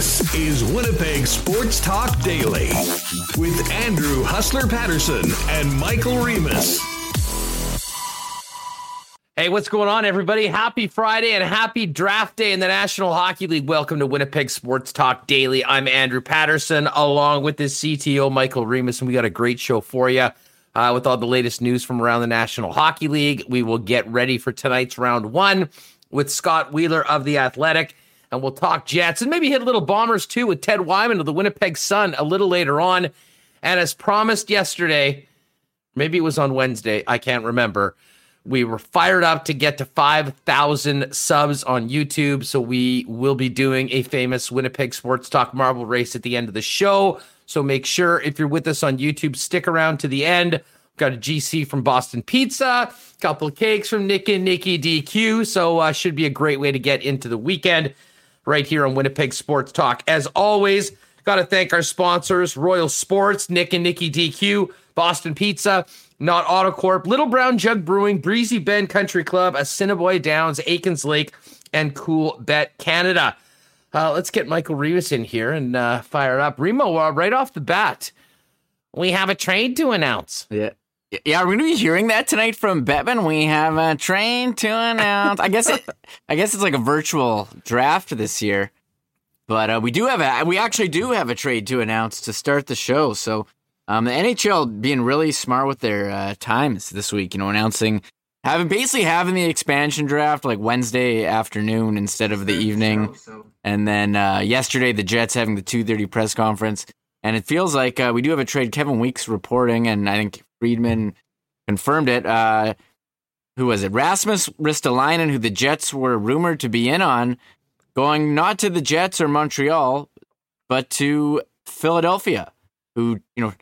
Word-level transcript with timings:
This 0.00 0.34
is 0.34 0.64
Winnipeg 0.64 1.26
Sports 1.26 1.78
Talk 1.78 2.18
Daily 2.22 2.70
with 3.36 3.70
Andrew 3.70 4.22
Hustler 4.24 4.66
Paterson 4.66 5.30
and 5.50 5.70
Michael 5.78 6.24
Remis. 6.24 6.80
Hey, 9.36 9.50
what's 9.50 9.68
going 9.68 9.90
on, 9.90 10.06
everybody? 10.06 10.46
Happy 10.46 10.86
Friday 10.86 11.32
and 11.32 11.44
happy 11.44 11.84
draft 11.84 12.36
day 12.36 12.52
in 12.52 12.60
the 12.60 12.66
National 12.66 13.12
Hockey 13.12 13.46
League. 13.46 13.68
Welcome 13.68 13.98
to 13.98 14.06
Winnipeg 14.06 14.48
Sports 14.48 14.90
Talk 14.90 15.26
Daily. 15.26 15.62
I'm 15.66 15.86
Andrew 15.86 16.22
Paterson 16.22 16.86
along 16.94 17.42
with 17.42 17.58
the 17.58 17.64
CTO, 17.64 18.32
Michael 18.32 18.66
Remis, 18.66 19.02
and 19.02 19.06
we 19.06 19.12
got 19.12 19.26
a 19.26 19.30
great 19.30 19.60
show 19.60 19.82
for 19.82 20.08
you 20.08 20.30
uh, 20.74 20.92
with 20.94 21.06
all 21.06 21.18
the 21.18 21.26
latest 21.26 21.60
news 21.60 21.84
from 21.84 22.00
around 22.00 22.22
the 22.22 22.26
National 22.26 22.72
Hockey 22.72 23.08
League. 23.08 23.44
We 23.50 23.62
will 23.62 23.76
get 23.76 24.08
ready 24.08 24.38
for 24.38 24.50
tonight's 24.50 24.96
round 24.96 25.34
one 25.34 25.68
with 26.10 26.32
Scott 26.32 26.72
Wheeler 26.72 27.06
of 27.06 27.24
The 27.24 27.36
Athletic, 27.36 27.94
and 28.30 28.42
we'll 28.42 28.52
talk 28.52 28.86
Jets 28.86 29.22
and 29.22 29.30
maybe 29.30 29.48
hit 29.48 29.62
a 29.62 29.64
little 29.64 29.80
Bombers 29.80 30.26
too 30.26 30.46
with 30.46 30.60
Ted 30.60 30.82
Wyman 30.82 31.20
of 31.20 31.26
the 31.26 31.32
Winnipeg 31.32 31.76
Sun 31.76 32.14
a 32.18 32.24
little 32.24 32.48
later 32.48 32.80
on. 32.80 33.08
And 33.62 33.80
as 33.80 33.92
promised 33.94 34.50
yesterday, 34.50 35.26
maybe 35.94 36.18
it 36.18 36.22
was 36.22 36.38
on 36.38 36.54
Wednesday, 36.54 37.02
I 37.06 37.18
can't 37.18 37.44
remember 37.44 37.94
we 38.44 38.64
were 38.64 38.78
fired 38.78 39.22
up 39.22 39.44
to 39.46 39.54
get 39.54 39.78
to 39.78 39.84
5,000 39.84 41.12
subs 41.12 41.62
on 41.64 41.88
YouTube. 41.88 42.44
So 42.44 42.60
we 42.60 43.04
will 43.06 43.34
be 43.34 43.48
doing 43.48 43.90
a 43.92 44.02
famous 44.02 44.50
Winnipeg 44.50 44.94
Sports 44.94 45.28
Talk 45.28 45.52
marble 45.52 45.86
race 45.86 46.16
at 46.16 46.22
the 46.22 46.36
end 46.36 46.48
of 46.48 46.54
the 46.54 46.62
show. 46.62 47.20
So 47.46 47.62
make 47.62 47.84
sure 47.84 48.20
if 48.20 48.38
you're 48.38 48.48
with 48.48 48.66
us 48.66 48.82
on 48.82 48.98
YouTube, 48.98 49.36
stick 49.36 49.68
around 49.68 49.98
to 49.98 50.08
the 50.08 50.24
end. 50.24 50.62
Got 50.96 51.14
a 51.14 51.16
GC 51.16 51.66
from 51.66 51.82
Boston 51.82 52.22
Pizza, 52.22 52.64
a 52.90 53.20
couple 53.20 53.48
of 53.48 53.56
cakes 53.56 53.88
from 53.88 54.06
Nick 54.06 54.28
and 54.28 54.44
Nikki 54.44 54.78
DQ. 54.78 55.46
So 55.46 55.78
uh, 55.78 55.92
should 55.92 56.14
be 56.14 56.26
a 56.26 56.30
great 56.30 56.60
way 56.60 56.72
to 56.72 56.78
get 56.78 57.02
into 57.02 57.28
the 57.28 57.38
weekend 57.38 57.94
right 58.46 58.66
here 58.66 58.86
on 58.86 58.94
Winnipeg 58.94 59.32
Sports 59.32 59.72
Talk. 59.72 60.02
As 60.06 60.26
always, 60.28 60.92
got 61.24 61.36
to 61.36 61.44
thank 61.44 61.72
our 61.72 61.82
sponsors, 61.82 62.56
Royal 62.56 62.88
Sports, 62.88 63.50
Nick 63.50 63.72
and 63.72 63.82
Nikki 63.82 64.10
DQ, 64.10 64.70
Boston 64.94 65.34
Pizza, 65.34 65.86
not 66.18 66.44
Autocorp, 66.46 67.06
Little 67.06 67.26
Brown 67.26 67.58
Jug 67.58 67.84
Brewing, 67.84 68.18
Breezy 68.18 68.58
Bend 68.58 68.90
Country 68.90 69.24
Club, 69.24 69.54
Assiniboia 69.54 70.18
Downs, 70.18 70.60
Aikens 70.66 71.04
Lake, 71.04 71.32
and 71.72 71.94
Coolbet 71.94 72.68
Canada. 72.78 73.36
Uh, 73.92 74.12
let's 74.12 74.30
get 74.30 74.46
Michael 74.46 74.76
Remis 74.76 75.12
in 75.12 75.24
here 75.24 75.50
and 75.52 75.74
uh, 75.74 76.02
fire 76.02 76.38
up. 76.38 76.60
Remo, 76.60 76.96
uh, 76.96 77.10
right 77.10 77.32
off 77.32 77.54
the 77.54 77.60
bat, 77.60 78.12
we 78.94 79.10
have 79.10 79.28
a 79.28 79.34
trade 79.34 79.76
to 79.78 79.90
announce. 79.90 80.46
Yeah. 80.50 80.70
Yeah, 81.24 81.40
we're 81.40 81.56
going 81.56 81.58
to 81.58 81.64
be 81.64 81.74
hearing 81.74 82.06
that 82.06 82.28
tonight 82.28 82.54
from 82.54 82.84
Bettman. 82.84 83.26
We 83.26 83.46
have 83.46 83.76
a 83.76 83.96
trade 83.96 84.56
to 84.58 84.68
announce. 84.68 85.40
I 85.40 85.48
guess 85.48 85.68
it, 85.68 85.84
I 86.28 86.36
guess 86.36 86.54
it's 86.54 86.62
like 86.62 86.74
a 86.74 86.78
virtual 86.78 87.48
draft 87.64 88.16
this 88.16 88.40
year, 88.40 88.70
but 89.48 89.70
uh, 89.70 89.80
we 89.82 89.90
do 89.90 90.06
have 90.06 90.20
a 90.20 90.44
we 90.46 90.56
actually 90.56 90.86
do 90.86 91.10
have 91.10 91.28
a 91.28 91.34
trade 91.34 91.66
to 91.66 91.80
announce 91.80 92.20
to 92.22 92.32
start 92.32 92.68
the 92.68 92.76
show. 92.76 93.12
So 93.12 93.48
um, 93.88 94.04
the 94.04 94.12
NHL 94.12 94.80
being 94.80 95.00
really 95.00 95.32
smart 95.32 95.66
with 95.66 95.80
their 95.80 96.10
uh, 96.10 96.34
times 96.38 96.90
this 96.90 97.12
week, 97.12 97.34
you 97.34 97.38
know, 97.38 97.48
announcing 97.48 98.02
having 98.44 98.68
basically 98.68 99.02
having 99.02 99.34
the 99.34 99.46
expansion 99.46 100.06
draft 100.06 100.44
like 100.44 100.60
Wednesday 100.60 101.24
afternoon 101.26 101.96
instead 101.96 102.30
of 102.30 102.46
the 102.46 102.54
evening, 102.54 103.16
and 103.64 103.88
then 103.88 104.14
uh, 104.14 104.38
yesterday 104.38 104.92
the 104.92 105.02
Jets 105.02 105.34
having 105.34 105.56
the 105.56 105.62
two 105.62 105.82
thirty 105.82 106.06
press 106.06 106.36
conference, 106.36 106.86
and 107.24 107.34
it 107.34 107.46
feels 107.46 107.74
like 107.74 107.98
uh, 107.98 108.12
we 108.14 108.22
do 108.22 108.30
have 108.30 108.38
a 108.38 108.44
trade. 108.44 108.70
Kevin 108.70 109.00
Weeks 109.00 109.26
reporting, 109.26 109.88
and 109.88 110.08
I 110.08 110.16
think 110.16 110.44
Friedman 110.60 111.14
confirmed 111.66 112.08
it. 112.08 112.26
Uh, 112.26 112.74
who 113.56 113.66
was 113.66 113.82
it? 113.82 113.92
Rasmus 113.92 114.48
Ristolainen, 114.50 115.30
who 115.30 115.38
the 115.38 115.50
Jets 115.50 115.92
were 115.92 116.16
rumored 116.16 116.60
to 116.60 116.68
be 116.68 116.88
in 116.88 117.02
on, 117.02 117.36
going 117.94 118.34
not 118.34 118.58
to 118.58 118.70
the 118.70 118.80
Jets 118.80 119.20
or 119.20 119.28
Montreal, 119.28 120.08
but 120.68 120.88
to 120.90 121.42
Philadelphia, 121.66 122.52
who 122.94 123.20
you 123.36 123.42
know 123.42 123.52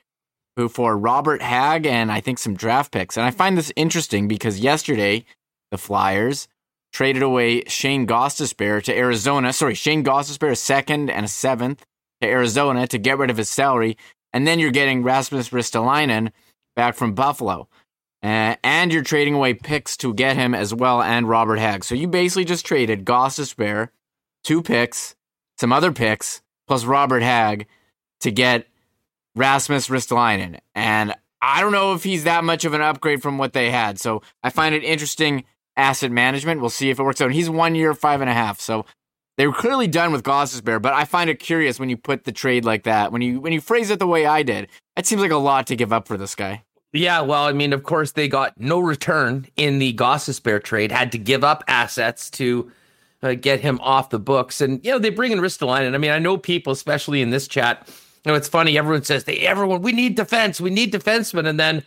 who 0.57 0.69
for 0.69 0.97
Robert 0.99 1.41
Hagg 1.41 1.87
and 1.87 2.11
I 2.11 2.21
think 2.21 2.39
some 2.39 2.55
draft 2.55 2.93
picks. 2.93 3.17
And 3.17 3.25
I 3.25 3.31
find 3.31 3.57
this 3.57 3.73
interesting 3.77 4.29
because 4.29 4.61
yesterday 4.61 5.25
the 5.71 5.79
Flyers 5.79 6.49
traded 6.93 7.23
away 7.23 7.63
Shane 7.67 8.07
Gostisbehere 8.07 8.83
to 8.83 8.97
Arizona. 8.97 9.53
Sorry, 9.53 9.75
Shane 9.75 10.03
Gostisbehere 10.03 10.53
a 10.53 10.57
second 10.57 11.11
and 11.11 11.25
a 11.25 11.29
seventh 11.29 11.85
to 12.21 12.29
Arizona 12.29 12.87
to 12.89 12.99
get 12.99 13.19
rid 13.19 13.31
of 13.31 13.37
his 13.37 13.49
salary. 13.49 13.97
And 14.33 14.47
then 14.47 14.59
you're 14.59 14.71
getting 14.71 15.03
Rasmus 15.03 15.51
Ristolainen 15.51 16.33
back 16.79 16.95
from 16.95 17.13
Buffalo. 17.13 17.69
Uh, 18.23 18.55
and 18.63 18.93
you're 18.93 19.03
trading 19.03 19.35
away 19.35 19.53
picks 19.53 19.97
to 19.97 20.15
get 20.15 20.37
him 20.37 20.55
as 20.55 20.73
well 20.73 21.03
and 21.03 21.29
Robert 21.29 21.59
Hagg. 21.59 21.85
So 21.85 21.97
you 21.97 22.07
basically 22.07 22.45
just 22.45 22.65
traded 22.65 23.05
Gostisbehere, 23.05 23.89
two 24.45 24.63
picks, 24.63 25.17
some 25.59 25.73
other 25.73 25.91
picks, 25.93 26.41
plus 26.69 26.85
Robert 26.85 27.23
Hagg 27.23 27.67
to 28.21 28.31
get 28.31 28.69
Rasmus 29.35 29.89
Ristolainen. 29.89 30.61
And 30.77 31.15
I 31.43 31.61
don't 31.61 31.73
know 31.73 31.95
if 31.95 32.05
he's 32.05 32.25
that 32.25 32.45
much 32.45 32.65
of 32.65 32.75
an 32.75 32.81
upgrade 32.81 33.23
from 33.23 33.39
what 33.39 33.55
they 33.55 33.71
had. 33.71 33.99
So 33.99 34.23
I 34.45 34.51
find 34.51 34.73
it 34.73 34.85
interesting 34.85 35.45
asset 35.77 36.13
management. 36.13 36.61
We'll 36.61 36.71
see 36.71 36.91
if 36.91 37.01
it 37.01 37.05
works 37.05 37.21
out. 37.21 37.33
He's 37.33 37.51
one 37.51 37.75
year, 37.75 37.93
five 37.93 38.21
and 38.21 38.31
a 38.31 38.35
half. 38.35 38.61
So 38.61 38.87
they 39.37 39.47
were 39.47 39.53
clearly 39.53 39.87
done 39.87 40.11
with 40.11 40.25
Gostisbehere, 40.25 40.83
but 40.83 40.93
I 40.93 41.05
find 41.05 41.31
it 41.31 41.39
curious 41.39 41.79
when 41.79 41.89
you 41.89 41.97
put 41.97 42.25
the 42.25 42.33
trade 42.33 42.65
like 42.65 42.83
that. 42.83 43.13
When 43.13 43.23
you 43.23 43.41
when 43.41 43.53
you 43.53 43.61
phrase 43.61 43.89
it 43.91 44.01
the 44.01 44.07
way 44.07 44.27
I 44.27 44.43
did, 44.43 44.69
it 44.97 45.07
seems 45.07 45.23
like 45.23 45.31
a 45.31 45.37
lot 45.37 45.69
to 45.69 45.77
give 45.77 45.93
up 45.93 46.09
for 46.09 46.17
this 46.17 46.35
guy. 46.35 46.65
Yeah, 46.93 47.21
well, 47.21 47.45
I 47.45 47.53
mean, 47.53 47.73
of 47.73 47.83
course, 47.83 48.13
they 48.13 48.29
got 48.29 48.59
no 48.59 48.81
return 48.81 49.47
in 49.57 49.79
the 49.79 49.93
Gostisbehere 49.93 50.63
trade, 50.63 50.91
had 50.91 51.13
to 51.13 51.19
give 51.19 51.45
up 51.45 51.63
assets 51.69 52.31
to 52.31 52.73
uh, 53.23 53.35
get 53.35 53.61
him 53.61 53.79
off 53.81 54.11
the 54.11 54.19
books. 54.19 54.61
And, 54.61 54.85
you 54.85 54.93
know, 54.93 54.99
they 54.99 55.11
bring 55.11 55.33
in 55.33 55.41
Ristolainen. 55.41 55.95
I 55.95 55.99
mean, 55.99 56.13
I 56.13 56.19
know 56.19 56.39
people, 56.39 56.73
especially 56.73 57.21
in 57.21 57.31
this 57.31 57.47
chat, 57.47 57.87
you 58.25 58.33
know, 58.33 58.37
it's 58.37 58.49
funny. 58.49 58.79
Everyone 58.79 59.05
says 59.05 59.25
they 59.25 59.41
everyone 59.41 59.83
we 59.83 59.93
need 59.93 60.15
defense, 60.15 60.61
we 60.61 60.71
need 60.71 60.93
defensemen, 60.93 61.47
and 61.47 61.59
then 61.59 61.83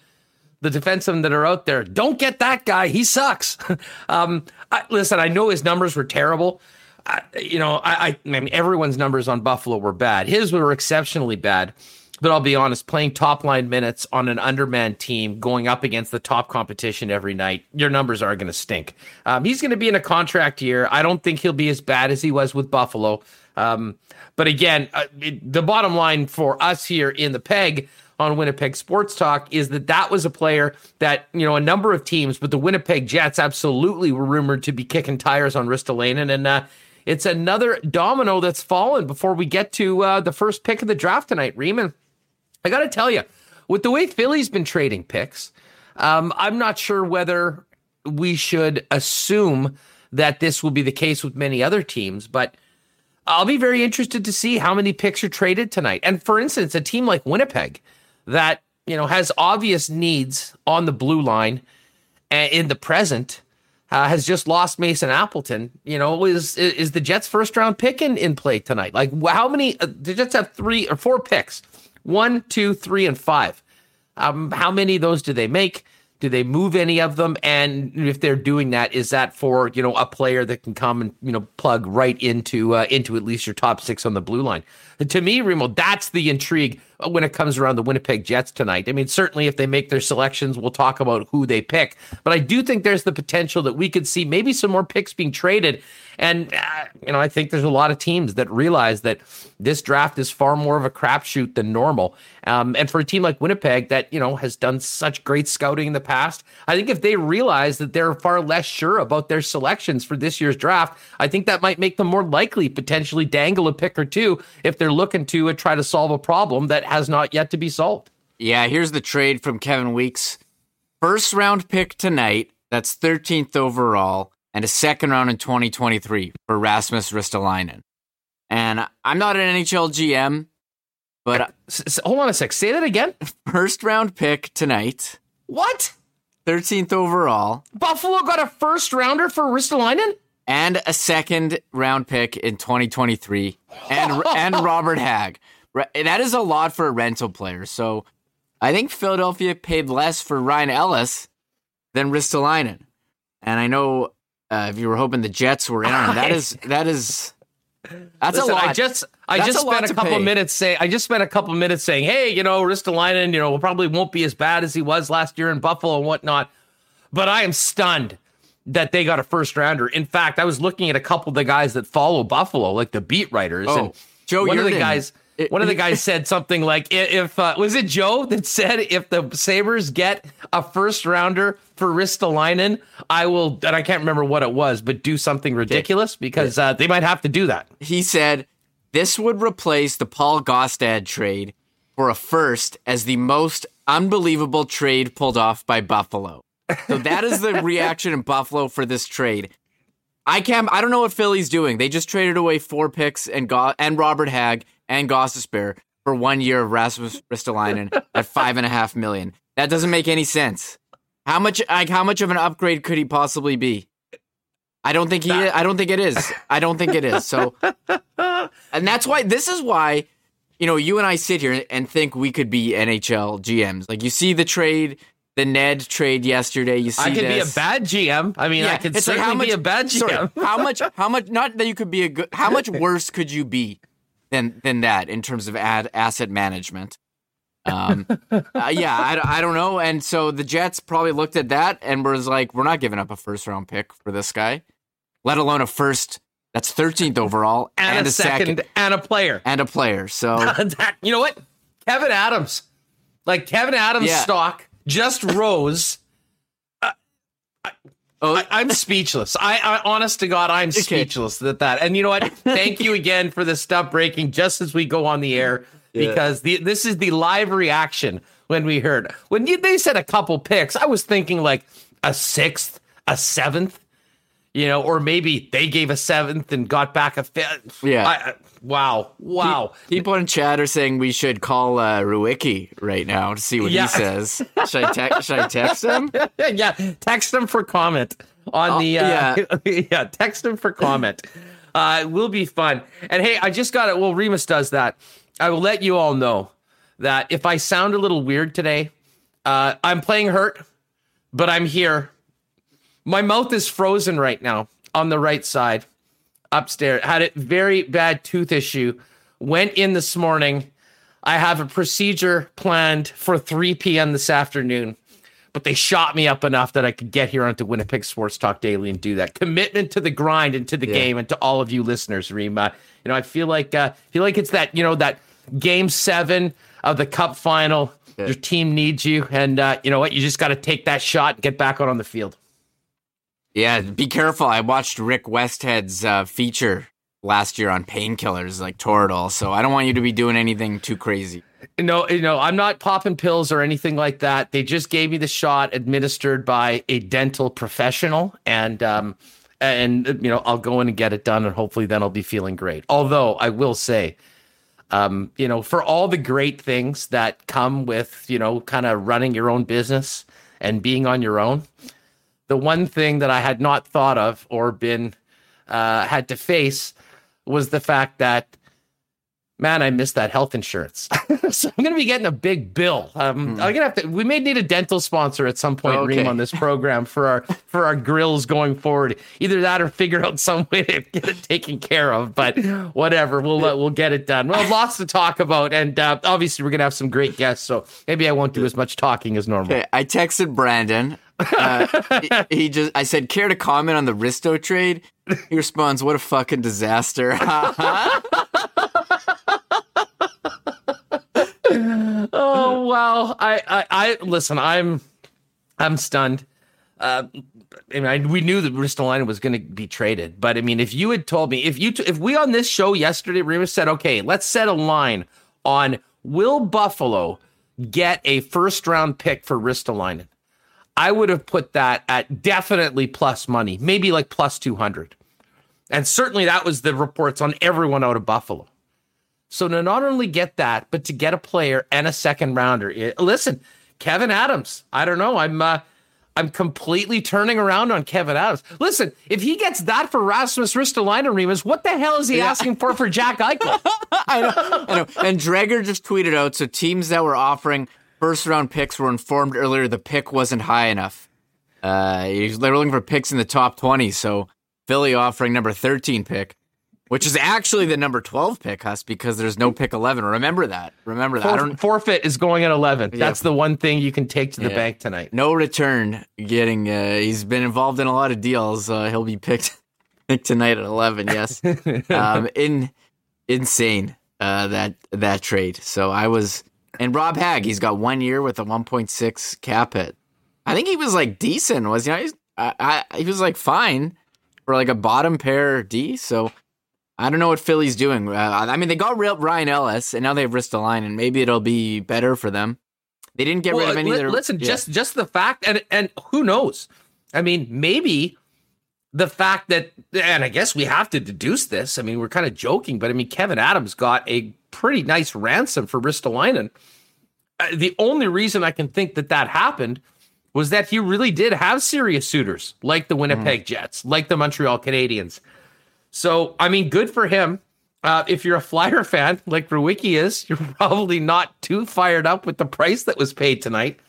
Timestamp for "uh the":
40.03-40.31, 69.79-70.13, 507.59-507.93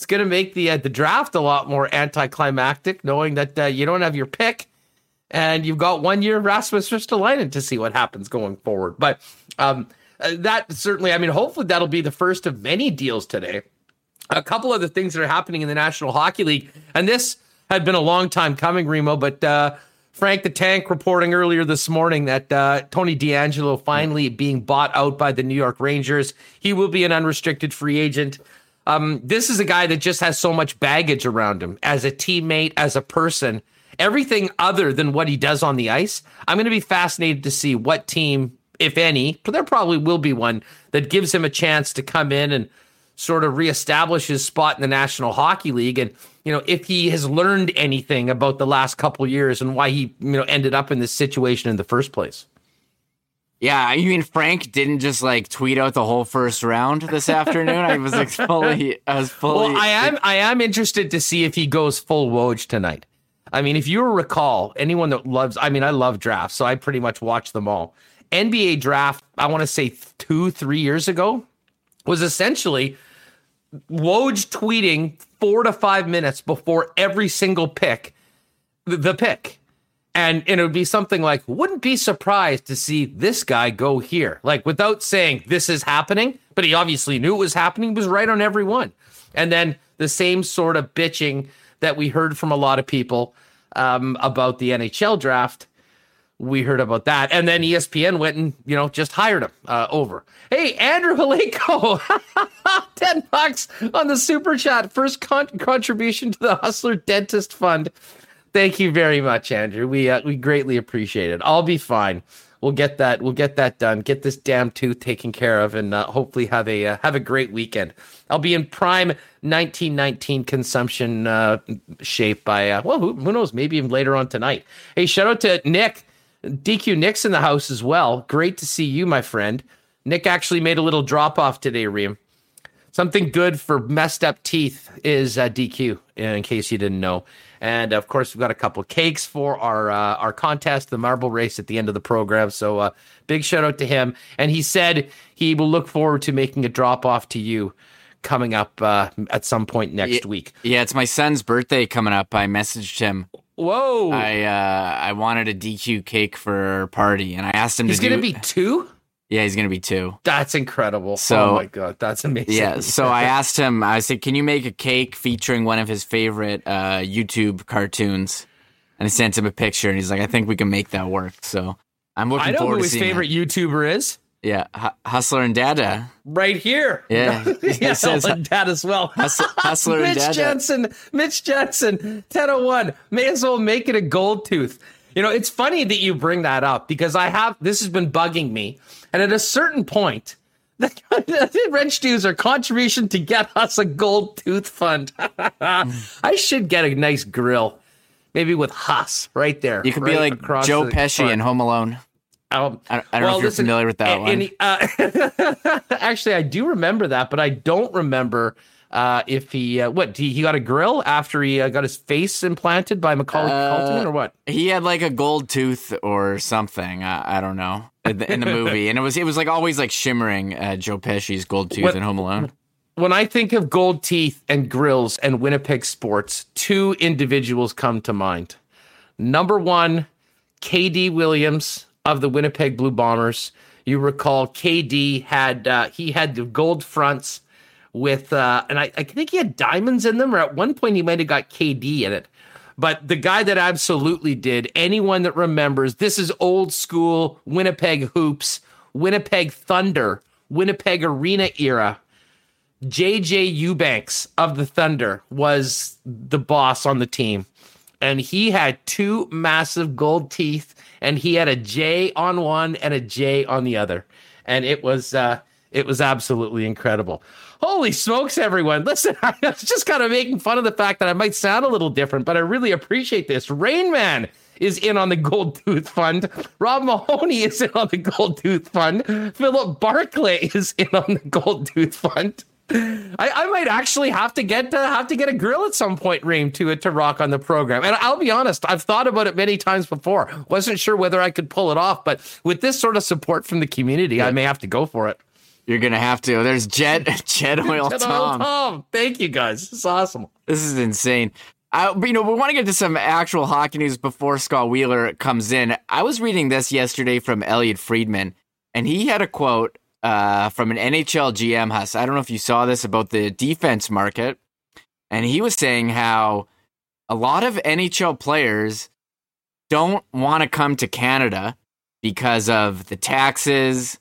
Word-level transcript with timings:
It's 0.00 0.06
going 0.06 0.20
to 0.20 0.26
make 0.26 0.54
the 0.54 0.70
uh, 0.70 0.76
the 0.78 0.88
draft 0.88 1.34
a 1.34 1.40
lot 1.40 1.68
more 1.68 1.94
anticlimactic, 1.94 3.04
knowing 3.04 3.34
that 3.34 3.58
uh, 3.58 3.64
you 3.66 3.84
don't 3.84 4.00
have 4.00 4.16
your 4.16 4.24
pick 4.24 4.66
and 5.30 5.66
you've 5.66 5.76
got 5.76 6.00
one 6.00 6.22
year 6.22 6.38
of 6.38 6.44
Rasmus 6.46 6.88
Ristolainen 6.88 7.52
to 7.52 7.60
see 7.60 7.76
what 7.76 7.92
happens 7.92 8.26
going 8.26 8.56
forward. 8.56 8.94
But 8.98 9.20
um, 9.58 9.88
uh, 10.18 10.30
that 10.38 10.72
certainly, 10.72 11.12
I 11.12 11.18
mean, 11.18 11.28
hopefully 11.28 11.66
that'll 11.66 11.86
be 11.86 12.00
the 12.00 12.10
first 12.10 12.46
of 12.46 12.62
many 12.62 12.90
deals 12.90 13.26
today. 13.26 13.60
A 14.30 14.42
couple 14.42 14.72
of 14.72 14.80
the 14.80 14.88
things 14.88 15.12
that 15.12 15.22
are 15.22 15.26
happening 15.26 15.60
in 15.60 15.68
the 15.68 15.74
National 15.74 16.12
Hockey 16.12 16.44
League, 16.44 16.70
and 16.94 17.06
this 17.06 17.36
had 17.70 17.84
been 17.84 17.94
a 17.94 18.00
long 18.00 18.30
time 18.30 18.56
coming, 18.56 18.88
Remo, 18.88 19.18
but 19.18 19.44
uh, 19.44 19.76
Frank 20.12 20.44
the 20.44 20.50
Tank 20.50 20.88
reporting 20.88 21.34
earlier 21.34 21.62
this 21.62 21.90
morning 21.90 22.24
that 22.24 22.50
uh, 22.50 22.82
Tony 22.90 23.16
DeAngelo 23.16 23.84
finally 23.84 24.30
being 24.30 24.62
bought 24.62 24.94
out 24.96 25.18
by 25.18 25.32
the 25.32 25.42
New 25.42 25.54
York 25.54 25.78
Rangers. 25.78 26.32
He 26.58 26.72
will 26.72 26.88
be 26.88 27.04
an 27.04 27.12
unrestricted 27.12 27.74
free 27.74 27.98
agent. 27.98 28.38
Um, 28.90 29.20
this 29.22 29.50
is 29.50 29.60
a 29.60 29.64
guy 29.64 29.86
that 29.86 29.98
just 29.98 30.18
has 30.18 30.36
so 30.36 30.52
much 30.52 30.80
baggage 30.80 31.24
around 31.24 31.62
him 31.62 31.78
as 31.80 32.04
a 32.04 32.10
teammate, 32.10 32.72
as 32.76 32.96
a 32.96 33.00
person, 33.00 33.62
everything 34.00 34.50
other 34.58 34.92
than 34.92 35.12
what 35.12 35.28
he 35.28 35.36
does 35.36 35.62
on 35.62 35.76
the 35.76 35.90
ice. 35.90 36.24
I'm 36.48 36.56
going 36.56 36.64
to 36.64 36.70
be 36.70 36.80
fascinated 36.80 37.44
to 37.44 37.52
see 37.52 37.76
what 37.76 38.08
team, 38.08 38.58
if 38.80 38.98
any, 38.98 39.40
there 39.44 39.62
probably 39.62 39.96
will 39.96 40.18
be 40.18 40.32
one 40.32 40.64
that 40.90 41.08
gives 41.08 41.32
him 41.32 41.44
a 41.44 41.48
chance 41.48 41.92
to 41.92 42.02
come 42.02 42.32
in 42.32 42.50
and 42.50 42.68
sort 43.14 43.44
of 43.44 43.56
reestablish 43.56 44.26
his 44.26 44.44
spot 44.44 44.76
in 44.76 44.82
the 44.82 44.88
National 44.88 45.32
Hockey 45.32 45.70
League. 45.70 46.00
And, 46.00 46.10
you 46.44 46.50
know, 46.50 46.62
if 46.66 46.86
he 46.86 47.10
has 47.10 47.30
learned 47.30 47.70
anything 47.76 48.28
about 48.28 48.58
the 48.58 48.66
last 48.66 48.96
couple 48.96 49.24
years 49.24 49.62
and 49.62 49.76
why 49.76 49.90
he, 49.90 50.16
you 50.18 50.32
know, 50.32 50.42
ended 50.48 50.74
up 50.74 50.90
in 50.90 50.98
this 50.98 51.12
situation 51.12 51.70
in 51.70 51.76
the 51.76 51.84
first 51.84 52.10
place. 52.10 52.46
Yeah, 53.60 53.92
you 53.92 54.08
mean 54.08 54.22
Frank 54.22 54.72
didn't 54.72 55.00
just 55.00 55.22
like 55.22 55.50
tweet 55.50 55.76
out 55.76 55.92
the 55.92 56.04
whole 56.04 56.24
first 56.24 56.62
round 56.62 57.02
this 57.02 57.28
afternoon? 57.28 57.76
I 57.76 57.98
was 57.98 58.12
like 58.12 58.30
fully, 58.30 58.98
I 59.06 59.18
was 59.18 59.30
fully. 59.30 59.74
Well, 59.74 59.76
I 59.76 59.88
am, 59.88 60.18
I 60.22 60.36
am 60.36 60.62
interested 60.62 61.10
to 61.10 61.20
see 61.20 61.44
if 61.44 61.54
he 61.54 61.66
goes 61.66 61.98
full 61.98 62.30
Woj 62.30 62.66
tonight. 62.66 63.04
I 63.52 63.60
mean, 63.60 63.76
if 63.76 63.86
you 63.86 64.02
recall, 64.02 64.72
anyone 64.76 65.10
that 65.10 65.26
loves, 65.26 65.58
I 65.60 65.68
mean, 65.68 65.82
I 65.82 65.90
love 65.90 66.18
drafts, 66.18 66.56
so 66.56 66.64
I 66.64 66.74
pretty 66.74 67.00
much 67.00 67.20
watch 67.20 67.52
them 67.52 67.68
all. 67.68 67.94
NBA 68.32 68.80
draft, 68.80 69.24
I 69.36 69.46
want 69.46 69.60
to 69.60 69.66
say 69.66 69.92
two, 70.16 70.50
three 70.50 70.80
years 70.80 71.06
ago, 71.06 71.44
was 72.06 72.22
essentially 72.22 72.96
Woj 73.90 74.48
tweeting 74.48 75.20
four 75.38 75.64
to 75.64 75.72
five 75.72 76.08
minutes 76.08 76.40
before 76.40 76.92
every 76.96 77.28
single 77.28 77.68
pick, 77.68 78.14
the 78.86 79.14
pick. 79.14 79.59
And, 80.20 80.44
and 80.46 80.60
it 80.60 80.62
would 80.62 80.72
be 80.72 80.84
something 80.84 81.22
like, 81.22 81.42
wouldn't 81.46 81.82
be 81.82 81.96
surprised 81.96 82.66
to 82.66 82.76
see 82.76 83.06
this 83.06 83.42
guy 83.44 83.70
go 83.70 83.98
here. 83.98 84.40
Like 84.42 84.66
without 84.66 85.02
saying 85.02 85.44
this 85.46 85.68
is 85.68 85.82
happening, 85.82 86.38
but 86.54 86.64
he 86.64 86.74
obviously 86.74 87.18
knew 87.18 87.34
it 87.34 87.38
was 87.38 87.54
happening, 87.54 87.94
was 87.94 88.06
right 88.06 88.28
on 88.28 88.40
every 88.40 88.64
one. 88.64 88.92
And 89.34 89.50
then 89.50 89.76
the 89.98 90.08
same 90.08 90.42
sort 90.42 90.76
of 90.76 90.94
bitching 90.94 91.48
that 91.80 91.96
we 91.96 92.08
heard 92.08 92.36
from 92.36 92.52
a 92.52 92.56
lot 92.56 92.78
of 92.78 92.86
people 92.86 93.34
um, 93.76 94.16
about 94.20 94.58
the 94.58 94.70
NHL 94.70 95.18
draft 95.18 95.66
we 96.40 96.62
heard 96.62 96.80
about 96.80 97.04
that. 97.04 97.30
And 97.32 97.46
then 97.46 97.62
ESPN 97.62 98.18
went 98.18 98.36
and, 98.36 98.54
you 98.64 98.74
know, 98.74 98.88
just 98.88 99.12
hired 99.12 99.42
him 99.42 99.52
uh, 99.66 99.86
over. 99.90 100.24
Hey, 100.50 100.74
Andrew 100.74 101.14
Haleko, 101.14 102.00
10 102.94 103.24
bucks 103.30 103.68
on 103.92 104.08
the 104.08 104.16
super 104.16 104.56
chat. 104.56 104.90
First 104.90 105.20
con- 105.20 105.58
contribution 105.58 106.32
to 106.32 106.38
the 106.38 106.56
Hustler 106.56 106.96
Dentist 106.96 107.52
Fund. 107.52 107.90
Thank 108.52 108.80
you 108.80 108.90
very 108.90 109.20
much, 109.20 109.52
Andrew. 109.52 109.86
We 109.86 110.10
uh, 110.10 110.22
we 110.24 110.36
greatly 110.36 110.76
appreciate 110.76 111.30
it. 111.30 111.40
I'll 111.44 111.62
be 111.62 111.78
fine. 111.78 112.22
We'll 112.60 112.72
get 112.72 112.98
that. 112.98 113.22
We'll 113.22 113.32
get 113.32 113.56
that 113.56 113.78
done. 113.78 114.00
Get 114.00 114.22
this 114.22 114.36
damn 114.36 114.70
tooth 114.70 115.00
taken 115.00 115.32
care 115.32 115.60
of, 115.60 115.74
and 115.74 115.94
uh, 115.94 116.06
hopefully 116.06 116.46
have 116.46 116.68
a 116.68 116.86
uh, 116.86 116.96
have 117.02 117.14
a 117.14 117.20
great 117.20 117.52
weekend. 117.52 117.94
I'll 118.28 118.38
be 118.38 118.54
in 118.54 118.66
prime 118.66 119.08
1919 119.42 120.44
consumption 120.44 121.26
uh, 121.26 121.58
shape 122.00 122.44
by 122.44 122.70
uh, 122.70 122.82
well, 122.84 122.98
who, 122.98 123.14
who 123.14 123.32
knows? 123.32 123.54
Maybe 123.54 123.76
even 123.76 123.90
later 123.90 124.16
on 124.16 124.28
tonight. 124.28 124.64
Hey, 124.96 125.06
shout 125.06 125.26
out 125.26 125.40
to 125.42 125.60
Nick 125.64 126.04
DQ 126.44 126.98
Nick's 126.98 127.24
in 127.24 127.32
the 127.32 127.40
house 127.40 127.70
as 127.70 127.82
well. 127.82 128.24
Great 128.28 128.58
to 128.58 128.66
see 128.66 128.84
you, 128.84 129.06
my 129.06 129.22
friend. 129.22 129.62
Nick 130.04 130.26
actually 130.26 130.60
made 130.60 130.78
a 130.78 130.82
little 130.82 131.02
drop 131.02 131.38
off 131.38 131.60
today, 131.60 131.86
Reem. 131.86 132.18
something 132.92 133.30
good 133.30 133.60
for 133.60 133.78
messed 133.78 134.24
up 134.24 134.42
teeth 134.42 134.90
is 135.04 135.38
uh, 135.38 135.48
DQ. 135.48 135.98
In 136.16 136.42
case 136.42 136.70
you 136.70 136.78
didn't 136.78 137.00
know, 137.00 137.24
and 137.60 137.92
of 137.92 138.08
course 138.08 138.34
we've 138.34 138.40
got 138.40 138.50
a 138.50 138.54
couple 138.54 138.82
cakes 138.84 139.26
for 139.26 139.58
our 139.58 139.90
uh, 139.90 140.14
our 140.16 140.32
contest, 140.32 140.90
the 140.90 140.98
marble 140.98 141.30
race 141.30 141.58
at 141.58 141.66
the 141.66 141.78
end 141.78 141.88
of 141.88 141.94
the 141.94 142.00
program. 142.00 142.50
So 142.50 142.78
uh, 142.78 142.90
big 143.26 143.44
shout 143.44 143.64
out 143.64 143.78
to 143.78 143.86
him. 143.86 144.14
And 144.38 144.50
he 144.50 144.62
said 144.62 145.10
he 145.34 145.54
will 145.54 145.70
look 145.70 145.88
forward 145.88 146.22
to 146.22 146.32
making 146.32 146.64
a 146.64 146.68
drop 146.68 147.04
off 147.04 147.28
to 147.30 147.38
you 147.38 147.74
coming 148.22 148.54
up 148.54 148.80
uh, 148.82 149.10
at 149.30 149.44
some 149.44 149.66
point 149.66 149.92
next 149.92 150.24
yeah, 150.24 150.28
week. 150.28 150.52
Yeah, 150.62 150.82
it's 150.82 150.94
my 150.94 151.04
son's 151.04 151.42
birthday 151.42 151.86
coming 151.86 152.12
up. 152.12 152.34
I 152.34 152.46
messaged 152.46 152.98
him. 152.98 153.26
Whoa! 153.56 154.10
I 154.10 154.42
uh, 154.42 154.98
I 155.00 155.12
wanted 155.12 155.48
a 155.48 155.54
DQ 155.54 156.06
cake 156.06 156.36
for 156.36 156.54
our 156.54 156.86
party, 156.86 157.34
and 157.34 157.44
I 157.44 157.50
asked 157.50 157.78
him. 157.78 157.88
He's 157.88 158.00
to 158.00 158.08
gonna 158.08 158.22
be 158.22 158.32
two. 158.32 158.88
Yeah, 159.30 159.44
he's 159.44 159.54
gonna 159.54 159.68
be 159.68 159.78
two. 159.80 160.18
That's 160.24 160.56
incredible. 160.56 161.16
So, 161.16 161.50
oh 161.50 161.54
my 161.54 161.66
god, 161.66 161.96
that's 162.00 162.24
amazing. 162.24 162.52
Yeah. 162.52 162.80
So 162.80 163.06
I 163.06 163.22
asked 163.22 163.56
him. 163.56 163.82
I 163.82 164.00
said, 164.00 164.20
"Can 164.22 164.34
you 164.34 164.42
make 164.42 164.66
a 164.66 164.72
cake 164.72 165.14
featuring 165.14 165.64
one 165.64 165.78
of 165.78 165.86
his 165.88 166.02
favorite 166.04 166.62
uh, 166.66 166.98
YouTube 166.98 167.64
cartoons?" 167.66 168.46
And 168.98 169.06
I 169.06 169.08
sent 169.08 169.38
him 169.38 169.46
a 169.46 169.52
picture, 169.52 169.88
and 169.88 169.96
he's 169.96 170.10
like, 170.10 170.20
"I 170.20 170.26
think 170.26 170.48
we 170.48 170.56
can 170.56 170.68
make 170.68 170.90
that 170.90 171.06
work." 171.06 171.34
So 171.42 171.76
I'm 172.16 172.28
looking 172.28 172.48
I 172.48 172.50
know 172.50 172.58
forward 172.58 172.76
who 172.78 172.82
to 172.82 172.90
his 172.90 172.98
favorite 173.00 173.30
it. 173.30 173.34
YouTuber 173.48 173.94
is. 173.94 174.18
Yeah, 174.42 174.66
H- 174.76 174.92
Hustler 175.06 175.42
and 175.42 175.54
Dada. 175.54 176.10
Right 176.24 176.56
here. 176.56 177.04
Yeah, 177.08 177.44
yeah, 177.62 177.92
says 177.92 178.24
and 178.24 178.48
Dad 178.48 178.68
as 178.68 178.84
well. 178.84 179.06
Hustler, 179.14 179.46
Hustler 179.58 179.94
and 179.98 180.14
Mitch 180.14 180.18
Dada. 180.18 180.34
Jensen, 180.34 180.94
Mitch 181.12 181.44
Jensen, 181.44 181.96
1001. 182.32 182.94
May 183.10 183.28
as 183.28 183.42
well 183.42 183.58
make 183.58 183.88
it 183.88 183.94
a 183.94 184.00
gold 184.00 184.46
tooth. 184.46 184.78
You 185.14 185.22
know, 185.22 185.30
it's 185.30 185.50
funny 185.50 185.84
that 185.84 185.98
you 185.98 186.14
bring 186.14 186.42
that 186.42 186.64
up 186.64 186.88
because 186.88 187.14
I 187.14 187.28
have 187.28 187.56
this 187.60 187.80
has 187.80 187.88
been 187.90 188.10
bugging 188.10 188.50
me. 188.52 188.78
And 189.12 189.22
at 189.22 189.32
a 189.32 189.38
certain 189.38 189.84
point, 189.84 190.36
the 190.78 191.68
wrench 191.70 192.00
dues 192.00 192.24
are 192.24 192.34
contribution 192.34 193.08
to 193.08 193.18
get 193.18 193.50
us 193.56 193.78
a 193.78 193.84
gold 193.84 194.38
tooth 194.38 194.68
fund. 194.68 195.12
I 195.60 196.36
should 196.36 196.68
get 196.68 196.84
a 196.84 196.94
nice 196.94 197.24
grill. 197.24 197.78
Maybe 198.32 198.54
with 198.54 198.70
Huss 198.70 199.28
right 199.34 199.60
there. 199.60 199.82
You 199.84 199.92
could 199.92 200.04
right 200.04 200.12
be 200.12 200.46
like 200.46 200.64
Joe 200.64 200.84
Pesci 200.88 201.30
in 201.30 201.40
Home 201.40 201.60
Alone. 201.60 201.98
Um, 202.52 202.80
I, 202.88 203.02
I 203.12 203.20
don't 203.20 203.30
know 203.30 203.36
if 203.38 203.42
you're 203.42 203.50
familiar 203.52 203.86
with 203.86 203.98
that 203.98 204.18
and- 204.20 204.40
one. 204.40 204.50
uh, 204.58 205.80
actually, 205.90 206.34
I 206.34 206.42
do 206.42 206.68
remember 206.68 207.08
that, 207.08 207.30
but 207.30 207.38
I 207.40 207.48
don't 207.50 207.92
remember 207.92 208.56
uh, 208.90 209.22
if 209.26 209.52
he 209.52 209.80
uh, 209.80 209.90
what 209.90 210.16
he, 210.16 210.32
he 210.32 210.42
got 210.42 210.54
a 210.54 210.60
grill 210.60 211.02
after 211.06 211.42
he 211.42 211.60
uh, 211.60 211.68
got 211.68 211.84
his 211.84 211.96
face 211.96 212.42
implanted 212.42 213.00
by 213.00 213.14
Macaulay 213.14 213.50
Uh, 213.52 213.78
Culkin 213.78 214.04
or 214.06 214.10
what? 214.10 214.34
He 214.46 214.68
had 214.68 214.82
like 214.82 215.02
a 215.02 215.10
gold 215.10 215.48
tooth 215.48 215.92
or 216.02 216.38
something. 216.38 217.04
I, 217.04 217.38
I 217.38 217.40
don't 217.40 217.56
know 217.56 217.89
in 218.04 218.18
the, 218.18 218.32
in 218.32 218.40
the 218.40 218.46
movie, 218.52 218.88
and 218.88 218.98
it 218.98 219.02
was 219.02 219.16
it 219.16 219.24
was 219.24 219.36
like 219.36 219.48
always 219.48 219.78
like 219.78 219.90
shimmering. 219.90 220.54
Uh, 220.56 220.76
Joe 220.76 220.98
Pesci's 220.98 221.44
gold 221.44 221.70
tooth 221.70 221.84
What- 221.84 221.96
in 221.96 222.02
Home 222.02 222.18
Alone. 222.18 222.52
When 222.96 223.12
I 223.14 223.24
think 223.24 223.52
of 223.54 223.70
gold 223.70 224.02
teeth 224.02 224.42
and 224.46 224.68
grills 224.68 225.16
and 225.18 225.40
Winnipeg 225.40 225.86
sports, 225.86 226.44
two 226.54 226.94
individuals 227.00 227.72
come 227.72 228.02
to 228.02 228.12
mind. 228.12 228.56
Number 229.16 229.58
one, 229.58 230.06
KD 230.60 231.10
Williams 231.10 231.86
of 232.04 232.20
the 232.20 232.28
Winnipeg 232.28 232.76
Blue 232.76 232.90
Bombers. 232.90 233.52
You 233.86 233.98
recall 234.00 234.48
KD 234.48 235.24
had 235.24 235.66
uh, 235.66 235.88
he 235.90 236.12
had 236.12 236.34
the 236.34 236.44
gold 236.44 236.84
fronts 236.84 237.40
with 237.94 238.32
uh, 238.32 238.64
and 238.68 238.78
I, 238.78 238.92
I 238.96 239.04
think 239.04 239.30
he 239.30 239.38
had 239.38 239.56
diamonds 239.56 240.04
in 240.04 240.18
them, 240.18 240.34
or 240.34 240.38
at 240.38 240.54
one 240.54 240.74
point 240.74 240.96
he 240.96 241.02
might 241.02 241.20
have 241.20 241.28
got 241.28 241.48
KD 241.48 242.02
in 242.02 242.12
it. 242.12 242.28
But 242.80 243.06
the 243.06 243.16
guy 243.16 243.42
that 243.42 243.58
absolutely 243.58 244.34
did, 244.34 244.72
anyone 244.74 245.20
that 245.24 245.36
remembers, 245.36 245.96
this 245.96 246.18
is 246.18 246.32
old 246.40 246.72
school 246.72 247.38
Winnipeg 247.44 248.08
hoops, 248.14 248.62
Winnipeg 248.94 249.52
Thunder, 249.52 250.22
Winnipeg 250.48 251.04
Arena 251.04 251.50
era. 251.58 252.00
JJ 252.82 253.54
Eubanks 253.54 254.28
of 254.38 254.56
the 254.56 254.64
Thunder 254.64 255.22
was 255.28 255.98
the 256.06 256.38
boss 256.38 256.86
on 256.86 257.00
the 257.00 257.06
team. 257.06 257.44
And 258.00 258.18
he 258.18 258.50
had 258.50 258.78
two 258.86 259.28
massive 259.30 259.94
gold 259.94 260.30
teeth, 260.30 260.74
and 261.02 261.18
he 261.18 261.34
had 261.34 261.48
a 261.48 261.56
J 261.56 262.14
on 262.16 262.40
one 262.40 262.76
and 262.76 262.94
a 262.94 263.00
J 263.00 263.44
on 263.44 263.64
the 263.64 263.76
other. 263.76 264.06
And 264.46 264.64
it 264.64 264.82
was 264.82 265.12
uh 265.12 265.40
it 265.70 265.84
was 265.84 266.00
absolutely 266.00 266.64
incredible. 266.64 267.22
Holy 267.60 267.92
smokes, 267.92 268.38
everyone. 268.38 268.84
Listen, 268.84 269.16
I 269.22 269.34
was 269.42 269.62
just 269.62 269.86
kind 269.86 270.02
of 270.02 270.10
making 270.10 270.38
fun 270.38 270.58
of 270.58 270.64
the 270.64 270.72
fact 270.72 270.98
that 271.00 271.08
I 271.08 271.12
might 271.12 271.34
sound 271.34 271.64
a 271.64 271.68
little 271.68 271.90
different, 271.90 272.24
but 272.24 272.36
I 272.36 272.40
really 272.40 272.72
appreciate 272.72 273.28
this. 273.28 273.50
Rain 273.50 273.92
Man 273.92 274.28
is 274.60 274.78
in 274.78 274.96
on 274.96 275.08
the 275.08 275.16
Gold 275.16 275.60
Tooth 275.64 275.88
Fund. 275.88 276.28
Rob 276.58 276.82
Mahoney 276.82 277.42
is 277.42 277.60
in 277.62 277.70
on 277.74 277.88
the 277.88 277.96
Gold 277.96 278.38
Tooth 278.38 278.68
Fund. 278.68 279.04
Philip 279.34 279.80
Barclay 279.80 280.50
is 280.54 280.74
in 280.78 280.88
on 280.92 281.14
the 281.14 281.28
Gold 281.28 281.66
Tooth 281.66 281.96
Fund. 281.96 282.44
I, 282.72 283.30
I 283.34 283.46
might 283.48 283.66
actually 283.66 284.10
have 284.10 284.32
to 284.34 284.42
get 284.44 284.70
to 284.70 284.76
have 284.76 285.08
to 285.08 285.16
get 285.16 285.28
a 285.28 285.32
grill 285.32 285.64
at 285.64 285.74
some 285.74 285.96
point, 285.96 286.24
Reem, 286.24 286.52
to 286.52 286.70
uh, 286.70 286.76
to 286.76 286.90
rock 286.92 287.20
on 287.20 287.30
the 287.30 287.38
program. 287.38 287.84
And 287.84 287.96
I'll 287.96 288.16
be 288.16 288.30
honest, 288.30 288.64
I've 288.68 288.82
thought 288.82 289.08
about 289.08 289.26
it 289.26 289.34
many 289.34 289.56
times 289.56 289.86
before. 289.86 290.30
Wasn't 290.48 290.78
sure 290.78 290.94
whether 290.96 291.20
I 291.20 291.30
could 291.30 291.50
pull 291.50 291.72
it 291.72 291.76
off, 291.76 292.04
but 292.04 292.20
with 292.44 292.60
this 292.60 292.78
sort 292.78 292.96
of 292.96 293.02
support 293.02 293.44
from 293.44 293.58
the 293.58 293.66
community, 293.66 294.22
I 294.22 294.30
may 294.30 294.44
have 294.44 294.58
to 294.60 294.68
go 294.68 294.86
for 294.86 295.08
it. 295.08 295.18
You're 295.66 295.78
gonna 295.78 295.98
have 295.98 296.20
to. 296.22 296.42
There's 296.42 296.66
Jet 296.66 297.04
Jet 297.24 297.60
Oil 297.60 297.88
Jet 297.90 298.02
Oil 298.02 298.08
Tom. 298.08 298.40
Tom. 298.40 298.84
Thank 298.92 299.20
you 299.20 299.28
guys. 299.28 299.70
This 299.70 299.80
is 299.80 299.84
awesome. 299.84 300.26
This 300.46 300.62
is 300.62 300.78
insane. 300.78 301.32
Uh, 301.72 301.94
but 301.94 302.08
you 302.08 302.12
know, 302.12 302.22
we 302.22 302.34
want 302.34 302.50
to 302.50 302.54
get 302.54 302.66
to 302.66 302.72
some 302.72 302.96
actual 302.96 303.46
hockey 303.46 303.78
news 303.78 303.96
before 303.96 304.38
Scott 304.38 304.70
Wheeler 304.70 305.12
comes 305.14 305.52
in. 305.52 305.76
I 305.88 306.02
was 306.02 306.20
reading 306.20 306.48
this 306.48 306.72
yesterday 306.72 307.20
from 307.20 307.42
Elliott 307.42 307.78
Friedman, 307.78 308.34
and 308.74 308.86
he 308.86 309.06
had 309.06 309.22
a 309.22 309.28
quote 309.28 309.78
uh, 310.02 310.48
from 310.48 310.70
an 310.72 310.76
NHL 310.76 311.32
GM. 311.32 311.70
Huss, 311.70 311.94
I 311.94 312.06
don't 312.06 312.14
know 312.14 312.20
if 312.20 312.30
you 312.30 312.38
saw 312.38 312.66
this 312.66 312.84
about 312.84 313.10
the 313.10 313.30
defense 313.30 313.88
market, 313.88 314.38
and 315.10 315.24
he 315.24 315.40
was 315.40 315.54
saying 315.54 315.90
how 315.90 316.48
a 317.08 317.14
lot 317.14 317.44
of 317.44 317.54
NHL 317.64 318.18
players 318.18 318.90
don't 319.68 320.04
want 320.12 320.42
to 320.42 320.48
come 320.48 320.74
to 320.76 320.88
Canada 320.88 321.56
because 322.02 322.48
of 322.48 322.88
the 322.88 322.96
taxes, 322.96 323.98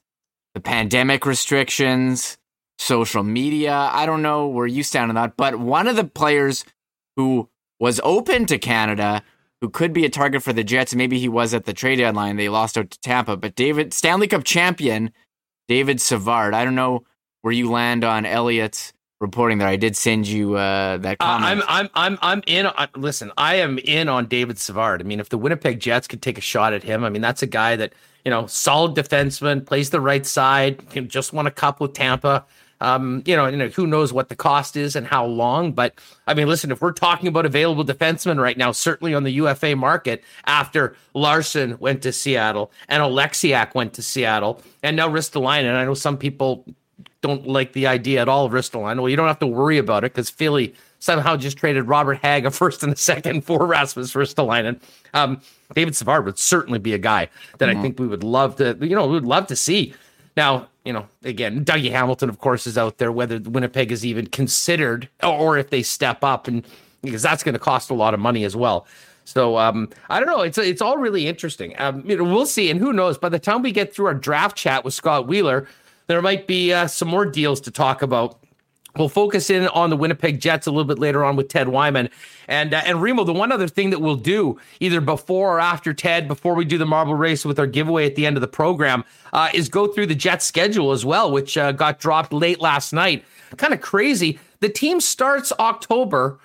the 0.54 0.60
pandemic 0.62 1.26
restrictions, 1.26 2.38
social 2.78 3.24
media. 3.24 3.74
I 3.74 4.06
don't 4.06 4.22
know 4.22 4.48
where 4.48 4.68
you 4.68 4.84
stand 4.84 5.12
on 5.12 5.16
that, 5.16 5.38
but 5.38 5.60
one 5.60 5.88
of 5.88 5.96
the 5.96 6.04
players 6.04 6.66
who 7.16 7.50
was 7.80 8.00
open 8.04 8.46
to 8.48 8.58
Canada, 8.58 9.24
who 9.62 9.70
could 9.70 9.94
be 9.94 10.06
a 10.06 10.10
target 10.10 10.44
for 10.44 10.54
the 10.54 10.64
Jets, 10.64 10.96
maybe 10.96 11.20
he 11.20 11.30
was 11.30 11.54
at 11.54 11.66
the 11.66 11.74
trade 11.74 11.98
deadline. 11.98 12.38
They 12.38 12.50
lost 12.50 12.78
out 12.78 12.90
to 12.92 13.00
Tampa, 13.02 13.38
but 13.38 13.56
David 13.56 13.94
Stanley 13.94 14.28
Cup 14.28 14.44
champion 14.44 15.12
David 15.68 16.02
Savard. 16.02 16.54
I 16.54 16.66
don't 16.66 16.76
know 16.76 17.04
where 17.42 17.54
you 17.54 17.70
land 17.72 18.04
on 18.04 18.26
Elliott's 18.26 18.92
reporting 19.22 19.58
there. 19.60 19.68
I 19.68 19.76
did 19.76 19.96
send 19.96 20.28
you 20.28 20.56
uh, 20.56 20.98
that 20.98 21.18
Uh, 21.20 21.26
comment. 21.40 21.64
I'm 21.68 21.84
I'm 21.84 21.90
I'm 21.94 22.20
I'm 22.22 22.44
in. 22.48 22.66
On, 22.66 22.88
listen, 22.96 23.32
I 23.38 23.56
am 23.56 23.78
in 23.80 24.10
on 24.10 24.26
David 24.28 24.58
Savard. 24.58 25.02
I 25.02 25.04
mean, 25.06 25.20
if 25.20 25.30
the 25.30 25.38
Winnipeg 25.38 25.80
Jets 25.80 26.08
could 26.08 26.22
take 26.22 26.38
a 26.38 26.42
shot 26.42 26.74
at 26.74 26.84
him, 26.84 27.04
I 27.04 27.10
mean, 27.10 27.22
that's 27.22 27.44
a 27.44 27.48
guy 27.48 27.76
that 27.76 27.94
you 28.26 28.32
know, 28.32 28.46
solid 28.48 28.96
defenseman, 28.96 29.66
plays 29.66 29.90
the 29.90 30.02
right 30.02 30.26
side, 30.26 30.84
just 31.08 31.34
won 31.34 31.48
a 31.48 31.52
cup 31.52 31.80
with 31.80 31.94
Tampa. 31.94 32.46
Um, 32.82 33.24
you 33.26 33.36
know, 33.36 33.48
you 33.48 33.58
know, 33.58 33.68
who 33.68 33.88
knows 33.88 34.14
what 34.14 34.30
the 34.30 34.36
cost 34.36 34.78
is 34.78 34.96
and 34.96 35.06
how 35.06 35.26
long. 35.26 35.74
But 35.74 35.96
I 36.28 36.34
mean, 36.34 36.48
listen, 36.48 36.72
if 36.72 36.82
we're 36.82 36.94
talking 36.94 37.28
about 37.28 37.46
available 37.46 37.84
defensemen 37.84 38.42
right 38.42 38.58
now, 38.58 38.72
certainly 38.72 39.14
on 39.14 39.24
the 39.24 39.32
UFA 39.32 39.76
market, 39.76 40.24
after 40.46 40.96
Larsson 41.14 41.78
went 41.80 42.02
to 42.04 42.14
Seattle 42.14 42.72
and 42.88 43.04
Oleksiak 43.04 43.76
went 43.76 43.94
to 43.96 44.02
Seattle, 44.02 44.62
and 44.82 44.96
now 44.96 45.10
Ristolainen, 45.10 45.76
I 45.76 45.84
know 45.84 45.94
some 45.94 46.18
people 46.18 46.66
don't 47.22 47.46
like 47.48 47.74
the 47.74 47.88
idea 47.88 48.22
at 48.22 48.30
all 48.30 48.46
of 48.46 48.54
Ristolainen. 48.54 48.98
Well, 48.98 49.10
you 49.10 49.18
don't 49.18 49.28
have 49.28 49.40
to 49.40 49.48
worry 49.48 49.78
about 49.78 50.06
it 50.06 50.14
because 50.14 50.30
Philly 50.30 50.74
somehow 51.00 51.36
just 51.36 51.58
traded 51.58 51.88
Robert 51.88 52.20
Hagg 52.22 52.46
a 52.46 52.52
first 52.52 52.84
and 52.84 52.94
a 52.94 52.96
second 52.96 53.44
for 53.44 53.66
Rasmus 53.66 54.14
Ristolainen. 54.14 54.80
Um, 55.14 55.42
David 55.74 55.96
Savard 55.96 56.26
would 56.26 56.40
certainly 56.40 56.80
be 56.80 56.94
a 56.94 56.98
guy 56.98 57.30
that 57.60 57.70
I 57.70 57.80
think 57.82 58.00
we 58.00 58.08
would 58.08 58.24
love 58.24 58.56
to, 58.58 58.78
you 58.82 58.96
know, 58.96 59.06
we 59.06 59.14
would 59.14 59.26
love 59.26 59.48
to 59.48 59.56
see. 59.56 59.94
Now, 60.36 60.68
you 60.86 60.94
know, 60.94 61.08
again, 61.24 61.64
Dougie 61.64 61.92
Hamilton, 61.92 62.30
of 62.30 62.40
course, 62.40 62.66
is 62.66 62.78
out 62.78 62.98
there, 62.98 63.12
whether 63.12 63.40
Winnipeg 63.40 63.92
is 63.92 64.06
even 64.06 64.28
considered 64.28 65.10
or 65.22 65.58
if 65.58 65.70
they 65.70 65.84
step 65.84 66.24
up 66.24 66.48
and 66.48 66.66
because 67.02 67.22
that's 67.22 67.44
going 67.44 67.54
to 67.54 67.60
cost 67.60 67.90
a 67.90 67.94
lot 67.94 68.14
of 68.14 68.20
money 68.20 68.44
as 68.44 68.56
well. 68.56 68.88
So 69.26 69.58
um, 69.58 69.90
I 70.10 70.20
don't 70.20 70.28
know. 70.28 70.42
It's 70.42 70.58
it's 70.58 70.82
all 70.82 70.98
really 70.98 71.28
interesting. 71.28 71.76
Um, 71.78 72.04
you 72.10 72.18
know, 72.18 72.24
we'll 72.24 72.48
see, 72.48 72.72
and 72.72 72.80
who 72.80 72.92
knows? 72.92 73.18
By 73.18 73.30
the 73.30 73.38
time 73.38 73.62
we 73.62 73.72
get 73.72 73.94
through 73.94 74.08
our 74.08 74.16
draft 74.16 74.58
chat 74.58 74.84
with 74.84 74.96
Scott 74.96 75.28
Wheeler, 75.28 75.68
there 76.08 76.22
might 76.22 76.48
be 76.48 76.74
uh, 76.74 76.88
some 76.88 77.08
more 77.08 77.26
deals 77.26 77.62
to 77.62 77.72
talk 77.72 78.02
about. 78.02 78.40
We'll 78.98 79.10
focus 79.10 79.50
in 79.50 79.68
on 79.68 79.90
the 79.90 79.98
Winnipeg 79.98 80.42
Jets 80.42 80.68
a 80.68 80.72
little 80.72 80.86
bit 80.86 81.00
later 81.00 81.24
on 81.24 81.36
with 81.36 81.48
Ted 81.48 81.68
Wyman 81.68 82.10
and 82.48 82.74
uh, 82.74 82.82
and 82.86 83.02
Remo. 83.02 83.24
The 83.24 83.34
one 83.34 83.52
other 83.52 83.68
thing 83.68 83.92
that 83.92 84.00
we'll 84.00 84.16
do 84.16 84.60
either 84.80 85.00
before 85.00 85.58
or 85.58 85.60
after 85.60 85.94
Ted, 85.94 86.28
before 86.28 86.56
we 86.56 86.66
do 86.66 86.78
the 86.78 86.86
marble 86.86 87.14
race 87.14 87.46
with 87.46 87.60
our 87.60 87.68
giveaway 87.68 88.06
at 88.06 88.16
the 88.16 88.26
end 88.26 88.36
of 88.36 88.42
the 88.42 88.48
program, 88.48 89.04
uh, 89.32 89.50
is 89.54 89.70
go 89.70 89.88
through 89.88 90.08
the 90.08 90.16
Jets 90.16 90.46
schedule 90.46 90.92
as 90.92 91.06
well, 91.06 91.32
which 91.32 91.58
uh, 91.58 91.72
got 91.72 92.00
dropped 92.00 92.34
late 92.34 92.60
last 92.60 92.92
night. 92.92 93.24
Kind 93.58 93.74
of 93.74 93.82
crazy. 93.82 94.40
The 94.60 94.70
team 94.70 95.00
starts 95.00 95.54
October 95.60 96.40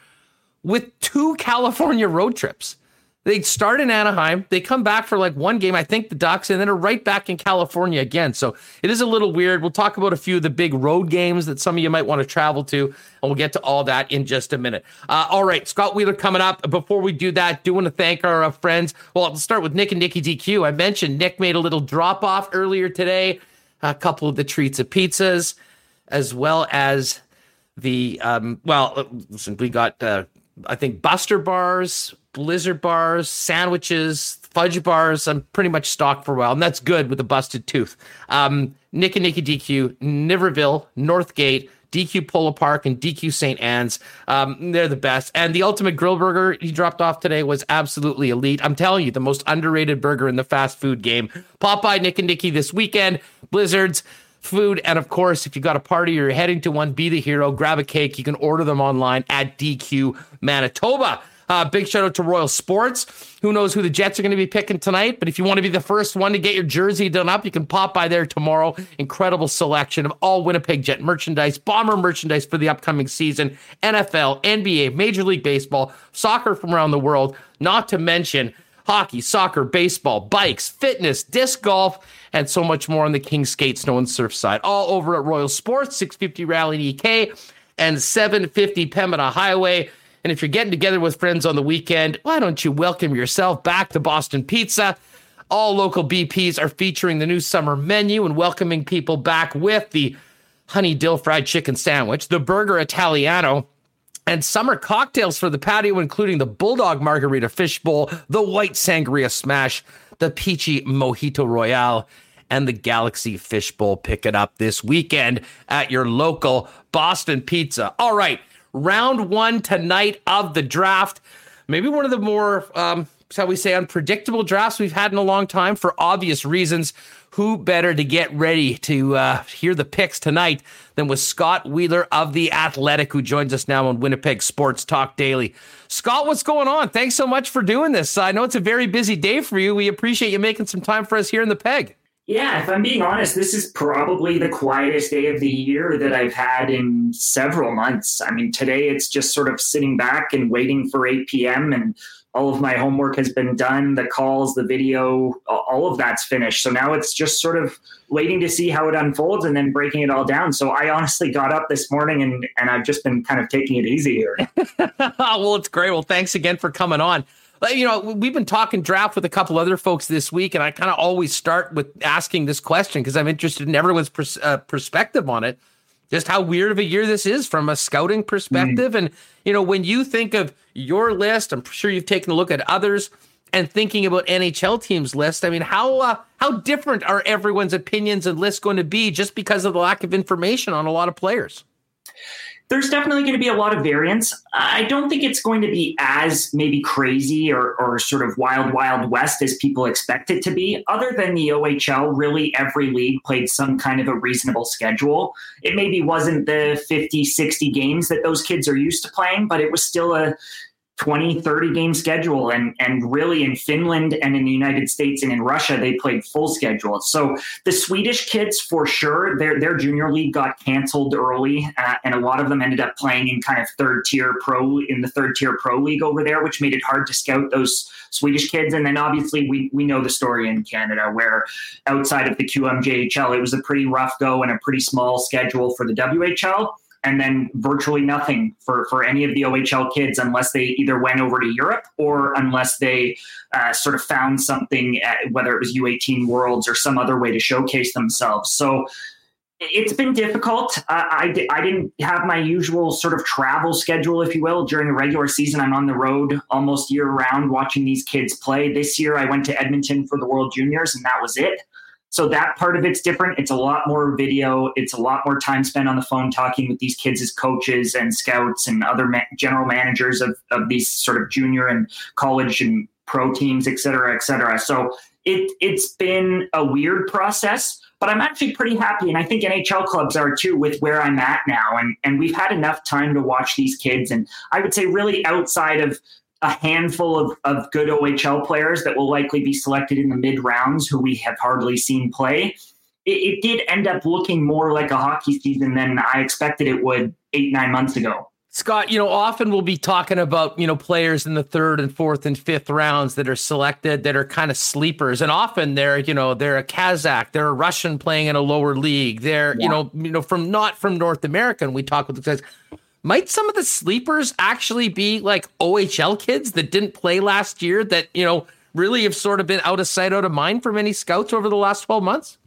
with 0.63 0.99
two 1.01 1.35
California 1.37 2.09
road 2.09 2.37
trips. 2.37 2.77
They 3.25 3.41
start 3.41 3.81
in 3.81 3.91
Anaheim. 3.91 4.45
They 4.51 4.61
come 4.61 4.83
back 4.83 5.07
for 5.07 5.17
like 5.17 5.35
one 5.35 5.59
game, 5.59 5.75
I 5.75 5.83
think 5.83 6.11
the 6.11 6.15
Ducks, 6.15 6.51
and 6.51 6.61
then 6.61 6.69
are 6.69 6.77
right 6.77 7.03
back 7.03 7.31
in 7.31 7.39
California 7.39 8.03
again. 8.03 8.35
So 8.35 8.55
it 8.83 8.91
is 8.91 9.01
a 9.01 9.07
little 9.07 9.33
weird. 9.33 9.63
We'll 9.63 9.71
talk 9.71 9.97
about 9.97 10.13
a 10.13 10.17
few 10.17 10.37
of 10.37 10.43
the 10.43 10.51
big 10.51 10.75
road 10.75 11.09
games 11.09 11.47
that 11.47 11.59
some 11.59 11.77
of 11.77 11.83
you 11.83 11.89
might 11.89 12.05
want 12.05 12.21
to 12.21 12.27
travel 12.27 12.63
to, 12.65 12.85
and 12.85 12.95
we'll 13.23 13.35
get 13.35 13.55
to 13.55 13.61
all 13.61 13.83
that 13.85 14.13
in 14.13 14.27
just 14.27 14.53
a 14.53 14.59
minute. 14.59 14.85
Uh, 15.09 15.27
all 15.31 15.45
right, 15.45 15.67
Scott 15.67 15.95
Wheeler 15.95 16.13
coming 16.13 16.43
up. 16.43 16.69
Before 16.71 17.01
we 17.01 17.13
do 17.13 17.33
that, 17.33 17.65
do 17.65 17.73
want 17.73 17.87
to 17.87 17.91
thank 17.91 18.25
our 18.25 18.45
uh, 18.45 18.51
friends. 18.51 18.93
Well, 19.15 19.25
I'll 19.25 19.37
start 19.37 19.63
with 19.63 19.75
Nick 19.75 19.91
and 19.91 20.01
Nikki 20.01 20.21
DQ. 20.21 20.67
I 20.67 20.71
mentioned 20.71 21.19
Nick 21.19 21.41
made 21.41 21.57
a 21.57 21.61
little 21.61 21.81
drop 21.81 22.25
off 22.25 22.51
earlier 22.53 22.91
today, 22.91 23.41
a 23.83 23.95
couple 23.95 24.29
of 24.29 24.37
the 24.37 24.45
treats 24.45 24.79
of 24.79 24.91
pizzas, 24.91 25.55
as 26.09 26.35
well 26.35 26.67
as 26.71 27.23
the, 27.79 28.21
um, 28.23 28.61
well, 28.67 28.93
uh, 28.97 29.05
listen, 29.31 29.57
we 29.57 29.71
got, 29.71 30.01
uh, 30.03 30.25
I 30.67 30.75
think, 30.75 31.01
Buster 31.01 31.39
Bars 31.39 32.15
blizzard 32.35 32.83
bars, 32.83 33.31
sandwiches, 33.31 34.39
fudge 34.51 34.83
bars. 34.83 35.27
I'm 35.27 35.43
pretty 35.55 35.71
much 35.71 35.89
stocked 35.89 36.27
for 36.27 36.35
a 36.35 36.39
while, 36.39 36.53
and 36.53 36.63
that's 36.63 36.81
good 36.81 37.09
with 37.09 37.19
a 37.21 37.25
busted 37.25 37.67
tooth. 37.67 37.97
Um, 38.29 38.75
Nick 38.93 39.17
and 39.17 39.23
Nikki 39.23 39.43
DQ, 39.43 39.97
Niverville, 39.97 40.87
Northgate, 40.99 41.71
DQ 41.91 42.29
Polo 42.29 42.53
Park, 42.53 42.87
and 42.87 43.01
DQ 43.01 43.33
St. 43.33 43.59
Anne's. 43.61 43.99
Um, 44.29 44.73
they're 44.73 44.89
the 44.89 44.97
best. 44.97 45.31
And 45.35 45.55
the 45.55 45.63
ultimate 45.63 45.93
grill 45.93 46.17
burger 46.17 46.59
he 46.61 46.73
dropped 46.73 47.01
off 47.01 47.21
today 47.21 47.43
was 47.43 47.65
absolutely 47.69 48.31
elite. 48.31 48.61
I'm 48.65 48.75
telling 48.75 49.05
you, 49.05 49.13
the 49.13 49.21
most 49.21 49.43
underrated 49.47 50.01
burger 50.01 50.29
in 50.29 50.37
the 50.37 50.45
fast 50.45 50.79
food 50.79 51.03
game. 51.03 51.29
Popeye, 51.61 52.03
Nick 52.03 52.19
and 52.19 52.27
Nikki 52.27 52.51
this 52.51 52.73
weekend. 52.73 53.21
Blizzards 53.51 54.03
food. 54.41 54.81
And 54.85 54.99
of 54.99 55.09
course, 55.09 55.47
if 55.47 55.57
you 55.57 55.63
got 55.63 55.77
a 55.77 55.81
party 55.81 56.19
or 56.19 56.25
you're 56.25 56.33
heading 56.33 56.61
to 56.63 56.71
one, 56.71 56.93
be 56.93 57.09
the 57.09 57.21
hero, 57.21 57.51
grab 57.51 57.79
a 57.79 57.85
cake. 57.85 58.19
You 58.19 58.25
can 58.25 58.35
order 58.37 58.65
them 58.65 58.81
online 58.81 59.25
at 59.31 59.57
DQ 59.57 60.17
Manitoba. 60.41 61.23
Uh, 61.49 61.65
big 61.65 61.87
shout 61.87 62.05
out 62.05 62.15
to 62.15 62.23
Royal 62.23 62.49
Sports. 62.49 63.37
Who 63.43 63.53
knows 63.53 63.75
who 63.75 63.83
the 63.83 63.91
Jets 63.91 64.19
are 64.19 64.23
going 64.23 64.31
to 64.31 64.37
be 64.37 64.47
picking 64.47 64.79
tonight? 64.79 65.19
But 65.19 65.29
if 65.29 65.39
you 65.39 65.45
want 65.45 65.59
to 65.59 65.63
be 65.63 65.69
the 65.69 65.81
first 65.81 66.17
one 66.17 66.33
to 66.33 66.39
get 66.39 66.55
your 66.55 66.65
jersey 66.65 67.09
done 67.09 67.29
up, 67.29 67.45
you 67.45 67.51
can 67.51 67.67
pop 67.67 67.93
by 67.93 68.09
there 68.09 68.27
tomorrow. 68.27 68.75
Incredible 68.99 69.49
selection 69.49 70.07
of 70.07 70.13
all 70.21 70.45
Winnipeg 70.45 70.83
Jet 70.83 71.03
merchandise, 71.03 71.59
bomber 71.59 71.97
merchandise 71.97 72.47
for 72.47 72.59
the 72.59 72.69
upcoming 72.69 73.09
season, 73.09 73.57
NFL, 73.83 74.43
NBA, 74.43 74.95
Major 74.95 75.25
League 75.25 75.43
Baseball, 75.43 75.93
soccer 76.13 76.55
from 76.55 76.75
around 76.75 76.91
the 76.91 76.99
world, 76.99 77.37
not 77.61 77.89
to 77.89 77.99
mention 77.99 78.55
hockey, 78.87 79.21
soccer, 79.21 79.65
baseball, 79.65 80.21
bikes, 80.21 80.69
fitness, 80.69 81.23
disc 81.23 81.63
golf, 81.63 82.07
and 82.33 82.49
so 82.49 82.63
much 82.63 82.89
more 82.89 83.05
on 83.05 83.13
the 83.13 83.21
King 83.21 83.45
Skate 83.45 83.79
Snow 83.79 83.99
and 83.99 84.09
Surf 84.09 84.35
side. 84.35 84.61
All 84.65 84.91
over 84.91 85.17
at 85.17 85.25
Royal 85.25 85.49
Sports, 85.49 85.97
650 85.97 86.45
Rally 86.45 86.83
EK 86.83 87.33
and 87.79 88.01
750 88.01 88.87
Pembina 88.91 89.31
Highway. 89.31 89.91
And 90.25 90.33
if 90.33 90.41
you're 90.41 90.49
getting 90.49 90.71
together 90.71 90.99
with 90.99 91.21
friends 91.21 91.45
on 91.45 91.55
the 91.55 91.63
weekend, 91.63 92.19
why 92.23 92.41
don't 92.41 92.65
you 92.65 92.73
welcome 92.73 93.15
yourself 93.15 93.63
back 93.63 93.91
to 93.91 94.01
Boston 94.01 94.43
Pizza? 94.43 94.97
All 95.51 95.75
local 95.75 96.09
BPs 96.09 96.61
are 96.61 96.71
featuring 96.71 97.19
the 97.19 97.27
new 97.27 97.41
summer 97.41 97.77
menu 97.77 98.25
and 98.25 98.35
welcoming 98.35 98.87
people 98.87 99.19
back 99.19 99.55
with 99.55 99.91
the 99.91 100.17
honey 100.69 100.95
dill 100.95 101.19
fried 101.19 101.45
chicken 101.45 101.77
sandwich, 101.77 102.29
the 102.29 102.41
burger 102.41 102.79
Italiano, 102.79 103.69
and 104.27 104.43
summer 104.43 104.77
cocktails 104.77 105.39
for 105.39 105.51
the 105.51 105.59
patio, 105.59 105.99
including 105.99 106.39
the 106.39 106.47
Bulldog 106.47 107.03
Margarita 107.03 107.51
Fish 107.51 107.83
Bowl, 107.83 108.11
the 108.31 108.41
White 108.41 108.73
Sangria 108.73 109.31
Smash, 109.31 109.85
the 110.21 110.31
Peachy 110.31 110.81
Mojito 110.81 111.47
Royale, 111.47 112.09
and 112.49 112.67
the 112.67 112.73
Galaxy 112.73 113.37
Fishbowl. 113.37 113.99
Pick 113.99 114.25
it 114.25 114.35
up 114.35 114.57
this 114.57 114.83
weekend 114.83 115.43
at 115.69 115.91
your 115.91 116.09
local 116.09 116.71
Boston 116.93 117.43
Pizza. 117.43 117.95
All 117.99 118.17
right 118.17 118.41
round 118.75 119.31
one 119.31 119.63
tonight 119.63 120.21
of 120.27 120.53
the 120.53 120.63
draft. 120.63 121.23
Maybe 121.67 121.89
one 121.89 122.05
of 122.05 122.11
the 122.11 122.19
more, 122.19 122.67
um, 122.79 123.07
shall 123.31 123.47
we 123.47 123.57
say, 123.57 123.73
unpredictable 123.73 124.43
drafts 124.43 124.79
we've 124.79 124.93
had 124.93 125.13
in 125.13 125.17
a 125.17 125.23
long 125.23 125.47
time 125.47 125.77
for 125.77 125.95
obvious 125.97 126.45
reasons. 126.45 126.93
Who 127.31 127.59
better 127.59 127.93
to 127.93 128.05
get 128.05 128.33
ready 128.33 128.79
to 128.79 129.17
uh, 129.17 129.43
hear 129.43 129.75
the 129.75 129.85
picks 129.85 130.21
tonight 130.21 130.63
than 130.95 131.09
with 131.09 131.19
Scott 131.19 131.69
Wheeler 131.69 132.07
of 132.13 132.33
The 132.33 132.53
Athletic, 132.53 133.13
who 133.13 133.23
joins 133.23 133.53
us 133.53 133.67
now 133.67 133.89
on 133.89 133.99
Winnipeg 133.99 134.41
Sports 134.41 134.85
Talk 134.85 135.17
Daily. 135.17 135.53
Scott, 135.89 136.29
what's 136.29 136.45
going 136.45 136.69
on? 136.69 136.91
Thanks 136.91 137.17
so 137.17 137.27
much 137.27 137.51
for 137.51 137.61
doing 137.61 137.91
this. 137.91 138.17
I 138.17 138.31
know 138.31 138.45
it's 138.45 138.55
a 138.55 138.61
very 138.61 138.87
busy 138.87 139.17
day 139.17 139.41
for 139.41 139.59
you. 139.59 139.75
We 139.75 139.89
appreciate 139.89 140.31
you 140.31 140.39
making 140.39 140.67
some 140.67 140.81
time 140.81 141.05
for 141.05 141.19
us 141.19 141.29
here 141.29 141.43
in 141.43 141.49
the 141.49 141.57
Peg. 141.57 141.97
Yeah, 142.27 142.63
if 142.63 142.71
I'm 142.71 142.83
being 142.83 143.03
honest, 143.03 143.35
this 143.35 143.53
is 143.53 143.67
probably 143.73 144.39
the 144.39 144.49
quietest 144.49 145.11
day 145.11 145.27
of 145.27 145.41
the 145.41 145.49
year 145.49 145.99
that 145.99 146.15
I've 146.15 146.33
had 146.33 146.71
in 146.71 147.13
several 147.13 147.75
months. 147.75 148.23
I 148.23 148.31
mean, 148.31 148.51
today 148.51 148.89
it's 148.89 149.09
just 149.09 149.35
sort 149.35 149.49
of 149.49 149.61
sitting 149.61 149.99
back 149.99 150.33
and 150.33 150.51
waiting 150.51 150.89
for 150.89 151.07
8 151.07 151.29
p.m. 151.29 151.75
and 151.75 151.95
all 152.33 152.53
of 152.53 152.63
my 152.63 152.75
homework 152.75 153.17
has 153.17 153.31
been 153.31 153.55
done, 153.57 153.95
the 153.95 154.07
calls, 154.07 154.55
the 154.55 154.65
video, 154.65 155.35
all 155.47 155.87
of 155.87 155.99
that's 155.99 156.25
finished. 156.25 156.63
So 156.63 156.71
now 156.71 156.95
it's 156.95 157.13
just 157.13 157.43
sort 157.43 157.63
of 157.63 157.79
waiting 158.09 158.41
to 158.41 158.49
see 158.49 158.71
how 158.71 158.89
it 158.89 158.95
unfolds 158.95 159.45
and 159.45 159.55
then 159.55 159.71
breaking 159.71 160.01
it 160.01 160.11
all 160.11 160.25
down. 160.25 160.53
So 160.55 160.71
I 160.71 160.89
honestly 160.89 161.31
got 161.31 161.53
up 161.53 161.69
this 161.69 161.91
morning 161.91 162.23
and 162.23 162.49
and 162.57 162.71
I've 162.71 162.85
just 162.85 163.05
been 163.05 163.23
kind 163.23 163.39
of 163.39 163.51
taking 163.51 163.77
it 163.77 163.87
easy 163.87 164.17
here. 164.17 164.37
well, 165.19 165.57
it's 165.57 165.69
great. 165.69 165.91
Well, 165.91 166.03
thanks 166.03 166.35
again 166.35 166.57
for 166.57 166.71
coming 166.71 167.01
on 167.01 167.25
you 167.71 167.87
know, 167.87 168.01
we've 168.01 168.33
been 168.33 168.45
talking 168.45 168.83
draft 168.83 169.15
with 169.15 169.25
a 169.25 169.29
couple 169.29 169.59
other 169.59 169.77
folks 169.77 170.07
this 170.07 170.33
week, 170.33 170.55
and 170.55 170.63
I 170.63 170.71
kind 170.71 170.91
of 170.91 170.99
always 170.99 171.35
start 171.35 171.73
with 171.73 171.87
asking 172.03 172.47
this 172.47 172.61
question 172.61 173.03
because 173.03 173.17
I'm 173.17 173.29
interested 173.29 173.69
in 173.69 173.75
everyone's 173.75 174.09
pers- 174.09 174.39
uh, 174.39 174.59
perspective 174.59 175.29
on 175.31 175.45
it. 175.45 175.59
Just 176.11 176.29
how 176.29 176.41
weird 176.43 176.71
of 176.71 176.79
a 176.79 176.85
year 176.85 177.07
this 177.07 177.27
is 177.27 177.47
from 177.47 177.69
a 177.69 177.77
scouting 177.77 178.23
perspective. 178.23 178.93
Mm. 178.93 178.99
And, 178.99 179.11
you 179.45 179.53
know, 179.53 179.63
when 179.63 179.85
you 179.85 180.05
think 180.05 180.35
of 180.35 180.55
your 180.75 181.15
list, 181.15 181.53
I'm 181.53 181.65
sure 181.65 181.91
you've 181.91 182.07
taken 182.07 182.31
a 182.31 182.35
look 182.35 182.51
at 182.51 182.69
others 182.69 183.11
and 183.53 183.71
thinking 183.71 184.05
about 184.05 184.27
NHL 184.27 184.83
teams 184.83 185.15
list. 185.15 185.45
I 185.45 185.51
mean, 185.51 185.63
how 185.63 186.01
uh, 186.01 186.17
how 186.39 186.59
different 186.59 187.05
are 187.05 187.23
everyone's 187.25 187.73
opinions 187.73 188.27
and 188.27 188.39
lists 188.39 188.61
going 188.61 188.77
to 188.77 188.85
be 188.85 189.11
just 189.11 189.35
because 189.35 189.65
of 189.65 189.73
the 189.73 189.79
lack 189.79 190.05
of 190.05 190.13
information 190.13 190.75
on 190.75 190.87
a 190.87 190.93
lot 190.93 191.09
of 191.09 191.17
players? 191.17 191.65
There's 192.69 192.89
definitely 192.89 193.23
going 193.23 193.35
to 193.35 193.39
be 193.39 193.49
a 193.49 193.55
lot 193.55 193.77
of 193.77 193.85
variance. 193.85 194.35
I 194.55 194.85
don't 194.85 195.09
think 195.09 195.23
it's 195.23 195.41
going 195.41 195.61
to 195.61 195.67
be 195.67 195.95
as 195.99 196.53
maybe 196.55 196.81
crazy 196.81 197.53
or, 197.53 197.75
or 197.75 197.99
sort 197.99 198.23
of 198.23 198.37
wild, 198.39 198.73
wild 198.73 199.11
west 199.11 199.43
as 199.43 199.57
people 199.57 199.85
expect 199.85 200.31
it 200.31 200.43
to 200.45 200.51
be. 200.51 200.83
Other 200.89 201.13
than 201.15 201.35
the 201.35 201.49
OHL, 201.49 202.17
really 202.17 202.55
every 202.57 202.91
league 202.91 203.23
played 203.25 203.51
some 203.51 203.79
kind 203.79 204.01
of 204.01 204.09
a 204.09 204.15
reasonable 204.15 204.65
schedule. 204.65 205.35
It 205.63 205.75
maybe 205.75 206.01
wasn't 206.01 206.47
the 206.47 206.83
50, 206.89 207.25
60 207.25 207.71
games 207.71 208.09
that 208.09 208.23
those 208.23 208.43
kids 208.43 208.67
are 208.67 208.77
used 208.77 209.05
to 209.05 209.13
playing, 209.13 209.47
but 209.47 209.61
it 209.61 209.71
was 209.71 209.85
still 209.85 210.15
a 210.15 210.35
20 210.99 211.41
30 211.41 211.73
game 211.73 211.95
schedule. 211.95 212.51
And 212.51 212.75
and 212.79 213.13
really 213.13 213.43
in 213.45 213.57
Finland 213.57 214.15
and 214.15 214.37
in 214.37 214.45
the 214.45 214.51
United 214.51 214.89
States 214.89 215.23
and 215.23 215.33
in 215.33 215.43
Russia 215.43 215.77
they 215.77 215.95
played 215.95 216.25
full 216.25 216.49
schedule. 216.49 217.01
So 217.01 217.37
the 217.65 217.73
Swedish 217.73 218.29
kids 218.29 218.61
for 218.61 218.87
sure 218.87 219.37
their 219.39 219.59
their 219.59 219.77
junior 219.77 220.13
league 220.13 220.33
got 220.33 220.59
canceled 220.61 221.15
early 221.15 221.69
uh, 221.79 221.95
and 222.05 222.15
a 222.15 222.21
lot 222.21 222.41
of 222.41 222.49
them 222.49 222.63
ended 222.63 222.81
up 222.81 222.97
playing 222.97 223.29
in 223.29 223.41
kind 223.41 223.61
of 223.61 223.69
third 223.77 224.05
tier 224.05 224.35
pro 224.41 224.79
in 224.89 225.01
the 225.01 225.09
third 225.09 225.35
tier 225.35 225.59
pro 225.61 225.79
league 225.79 226.03
over 226.03 226.23
there 226.23 226.43
which 226.45 226.61
made 226.61 226.75
it 226.75 226.83
hard 226.85 227.07
to 227.07 227.15
scout 227.15 227.51
those 227.51 227.91
Swedish 228.11 228.49
kids. 228.49 228.73
And 228.75 228.87
then 228.87 228.97
obviously 228.97 229.49
we 229.49 229.71
we 229.73 229.85
know 229.85 230.01
the 230.01 230.11
story 230.11 230.49
in 230.49 230.63
Canada 230.63 231.11
where 231.13 231.45
outside 231.87 232.29
of 232.29 232.39
the 232.39 232.45
QMJHL 232.45 233.37
it 233.37 233.41
was 233.41 233.53
a 233.53 233.61
pretty 233.63 233.87
rough 233.87 234.17
go 234.21 234.43
and 234.43 234.53
a 234.53 234.59
pretty 234.63 234.81
small 234.81 235.19
schedule 235.19 235.75
for 235.75 235.87
the 235.87 235.95
WHL 235.95 236.75
and 237.05 237.21
then 237.21 237.51
virtually 237.55 238.01
nothing 238.01 238.57
for, 238.61 238.87
for 238.89 239.05
any 239.05 239.25
of 239.25 239.35
the 239.35 239.43
OHL 239.43 239.93
kids 239.93 240.19
unless 240.19 240.53
they 240.53 240.65
either 240.79 240.99
went 240.99 241.21
over 241.21 241.39
to 241.39 241.47
Europe 241.47 241.85
or 241.99 242.33
unless 242.35 242.79
they 242.79 243.17
uh, 243.53 243.73
sort 243.73 243.95
of 243.95 244.03
found 244.03 244.41
something, 244.43 245.01
at, 245.03 245.31
whether 245.31 245.55
it 245.55 245.59
was 245.61 245.77
U18 245.77 246.27
Worlds 246.27 246.67
or 246.67 246.75
some 246.75 246.99
other 246.99 247.19
way 247.19 247.31
to 247.31 247.39
showcase 247.39 247.93
themselves. 247.93 248.51
So 248.51 248.87
it's 249.61 249.93
been 249.93 250.13
difficult. 250.13 250.79
Uh, 250.89 251.05
I, 251.11 251.47
I 251.51 251.61
didn't 251.61 251.93
have 252.01 252.27
my 252.27 252.39
usual 252.39 252.91
sort 252.91 253.15
of 253.15 253.25
travel 253.25 253.73
schedule, 253.73 254.23
if 254.23 254.35
you 254.35 254.43
will, 254.43 254.65
during 254.65 254.89
the 254.89 254.95
regular 254.95 255.29
season. 255.29 255.61
I'm 255.61 255.73
on 255.73 255.87
the 255.87 255.95
road 255.95 256.41
almost 256.51 256.91
year 256.91 257.07
round 257.07 257.51
watching 257.51 257.85
these 257.85 258.03
kids 258.03 258.35
play. 258.35 258.73
This 258.73 258.99
year 258.99 259.17
I 259.17 259.27
went 259.27 259.45
to 259.47 259.61
Edmonton 259.61 260.07
for 260.07 260.19
the 260.19 260.27
World 260.27 260.53
Juniors, 260.55 260.95
and 260.95 261.05
that 261.05 261.21
was 261.23 261.37
it. 261.37 261.63
So 262.15 262.29
that 262.29 262.55
part 262.57 262.77
of 262.77 262.85
it's 262.85 263.01
different. 263.01 263.41
It's 263.41 263.51
a 263.51 263.57
lot 263.57 263.89
more 263.89 264.17
video. 264.17 264.73
It's 264.77 264.93
a 264.93 265.01
lot 265.01 265.23
more 265.27 265.41
time 265.41 265.65
spent 265.65 265.89
on 265.89 265.97
the 265.97 266.03
phone 266.03 266.31
talking 266.31 266.69
with 266.69 266.79
these 266.79 266.95
kids 266.95 267.21
as 267.21 267.33
coaches 267.33 267.97
and 267.97 268.15
scouts 268.15 268.69
and 268.69 268.85
other 268.85 269.09
ma- 269.09 269.25
general 269.37 269.67
managers 269.67 270.21
of, 270.21 270.39
of 270.53 270.69
these 270.69 270.89
sort 270.89 271.21
of 271.21 271.29
junior 271.29 271.67
and 271.67 271.91
college 272.15 272.61
and 272.61 272.87
pro 273.07 273.33
teams, 273.33 273.67
et 273.67 273.81
cetera, 273.81 274.15
et 274.15 274.23
cetera. 274.23 274.61
So 274.61 274.97
it, 275.25 275.51
it's 275.61 275.89
been 275.89 276.49
a 276.53 276.65
weird 276.65 277.09
process, 277.09 277.81
but 277.99 278.09
I'm 278.09 278.21
actually 278.21 278.53
pretty 278.53 278.77
happy. 278.77 279.09
And 279.09 279.19
I 279.19 279.25
think 279.25 279.43
NHL 279.43 279.87
clubs 279.87 280.15
are 280.15 280.37
too 280.37 280.57
with 280.57 280.79
where 280.79 281.03
I'm 281.03 281.19
at 281.19 281.41
now. 281.49 281.77
And, 281.77 281.97
and 282.05 282.21
we've 282.21 282.37
had 282.37 282.53
enough 282.53 282.85
time 282.85 283.15
to 283.15 283.23
watch 283.23 283.57
these 283.57 283.75
kids. 283.75 284.13
And 284.13 284.29
I 284.53 284.61
would 284.61 284.73
say 284.73 284.87
really 284.87 285.27
outside 285.27 285.81
of 285.81 285.99
a 286.45 286.51
handful 286.51 287.19
of, 287.19 287.37
of 287.45 287.71
good 287.71 287.89
OHL 287.89 288.47
players 288.47 288.85
that 288.85 288.97
will 288.97 289.09
likely 289.09 289.43
be 289.43 289.55
selected 289.55 289.97
in 289.97 290.11
the 290.11 290.17
mid 290.17 290.45
rounds 290.45 290.87
who 290.87 291.01
we 291.01 291.17
have 291.17 291.39
hardly 291.41 291.77
seen 291.79 292.13
play. 292.13 292.55
It, 293.07 293.11
it, 293.11 293.43
did 293.43 293.63
end 293.67 293.87
up 293.87 294.05
looking 294.05 294.45
more 294.45 294.73
like 294.73 294.91
a 294.91 294.97
hockey 294.97 295.39
season 295.39 295.75
than 295.75 295.99
I 295.99 296.21
expected 296.21 296.69
it 296.69 296.85
would 296.85 297.15
eight, 297.33 297.53
nine 297.53 297.71
months 297.71 297.97
ago. 297.97 298.31
Scott, 298.51 298.91
you 298.91 298.99
know, 298.99 299.09
often 299.09 299.51
we'll 299.51 299.63
be 299.63 299.77
talking 299.77 300.19
about, 300.19 300.59
you 300.59 300.67
know, 300.67 300.77
players 300.77 301.27
in 301.27 301.35
the 301.35 301.43
third 301.43 301.81
and 301.81 301.95
fourth 301.95 302.25
and 302.25 302.39
fifth 302.39 302.71
rounds 302.71 303.15
that 303.17 303.29
are 303.29 303.35
selected 303.35 304.05
that 304.05 304.15
are 304.15 304.25
kind 304.25 304.51
of 304.51 304.57
sleepers. 304.57 305.21
And 305.21 305.31
often 305.31 305.75
they're, 305.75 305.99
you 305.99 306.15
know, 306.15 306.35
they're 306.35 306.59
a 306.59 306.65
Kazakh, 306.65 307.33
they're 307.33 307.49
a 307.49 307.53
Russian 307.53 307.99
playing 307.99 308.29
in 308.29 308.37
a 308.37 308.41
lower 308.41 308.77
league. 308.77 309.23
They're, 309.23 309.57
yeah. 309.59 309.65
you 309.65 309.69
know, 309.69 309.91
you 309.95 310.11
know, 310.11 310.23
from 310.23 310.51
not 310.51 310.79
from 310.79 310.99
North 310.99 311.25
America. 311.25 311.65
And 311.65 311.75
we 311.75 311.83
talk 311.83 312.07
with 312.07 312.17
the 312.17 312.23
guys. 312.23 312.43
Might 313.07 313.29
some 313.29 313.51
of 313.51 313.55
the 313.55 313.65
sleepers 313.65 314.33
actually 314.39 314.89
be 314.89 315.21
like 315.21 315.47
OHL 315.59 316.19
kids 316.19 316.53
that 316.53 316.71
didn't 316.71 316.95
play 316.95 317.21
last 317.21 317.61
year 317.61 317.85
that, 317.85 318.09
you 318.15 318.25
know, 318.25 318.47
really 318.75 319.03
have 319.03 319.15
sort 319.15 319.41
of 319.41 319.47
been 319.47 319.61
out 319.63 319.79
of 319.79 319.87
sight, 319.87 320.15
out 320.15 320.25
of 320.25 320.33
mind 320.33 320.63
for 320.63 320.73
many 320.73 320.95
scouts 320.95 321.35
over 321.35 321.51
the 321.51 321.57
last 321.57 321.83
12 321.83 322.03
months? 322.03 322.39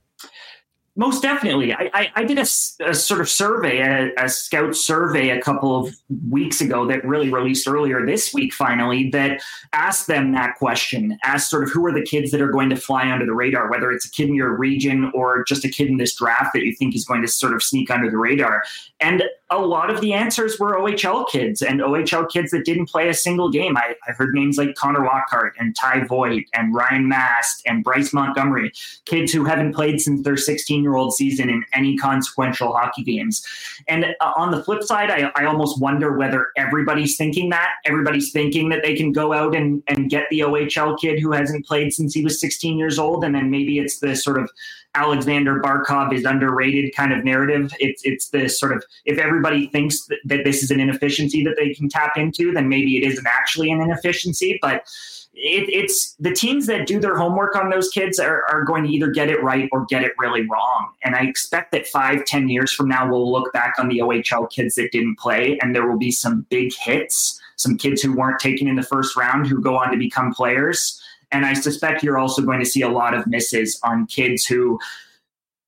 Most 0.98 1.22
definitely. 1.22 1.74
I, 1.74 1.92
I, 1.94 2.12
I 2.16 2.24
did 2.24 2.40
a, 2.40 2.42
a, 2.42 2.96
sort 2.96 3.22
of 3.22 3.30
survey, 3.30 3.78
a, 3.82 4.12
a, 4.18 4.28
scout 4.28 4.76
survey 4.76 5.30
a 5.30 5.40
couple 5.40 5.76
of 5.76 5.96
weeks 6.28 6.60
ago 6.60 6.88
that 6.88 7.06
really 7.06 7.30
released 7.30 7.68
earlier 7.68 8.04
this 8.04 8.34
week, 8.34 8.52
finally, 8.52 9.12
that 9.12 9.44
asked 9.74 10.08
them 10.08 10.32
that 10.32 10.56
question 10.56 11.20
asked 11.24 11.52
sort 11.52 11.64
of 11.64 11.70
who 11.70 11.86
are 11.86 11.94
the 11.94 12.02
kids 12.02 12.32
that 12.32 12.42
are 12.42 12.52
going 12.52 12.72
to 12.72 12.76
fly 12.76 13.12
under 13.12 13.28
the 13.28 13.34
radar, 13.34 13.70
whether 13.70 13.92
it's 13.92 14.08
a 14.08 14.10
kid 14.10 14.30
in 14.30 14.34
your 14.34 14.58
region 14.58 15.12
or 15.14 15.44
just 15.44 15.64
a 15.64 15.70
kid 15.70 15.88
in 15.88 15.98
this 15.98 16.16
draft 16.16 16.52
that 16.54 16.64
you 16.64 16.76
think 16.76 16.96
is 16.96 17.06
going 17.06 17.22
to 17.22 17.28
sort 17.28 17.54
of 17.54 17.62
sneak 17.62 17.92
under 17.92 18.10
the 18.10 18.18
radar. 18.18 18.64
And 19.00 19.22
a 19.50 19.60
lot 19.60 19.90
of 19.90 20.02
the 20.02 20.14
answers 20.14 20.60
were 20.60 20.78
OHL 20.78 21.28
kids 21.30 21.62
and 21.62 21.80
OHL 21.80 22.30
kids 22.30 22.52
that 22.52 22.66
didn't 22.66 22.88
play 22.88 23.08
a 23.08 23.14
single 23.14 23.50
game. 23.50 23.78
I, 23.78 23.96
I 24.08 24.12
heard 24.12 24.34
names 24.34 24.58
like 24.58 24.76
Connor 24.76 25.06
Lockhart 25.06 25.56
and 25.58 25.76
Ty 25.76 26.04
Voit 26.04 26.44
and 26.54 26.76
Ryan 26.76 27.08
Mast 27.08 27.62
and 27.66 27.84
Bryce 27.84 28.14
Montgomery, 28.14 28.74
kids 29.06 29.32
who 29.32 29.46
haven't 29.46 29.74
played 29.74 30.02
since 30.02 30.22
their 30.24 30.36
16 30.36 30.84
year 30.84 30.96
old 30.96 31.14
season 31.14 31.50
in 31.50 31.64
any 31.74 31.98
consequential 31.98 32.74
hockey 32.74 33.04
games. 33.04 33.46
And 33.88 34.06
uh, 34.20 34.34
on 34.36 34.52
the 34.52 34.64
flip 34.64 34.84
side, 34.84 35.10
I, 35.10 35.32
I 35.36 35.46
almost 35.46 35.80
wonder 35.80 36.18
whether 36.18 36.48
everybody's 36.58 37.16
thinking 37.16 37.50
that. 37.52 37.76
Everybody's 37.86 38.34
thinking 38.34 38.68
that 38.70 38.84
they 38.84 38.96
can 38.96 39.14
go 39.14 39.32
out 39.32 39.56
and, 39.56 39.82
and 39.88 40.10
get 40.10 40.26
the 40.30 40.40
OHL 40.42 41.00
kid 41.00 41.20
who 41.20 41.32
hasn't 41.32 41.66
played 41.66 41.94
since 41.94 42.14
he 42.14 42.24
was 42.24 42.40
16 42.42 42.78
years 42.78 43.00
old. 43.00 43.24
And 43.24 43.34
then 43.34 43.50
maybe 43.50 43.80
it's 43.80 44.00
the 44.00 44.16
sort 44.16 44.40
of 44.40 44.52
Aleksander 44.98 45.60
Barkov 45.62 46.12
is 46.12 46.26
underrated 46.26 46.96
kind 46.96 47.14
of 47.14 47.24
narrative. 47.24 47.72
It's 47.80 48.02
it's 48.04 48.30
this 48.30 48.60
sort 48.60 48.76
of 48.76 48.84
if 49.06 49.20
everybody 49.20 49.68
thinks 49.68 50.06
that, 50.06 50.18
that 50.26 50.44
this 50.44 50.64
is 50.64 50.72
an 50.72 50.80
inefficiency 50.80 51.44
that 51.44 51.56
they 51.56 51.74
can 51.74 51.88
tap 51.88 52.18
into, 52.18 52.52
then 52.52 52.68
maybe 52.68 52.98
it 52.98 53.06
isn't 53.06 53.28
actually 53.28 53.70
an 53.72 53.80
inefficiency. 53.80 54.58
But 54.62 54.88
it, 55.36 55.70
it's 55.70 56.16
the 56.16 56.34
teams 56.34 56.66
that 56.66 56.88
do 56.88 57.00
their 57.00 57.16
homework 57.16 57.56
on 57.56 57.70
those 57.70 57.90
kids 57.90 58.18
are, 58.20 58.44
are 58.52 58.64
going 58.64 58.84
to 58.86 58.90
either 58.90 59.12
get 59.12 59.30
it 59.30 59.42
right 59.44 59.70
or 59.72 59.86
get 59.86 60.04
it 60.04 60.14
really 60.18 60.48
wrong. 60.48 60.90
And 61.04 61.16
I 61.16 61.22
expect 61.22 61.72
that 61.74 61.86
five, 61.86 62.26
ten 62.26 62.50
years 62.50 62.74
from 62.74 62.90
now, 62.90 63.08
we'll 63.08 63.32
look 63.32 63.54
back 63.54 63.76
on 63.78 63.88
the 63.88 64.00
OHL 64.00 64.50
kids 64.50 64.76
that 64.76 64.92
didn't 64.92 65.20
play, 65.20 65.60
and 65.62 65.76
there 65.76 65.88
will 65.88 66.00
be 66.00 66.12
some 66.12 66.48
big 66.50 66.74
hits, 66.74 67.40
some 67.56 67.78
kids 67.78 68.02
who 68.02 68.16
weren't 68.16 68.40
taken 68.40 68.68
in 68.68 68.76
the 68.76 68.84
first 68.84 69.16
round 69.16 69.46
who 69.46 69.62
go 69.62 69.78
on 69.78 69.92
to 69.92 69.98
become 69.98 70.34
players 70.34 71.00
and 71.32 71.46
I 71.46 71.54
suspect 71.54 72.04
you're 72.04 72.18
also 72.18 72.42
going 72.42 72.60
to 72.60 72.66
see 72.66 72.82
a 72.82 72.90
lot 72.90 73.14
of 73.14 73.28
misses 73.28 73.80
on 73.84 74.08
kids 74.08 74.46
who 74.46 74.80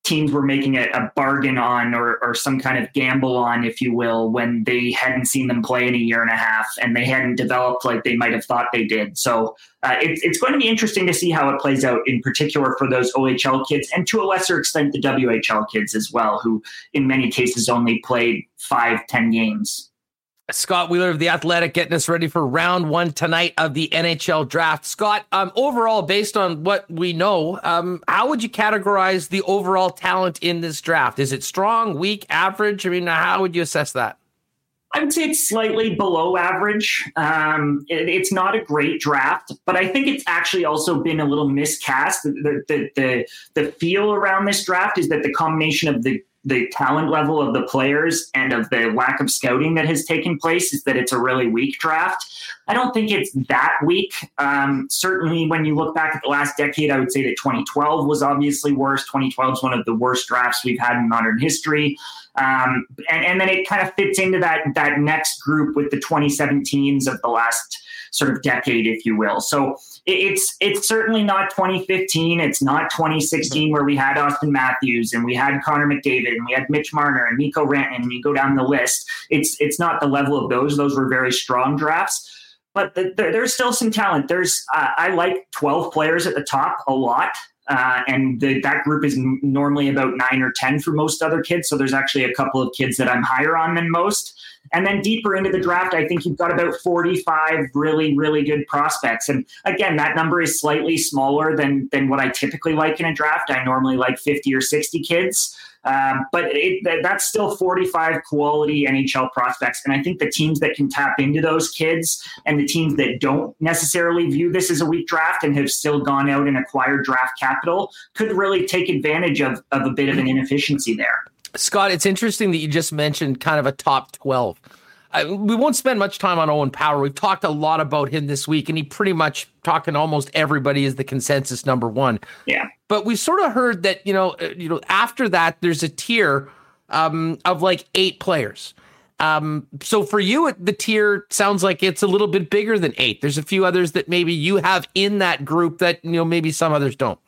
teams 0.09 0.31
were 0.31 0.41
making 0.41 0.75
a, 0.77 1.11
bargain 1.15 1.57
on 1.57 1.93
or, 1.93 2.17
or, 2.23 2.33
some 2.33 2.59
kind 2.59 2.83
of 2.83 2.91
gamble 2.93 3.35
on, 3.35 3.63
if 3.63 3.79
you 3.79 3.93
will, 3.93 4.31
when 4.31 4.63
they 4.63 4.91
hadn't 4.91 5.25
seen 5.25 5.47
them 5.47 5.61
play 5.61 5.87
in 5.87 5.93
a 5.93 5.97
year 5.97 6.21
and 6.21 6.31
a 6.31 6.35
half 6.35 6.65
and 6.81 6.95
they 6.95 7.05
hadn't 7.05 7.35
developed 7.35 7.85
like 7.85 8.03
they 8.03 8.15
might 8.15 8.31
have 8.31 8.43
thought 8.43 8.67
they 8.73 8.85
did. 8.85 9.17
So 9.17 9.55
uh, 9.83 9.97
it, 10.01 10.19
it's 10.23 10.39
going 10.39 10.53
to 10.53 10.59
be 10.59 10.67
interesting 10.67 11.05
to 11.05 11.13
see 11.13 11.29
how 11.29 11.49
it 11.49 11.59
plays 11.59 11.83
out, 11.83 12.01
in 12.07 12.21
particular 12.21 12.75
for 12.79 12.89
those 12.89 13.13
OHL 13.13 13.67
kids 13.67 13.87
and 13.93 14.07
to 14.07 14.21
a 14.21 14.25
lesser 14.25 14.57
extent 14.57 14.93
the 14.93 15.01
WHL 15.01 15.69
kids 15.69 15.93
as 15.93 16.11
well, 16.11 16.39
who 16.39 16.63
in 16.93 17.05
many 17.05 17.29
cases 17.29 17.69
only 17.69 17.99
played 17.99 18.45
five, 18.57 19.05
ten 19.07 19.29
games. 19.29 19.88
Scott 20.51 20.89
Wheeler 20.89 21.09
of 21.09 21.19
the 21.19 21.29
Athletic 21.29 21.73
getting 21.73 21.93
us 21.93 22.09
ready 22.09 22.27
for 22.27 22.45
round 22.45 22.89
one 22.89 23.11
tonight 23.11 23.53
of 23.57 23.73
the 23.73 23.89
NHL 23.89 24.47
draft. 24.47 24.85
Scott, 24.85 25.25
um, 25.31 25.51
overall, 25.55 26.01
based 26.01 26.35
on 26.35 26.63
what 26.63 26.89
we 26.89 27.13
know, 27.13 27.59
um, 27.63 28.03
how 28.07 28.27
would 28.29 28.41
you 28.41 28.49
categorize 28.49 29.29
the 29.29 29.41
overall 29.43 29.89
talent 29.89 30.39
in 30.41 30.61
this 30.61 30.81
draft? 30.81 31.19
Is 31.19 31.31
it 31.31 31.43
strong, 31.43 31.97
weak, 31.97 32.25
average? 32.29 32.85
I 32.85 32.89
mean, 32.89 33.07
how 33.07 33.41
would 33.41 33.55
you 33.55 33.61
assess 33.61 33.91
that? 33.93 34.17
I 34.93 35.01
would 35.01 35.13
say 35.13 35.25
it's 35.29 35.47
slightly 35.47 35.95
below 35.95 36.35
average. 36.35 37.07
Um, 37.15 37.85
it, 37.89 38.09
it's 38.09 38.31
not 38.31 38.55
a 38.55 38.61
great 38.61 38.99
draft, 38.99 39.51
but 39.65 39.75
I 39.75 39.87
think 39.87 40.07
it's 40.07 40.23
actually 40.25 40.65
also 40.65 41.03
been 41.03 41.19
a 41.19 41.25
little 41.25 41.47
miscast. 41.47 42.23
The, 42.23 42.63
the, 42.67 42.89
the, 42.95 43.27
the 43.53 43.71
feel 43.73 44.11
around 44.11 44.45
this 44.45 44.63
draft 44.65 44.97
is 44.97 45.09
that 45.09 45.21
the 45.21 45.31
combination 45.31 45.93
of 45.93 46.01
the 46.01 46.23
the 46.45 46.69
talent 46.69 47.09
level 47.09 47.41
of 47.41 47.53
the 47.53 47.63
players 47.63 48.29
and 48.33 48.53
of 48.53 48.69
the 48.69 48.91
lack 48.95 49.19
of 49.19 49.29
scouting 49.29 49.75
that 49.75 49.85
has 49.85 50.05
taken 50.05 50.37
place 50.37 50.73
is 50.73 50.83
that 50.83 50.95
it's 50.95 51.11
a 51.11 51.19
really 51.19 51.47
weak 51.47 51.77
draft. 51.79 52.25
I 52.67 52.73
don't 52.73 52.93
think 52.93 53.11
it's 53.11 53.31
that 53.47 53.73
weak. 53.85 54.13
Um, 54.37 54.87
certainly, 54.89 55.47
when 55.47 55.65
you 55.65 55.75
look 55.75 55.93
back 55.93 56.15
at 56.15 56.21
the 56.23 56.29
last 56.29 56.55
decade, 56.55 56.91
I 56.91 56.99
would 56.99 57.11
say 57.11 57.23
that 57.23 57.35
2012 57.37 58.05
was 58.05 58.23
obviously 58.23 58.71
worse. 58.71 59.03
2012 59.05 59.53
is 59.53 59.63
one 59.63 59.73
of 59.73 59.85
the 59.85 59.93
worst 59.93 60.27
drafts 60.27 60.63
we've 60.63 60.79
had 60.79 60.97
in 60.97 61.09
modern 61.09 61.39
history. 61.39 61.97
Um, 62.35 62.85
and, 63.09 63.25
and 63.25 63.41
then 63.41 63.49
it 63.49 63.67
kind 63.67 63.85
of 63.85 63.93
fits 63.95 64.19
into 64.19 64.39
that 64.39 64.61
that 64.75 64.99
next 64.99 65.41
group 65.41 65.75
with 65.75 65.91
the 65.91 65.97
2017s 65.97 67.11
of 67.11 67.21
the 67.21 67.27
last 67.27 67.77
sort 68.11 68.31
of 68.31 68.41
decade, 68.41 68.87
if 68.87 69.05
you 69.05 69.15
will. 69.15 69.41
So 69.41 69.77
it's 70.05 70.55
it's 70.59 70.87
certainly 70.87 71.23
not 71.23 71.49
2015. 71.51 72.39
It's 72.39 72.61
not 72.61 72.89
2016 72.91 73.71
where 73.71 73.83
we 73.83 73.95
had 73.95 74.17
Auston 74.17 74.49
Matthews 74.49 75.13
and 75.13 75.23
we 75.23 75.35
had 75.35 75.61
Connor 75.63 75.87
McDavid 75.87 76.33
and 76.33 76.45
we 76.47 76.53
had 76.53 76.69
Mitch 76.69 76.93
Marner 76.93 77.25
and 77.25 77.37
Nico 77.37 77.65
Rantanen 77.65 78.03
and 78.03 78.11
you 78.11 78.21
go 78.21 78.33
down 78.33 78.55
the 78.55 78.63
list. 78.63 79.09
It's 79.29 79.59
it's 79.59 79.79
not 79.79 79.99
the 80.01 80.07
level 80.07 80.37
of 80.37 80.49
those. 80.49 80.77
Those 80.77 80.95
were 80.95 81.07
very 81.07 81.31
strong 81.31 81.75
drafts. 81.75 82.35
But 82.73 82.95
the, 82.95 83.13
the, 83.17 83.23
there's 83.31 83.53
still 83.53 83.73
some 83.73 83.91
talent. 83.91 84.27
There's 84.27 84.63
uh, 84.73 84.89
I 84.95 85.09
like 85.09 85.47
12 85.51 85.91
players 85.91 86.27
at 86.27 86.35
the 86.35 86.43
top 86.43 86.77
a 86.87 86.93
lot. 86.93 87.31
Uh, 87.67 88.01
and 88.07 88.41
the, 88.41 88.59
that 88.61 88.83
group 88.83 89.05
is 89.05 89.15
normally 89.17 89.89
about 89.89 90.13
nine 90.17 90.41
or 90.41 90.51
10 90.51 90.79
for 90.79 90.91
most 90.91 91.21
other 91.21 91.41
kids. 91.41 91.69
So 91.69 91.77
there's 91.77 91.93
actually 91.93 92.23
a 92.23 92.33
couple 92.33 92.61
of 92.61 92.73
kids 92.75 92.97
that 92.97 93.07
I'm 93.07 93.21
higher 93.21 93.55
on 93.55 93.75
than 93.75 93.91
most. 93.91 94.38
And 94.71 94.85
then 94.85 95.01
deeper 95.01 95.35
into 95.35 95.51
the 95.51 95.59
draft, 95.59 95.93
I 95.93 96.07
think 96.07 96.25
you've 96.25 96.37
got 96.37 96.51
about 96.51 96.75
45 96.81 97.69
really, 97.73 98.15
really 98.15 98.43
good 98.43 98.67
prospects. 98.67 99.29
And 99.29 99.45
again, 99.65 99.95
that 99.97 100.15
number 100.15 100.41
is 100.41 100.59
slightly 100.59 100.97
smaller 100.97 101.55
than, 101.55 101.89
than 101.91 102.07
what 102.07 102.19
I 102.19 102.29
typically 102.29 102.73
like 102.73 102.99
in 102.99 103.05
a 103.05 103.13
draft. 103.13 103.49
I 103.49 103.63
normally 103.63 103.97
like 103.97 104.19
50 104.19 104.53
or 104.53 104.61
60 104.61 105.01
kids. 105.01 105.57
Um, 105.85 106.25
but 106.31 106.45
it, 106.47 106.83
that's 107.01 107.25
still 107.25 107.55
45 107.55 108.23
quality 108.25 108.85
NHL 108.85 109.31
prospects. 109.31 109.81
And 109.85 109.93
I 109.93 110.03
think 110.03 110.19
the 110.19 110.29
teams 110.29 110.59
that 110.59 110.75
can 110.75 110.89
tap 110.89 111.19
into 111.19 111.41
those 111.41 111.71
kids 111.71 112.21
and 112.45 112.59
the 112.59 112.65
teams 112.65 112.95
that 112.97 113.19
don't 113.21 113.55
necessarily 113.61 114.29
view 114.29 114.51
this 114.51 114.69
as 114.69 114.81
a 114.81 114.85
weak 114.85 115.07
draft 115.07 115.43
and 115.43 115.55
have 115.55 115.71
still 115.71 116.01
gone 116.01 116.29
out 116.29 116.47
and 116.47 116.57
acquired 116.57 117.05
draft 117.05 117.39
capital 117.39 117.91
could 118.13 118.33
really 118.33 118.65
take 118.67 118.89
advantage 118.89 119.39
of, 119.41 119.63
of 119.71 119.83
a 119.83 119.91
bit 119.91 120.09
of 120.09 120.17
an 120.17 120.27
inefficiency 120.27 120.93
there. 120.95 121.23
Scott, 121.55 121.91
it's 121.91 122.05
interesting 122.05 122.51
that 122.51 122.57
you 122.57 122.67
just 122.67 122.91
mentioned 122.91 123.39
kind 123.39 123.59
of 123.59 123.65
a 123.65 123.71
top 123.71 124.11
12. 124.13 124.59
I, 125.11 125.25
we 125.25 125.55
won't 125.55 125.75
spend 125.75 125.97
much 125.97 126.19
time 126.19 126.37
on 126.37 126.49
Owen 126.49 126.69
Power. 126.69 126.99
We've 126.99 127.15
talked 127.15 127.43
a 127.43 127.49
lot 127.49 127.81
about 127.81 128.09
him 128.09 128.27
this 128.27 128.47
week, 128.47 128.69
and 128.69 128.77
he 128.77 128.83
pretty 128.83 129.13
much 129.13 129.47
talking 129.63 129.95
almost 129.95 130.29
everybody 130.33 130.85
is 130.85 130.95
the 130.95 131.03
consensus 131.03 131.65
number 131.65 131.87
one. 131.87 132.19
Yeah. 132.45 132.67
But 132.87 133.05
we've 133.05 133.19
sort 133.19 133.41
of 133.41 133.51
heard 133.51 133.83
that 133.83 134.05
you 134.05 134.13
know, 134.13 134.31
uh, 134.39 134.53
you 134.55 134.69
know, 134.69 134.79
after 134.87 135.27
that, 135.29 135.57
there's 135.61 135.81
a 135.81 135.89
tier 135.89 136.49
um, 136.89 137.39
of 137.45 137.61
like 137.61 137.85
eight 137.95 138.19
players. 138.19 138.75
Um, 139.19 139.67
so 139.81 140.03
for 140.03 140.19
you, 140.19 140.53
the 140.57 140.71
tier 140.71 141.25
sounds 141.29 141.63
like 141.63 141.83
it's 141.83 142.01
a 142.01 142.07
little 142.07 142.27
bit 142.27 142.49
bigger 142.49 142.79
than 142.79 142.93
eight. 142.97 143.21
There's 143.21 143.37
a 143.37 143.43
few 143.43 143.65
others 143.65 143.91
that 143.93 144.07
maybe 144.07 144.31
you 144.31 144.57
have 144.57 144.87
in 144.95 145.17
that 145.17 145.43
group 145.43 145.79
that 145.79 146.03
you 146.05 146.11
know 146.11 146.25
maybe 146.25 146.51
some 146.51 146.71
others 146.71 146.95
don't. 146.95 147.19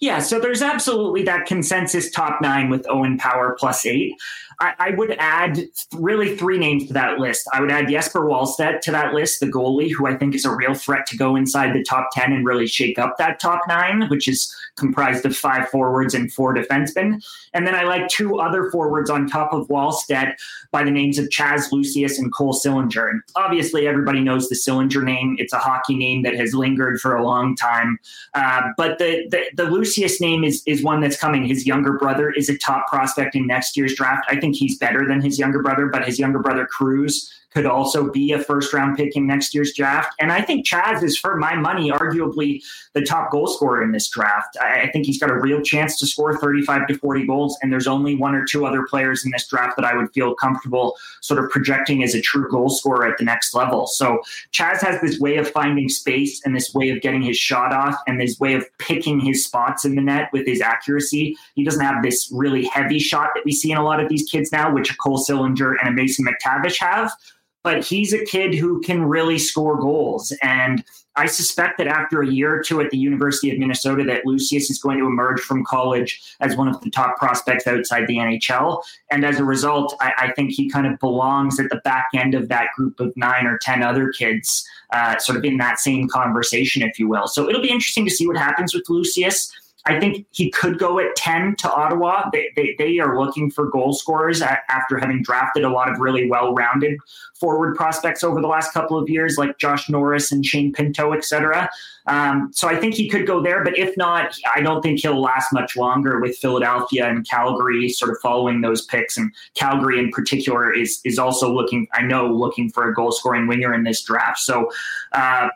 Yeah, 0.00 0.18
so 0.20 0.40
there's 0.40 0.62
absolutely 0.62 1.22
that 1.24 1.46
consensus 1.46 2.10
top 2.10 2.40
nine 2.40 2.70
with 2.70 2.86
Owen 2.88 3.18
Power 3.18 3.56
plus 3.58 3.86
eight. 3.86 4.14
I, 4.60 4.74
I, 4.78 4.90
would 4.90 5.14
add 5.18 5.60
really 5.94 6.36
three 6.36 6.58
names 6.58 6.86
to 6.88 6.92
that 6.94 7.18
list. 7.18 7.48
I 7.52 7.60
would 7.60 7.70
add 7.70 7.88
Jesper 7.88 8.20
Wallstedt 8.20 8.80
to 8.82 8.90
that 8.90 9.14
list, 9.14 9.38
the 9.40 9.46
goalie, 9.46 9.92
who 9.92 10.06
I 10.06 10.16
think 10.16 10.34
is 10.34 10.44
a 10.44 10.54
real 10.54 10.74
threat 10.74 11.06
to 11.06 11.16
go 11.16 11.36
inside 11.36 11.74
the 11.74 11.84
top 11.84 12.08
10 12.12 12.32
and 12.32 12.44
really 12.44 12.66
shake 12.66 12.98
up 12.98 13.16
that 13.18 13.38
top 13.38 13.60
nine, 13.68 14.08
which 14.08 14.26
is 14.26 14.52
comprised 14.76 15.24
of 15.26 15.36
five 15.36 15.68
forwards 15.68 16.14
and 16.14 16.32
four 16.32 16.54
defensemen. 16.54 17.22
And 17.54 17.66
then 17.66 17.74
I 17.74 17.84
like 17.84 18.08
two 18.08 18.38
other 18.38 18.70
forwards 18.70 19.10
on 19.10 19.28
top 19.28 19.52
of 19.52 19.68
Wallstedt 19.68 20.34
by 20.70 20.82
the 20.82 20.90
names 20.90 21.18
of 21.18 21.26
Chaz 21.26 21.70
Lucius 21.72 22.18
and 22.18 22.32
Cole 22.32 22.54
Sillinger. 22.54 23.10
And 23.10 23.22
obviously, 23.36 23.86
everybody 23.86 24.20
knows 24.20 24.48
the 24.48 24.56
Sillinger 24.56 25.02
name. 25.02 25.36
It's 25.38 25.52
a 25.52 25.58
hockey 25.58 25.96
name 25.96 26.22
that 26.22 26.34
has 26.34 26.54
lingered 26.54 27.00
for 27.00 27.16
a 27.16 27.24
long 27.24 27.56
time. 27.56 27.98
Uh, 28.34 28.62
but 28.76 28.98
the, 28.98 29.28
the, 29.30 29.44
the 29.54 29.70
Lucius 29.70 30.20
name 30.20 30.44
is, 30.44 30.62
is 30.66 30.82
one 30.82 31.00
that's 31.00 31.18
coming. 31.18 31.44
His 31.44 31.66
younger 31.66 31.92
brother 31.92 32.30
is 32.30 32.48
a 32.48 32.58
top 32.58 32.86
prospect 32.88 33.34
in 33.34 33.46
next 33.46 33.76
year's 33.76 33.94
draft. 33.94 34.24
I 34.28 34.38
think 34.38 34.47
he's 34.56 34.78
better 34.78 35.06
than 35.06 35.20
his 35.20 35.38
younger 35.38 35.62
brother, 35.62 35.86
but 35.86 36.04
his 36.04 36.18
younger 36.18 36.38
brother, 36.38 36.66
Cruz, 36.66 37.32
could 37.58 37.66
also 37.66 38.08
be 38.08 38.30
a 38.30 38.38
first 38.38 38.72
round 38.72 38.96
pick 38.96 39.16
in 39.16 39.26
next 39.26 39.52
year's 39.52 39.72
draft. 39.74 40.14
And 40.20 40.30
I 40.30 40.40
think 40.40 40.64
Chaz 40.64 41.02
is, 41.02 41.18
for 41.18 41.36
my 41.36 41.56
money, 41.56 41.90
arguably 41.90 42.62
the 42.94 43.02
top 43.02 43.32
goal 43.32 43.48
scorer 43.48 43.82
in 43.82 43.90
this 43.90 44.08
draft. 44.08 44.56
I, 44.60 44.82
I 44.82 44.90
think 44.92 45.06
he's 45.06 45.18
got 45.18 45.28
a 45.28 45.34
real 45.34 45.60
chance 45.60 45.98
to 45.98 46.06
score 46.06 46.38
35 46.38 46.86
to 46.86 46.98
40 46.98 47.26
goals. 47.26 47.58
And 47.60 47.72
there's 47.72 47.88
only 47.88 48.14
one 48.14 48.36
or 48.36 48.44
two 48.44 48.64
other 48.64 48.86
players 48.86 49.24
in 49.24 49.32
this 49.32 49.48
draft 49.48 49.74
that 49.76 49.84
I 49.84 49.96
would 49.96 50.12
feel 50.12 50.36
comfortable 50.36 50.96
sort 51.20 51.42
of 51.42 51.50
projecting 51.50 52.04
as 52.04 52.14
a 52.14 52.20
true 52.20 52.48
goal 52.48 52.70
scorer 52.70 53.08
at 53.10 53.18
the 53.18 53.24
next 53.24 53.52
level. 53.54 53.88
So 53.88 54.20
Chaz 54.52 54.80
has 54.82 55.00
this 55.00 55.18
way 55.18 55.36
of 55.36 55.50
finding 55.50 55.88
space 55.88 56.40
and 56.44 56.54
this 56.54 56.72
way 56.72 56.90
of 56.90 57.00
getting 57.00 57.22
his 57.22 57.36
shot 57.36 57.72
off 57.72 57.96
and 58.06 58.20
this 58.20 58.38
way 58.38 58.54
of 58.54 58.64
picking 58.78 59.18
his 59.18 59.42
spots 59.42 59.84
in 59.84 59.96
the 59.96 60.02
net 60.02 60.30
with 60.32 60.46
his 60.46 60.60
accuracy. 60.60 61.36
He 61.56 61.64
doesn't 61.64 61.84
have 61.84 62.04
this 62.04 62.30
really 62.32 62.66
heavy 62.66 63.00
shot 63.00 63.30
that 63.34 63.44
we 63.44 63.50
see 63.50 63.72
in 63.72 63.78
a 63.78 63.84
lot 63.84 63.98
of 63.98 64.08
these 64.08 64.22
kids 64.30 64.52
now, 64.52 64.72
which 64.72 64.92
a 64.92 64.96
Cole 64.96 65.18
Sillinger 65.18 65.74
and 65.80 65.88
a 65.88 65.92
Mason 65.92 66.24
McTavish 66.24 66.78
have. 66.78 67.10
But 67.64 67.84
he's 67.84 68.12
a 68.12 68.24
kid 68.24 68.54
who 68.54 68.80
can 68.80 69.02
really 69.02 69.38
score 69.38 69.78
goals. 69.78 70.32
And 70.42 70.84
I 71.18 71.26
suspect 71.26 71.78
that 71.78 71.88
after 71.88 72.22
a 72.22 72.30
year 72.30 72.54
or 72.54 72.62
two 72.62 72.80
at 72.80 72.90
the 72.90 72.96
University 72.96 73.50
of 73.50 73.58
Minnesota, 73.58 74.04
that 74.04 74.24
Lucius 74.24 74.70
is 74.70 74.78
going 74.78 74.98
to 74.98 75.06
emerge 75.06 75.40
from 75.40 75.64
college 75.64 76.22
as 76.38 76.56
one 76.56 76.68
of 76.68 76.80
the 76.80 76.90
top 76.90 77.16
prospects 77.16 77.66
outside 77.66 78.06
the 78.06 78.18
NHL. 78.18 78.82
And 79.10 79.24
as 79.24 79.40
a 79.40 79.44
result, 79.44 79.96
I, 80.00 80.12
I 80.16 80.32
think 80.32 80.52
he 80.52 80.70
kind 80.70 80.86
of 80.86 80.98
belongs 81.00 81.58
at 81.58 81.70
the 81.70 81.80
back 81.84 82.06
end 82.14 82.34
of 82.34 82.48
that 82.48 82.68
group 82.76 83.00
of 83.00 83.12
nine 83.16 83.46
or 83.46 83.58
10 83.58 83.82
other 83.82 84.12
kids, 84.12 84.64
uh, 84.92 85.18
sort 85.18 85.36
of 85.36 85.44
in 85.44 85.56
that 85.58 85.80
same 85.80 86.08
conversation, 86.08 86.82
if 86.82 87.00
you 87.00 87.08
will. 87.08 87.26
So 87.26 87.48
it'll 87.48 87.62
be 87.62 87.70
interesting 87.70 88.04
to 88.04 88.12
see 88.12 88.28
what 88.28 88.36
happens 88.36 88.72
with 88.72 88.88
Lucius. 88.88 89.52
I 89.86 89.98
think 89.98 90.26
he 90.30 90.50
could 90.50 90.78
go 90.78 90.98
at 90.98 91.14
10 91.16 91.56
to 91.56 91.72
Ottawa. 91.72 92.28
They, 92.32 92.50
they, 92.56 92.74
they 92.78 92.98
are 92.98 93.18
looking 93.18 93.50
for 93.50 93.70
goal 93.70 93.92
scorers 93.92 94.42
after 94.42 94.98
having 94.98 95.22
drafted 95.22 95.64
a 95.64 95.70
lot 95.70 95.90
of 95.90 95.98
really 95.98 96.28
well 96.28 96.52
rounded 96.52 96.98
forward 97.34 97.76
prospects 97.76 98.24
over 98.24 98.40
the 98.40 98.48
last 98.48 98.72
couple 98.72 98.98
of 98.98 99.08
years, 99.08 99.38
like 99.38 99.58
Josh 99.58 99.88
Norris 99.88 100.32
and 100.32 100.44
Shane 100.44 100.72
Pinto, 100.72 101.12
et 101.12 101.24
cetera. 101.24 101.70
Um, 102.06 102.50
so 102.52 102.68
I 102.68 102.76
think 102.76 102.94
he 102.94 103.08
could 103.08 103.26
go 103.26 103.42
there. 103.42 103.62
But 103.62 103.78
if 103.78 103.96
not, 103.96 104.36
I 104.54 104.60
don't 104.60 104.82
think 104.82 105.00
he'll 105.00 105.20
last 105.20 105.52
much 105.52 105.76
longer 105.76 106.20
with 106.20 106.36
Philadelphia 106.36 107.08
and 107.08 107.28
Calgary 107.28 107.88
sort 107.88 108.10
of 108.10 108.18
following 108.20 108.60
those 108.60 108.84
picks. 108.84 109.16
And 109.16 109.32
Calgary 109.54 109.98
in 109.98 110.10
particular 110.10 110.72
is, 110.72 111.00
is 111.04 111.18
also 111.18 111.52
looking, 111.52 111.86
I 111.92 112.02
know, 112.02 112.26
looking 112.26 112.70
for 112.70 112.90
a 112.90 112.94
goal 112.94 113.12
scoring 113.12 113.46
winger 113.46 113.72
in 113.72 113.84
this 113.84 114.02
draft. 114.02 114.38
So, 114.38 114.70
uh, 115.12 115.48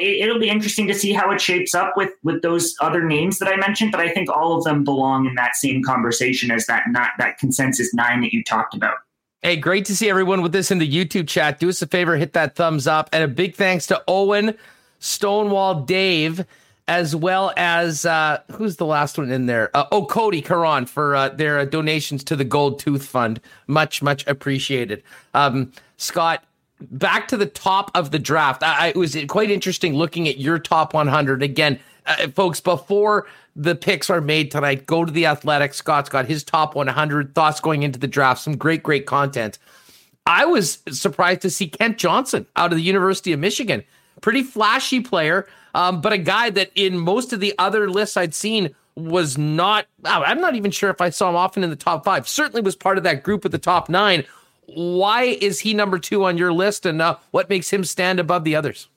it'll 0.00 0.38
be 0.38 0.48
interesting 0.48 0.86
to 0.88 0.94
see 0.94 1.12
how 1.12 1.30
it 1.30 1.40
shapes 1.40 1.74
up 1.74 1.94
with 1.96 2.10
with 2.22 2.42
those 2.42 2.74
other 2.80 3.04
names 3.04 3.38
that 3.38 3.48
I 3.48 3.56
mentioned. 3.56 3.92
But 3.92 4.00
I 4.00 4.10
think 4.10 4.28
all 4.28 4.56
of 4.56 4.64
them 4.64 4.84
belong 4.84 5.26
in 5.26 5.34
that 5.34 5.56
same 5.56 5.82
conversation 5.82 6.50
as 6.50 6.66
that 6.66 6.84
not 6.88 7.10
that 7.18 7.38
consensus 7.38 7.92
nine 7.94 8.20
that 8.22 8.32
you 8.32 8.42
talked 8.44 8.74
about. 8.74 8.96
Hey, 9.42 9.56
great 9.56 9.84
to 9.86 9.96
see 9.96 10.08
everyone 10.08 10.40
with 10.40 10.52
this 10.52 10.70
in 10.70 10.78
the 10.78 10.88
YouTube 10.88 11.26
chat. 11.26 11.58
Do 11.58 11.68
us 11.68 11.82
a 11.82 11.88
favor, 11.88 12.16
hit 12.16 12.32
that 12.34 12.54
thumbs 12.54 12.86
up, 12.86 13.10
and 13.12 13.24
a 13.24 13.28
big 13.28 13.56
thanks 13.56 13.88
to 13.88 14.00
Owen, 14.06 14.56
Stonewall, 15.00 15.82
Dave, 15.82 16.46
as 16.86 17.16
well 17.16 17.52
as 17.56 18.06
uh, 18.06 18.40
who's 18.52 18.76
the 18.76 18.86
last 18.86 19.18
one 19.18 19.32
in 19.32 19.46
there? 19.46 19.76
Uh, 19.76 19.86
oh, 19.90 20.06
Cody 20.06 20.42
Karan 20.42 20.86
for 20.86 21.16
uh, 21.16 21.28
their 21.28 21.66
donations 21.66 22.22
to 22.22 22.36
the 22.36 22.44
Gold 22.44 22.78
Tooth 22.78 23.04
Fund. 23.04 23.40
Much, 23.66 24.00
much 24.00 24.24
appreciated. 24.28 25.02
Um, 25.34 25.72
Scott, 25.96 26.44
back 26.90 27.28
to 27.28 27.36
the 27.36 27.46
top 27.46 27.90
of 27.94 28.10
the 28.10 28.18
draft. 28.18 28.62
I, 28.62 28.88
it 28.88 28.96
was 28.96 29.16
quite 29.28 29.50
interesting 29.50 29.94
looking 29.94 30.28
at 30.28 30.38
your 30.38 30.58
top 30.58 30.94
100 30.94 31.42
again, 31.42 31.78
uh, 32.06 32.28
folks. 32.28 32.60
Before 32.60 33.26
the 33.54 33.74
picks 33.74 34.10
are 34.10 34.20
made 34.20 34.50
tonight, 34.50 34.86
go 34.86 35.04
to 35.04 35.12
the 35.12 35.26
Athletic. 35.26 35.74
Scott's 35.74 36.08
got 36.08 36.26
his 36.26 36.44
top 36.44 36.74
100 36.74 37.34
thoughts 37.34 37.60
going 37.60 37.82
into 37.82 37.98
the 37.98 38.08
draft. 38.08 38.40
Some 38.40 38.56
great, 38.56 38.82
great 38.82 39.06
content. 39.06 39.58
I 40.26 40.44
was 40.44 40.78
surprised 40.90 41.42
to 41.42 41.50
see 41.50 41.68
Kent 41.68 41.98
Johnson 41.98 42.46
out 42.56 42.72
of 42.72 42.78
the 42.78 42.84
University 42.84 43.32
of 43.32 43.40
Michigan. 43.40 43.82
Pretty 44.20 44.42
flashy 44.42 45.00
player, 45.00 45.48
um, 45.74 46.00
but 46.00 46.12
a 46.12 46.18
guy 46.18 46.50
that 46.50 46.70
in 46.74 46.98
most 46.98 47.32
of 47.32 47.40
the 47.40 47.54
other 47.58 47.90
lists 47.90 48.16
I'd 48.16 48.34
seen 48.34 48.74
was 48.94 49.38
not. 49.38 49.86
I'm 50.04 50.40
not 50.40 50.54
even 50.54 50.70
sure 50.70 50.90
if 50.90 51.00
I 51.00 51.10
saw 51.10 51.30
him 51.30 51.36
often 51.36 51.64
in 51.64 51.70
the 51.70 51.76
top 51.76 52.04
five. 52.04 52.28
Certainly 52.28 52.62
was 52.62 52.76
part 52.76 52.98
of 52.98 53.04
that 53.04 53.22
group 53.22 53.44
at 53.44 53.50
the 53.50 53.58
top 53.58 53.88
nine 53.88 54.24
why 54.66 55.22
is 55.40 55.60
he 55.60 55.74
number 55.74 55.98
two 55.98 56.24
on 56.24 56.38
your 56.38 56.52
list, 56.52 56.86
and 56.86 57.02
uh, 57.02 57.16
what 57.30 57.48
makes 57.48 57.72
him 57.72 57.84
stand 57.84 58.20
above 58.20 58.44
the 58.44 58.56
others? 58.56 58.88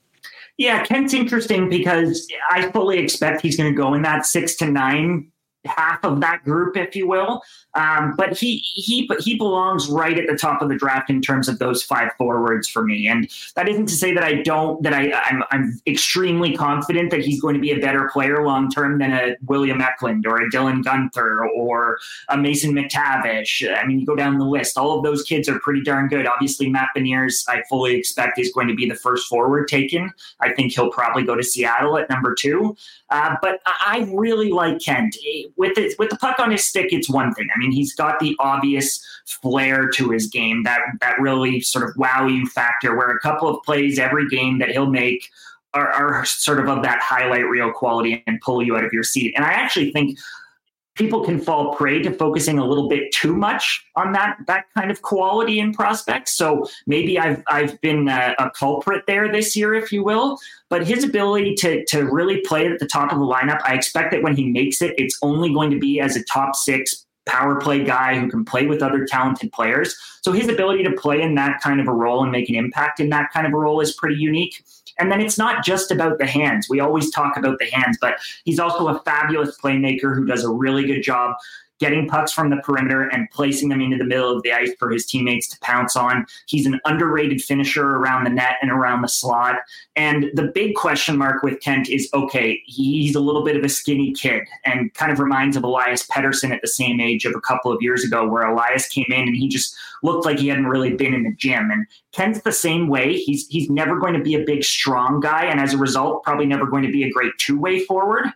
Yeah, 0.58 0.84
Kent's 0.84 1.12
interesting 1.12 1.68
because 1.68 2.26
I 2.50 2.70
fully 2.70 2.98
expect 2.98 3.42
he's 3.42 3.56
going 3.56 3.70
to 3.70 3.76
go 3.76 3.92
in 3.94 4.02
that 4.02 4.24
six 4.24 4.54
to 4.56 4.66
nine 4.66 5.30
half 5.66 6.04
of 6.04 6.20
that 6.20 6.44
group, 6.44 6.76
if 6.76 6.96
you 6.96 7.06
will. 7.06 7.42
Um, 7.76 8.14
but 8.16 8.36
he 8.36 8.58
he 8.64 9.08
he 9.20 9.36
belongs 9.36 9.88
right 9.88 10.18
at 10.18 10.26
the 10.26 10.36
top 10.36 10.62
of 10.62 10.70
the 10.70 10.76
draft 10.76 11.10
in 11.10 11.20
terms 11.20 11.46
of 11.46 11.58
those 11.58 11.82
five 11.82 12.10
forwards 12.16 12.68
for 12.68 12.82
me. 12.82 13.06
And 13.06 13.30
that 13.54 13.68
isn't 13.68 13.86
to 13.86 13.94
say 13.94 14.14
that 14.14 14.24
I 14.24 14.42
don't 14.42 14.82
that 14.82 14.94
I 14.94 15.12
I'm, 15.12 15.44
I'm 15.50 15.80
extremely 15.86 16.56
confident 16.56 17.10
that 17.10 17.20
he's 17.20 17.40
going 17.40 17.54
to 17.54 17.60
be 17.60 17.72
a 17.72 17.78
better 17.78 18.08
player 18.10 18.44
long 18.44 18.70
term 18.70 18.98
than 18.98 19.12
a 19.12 19.36
William 19.46 19.82
Eklund 19.82 20.26
or 20.26 20.38
a 20.38 20.50
Dylan 20.50 20.82
Guenther 20.82 21.46
or 21.54 21.98
a 22.30 22.38
Mason 22.38 22.72
McTavish. 22.72 23.70
I 23.76 23.86
mean, 23.86 24.00
you 24.00 24.06
go 24.06 24.16
down 24.16 24.38
the 24.38 24.46
list. 24.46 24.78
All 24.78 24.96
of 24.96 25.04
those 25.04 25.22
kids 25.22 25.46
are 25.46 25.58
pretty 25.58 25.82
darn 25.82 26.08
good. 26.08 26.26
Obviously, 26.26 26.70
Matt 26.70 26.88
Beniers, 26.96 27.44
I 27.46 27.62
fully 27.68 27.94
expect 27.94 28.38
is 28.38 28.50
going 28.52 28.68
to 28.68 28.74
be 28.74 28.88
the 28.88 28.94
first 28.94 29.28
forward 29.28 29.68
taken. 29.68 30.10
I 30.40 30.54
think 30.54 30.72
he'll 30.72 30.90
probably 30.90 31.24
go 31.24 31.34
to 31.34 31.42
Seattle 31.42 31.98
at 31.98 32.08
number 32.08 32.34
two. 32.34 32.74
Uh, 33.10 33.36
but 33.40 33.60
I 33.66 34.08
really 34.12 34.50
like 34.50 34.80
Kent 34.80 35.16
with 35.56 35.78
it, 35.78 35.96
with 35.98 36.10
the 36.10 36.16
puck 36.16 36.40
on 36.40 36.50
his 36.50 36.64
stick. 36.64 36.86
It's 36.90 37.08
one 37.08 37.32
thing. 37.34 37.48
I 37.54 37.58
mean 37.58 37.65
mean, 37.66 37.76
he's 37.76 37.94
got 37.94 38.18
the 38.18 38.36
obvious 38.38 39.04
flair 39.26 39.88
to 39.88 40.10
his 40.10 40.26
game 40.26 40.62
that 40.62 40.80
that 41.00 41.20
really 41.20 41.60
sort 41.60 41.88
of 41.88 41.96
wow 41.96 42.26
you 42.26 42.46
factor, 42.46 42.96
where 42.96 43.10
a 43.10 43.20
couple 43.20 43.48
of 43.48 43.62
plays 43.64 43.98
every 43.98 44.28
game 44.28 44.58
that 44.58 44.70
he'll 44.70 44.90
make 44.90 45.28
are, 45.74 45.90
are 45.90 46.24
sort 46.24 46.58
of 46.58 46.68
of 46.68 46.82
that 46.82 47.00
highlight 47.00 47.46
reel 47.46 47.72
quality 47.72 48.22
and 48.26 48.40
pull 48.40 48.62
you 48.62 48.76
out 48.76 48.84
of 48.84 48.92
your 48.92 49.04
seat. 49.04 49.34
And 49.36 49.44
I 49.44 49.50
actually 49.50 49.92
think 49.92 50.18
people 50.96 51.22
can 51.22 51.38
fall 51.38 51.74
prey 51.74 52.02
to 52.02 52.10
focusing 52.10 52.58
a 52.58 52.66
little 52.66 52.88
bit 52.88 53.12
too 53.12 53.36
much 53.36 53.84
on 53.96 54.12
that 54.12 54.38
that 54.46 54.64
kind 54.76 54.90
of 54.90 55.02
quality 55.02 55.60
in 55.60 55.72
prospects. 55.72 56.34
So 56.34 56.66
maybe 56.86 57.18
I've 57.18 57.42
I've 57.46 57.80
been 57.80 58.08
a, 58.08 58.34
a, 58.38 58.50
culprit 58.50 59.04
there 59.06 59.30
this 59.30 59.54
year, 59.54 59.74
if 59.74 59.92
you 59.92 60.02
will. 60.02 60.38
But 60.68 60.86
his 60.86 61.04
ability 61.04 61.54
to 61.56 61.84
to 61.86 62.02
really 62.04 62.40
play 62.40 62.66
at 62.66 62.78
the 62.80 62.86
top 62.86 63.12
of 63.12 63.18
the 63.18 63.24
lineup, 63.24 63.60
I 63.64 63.74
expect 63.74 64.10
that 64.12 64.22
when 64.22 64.34
he 64.34 64.50
makes 64.50 64.82
it, 64.82 64.94
it's 64.98 65.18
only 65.22 65.52
going 65.52 65.70
to 65.70 65.78
be 65.78 66.00
as 66.00 66.16
a 66.16 66.24
top 66.24 66.56
six 66.56 67.05
power 67.26 67.60
play 67.60 67.84
guy 67.84 68.18
who 68.18 68.30
can 68.30 68.44
play 68.44 68.66
with 68.66 68.82
other 68.82 69.04
talented 69.04 69.52
players. 69.52 69.96
So 70.22 70.32
his 70.32 70.48
ability 70.48 70.84
to 70.84 70.92
play 70.92 71.20
in 71.20 71.34
that 71.34 71.60
kind 71.60 71.80
of 71.80 71.88
a 71.88 71.92
role 71.92 72.22
and 72.22 72.32
make 72.32 72.48
an 72.48 72.54
impact 72.54 73.00
in 73.00 73.10
that 73.10 73.32
kind 73.32 73.46
of 73.46 73.52
a 73.52 73.56
role 73.56 73.80
is 73.80 73.92
pretty 73.92 74.16
unique. 74.16 74.64
And 74.98 75.12
then 75.12 75.20
it's 75.20 75.36
not 75.36 75.64
just 75.64 75.90
about 75.90 76.18
the 76.18 76.26
hands. 76.26 76.68
We 76.70 76.80
always 76.80 77.10
talk 77.10 77.36
about 77.36 77.58
the 77.58 77.66
hands, 77.66 77.98
but 78.00 78.16
he's 78.44 78.58
also 78.58 78.88
a 78.88 79.00
fabulous 79.00 79.58
playmaker 79.60 80.14
who 80.14 80.24
does 80.24 80.44
a 80.44 80.50
really 80.50 80.86
good 80.86 81.02
job 81.02 81.36
getting 81.78 82.08
pucks 82.08 82.32
from 82.32 82.50
the 82.50 82.56
perimeter 82.56 83.02
and 83.02 83.30
placing 83.30 83.68
them 83.68 83.80
into 83.80 83.96
the 83.96 84.04
middle 84.04 84.34
of 84.34 84.42
the 84.42 84.52
ice 84.52 84.72
for 84.78 84.90
his 84.90 85.06
teammates 85.06 85.48
to 85.48 85.58
pounce 85.60 85.96
on. 85.96 86.26
He's 86.46 86.66
an 86.66 86.80
underrated 86.84 87.42
finisher 87.42 87.96
around 87.96 88.24
the 88.24 88.30
net 88.30 88.56
and 88.62 88.70
around 88.70 89.02
the 89.02 89.08
slot. 89.08 89.56
And 89.94 90.30
the 90.34 90.44
big 90.54 90.74
question 90.74 91.16
mark 91.16 91.42
with 91.42 91.60
Kent 91.60 91.88
is 91.88 92.08
okay, 92.14 92.62
he's 92.66 93.14
a 93.14 93.20
little 93.20 93.44
bit 93.44 93.56
of 93.56 93.64
a 93.64 93.68
skinny 93.68 94.12
kid 94.12 94.46
and 94.64 94.92
kind 94.94 95.12
of 95.12 95.18
reminds 95.18 95.56
of 95.56 95.64
Elias 95.64 96.06
Pettersson 96.06 96.50
at 96.50 96.62
the 96.62 96.68
same 96.68 97.00
age 97.00 97.24
of 97.24 97.34
a 97.34 97.40
couple 97.40 97.72
of 97.72 97.82
years 97.82 98.04
ago, 98.04 98.26
where 98.26 98.42
Elias 98.42 98.88
came 98.88 99.06
in 99.08 99.28
and 99.28 99.36
he 99.36 99.48
just 99.48 99.76
looked 100.02 100.24
like 100.24 100.38
he 100.38 100.48
hadn't 100.48 100.66
really 100.66 100.94
been 100.94 101.14
in 101.14 101.24
the 101.24 101.32
gym. 101.32 101.70
And 101.70 101.86
Kent's 102.12 102.40
the 102.42 102.52
same 102.52 102.88
way. 102.88 103.14
He's 103.14 103.46
he's 103.48 103.68
never 103.68 103.98
going 103.98 104.14
to 104.14 104.22
be 104.22 104.34
a 104.34 104.44
big, 104.44 104.64
strong 104.64 105.20
guy, 105.20 105.44
and 105.44 105.60
as 105.60 105.74
a 105.74 105.78
result, 105.78 106.22
probably 106.22 106.46
never 106.46 106.66
going 106.66 106.84
to 106.84 106.92
be 106.92 107.04
a 107.04 107.10
great 107.10 107.32
two-way 107.38 107.80
forward 107.80 108.26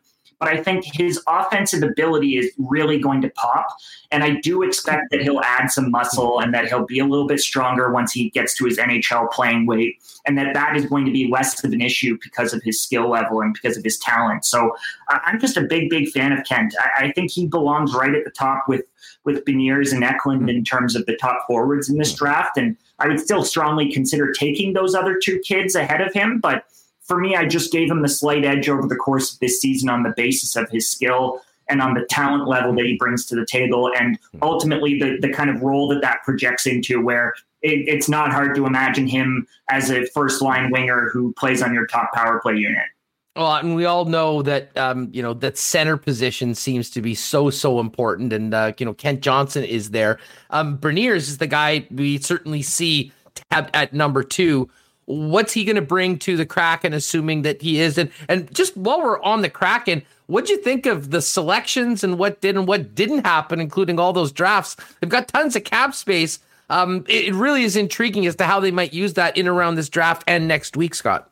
but 0.41 0.49
I 0.49 0.61
think 0.61 0.85
his 0.85 1.23
offensive 1.29 1.83
ability 1.83 2.39
is 2.39 2.51
really 2.59 2.99
going 2.99 3.21
to 3.21 3.29
pop. 3.31 3.69
And 4.11 4.25
I 4.25 4.41
do 4.41 4.63
expect 4.63 5.11
that 5.11 5.21
he'll 5.23 5.41
add 5.41 5.71
some 5.71 5.91
muscle 5.91 6.41
and 6.41 6.53
that 6.55 6.67
he'll 6.67 6.87
be 6.87 6.99
a 6.99 7.05
little 7.05 7.27
bit 7.27 7.41
stronger 7.41 7.93
once 7.93 8.13
he 8.13 8.31
gets 8.31 8.57
to 8.57 8.65
his 8.65 8.79
NHL 8.79 9.31
playing 9.31 9.67
weight, 9.67 10.01
and 10.27 10.37
that 10.39 10.55
that 10.55 10.77
is 10.77 10.87
going 10.87 11.05
to 11.05 11.13
be 11.13 11.29
less 11.31 11.63
of 11.63 11.73
an 11.73 11.83
issue 11.83 12.19
because 12.23 12.55
of 12.55 12.63
his 12.63 12.83
skill 12.83 13.11
level 13.11 13.43
and 13.43 13.53
because 13.53 13.77
of 13.77 13.85
his 13.85 13.99
talent. 13.99 14.47
So 14.47 14.75
I'm 15.09 15.39
just 15.39 15.59
a 15.59 15.63
big, 15.63 15.91
big 15.91 16.09
fan 16.09 16.33
of 16.33 16.45
Kent. 16.47 16.75
I, 16.81 17.07
I 17.07 17.13
think 17.13 17.31
he 17.31 17.47
belongs 17.47 17.95
right 17.95 18.15
at 18.15 18.25
the 18.25 18.31
top 18.31 18.65
with 18.67 18.83
with 19.25 19.45
Beniers 19.45 19.93
and 19.93 20.03
Eklund 20.03 20.49
in 20.49 20.65
terms 20.65 20.97
of 20.97 21.05
the 21.05 21.17
top 21.17 21.47
forwards 21.47 21.91
in 21.91 21.99
this 21.99 22.15
draft. 22.15 22.57
And 22.57 22.77
I 22.99 23.09
would 23.09 23.21
still 23.21 23.45
strongly 23.45 23.93
consider 23.93 24.33
taking 24.33 24.73
those 24.73 24.95
other 24.95 25.19
two 25.23 25.39
kids 25.41 25.75
ahead 25.75 26.01
of 26.01 26.13
him, 26.15 26.41
but 26.41 26.65
for 27.11 27.19
me, 27.19 27.35
I 27.35 27.45
just 27.45 27.73
gave 27.73 27.91
him 27.91 28.03
the 28.03 28.09
slight 28.09 28.45
edge 28.45 28.69
over 28.69 28.87
the 28.87 28.95
course 28.95 29.33
of 29.33 29.41
this 29.41 29.61
season 29.61 29.89
on 29.89 30.05
the 30.05 30.15
basis 30.17 30.55
of 30.55 30.71
his 30.71 30.89
skill 30.89 31.43
and 31.69 31.83
on 31.83 31.95
the 31.95 32.05
talent 32.05 32.47
level 32.47 32.73
that 32.77 32.85
he 32.85 32.97
brings 32.97 33.27
to 33.27 33.35
the 33.35 33.45
table, 33.45 33.91
and 33.99 34.17
ultimately 34.43 34.97
the 34.97 35.19
the 35.21 35.29
kind 35.29 35.51
of 35.51 35.61
role 35.61 35.89
that 35.89 36.03
that 36.03 36.23
projects 36.23 36.69
into, 36.69 37.01
where 37.05 37.35
it, 37.63 37.89
it's 37.89 38.09
not 38.09 38.31
hard 38.31 38.55
to 38.55 38.65
imagine 38.65 39.09
him 39.09 39.45
as 39.69 39.91
a 39.91 40.07
first 40.15 40.41
line 40.41 40.71
winger 40.71 41.11
who 41.13 41.33
plays 41.33 41.63
on 41.63 41.75
your 41.75 41.85
top 41.89 42.13
power 42.13 42.39
play 42.39 42.55
unit. 42.55 42.87
Well, 43.35 43.57
and 43.57 43.75
we 43.75 43.87
all 43.87 44.05
know 44.05 44.43
that 44.43 44.77
um, 44.79 45.09
you 45.13 45.21
know 45.21 45.35
that 45.35 45.59
center 45.59 45.97
position 45.97 46.55
seems 46.55 46.91
to 46.91 47.03
be 47.03 47.17
so 47.17 47.51
so 47.51 47.81
important, 47.81 48.33
and 48.33 48.55
uh, 48.55 48.73
you 48.79 48.87
know 48.87 48.95
Kent 48.95 49.23
Johnson 49.23 49.65
is 49.65 49.91
there. 49.91 50.21
Um, 50.51 50.79
Beniers 50.79 51.27
is 51.27 51.39
the 51.39 51.49
guy 51.49 51.89
we 51.91 52.19
certainly 52.19 52.63
see 52.63 53.11
at, 53.51 53.69
at 53.75 53.93
number 53.93 54.23
two. 54.23 54.71
What's 55.11 55.53
he 55.53 55.65
going 55.65 55.77
to 55.77 55.83
bring 55.83 56.19
to 56.21 56.37
the 56.37 56.47
Kraken, 56.47 56.93
assuming 56.93 57.43
that 57.43 57.61
he 57.61 57.81
is? 57.81 57.99
And 57.99 58.11
and 58.29 58.53
just 58.55 58.77
while 58.77 59.03
we're 59.03 59.21
on 59.23 59.43
the 59.43 59.51
Kraken, 59.51 60.03
what'd 60.27 60.49
you 60.49 60.59
think 60.63 60.87
of 60.87 61.11
the 61.11 61.21
selections 61.21 62.05
and 62.05 62.17
what 62.19 62.41
did 62.41 62.57
and 62.57 62.69
what 62.69 62.95
didn't 62.95 63.27
happen, 63.27 63.61
including 63.61 63.99
all 63.99 64.13
those 64.13 64.31
drafts? 64.31 64.77
They've 65.01 65.11
got 65.11 65.29
tons 65.29 65.57
of 65.57 65.65
cap 65.65 65.95
space. 65.95 66.39
Um, 66.69 67.05
it, 67.09 67.29
it 67.29 67.35
really 67.35 67.65
is 67.65 67.77
intriguing 67.77 68.27
as 68.27 68.37
to 68.37 68.45
how 68.45 68.61
they 68.61 68.71
might 68.71 68.93
use 68.93 69.15
that 69.15 69.37
in 69.37 69.49
around 69.49 69.75
this 69.75 69.89
draft 69.89 70.23
and 70.29 70.47
next 70.47 70.77
week, 70.77 70.95
Scott. 70.95 71.31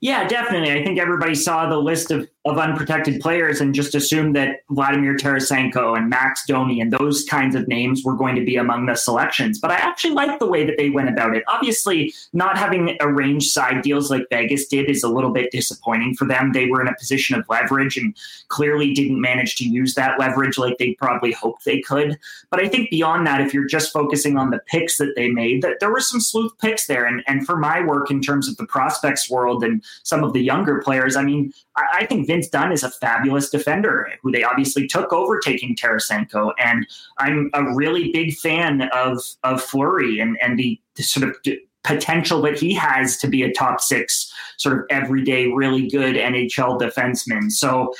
Yeah, 0.00 0.28
definitely. 0.28 0.72
I 0.72 0.84
think 0.84 0.98
everybody 0.98 1.34
saw 1.34 1.68
the 1.68 1.78
list 1.78 2.10
of 2.10 2.28
of 2.46 2.58
unprotected 2.58 3.20
players 3.20 3.62
and 3.62 3.74
just 3.74 3.94
assumed 3.94 4.36
that 4.36 4.60
Vladimir 4.68 5.16
Tarasenko 5.16 5.96
and 5.96 6.10
Max 6.10 6.44
Domi 6.46 6.78
and 6.78 6.92
those 6.92 7.24
kinds 7.24 7.54
of 7.54 7.66
names 7.68 8.04
were 8.04 8.14
going 8.14 8.34
to 8.36 8.44
be 8.44 8.56
among 8.56 8.84
the 8.84 8.94
selections. 8.94 9.58
But 9.58 9.70
I 9.70 9.76
actually 9.76 10.12
like 10.12 10.38
the 10.38 10.46
way 10.46 10.66
that 10.66 10.76
they 10.76 10.90
went 10.90 11.08
about 11.08 11.34
it. 11.34 11.42
Obviously, 11.48 12.12
not 12.34 12.58
having 12.58 12.98
arranged 13.00 13.50
side 13.50 13.80
deals 13.80 14.10
like 14.10 14.26
Vegas 14.28 14.66
did 14.66 14.90
is 14.90 15.02
a 15.02 15.08
little 15.08 15.30
bit 15.30 15.52
disappointing 15.52 16.16
for 16.16 16.26
them. 16.26 16.52
They 16.52 16.66
were 16.66 16.82
in 16.82 16.88
a 16.88 16.94
position 16.96 17.38
of 17.38 17.48
leverage 17.48 17.96
and 17.96 18.14
clearly 18.48 18.92
didn't 18.92 19.22
manage 19.22 19.56
to 19.56 19.64
use 19.64 19.94
that 19.94 20.18
leverage 20.18 20.58
like 20.58 20.76
they 20.76 20.92
probably 20.94 21.32
hoped 21.32 21.64
they 21.64 21.80
could. 21.80 22.18
But 22.50 22.60
I 22.60 22.68
think 22.68 22.90
beyond 22.90 23.26
that, 23.26 23.40
if 23.40 23.54
you're 23.54 23.64
just 23.64 23.90
focusing 23.90 24.36
on 24.36 24.50
the 24.50 24.60
picks 24.66 24.98
that 24.98 25.14
they 25.16 25.30
made, 25.30 25.62
that 25.62 25.80
there 25.80 25.90
were 25.90 26.00
some 26.00 26.20
sleuth 26.20 26.52
picks 26.58 26.86
there. 26.86 27.06
And, 27.06 27.24
and 27.26 27.46
for 27.46 27.56
my 27.56 27.82
work 27.82 28.10
in 28.10 28.20
terms 28.20 28.48
of 28.48 28.58
the 28.58 28.66
prospects 28.66 29.30
world 29.30 29.64
and 29.64 29.82
some 30.02 30.22
of 30.22 30.34
the 30.34 30.42
younger 30.42 30.82
players, 30.82 31.16
I 31.16 31.22
mean, 31.22 31.54
I, 31.76 32.06
think 32.06 32.26
Vince 32.26 32.48
Dunn 32.48 32.72
is 32.72 32.82
a 32.82 32.90
fabulous 32.90 33.50
defender 33.50 34.08
who 34.22 34.30
they 34.30 34.44
obviously 34.44 34.86
took 34.86 35.12
over 35.12 35.40
taking 35.40 35.74
Tarasenko. 35.74 36.52
And 36.58 36.86
I'm 37.18 37.50
a 37.52 37.74
really 37.74 38.12
big 38.12 38.34
fan 38.34 38.82
of 38.92 39.20
of 39.42 39.62
Fleury 39.62 40.20
and, 40.20 40.38
and 40.40 40.58
the, 40.58 40.80
the 40.94 41.02
sort 41.02 41.28
of 41.28 41.36
potential 41.84 42.40
that 42.40 42.58
he 42.58 42.72
has 42.72 43.16
to 43.18 43.28
be 43.28 43.42
a 43.42 43.52
top 43.52 43.80
six, 43.80 44.32
sort 44.56 44.78
of 44.78 44.84
everyday, 44.88 45.48
really 45.48 45.88
good 45.88 46.16
NHL 46.16 46.80
defenseman. 46.80 47.52
So 47.52 47.92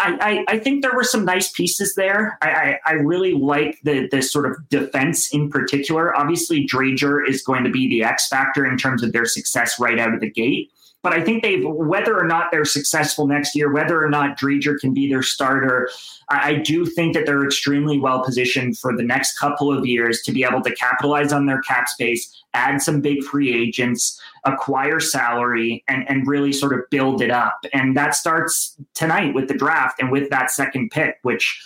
I, 0.00 0.44
I, 0.48 0.54
I 0.54 0.58
think 0.58 0.82
there 0.82 0.94
were 0.94 1.04
some 1.04 1.24
nice 1.24 1.50
pieces 1.52 1.94
there. 1.94 2.36
I, 2.42 2.50
I, 2.50 2.80
I, 2.86 2.92
really 2.94 3.34
like 3.34 3.78
the, 3.84 4.08
the 4.08 4.22
sort 4.22 4.46
of 4.46 4.68
defense 4.68 5.32
in 5.32 5.48
particular. 5.50 6.16
Obviously, 6.16 6.66
Driedger 6.66 7.26
is 7.26 7.42
going 7.42 7.62
to 7.62 7.70
be 7.70 7.88
the 7.88 8.02
X 8.02 8.26
factor 8.26 8.66
in 8.66 8.76
terms 8.76 9.04
of 9.04 9.12
their 9.12 9.24
success 9.24 9.78
right 9.78 10.00
out 10.00 10.12
of 10.12 10.20
the 10.20 10.30
gate. 10.30 10.72
But 11.02 11.12
I 11.12 11.22
think 11.22 11.42
they've, 11.42 11.64
whether 11.64 12.18
or 12.18 12.26
not 12.26 12.46
they're 12.50 12.64
successful 12.64 13.26
next 13.26 13.54
year, 13.54 13.72
whether 13.72 14.02
or 14.04 14.10
not 14.10 14.38
Driedger 14.38 14.78
can 14.78 14.92
be 14.92 15.08
their 15.08 15.22
starter, 15.22 15.88
I, 16.28 16.50
I 16.50 16.54
do 16.54 16.84
think 16.84 17.14
that 17.14 17.24
they're 17.24 17.44
extremely 17.44 17.98
well 17.98 18.24
positioned 18.24 18.78
for 18.78 18.96
the 18.96 19.04
next 19.04 19.38
couple 19.38 19.72
of 19.72 19.86
years 19.86 20.22
to 20.22 20.32
be 20.32 20.44
able 20.44 20.60
to 20.62 20.74
capitalize 20.74 21.32
on 21.32 21.46
their 21.46 21.60
cap 21.62 21.88
space, 21.88 22.42
add 22.52 22.82
some 22.82 23.00
big 23.00 23.22
free 23.22 23.54
agents, 23.54 24.20
acquire 24.44 24.98
salary, 24.98 25.84
and, 25.86 26.08
and 26.08 26.26
really 26.26 26.52
sort 26.52 26.72
of 26.72 26.80
build 26.90 27.22
it 27.22 27.30
up. 27.30 27.64
And 27.72 27.96
that 27.96 28.16
starts 28.16 28.76
tonight 28.94 29.34
with 29.34 29.46
the 29.46 29.54
draft 29.54 30.00
and 30.00 30.10
with 30.10 30.30
that 30.30 30.50
second 30.50 30.90
pick, 30.90 31.18
which 31.22 31.62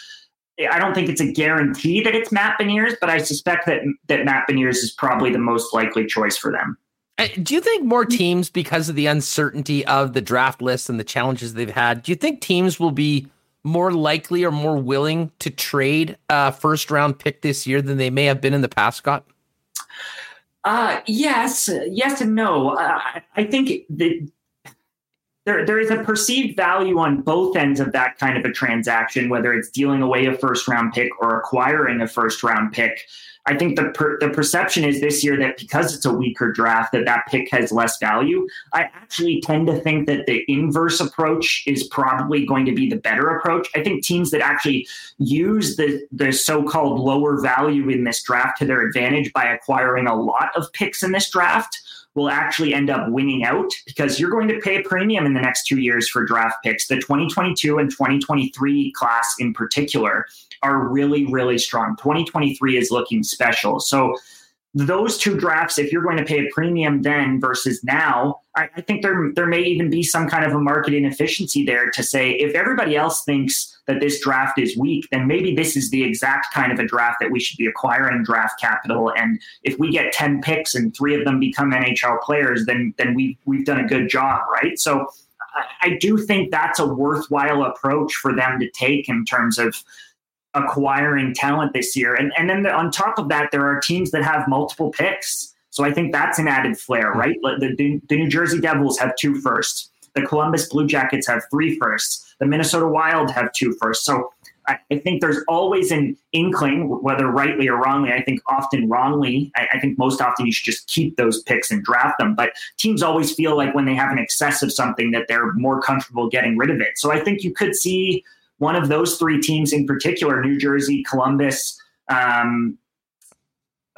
I 0.71 0.79
don't 0.79 0.95
think 0.95 1.09
it's 1.09 1.21
a 1.21 1.33
guarantee 1.33 2.03
that 2.03 2.15
it's 2.15 2.31
Matt 2.31 2.59
Beniers, 2.61 2.97
but 3.01 3.09
I 3.09 3.19
suspect 3.19 3.65
that 3.67 3.81
that 4.09 4.25
Matt 4.27 4.47
Beniers 4.49 4.77
is 4.77 4.91
probably 4.91 5.31
the 5.31 5.39
most 5.39 5.73
likely 5.73 6.07
choice 6.07 6.37
for 6.37 6.53
them. 6.53 6.77
Uh, 7.19 7.29
do 7.43 7.55
you 7.55 7.61
think 7.61 7.85
more 7.85 8.05
teams, 8.05 8.49
because 8.49 8.89
of 8.89 8.97
the 8.97 9.07
uncertainty 9.07 9.87
of 9.87 10.15
the 10.15 10.21
draft 10.21 10.63
list 10.63 10.89
and 10.89 10.99
the 10.99 11.05
challenges 11.05 11.55
they've 11.55 11.71
had, 11.71 12.03
do 12.03 12.11
you 12.11 12.17
think 12.17 12.41
teams 12.41 12.81
will 12.81 12.91
be 12.91 13.27
more 13.65 13.93
likely 13.93 14.45
or 14.45 14.51
more 14.51 14.77
willing 14.77 15.31
to 15.39 15.51
trade 15.51 16.17
a 16.29 16.51
first 16.51 16.91
round 16.91 17.19
pick 17.19 17.43
this 17.43 17.67
year 17.67 17.81
than 17.81 17.97
they 17.97 18.11
may 18.11 18.25
have 18.25 18.41
been 18.41 18.55
in 18.55 18.61
the 18.61 18.69
past, 18.69 18.99
Scott? 18.99 19.25
Uh, 20.65 21.01
yes, 21.07 21.69
yes, 21.87 22.21
and 22.21 22.35
no. 22.35 22.71
Uh, 22.71 22.99
I 23.37 23.45
think 23.45 23.85
that 23.91 24.29
there, 25.45 25.67
there 25.67 25.81
is 25.81 25.91
a 25.91 26.03
perceived 26.05 26.57
value 26.57 26.99
on 26.99 27.21
both 27.21 27.57
ends 27.57 27.81
of 27.81 27.93
that 27.93 28.19
kind 28.19 28.39
of 28.39 28.45
a 28.45 28.53
transaction, 28.53 29.29
whether 29.29 29.53
it's 29.53 29.71
dealing 29.71 30.03
away 30.03 30.27
a 30.27 30.39
first 30.39 30.69
round 30.69 30.93
pick 30.93 31.11
or 31.21 31.39
acquiring 31.39 32.01
a 32.01 32.07
first 32.09 32.43
round 32.43 32.73
pick. 32.73 33.07
I 33.47 33.57
think 33.57 33.77
the 33.77 33.91
per, 33.91 34.19
the 34.21 34.29
perception 34.29 34.85
is 34.85 35.01
this 35.01 35.25
year 35.25 35.37
that 35.39 35.59
because 35.59 35.95
it's 35.95 36.05
a 36.05 36.13
weaker 36.13 36.53
draft, 36.53 36.93
that 36.93 37.05
that 37.07 37.25
pick 37.29 37.51
has 37.51 37.73
less 37.73 37.99
value. 37.99 38.47
I 38.73 38.83
actually 38.83 39.41
tend 39.41 39.67
to 39.67 39.81
think 39.81 40.07
that 40.07 40.27
the 40.27 40.45
inverse 40.47 41.01
approach 41.01 41.65
is 41.67 41.87
probably 41.89 42.47
going 42.47 42.65
to 42.67 42.73
be 42.73 42.89
the 42.89 42.97
better 42.97 43.31
approach. 43.31 43.69
I 43.75 43.83
think 43.83 44.05
teams 44.05 44.31
that 44.31 44.41
actually 44.41 44.87
use 45.19 45.77
the 45.77 46.07
the 46.13 46.33
so 46.33 46.63
called 46.63 47.01
lower 47.01 47.41
value 47.41 47.89
in 47.89 48.05
this 48.05 48.23
draft 48.23 48.59
to 48.59 48.65
their 48.65 48.83
advantage 48.83 49.33
by 49.33 49.45
acquiring 49.45 50.07
a 50.07 50.15
lot 50.15 50.51
of 50.55 50.73
picks 50.73 51.03
in 51.03 51.13
this 51.13 51.29
draft 51.31 51.81
will 52.15 52.29
actually 52.29 52.75
end 52.75 52.91
up 52.91 53.09
winning 53.11 53.45
out 53.45 53.73
because 53.87 54.21
you're 54.21 54.31
going 54.31 54.49
to 54.49 54.61
pay 54.61 54.77
a 54.77 54.83
premium 54.83 55.25
in 55.25 55.35
the 55.35 55.41
next 55.41 55.67
two 55.67 55.81
years 55.81 56.09
for 56.09 56.25
draft 56.25 56.57
picks. 56.63 56.87
The 56.87 56.97
2022 56.97 57.79
and 57.79 57.91
2023 57.91 58.93
class 58.93 59.35
in 59.39 59.55
particular 59.55 60.27
are 60.63 60.89
really, 60.89 61.27
really 61.27 61.59
strong. 61.59 61.97
2023 61.97 62.77
is 62.77 62.91
looking 62.91 63.23
special. 63.23 63.81
So 63.81 64.17
those 64.75 65.19
two 65.19 65.39
drafts, 65.39 65.79
if 65.79 65.93
you're 65.93 66.03
going 66.03 66.17
to 66.17 66.25
pay 66.25 66.47
a 66.47 66.51
premium 66.51 67.03
then 67.03 67.39
versus 67.39 67.85
now, 67.85 68.41
I, 68.57 68.71
I, 68.77 68.81
think 68.81 69.03
there 69.03 69.31
there 69.35 69.47
may 69.47 69.61
even 69.61 69.91
be 69.91 70.03
some 70.03 70.29
kind 70.29 70.47
of 70.47 70.53
a 70.53 70.59
market 70.59 70.95
inefficiency 70.95 71.65
there 71.65 71.91
to 71.91 72.03
say 72.03 72.33
if 72.33 72.55
everybody 72.55 72.97
else 72.97 73.23
thinks 73.23 73.79
that 73.87 74.01
this 74.01 74.21
draft 74.21 74.59
is 74.59 74.77
weak, 74.77 75.07
then 75.11 75.27
maybe 75.27 75.55
this 75.55 75.77
is 75.77 75.91
the 75.91 76.03
exact 76.03 76.55
kind 76.55 76.73
of 76.73 76.79
a 76.79 76.87
draft 76.87 77.19
that 77.21 77.31
we 77.31 77.39
should 77.39 77.59
be 77.59 77.67
acquiring 77.67 78.25
draft 78.25 78.59
capital. 78.59 79.13
And 79.15 79.41
if 79.63 79.79
we 79.79 79.91
get 79.91 80.13
10 80.13 80.41
picks 80.41 80.75
and 80.75 80.97
three 80.97 81.15
of 81.19 81.27
them 81.27 81.39
become 81.39 81.73
NHL 81.73 82.23
players, 82.23 82.65
then 82.65 82.95
then 82.97 83.15
we 83.15 83.37
we've 83.45 83.67
done 83.67 83.81
a 83.81 83.87
good 83.87 84.09
job, 84.09 84.41
right? 84.51 84.79
So 84.79 85.07
I, 85.55 85.89
I 85.89 85.99
do 86.01 86.17
think 86.17 86.51
that's 86.51 86.79
a 86.79 86.87
worthwhile 86.87 87.65
approach 87.65 88.15
for 88.15 88.35
them 88.35 88.59
to 88.61 88.71
take 88.71 89.11
in 89.11 89.27
terms 89.27 89.59
of 89.59 89.77
acquiring 90.55 91.35
talent 91.35 91.73
this 91.73 91.97
year. 91.97 92.15
And 92.15 92.33
and 92.37 92.49
then 92.49 92.63
the, 92.63 92.73
on 92.73 92.91
top 92.91 93.19
of 93.19 93.29
that, 93.29 93.51
there 93.53 93.67
are 93.67 93.81
teams 93.81 94.11
that 94.11 94.23
have 94.23 94.49
multiple 94.49 94.91
picks. 94.91 95.55
So 95.71 95.85
I 95.85 95.93
think 95.93 96.13
that's 96.13 96.39
an 96.39 96.49
added 96.49 96.79
flair, 96.79 97.13
hmm. 97.13 97.19
right? 97.19 97.37
The, 97.43 97.75
the, 97.77 98.01
the 98.09 98.17
New 98.17 98.29
Jersey 98.29 98.61
Devils 98.61 98.99
have 98.99 99.17
two 99.17 99.41
firsts. 99.41 99.91
The 100.15 100.23
Columbus 100.23 100.69
Blue 100.69 100.87
Jackets 100.87 101.27
have 101.27 101.43
three 101.51 101.79
firsts. 101.79 102.35
The 102.39 102.47
Minnesota 102.47 102.87
Wild 102.87 103.31
have 103.31 103.51
two 103.53 103.73
firsts. 103.81 104.05
So 104.05 104.31
I, 104.69 104.77
I 104.91 104.99
think 104.99 105.23
there's 105.23 105.43
always 105.49 105.91
an 105.91 106.17
inkling, 106.33 106.89
whether 107.03 107.27
rightly 107.29 107.69
or 107.69 107.81
wrongly. 107.81 108.13
I 108.13 108.23
think 108.23 108.41
often 108.47 108.89
wrongly. 108.89 109.51
I, 109.57 109.69
I 109.75 109.81
think 109.81 109.99
most 109.99 110.21
often 110.21 110.45
you 110.45 110.53
should 110.53 110.67
just 110.67 110.87
keep 110.87 111.17
those 111.17 111.43
picks 111.43 111.71
and 111.71 111.83
draft 111.83 112.19
them. 112.19 112.35
But 112.35 112.53
teams 112.77 113.03
always 113.03 113.35
feel 113.35 113.57
like 113.57 113.75
when 113.75 113.87
they 113.87 113.95
have 113.95 114.13
an 114.13 114.19
excess 114.19 114.63
of 114.63 114.73
something 114.73 115.13
that 115.13 115.29
they're 115.29 115.53
more 115.55 115.81
comfortable 115.81 116.29
getting 116.29 116.59
rid 116.59 116.71
of 116.71 116.81
it. 116.81 116.99
So 116.99 117.11
I 117.11 117.21
think 117.21 117.43
you 117.43 117.53
could 117.53 117.75
see 117.75 118.23
one 118.63 118.77
of 118.77 118.89
those 118.89 119.19
three 119.19 119.41
teams 119.41 119.73
in 119.73 119.89
particular, 119.89 120.41
New 120.41 120.57
Jersey, 120.57 121.03
Columbus, 121.03 121.77
um, 122.09 122.79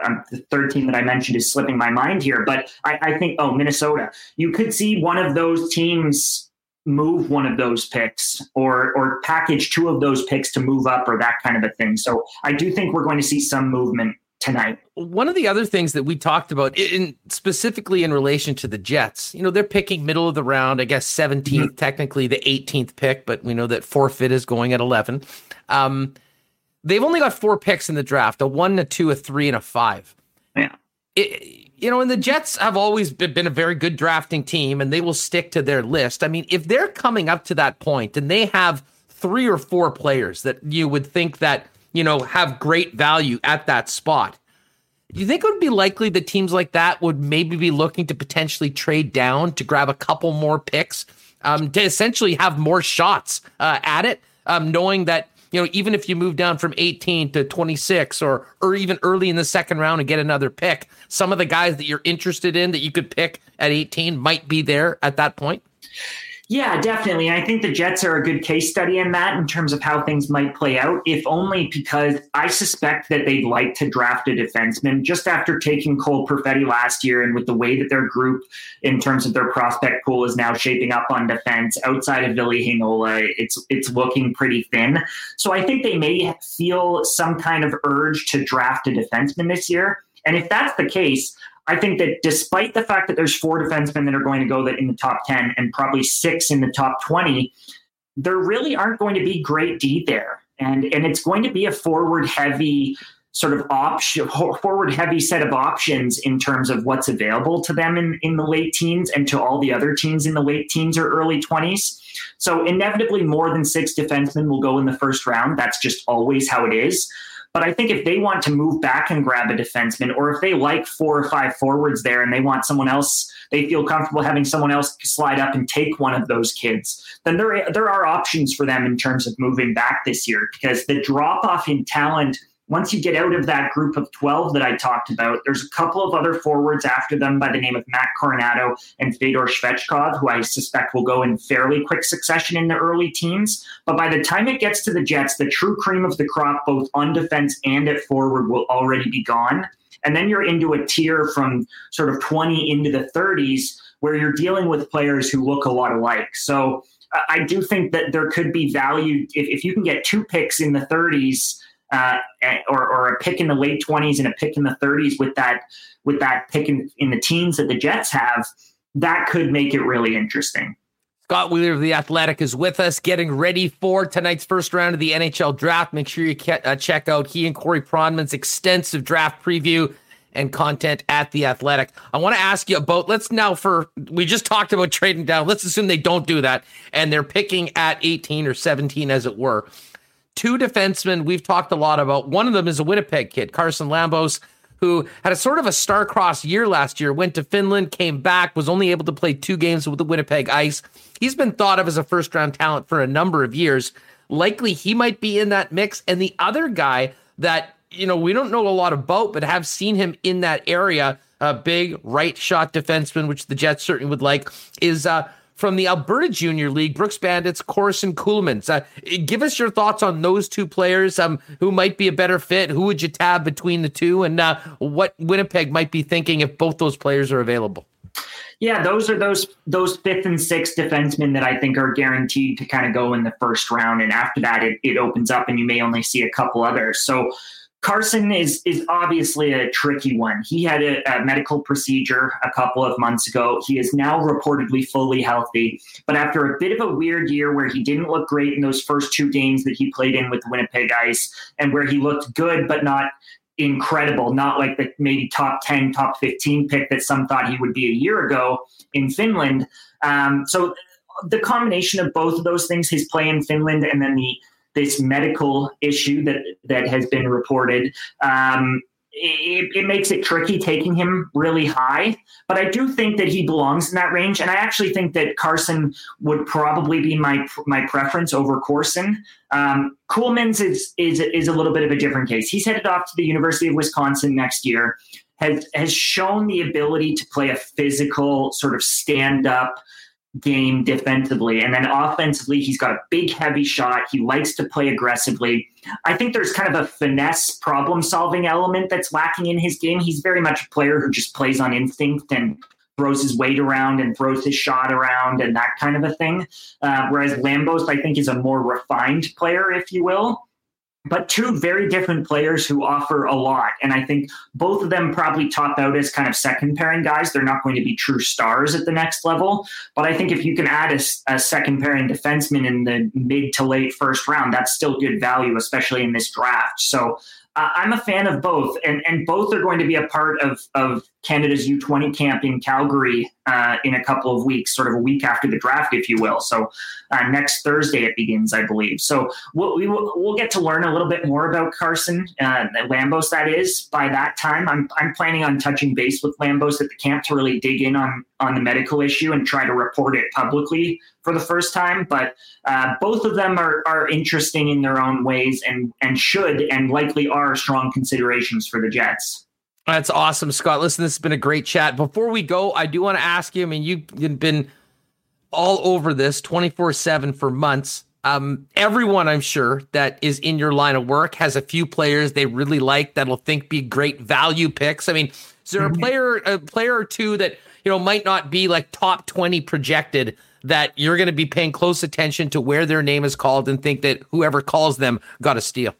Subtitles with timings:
[0.03, 3.19] um, the third team that I mentioned is slipping my mind here, but I, I,
[3.19, 4.11] think, oh, Minnesota.
[4.37, 6.51] You could see one of those teams
[6.87, 11.09] move one of those picks or or package two of those picks to move up
[11.09, 11.97] or that kind of a thing.
[11.97, 14.78] So I do think we're going to see some movement tonight.
[14.95, 18.78] One of the other things that we talked about, in specifically in relation to the
[18.78, 21.74] Jets, you know, they're picking middle of the round, I guess 17th, mm-hmm.
[21.76, 25.22] technically the 18th pick, but we know that forfeit is going at 11.
[25.68, 26.14] Um,
[26.84, 29.57] they've only got four picks in the draft: a one, a two, a three, and
[29.57, 30.14] a five.
[30.55, 30.74] Yeah.
[31.16, 34.92] It, you know, and the Jets have always been a very good drafting team, and
[34.92, 36.22] they will stick to their list.
[36.22, 39.90] I mean, if they're coming up to that point and they have three or four
[39.90, 44.38] players that you would think that you know, have great value at that spot.
[45.12, 48.07] Do you think it would be likely that teams like that would maybe be looking
[48.09, 51.07] to potentially trade down to grab a couple more picks
[51.42, 55.95] um, to essentially have more shots uh, at it, um, knowing that you know even
[55.95, 59.78] if you move down from 18 to 26 or or even early in the second
[59.78, 62.90] round and get another pick, some of the guys that you're interested in that you
[62.90, 65.62] could pick at 18 might be there at that point.
[66.49, 67.30] Yeah, definitely.
[67.30, 70.03] I think the Jets are a good case study in that in terms of how
[70.03, 74.32] things might play out, if only because I suspect that they'd like to draft a
[74.32, 78.42] defenseman just after taking Cole Perfetti last year and with the way that their group
[78.82, 82.51] in terms of their prospect pool is now shaping up on defense outside of Ville
[82.51, 84.99] Heinola, it's it's looking pretty thin.
[85.38, 89.70] So I think they may feel some kind of urge to draft a defenseman this
[89.70, 90.05] year.
[90.26, 91.36] And if that's the case,
[91.67, 94.67] I think that despite the fact that there's four defensemen that are going to go
[94.67, 97.53] in the top 10 and probably six in the top 20,
[98.17, 100.43] there really aren't going to be great D there.
[100.59, 102.97] And, and it's going to be a forward heavy
[103.33, 104.29] sort of option,
[104.62, 108.45] forward heavy set of options in terms of what's available to them in, in the
[108.45, 112.01] late teens and to all the other teams in the late teens or early 20s.
[112.39, 115.59] So inevitably more than six defensemen will go in the first round.
[115.59, 117.11] That's just always how it is.
[117.55, 120.40] But I think if they want to move back and grab a defenseman, or if
[120.40, 124.22] they like four or five forwards there and they want someone else, they feel comfortable
[124.22, 128.05] having someone else slide up and take one of those kids, then there, there are
[128.05, 131.84] options for them in terms of moving back this year because the drop off in
[131.84, 132.38] talent–
[132.69, 135.69] once you get out of that group of 12 that I talked about, there's a
[135.71, 140.19] couple of other forwards after them by the name of Matt Coronato and Fedor Svechkov,
[140.19, 143.67] who I suspect will go in fairly quick succession in the early teens.
[143.85, 146.65] But by the time it gets to the Jets, the true cream of the crop,
[146.65, 149.69] both on defense and at forward, will already be gone.
[150.05, 154.33] And then you're into a tier from sort of 20 into the 30s where you're
[154.33, 156.35] dealing with players who look a lot alike.
[156.35, 156.83] So
[157.15, 160.25] uh, I do think that there could be value if, if you can get two
[160.25, 161.59] picks in the 30s
[161.95, 162.18] uh,
[162.68, 165.34] or, or a pick in the late 20s and a pick in the 30s with
[165.36, 165.62] that
[166.05, 168.47] with that pick in, in the teens that the Jets have,
[168.95, 170.76] that could make it really interesting.
[171.22, 175.01] Scott Wheeler of The Athletic is with us, getting ready for tonight's first round of
[175.01, 175.95] the NHL draft.
[175.95, 179.95] Make sure you uh, check out he and Corey Pronman's extensive draft preview
[180.34, 181.90] and content at The Athletic.
[182.12, 185.47] I want to ask you about, let's now for, we just talked about trading down.
[185.47, 189.38] Let's assume they don't do that and they're picking at 18 or 17, as it
[189.38, 189.64] were
[190.35, 192.28] two defensemen we've talked a lot about.
[192.28, 194.41] One of them is a Winnipeg kid, Carson Lambos,
[194.80, 198.55] who had a sort of a star-crossed year last year, went to Finland, came back,
[198.55, 200.82] was only able to play two games with the Winnipeg Ice.
[201.20, 203.93] He's been thought of as a first-round talent for a number of years.
[204.28, 206.03] Likely he might be in that mix.
[206.07, 209.66] And the other guy that, you know, we don't know a lot about, but have
[209.66, 214.22] seen him in that area, a big right shot defenseman, which the Jets certainly would
[214.22, 214.51] like,
[214.82, 218.68] is uh from the Alberta Junior League, Brooks Bandits, Corson Ceulemans.
[218.68, 218.84] Uh,
[219.24, 221.18] give us your thoughts on those two players.
[221.18, 222.70] Um, who might be a better fit?
[222.70, 226.59] Who would you tab between the two, and uh, what Winnipeg might be thinking if
[226.59, 227.86] both those players are available?
[228.61, 232.64] Yeah, those are those those fifth and sixth defensemen that I think are guaranteed to
[232.64, 235.59] kind of go in the first round, and after that, it, it opens up, and
[235.59, 237.05] you may only see a couple others.
[237.05, 237.32] So
[237.85, 240.43] Carson is is obviously a tricky one.
[240.47, 243.61] He had a, a, medical procedure a couple of months ago.
[243.66, 247.68] He is now reportedly fully healthy, but after a bit of a weird year where
[247.68, 250.93] he didn't look great in those first two games that he played in with Winnipeg
[250.93, 253.11] Ice, and where he looked good but not
[253.59, 257.74] incredible, not like the maybe top ten, top fifteen pick that some thought he would
[257.74, 258.61] be a year ago
[258.95, 259.68] in Finland.
[260.01, 260.74] Um, so
[261.24, 264.39] the combination of both of those things, his play in Finland and then the
[264.75, 267.95] this medical issue that that has been reported.
[268.22, 268.83] Um,
[269.16, 272.16] it, it, makes it tricky taking him really high,
[272.49, 275.37] but I do think that he belongs in that range, and I actually think that
[275.37, 279.22] Carson would probably be my my preference over Corson.
[279.53, 282.49] Um, Ceulemans is is is a little bit of a different case.
[282.49, 284.97] He's headed off to the University of Wisconsin next year.
[285.37, 289.77] Has has shown the ability to play a physical sort of stand up
[290.41, 291.61] game defensively.
[291.61, 294.03] And then offensively, he's got a big, heavy shot.
[294.11, 295.68] He likes to play aggressively.
[296.05, 300.01] I think there's kind of a finesse problem solving element that's lacking in his game.
[300.01, 302.62] He's very much a player who just plays on instinct and
[302.97, 306.47] throws his weight around and throws his shot around and that kind of a thing.
[306.82, 310.45] Uh, whereas Lambos, I think, is a more refined player, if you will
[311.05, 313.72] but two very different players who offer a lot.
[313.82, 317.32] And I think both of them probably top out as kind of second pairing guys.
[317.32, 319.68] They're not going to be true stars at the next level.
[319.94, 323.52] But I think if you can add a, a second pairing defenseman in the mid
[323.55, 326.80] to late first round, that's still good value, especially in this draft.
[326.80, 327.18] So
[327.57, 330.40] uh, I'm a fan of both, and, and both are going to be a part
[330.40, 334.95] of, of Canada's U20 camp in Calgary uh, in a couple of weeks, sort of
[334.95, 336.40] a week after the draft, if you will.
[336.40, 336.70] So
[337.11, 339.01] uh, next Thursday it begins, I believe.
[339.01, 342.66] So we'll, we will, we'll get to learn a little bit more about Carson uh,
[342.88, 343.30] Lambos.
[343.30, 344.68] That is by that time.
[344.68, 347.97] I'm I'm planning on touching base with Lambos at the camp to really dig in
[347.97, 352.07] on on the medical issue and try to report it publicly for the first time.
[352.09, 356.62] But uh, both of them are, are interesting in their own ways and, and should
[356.70, 359.47] and likely are strong considerations for the Jets.
[359.87, 360.80] That's awesome, Scott.
[360.80, 361.97] Listen, this has been a great chat.
[361.97, 364.70] Before we go, I do want to ask you I mean, you've been
[365.51, 368.05] all over this 24 7 for months.
[368.24, 372.32] Um, everyone, I'm sure, that is in your line of work has a few players
[372.32, 375.11] they really like that'll think be great value picks.
[375.11, 375.95] I mean, is there mm-hmm.
[375.95, 379.61] a player, a player or two that you know might not be like top 20
[379.61, 383.68] projected that you're going to be paying close attention to where their name is called
[383.68, 385.95] and think that whoever calls them got a steal?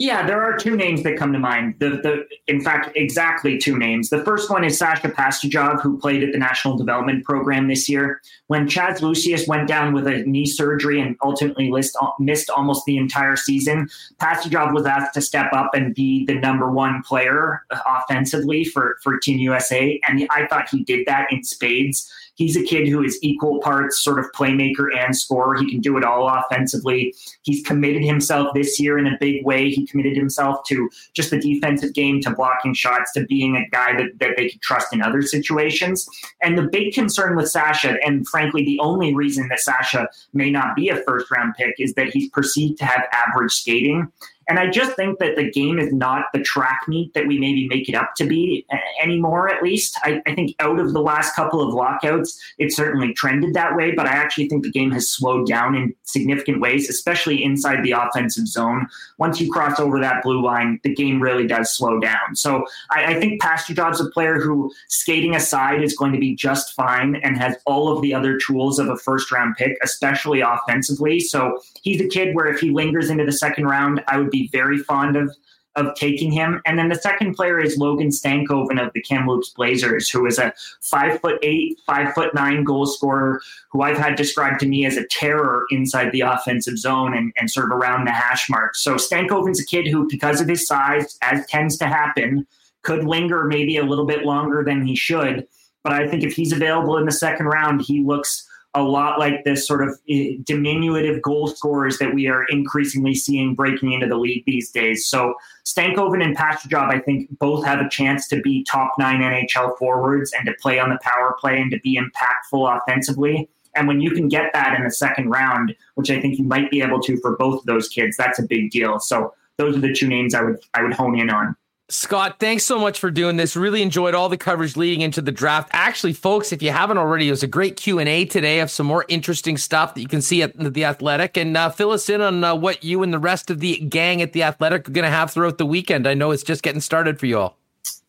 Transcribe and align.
Yeah, 0.00 0.24
there 0.24 0.40
are 0.40 0.56
two 0.56 0.76
names 0.76 1.02
that 1.02 1.16
come 1.16 1.32
to 1.32 1.40
mind. 1.40 1.74
The, 1.80 1.90
the, 1.90 2.24
in 2.46 2.60
fact, 2.60 2.96
exactly 2.96 3.58
two 3.58 3.76
names. 3.76 4.10
The 4.10 4.24
first 4.24 4.48
one 4.48 4.62
is 4.62 4.78
Sasha 4.78 5.08
Pastujov, 5.08 5.82
who 5.82 5.98
played 5.98 6.22
at 6.22 6.30
the 6.30 6.38
National 6.38 6.76
Development 6.76 7.24
Program 7.24 7.66
this 7.66 7.88
year. 7.88 8.22
When 8.46 8.68
Chaz 8.68 9.02
Lucius 9.02 9.48
went 9.48 9.66
down 9.66 9.92
with 9.92 10.06
a 10.06 10.18
knee 10.18 10.46
surgery 10.46 11.00
and 11.00 11.16
ultimately 11.20 11.72
list, 11.72 11.96
uh, 12.00 12.10
missed 12.20 12.48
almost 12.48 12.84
the 12.84 12.96
entire 12.96 13.34
season, 13.34 13.90
Pastujov 14.20 14.72
was 14.72 14.86
asked 14.86 15.14
to 15.14 15.20
step 15.20 15.52
up 15.52 15.74
and 15.74 15.96
be 15.96 16.24
the 16.26 16.34
number 16.34 16.70
one 16.70 17.02
player 17.02 17.64
offensively 17.84 18.64
for, 18.64 18.98
for 19.02 19.18
Team 19.18 19.38
USA. 19.38 20.00
And 20.06 20.28
I 20.30 20.46
thought 20.46 20.68
he 20.68 20.84
did 20.84 21.06
that 21.08 21.26
in 21.32 21.42
spades. 21.42 22.08
He's 22.38 22.56
a 22.56 22.62
kid 22.62 22.86
who 22.86 23.02
is 23.02 23.18
equal 23.20 23.60
parts 23.60 24.00
sort 24.00 24.20
of 24.20 24.26
playmaker 24.32 24.96
and 24.96 25.14
scorer. 25.14 25.56
He 25.58 25.68
can 25.68 25.80
do 25.80 25.96
it 25.96 26.04
all 26.04 26.28
offensively. 26.28 27.12
He's 27.42 27.66
committed 27.66 28.04
himself 28.04 28.54
this 28.54 28.78
year 28.78 28.96
in 28.96 29.08
a 29.08 29.18
big 29.18 29.44
way. 29.44 29.70
He 29.70 29.84
committed 29.86 30.16
himself 30.16 30.64
to 30.68 30.88
just 31.14 31.30
the 31.30 31.40
defensive 31.40 31.94
game, 31.94 32.20
to 32.20 32.30
blocking 32.30 32.74
shots, 32.74 33.12
to 33.14 33.26
being 33.26 33.56
a 33.56 33.68
guy 33.70 33.96
that, 33.96 34.20
that 34.20 34.36
they 34.36 34.48
can 34.48 34.60
trust 34.60 34.92
in 34.92 35.02
other 35.02 35.20
situations. 35.20 36.08
And 36.40 36.56
the 36.56 36.62
big 36.62 36.94
concern 36.94 37.36
with 37.36 37.50
Sasha, 37.50 37.98
and 38.06 38.26
frankly, 38.28 38.64
the 38.64 38.78
only 38.78 39.14
reason 39.14 39.48
that 39.48 39.58
Sasha 39.58 40.08
may 40.32 40.50
not 40.50 40.76
be 40.76 40.90
a 40.90 41.02
first 41.02 41.30
round 41.32 41.54
pick, 41.56 41.74
is 41.78 41.94
that 41.94 42.10
he's 42.10 42.30
perceived 42.30 42.78
to 42.78 42.84
have 42.84 43.02
average 43.12 43.52
skating. 43.52 44.12
And 44.48 44.58
I 44.58 44.70
just 44.70 44.96
think 44.96 45.18
that 45.18 45.36
the 45.36 45.50
game 45.50 45.78
is 45.78 45.92
not 45.92 46.26
the 46.32 46.40
track 46.40 46.80
meet 46.88 47.12
that 47.14 47.26
we 47.26 47.38
maybe 47.38 47.68
make 47.68 47.88
it 47.88 47.94
up 47.94 48.14
to 48.16 48.24
be 48.24 48.64
uh, 48.72 48.76
anymore, 49.02 49.48
at 49.48 49.62
least. 49.62 49.98
I, 50.02 50.22
I, 50.26 50.34
think 50.34 50.56
out 50.58 50.80
of 50.80 50.94
the 50.94 51.02
last 51.02 51.36
couple 51.36 51.60
of 51.60 51.74
lockouts, 51.74 52.40
it 52.56 52.72
certainly 52.72 53.12
trended 53.12 53.52
that 53.54 53.76
way, 53.76 53.92
but 53.92 54.06
I 54.06 54.12
actually 54.12 54.48
think 54.48 54.62
the 54.62 54.70
game 54.70 54.90
has 54.92 55.08
slowed 55.08 55.46
down 55.46 55.74
in 55.74 55.94
significant 56.04 56.60
ways, 56.60 56.88
especially 56.88 57.44
inside 57.44 57.84
the 57.84 57.92
offensive 57.92 58.46
zone. 58.46 58.88
Once 59.18 59.40
you 59.40 59.52
cross 59.52 59.78
over 59.78 60.00
that 60.00 60.22
blue 60.22 60.42
line, 60.42 60.80
the 60.82 60.94
game 60.94 61.20
really 61.20 61.46
does 61.46 61.70
slow 61.70 62.00
down. 62.00 62.34
So 62.34 62.64
I, 62.90 63.14
I 63.16 63.20
think 63.20 63.42
Pastujov's 63.42 64.00
a 64.00 64.08
player 64.10 64.40
who, 64.40 64.72
skating 64.88 65.34
aside, 65.34 65.82
is 65.82 65.94
going 65.94 66.12
to 66.12 66.18
be 66.18 66.34
just 66.34 66.74
fine 66.74 67.16
and 67.16 67.36
has 67.36 67.56
all 67.66 67.94
of 67.94 68.00
the 68.00 68.14
other 68.14 68.38
tools 68.38 68.78
of 68.78 68.88
a 68.88 68.96
first 68.96 69.30
round 69.30 69.56
pick, 69.56 69.76
especially 69.82 70.40
offensively. 70.40 71.20
So 71.20 71.60
he's 71.82 72.00
a 72.00 72.08
kid 72.08 72.34
where 72.34 72.46
if 72.46 72.60
he 72.60 72.70
lingers 72.70 73.10
into 73.10 73.26
the 73.26 73.32
second 73.32 73.66
round, 73.66 74.02
I 74.08 74.16
would 74.18 74.30
be 74.30 74.37
be 74.38 74.48
very 74.52 74.78
fond 74.78 75.16
of 75.16 75.34
of 75.78 75.94
taking 75.94 76.32
him. 76.32 76.60
And 76.66 76.78
then 76.78 76.88
the 76.88 76.96
second 76.96 77.34
player 77.34 77.60
is 77.60 77.78
Logan 77.78 78.08
Stankoven 78.08 78.84
of 78.84 78.92
the 78.94 79.02
Kamloops 79.02 79.50
Blazers, 79.50 80.10
who 80.10 80.26
is 80.26 80.38
a 80.38 80.52
five 80.80 81.20
foot 81.20 81.38
eight, 81.42 81.78
five 81.86 82.12
foot 82.14 82.34
nine 82.34 82.64
goal 82.64 82.86
scorer 82.86 83.40
who 83.70 83.82
I've 83.82 83.98
had 83.98 84.16
described 84.16 84.60
to 84.60 84.66
me 84.66 84.86
as 84.86 84.96
a 84.96 85.06
terror 85.06 85.66
inside 85.70 86.10
the 86.10 86.22
offensive 86.22 86.78
zone 86.78 87.16
and, 87.16 87.32
and 87.36 87.50
sort 87.50 87.70
of 87.70 87.78
around 87.78 88.06
the 88.06 88.12
hash 88.12 88.50
mark. 88.50 88.74
So 88.74 88.96
Stankoven's 88.96 89.60
a 89.60 89.66
kid 89.66 89.86
who, 89.86 90.08
because 90.08 90.40
of 90.40 90.48
his 90.48 90.66
size, 90.66 91.16
as 91.22 91.46
tends 91.46 91.76
to 91.78 91.86
happen, 91.86 92.46
could 92.82 93.04
linger 93.04 93.44
maybe 93.44 93.76
a 93.76 93.84
little 93.84 94.06
bit 94.06 94.24
longer 94.24 94.64
than 94.64 94.84
he 94.84 94.96
should. 94.96 95.46
But 95.84 95.92
I 95.92 96.08
think 96.08 96.24
if 96.24 96.32
he's 96.32 96.52
available 96.52 96.96
in 96.96 97.04
the 97.04 97.12
second 97.12 97.46
round, 97.46 97.82
he 97.82 98.02
looks 98.02 98.47
a 98.74 98.82
lot 98.82 99.18
like 99.18 99.44
this 99.44 99.66
sort 99.66 99.86
of 99.86 99.98
eh, 100.08 100.36
diminutive 100.44 101.22
goal 101.22 101.48
scorers 101.48 101.98
that 101.98 102.14
we 102.14 102.28
are 102.28 102.44
increasingly 102.44 103.14
seeing 103.14 103.54
breaking 103.54 103.92
into 103.92 104.06
the 104.06 104.16
league 104.16 104.44
these 104.46 104.70
days. 104.70 105.06
So 105.06 105.34
Stankoven 105.64 106.22
and 106.22 106.36
Pastujov, 106.36 106.92
I 106.92 106.98
think, 106.98 107.36
both 107.38 107.64
have 107.64 107.80
a 107.80 107.88
chance 107.88 108.28
to 108.28 108.40
be 108.40 108.64
top 108.64 108.92
nine 108.98 109.20
NHL 109.20 109.76
forwards 109.78 110.32
and 110.32 110.46
to 110.46 110.54
play 110.60 110.78
on 110.78 110.90
the 110.90 110.98
power 111.02 111.34
play 111.40 111.60
and 111.60 111.70
to 111.70 111.80
be 111.80 111.98
impactful 111.98 112.78
offensively. 112.78 113.48
And 113.74 113.86
when 113.86 114.00
you 114.00 114.10
can 114.10 114.28
get 114.28 114.52
that 114.52 114.76
in 114.76 114.84
the 114.84 114.90
second 114.90 115.30
round, 115.30 115.74
which 115.94 116.10
I 116.10 116.20
think 116.20 116.38
you 116.38 116.44
might 116.44 116.70
be 116.70 116.82
able 116.82 117.00
to 117.02 117.18
for 117.20 117.36
both 117.36 117.60
of 117.60 117.66
those 117.66 117.88
kids, 117.88 118.16
that's 118.16 118.38
a 118.38 118.46
big 118.46 118.70
deal. 118.70 118.98
So 118.98 119.34
those 119.56 119.76
are 119.76 119.80
the 119.80 119.92
two 119.92 120.08
names 120.08 120.34
I 120.34 120.42
would 120.42 120.58
I 120.74 120.82
would 120.82 120.94
hone 120.94 121.18
in 121.18 121.30
on. 121.30 121.56
Scott, 121.90 122.36
thanks 122.38 122.66
so 122.66 122.78
much 122.78 122.98
for 122.98 123.10
doing 123.10 123.38
this. 123.38 123.56
Really 123.56 123.80
enjoyed 123.80 124.14
all 124.14 124.28
the 124.28 124.36
coverage 124.36 124.76
leading 124.76 125.00
into 125.00 125.22
the 125.22 125.32
draft. 125.32 125.70
Actually, 125.72 126.12
folks, 126.12 126.52
if 126.52 126.62
you 126.62 126.70
haven't 126.70 126.98
already, 126.98 127.28
it 127.28 127.30
was 127.30 127.42
a 127.42 127.46
great 127.46 127.78
Q 127.78 127.98
and 127.98 128.06
A 128.06 128.26
today 128.26 128.60
of 128.60 128.70
some 128.70 128.86
more 128.86 129.06
interesting 129.08 129.56
stuff 129.56 129.94
that 129.94 130.02
you 130.02 130.08
can 130.08 130.20
see 130.20 130.42
at 130.42 130.52
the 130.54 130.84
Athletic, 130.84 131.38
and 131.38 131.56
uh, 131.56 131.70
fill 131.70 131.92
us 131.92 132.10
in 132.10 132.20
on 132.20 132.44
uh, 132.44 132.54
what 132.54 132.84
you 132.84 133.02
and 133.02 133.10
the 133.10 133.18
rest 133.18 133.50
of 133.50 133.60
the 133.60 133.78
gang 133.78 134.20
at 134.20 134.34
the 134.34 134.42
Athletic 134.42 134.86
are 134.86 134.92
going 134.92 135.06
to 135.06 135.10
have 135.10 135.30
throughout 135.30 135.56
the 135.56 135.64
weekend. 135.64 136.06
I 136.06 136.12
know 136.12 136.30
it's 136.30 136.42
just 136.42 136.62
getting 136.62 136.82
started 136.82 137.18
for 137.18 137.24
you 137.24 137.38
all. 137.38 137.56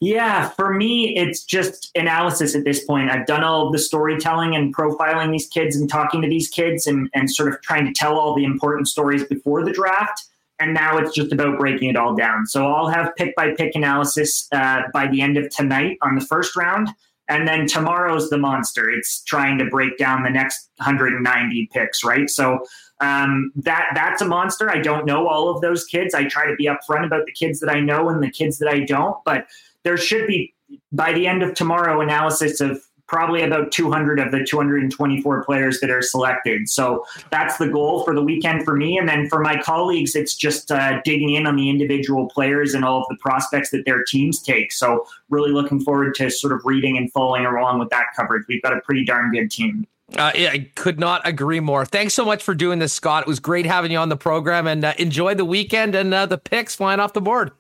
Yeah, 0.02 0.50
for 0.50 0.74
me, 0.74 1.16
it's 1.16 1.46
just 1.46 1.90
analysis 1.96 2.56
at 2.56 2.66
this 2.66 2.84
point. 2.84 3.10
I've 3.10 3.28
done 3.28 3.46
all 3.46 3.72
the 3.72 3.80
storytelling 3.80 4.58
and 4.58 4.76
profiling 4.76 5.32
these 5.32 5.48
kids 5.48 5.78
and 5.78 5.90
talking 5.90 6.22
to 6.22 6.28
these 6.28 6.50
kids 6.50 6.86
and, 6.86 7.10
and 7.14 7.32
sort 7.32 7.54
of 7.54 7.62
trying 7.62 7.86
to 7.86 7.94
tell 7.94 8.18
all 8.18 8.36
the 8.36 8.44
important 8.44 8.90
stories 8.90 9.24
before 9.24 9.64
the 9.64 9.72
draft 9.72 10.26
and 10.60 10.74
now 10.74 10.98
it's 10.98 11.14
just 11.14 11.32
about 11.32 11.58
breaking 11.58 11.90
it 11.90 11.96
all 11.96 12.16
down. 12.16 12.46
So 12.46 12.68
I'll 12.68 12.90
have 12.90 13.16
pick 13.16 13.36
by 13.36 13.54
pick 13.54 13.76
analysis 13.76 14.48
uh, 14.52 14.82
by 14.94 15.08
the 15.08 15.22
end 15.22 15.38
of 15.38 15.50
tonight 15.50 15.98
on 16.02 16.16
the 16.16 16.22
first 16.22 16.56
round. 16.56 16.90
And 17.30 17.48
then 17.48 17.68
tomorrow's 17.68 18.30
the 18.30 18.38
monster. 18.38 18.90
It's 18.90 19.24
trying 19.24 19.60
to 19.60 19.66
break 19.66 19.98
down 19.98 20.24
the 20.24 20.32
next 20.32 20.70
190 20.78 21.70
picks, 21.72 22.04
right? 22.04 22.30
So 22.30 22.60
um, 23.02 23.52
that 23.56 23.92
that's 23.94 24.22
a 24.22 24.26
monster. 24.26 24.70
I 24.70 24.80
don't 24.80 25.06
know 25.06 25.28
all 25.28 25.50
of 25.50 25.62
those 25.62 25.86
kids. 25.86 26.14
I 26.14 26.26
try 26.26 26.48
to 26.48 26.56
be 26.56 26.66
upfront 26.66 27.06
about 27.06 27.26
the 27.26 27.32
kids 27.32 27.60
that 27.60 27.70
I 27.70 27.80
know 27.80 28.10
and 28.10 28.22
the 28.22 28.32
kids 28.32 28.58
that 28.58 28.68
I 28.68 28.80
don't. 28.80 29.16
But 29.24 29.46
there 29.84 29.96
should 29.96 30.28
be 30.28 30.54
by 30.92 31.14
the 31.14 31.28
end 31.28 31.44
of 31.44 31.54
tomorrow 31.54 32.02
analysis 32.02 32.60
of 32.60 32.82
probably 33.10 33.42
about 33.42 33.72
200 33.72 34.20
of 34.20 34.32
the 34.32 34.46
224 34.46 35.44
players 35.44 35.80
that 35.82 35.90
are 35.90 36.02
selected. 36.02 36.70
So 36.70 37.06
that's 37.32 37.58
the 37.58 37.68
goal 37.68 38.04
for 38.04 38.16
the 38.16 38.22
weekend 38.22 38.64
for 38.64 38.76
me. 38.76 38.98
And 38.98 39.10
then 39.10 39.28
for 39.28 39.40
my 39.40 39.60
colleagues, 39.62 40.16
it's 40.16 40.36
just 40.36 40.72
uh, 40.72 41.02
digging 41.04 41.34
in 41.34 41.48
on 41.48 41.56
the 41.56 41.70
individual 41.70 42.30
players 42.30 42.74
and 42.76 42.86
all 42.86 43.02
of 43.02 43.08
the 43.10 43.18
prospects 43.18 43.72
that 43.72 43.84
their 43.86 44.04
teams 44.04 44.42
take. 44.42 44.72
So 44.72 45.08
really 45.30 45.52
looking 45.52 45.82
forward 45.82 46.14
to 46.16 46.30
sort 46.30 46.54
of 46.54 46.62
reading 46.64 46.98
and 46.98 47.12
following 47.12 47.46
along 47.46 47.80
with 47.80 47.90
that 47.90 48.06
coverage. 48.16 48.46
We've 48.48 48.62
got 48.62 48.78
a 48.78 48.82
pretty 48.82 49.04
darn 49.04 49.32
good 49.32 49.50
team. 49.50 49.88
Uh, 50.18 50.32
I 50.34 50.70
could 50.76 51.00
not 51.00 51.28
agree 51.28 51.60
more. 51.60 51.86
Thanks 51.86 52.14
so 52.14 52.26
much 52.26 52.42
for 52.42 52.56
doing 52.56 52.80
this, 52.80 52.94
Scott. 52.94 53.24
It 53.24 53.28
was 53.28 53.40
great 53.40 53.66
having 53.66 53.92
you 53.92 53.98
on 54.00 54.10
the 54.10 54.18
program 54.18 54.66
and 54.66 54.84
uh, 54.84 54.94
enjoy 54.98 55.36
the 55.36 55.46
weekend 55.46 55.94
and 55.94 56.14
uh, 56.14 56.26
the 56.26 56.38
picks 56.38 56.76
flying 56.76 57.00
off 57.00 57.14
the 57.14 57.22
board. 57.22 57.52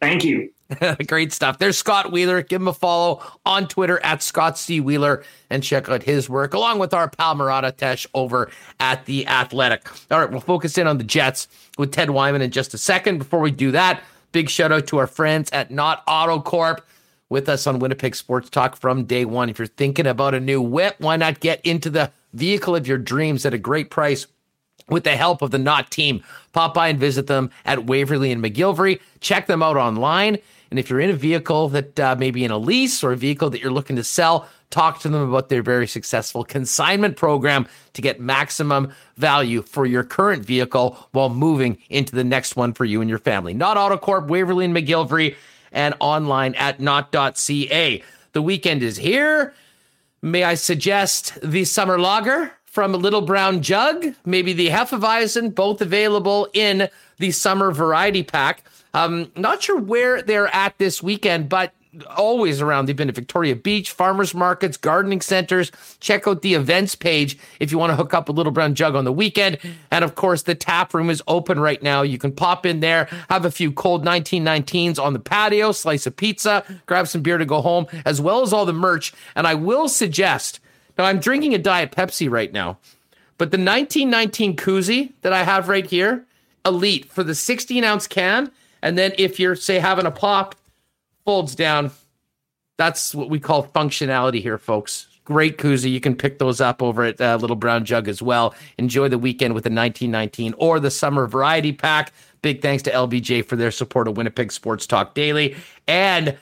Thank 0.00 0.24
you. 0.24 0.52
Great 1.06 1.32
stuff. 1.32 1.58
There's 1.58 1.78
Scott 1.78 2.10
Wheeler. 2.10 2.42
Give 2.42 2.60
him 2.60 2.68
a 2.68 2.72
follow 2.72 3.22
on 3.44 3.68
Twitter 3.68 4.00
at 4.04 4.22
Scott 4.22 4.58
C. 4.58 4.80
Wheeler 4.80 5.22
and 5.48 5.62
check 5.62 5.88
out 5.88 6.02
his 6.02 6.28
work 6.28 6.54
along 6.54 6.78
with 6.78 6.92
our 6.92 7.08
pal 7.08 7.34
Murat 7.34 7.64
Ates 7.64 8.06
over 8.14 8.50
at 8.80 9.04
The 9.06 9.26
Athletic. 9.26 9.88
All 10.10 10.20
right, 10.20 10.30
we'll 10.30 10.40
focus 10.40 10.76
in 10.76 10.86
on 10.86 10.98
the 10.98 11.04
Jets 11.04 11.48
with 11.78 11.92
Ted 11.92 12.10
Wyman 12.10 12.42
in 12.42 12.50
just 12.50 12.74
a 12.74 12.78
second. 12.78 13.18
Before 13.18 13.40
we 13.40 13.50
do 13.50 13.70
that, 13.72 14.02
big 14.32 14.50
shout 14.50 14.72
out 14.72 14.86
to 14.88 14.98
our 14.98 15.06
friends 15.06 15.50
at 15.52 15.70
Nott 15.70 16.02
Auto 16.08 16.40
Corp 16.40 16.84
with 17.28 17.48
us 17.48 17.66
on 17.66 17.78
Winnipeg 17.78 18.16
Sports 18.16 18.50
Talk 18.50 18.76
from 18.76 19.04
day 19.04 19.24
one. 19.24 19.48
If 19.48 19.58
you're 19.58 19.66
thinking 19.66 20.06
about 20.06 20.34
a 20.34 20.40
new 20.40 20.60
whip, 20.60 20.96
why 20.98 21.16
not 21.16 21.40
get 21.40 21.60
into 21.64 21.90
the 21.90 22.10
vehicle 22.34 22.74
of 22.74 22.88
your 22.88 22.98
dreams 22.98 23.46
at 23.46 23.54
a 23.54 23.58
great 23.58 23.90
price? 23.90 24.26
with 24.88 25.02
the 25.02 25.16
help 25.16 25.42
of 25.42 25.50
the 25.50 25.58
Nott 25.58 25.90
team. 25.90 26.22
Pop 26.52 26.74
by 26.74 26.86
and 26.86 27.00
visit 27.00 27.26
them 27.26 27.50
at 27.64 27.86
Waverley 27.86 28.30
and 28.30 28.40
McGillivray. 28.40 29.00
Check 29.20 29.48
them 29.48 29.60
out 29.60 29.76
online 29.76 30.38
and 30.70 30.78
if 30.78 30.90
you're 30.90 31.00
in 31.00 31.10
a 31.10 31.14
vehicle 31.14 31.68
that 31.70 31.98
uh, 32.00 32.16
maybe 32.18 32.44
in 32.44 32.50
a 32.50 32.58
lease 32.58 33.04
or 33.04 33.12
a 33.12 33.16
vehicle 33.16 33.50
that 33.50 33.60
you're 33.60 33.70
looking 33.70 33.96
to 33.96 34.04
sell, 34.04 34.48
talk 34.70 35.00
to 35.00 35.08
them 35.08 35.28
about 35.28 35.48
their 35.48 35.62
very 35.62 35.86
successful 35.86 36.44
consignment 36.44 37.16
program 37.16 37.66
to 37.92 38.02
get 38.02 38.20
maximum 38.20 38.92
value 39.16 39.62
for 39.62 39.86
your 39.86 40.02
current 40.02 40.44
vehicle 40.44 40.98
while 41.12 41.28
moving 41.28 41.78
into 41.88 42.14
the 42.14 42.24
next 42.24 42.56
one 42.56 42.72
for 42.72 42.84
you 42.84 43.00
and 43.00 43.08
your 43.08 43.18
family. 43.18 43.54
Nott 43.54 43.76
AutoCorp, 43.76 44.28
Waverley 44.28 44.64
and 44.64 44.76
McGillivray, 44.76 45.36
and 45.72 45.94
online 46.00 46.54
at 46.56 46.80
nott.ca. 46.80 48.02
The 48.32 48.42
weekend 48.42 48.82
is 48.82 48.96
here. 48.96 49.54
May 50.22 50.44
I 50.44 50.54
suggest 50.54 51.38
the 51.42 51.64
summer 51.64 51.98
lager 51.98 52.52
from 52.64 52.92
a 52.94 52.98
Little 52.98 53.22
Brown 53.22 53.62
Jug, 53.62 54.14
maybe 54.24 54.52
the 54.52 54.68
Hefeweizen, 54.68 55.54
both 55.54 55.80
available 55.80 56.48
in 56.52 56.88
the 57.18 57.30
summer 57.30 57.70
variety 57.70 58.22
pack. 58.22 58.64
Um, 58.96 59.30
not 59.36 59.62
sure 59.62 59.78
where 59.78 60.22
they're 60.22 60.52
at 60.54 60.78
this 60.78 61.02
weekend, 61.02 61.50
but 61.50 61.74
always 62.16 62.62
around. 62.62 62.86
They've 62.86 62.96
been 62.96 63.10
at 63.10 63.14
Victoria 63.14 63.54
Beach, 63.54 63.90
farmers 63.90 64.34
markets, 64.34 64.78
gardening 64.78 65.20
centers. 65.20 65.70
Check 66.00 66.26
out 66.26 66.40
the 66.40 66.54
events 66.54 66.94
page 66.94 67.38
if 67.60 67.70
you 67.70 67.76
want 67.76 67.90
to 67.90 67.96
hook 67.96 68.14
up 68.14 68.30
a 68.30 68.32
little 68.32 68.52
brown 68.52 68.74
jug 68.74 68.94
on 68.94 69.04
the 69.04 69.12
weekend. 69.12 69.58
And 69.90 70.02
of 70.02 70.14
course, 70.14 70.42
the 70.42 70.54
tap 70.54 70.94
room 70.94 71.10
is 71.10 71.22
open 71.28 71.60
right 71.60 71.82
now. 71.82 72.00
You 72.00 72.16
can 72.16 72.32
pop 72.32 72.64
in 72.64 72.80
there, 72.80 73.06
have 73.28 73.44
a 73.44 73.50
few 73.50 73.70
cold 73.70 74.02
1919s 74.02 74.98
on 74.98 75.12
the 75.12 75.18
patio, 75.18 75.72
slice 75.72 76.06
a 76.06 76.10
pizza, 76.10 76.64
grab 76.86 77.06
some 77.06 77.20
beer 77.20 77.36
to 77.36 77.44
go 77.44 77.60
home, 77.60 77.86
as 78.06 78.18
well 78.18 78.40
as 78.40 78.52
all 78.52 78.64
the 78.64 78.72
merch. 78.72 79.12
And 79.34 79.46
I 79.46 79.54
will 79.54 79.88
suggest 79.88 80.60
Now 80.96 81.04
I'm 81.04 81.20
drinking 81.20 81.54
a 81.54 81.58
Diet 81.58 81.92
Pepsi 81.92 82.30
right 82.30 82.52
now, 82.52 82.78
but 83.36 83.50
the 83.50 83.58
1919 83.58 84.56
koozie 84.56 85.12
that 85.20 85.34
I 85.34 85.42
have 85.42 85.68
right 85.68 85.86
here, 85.86 86.24
elite 86.64 87.04
for 87.12 87.22
the 87.22 87.34
16 87.34 87.84
ounce 87.84 88.06
can. 88.06 88.50
And 88.82 88.96
then 88.96 89.12
if 89.18 89.40
you're, 89.40 89.56
say, 89.56 89.78
having 89.78 90.06
a 90.06 90.10
pop, 90.10 90.54
folds 91.24 91.54
down. 91.54 91.90
That's 92.78 93.14
what 93.14 93.30
we 93.30 93.40
call 93.40 93.66
functionality 93.66 94.40
here, 94.40 94.58
folks. 94.58 95.08
Great 95.24 95.58
koozie. 95.58 95.90
You 95.90 96.00
can 96.00 96.14
pick 96.14 96.38
those 96.38 96.60
up 96.60 96.82
over 96.82 97.02
at 97.02 97.20
uh, 97.20 97.36
Little 97.40 97.56
Brown 97.56 97.84
Jug 97.84 98.06
as 98.06 98.22
well. 98.22 98.54
Enjoy 98.78 99.08
the 99.08 99.18
weekend 99.18 99.54
with 99.54 99.64
the 99.64 99.70
1919 99.70 100.54
or 100.56 100.78
the 100.78 100.90
summer 100.90 101.26
variety 101.26 101.72
pack. 101.72 102.12
Big 102.42 102.62
thanks 102.62 102.82
to 102.84 102.92
LBJ 102.92 103.44
for 103.44 103.56
their 103.56 103.72
support 103.72 104.06
of 104.06 104.16
Winnipeg 104.16 104.52
Sports 104.52 104.86
Talk 104.86 105.14
Daily. 105.14 105.56
And 105.88 106.38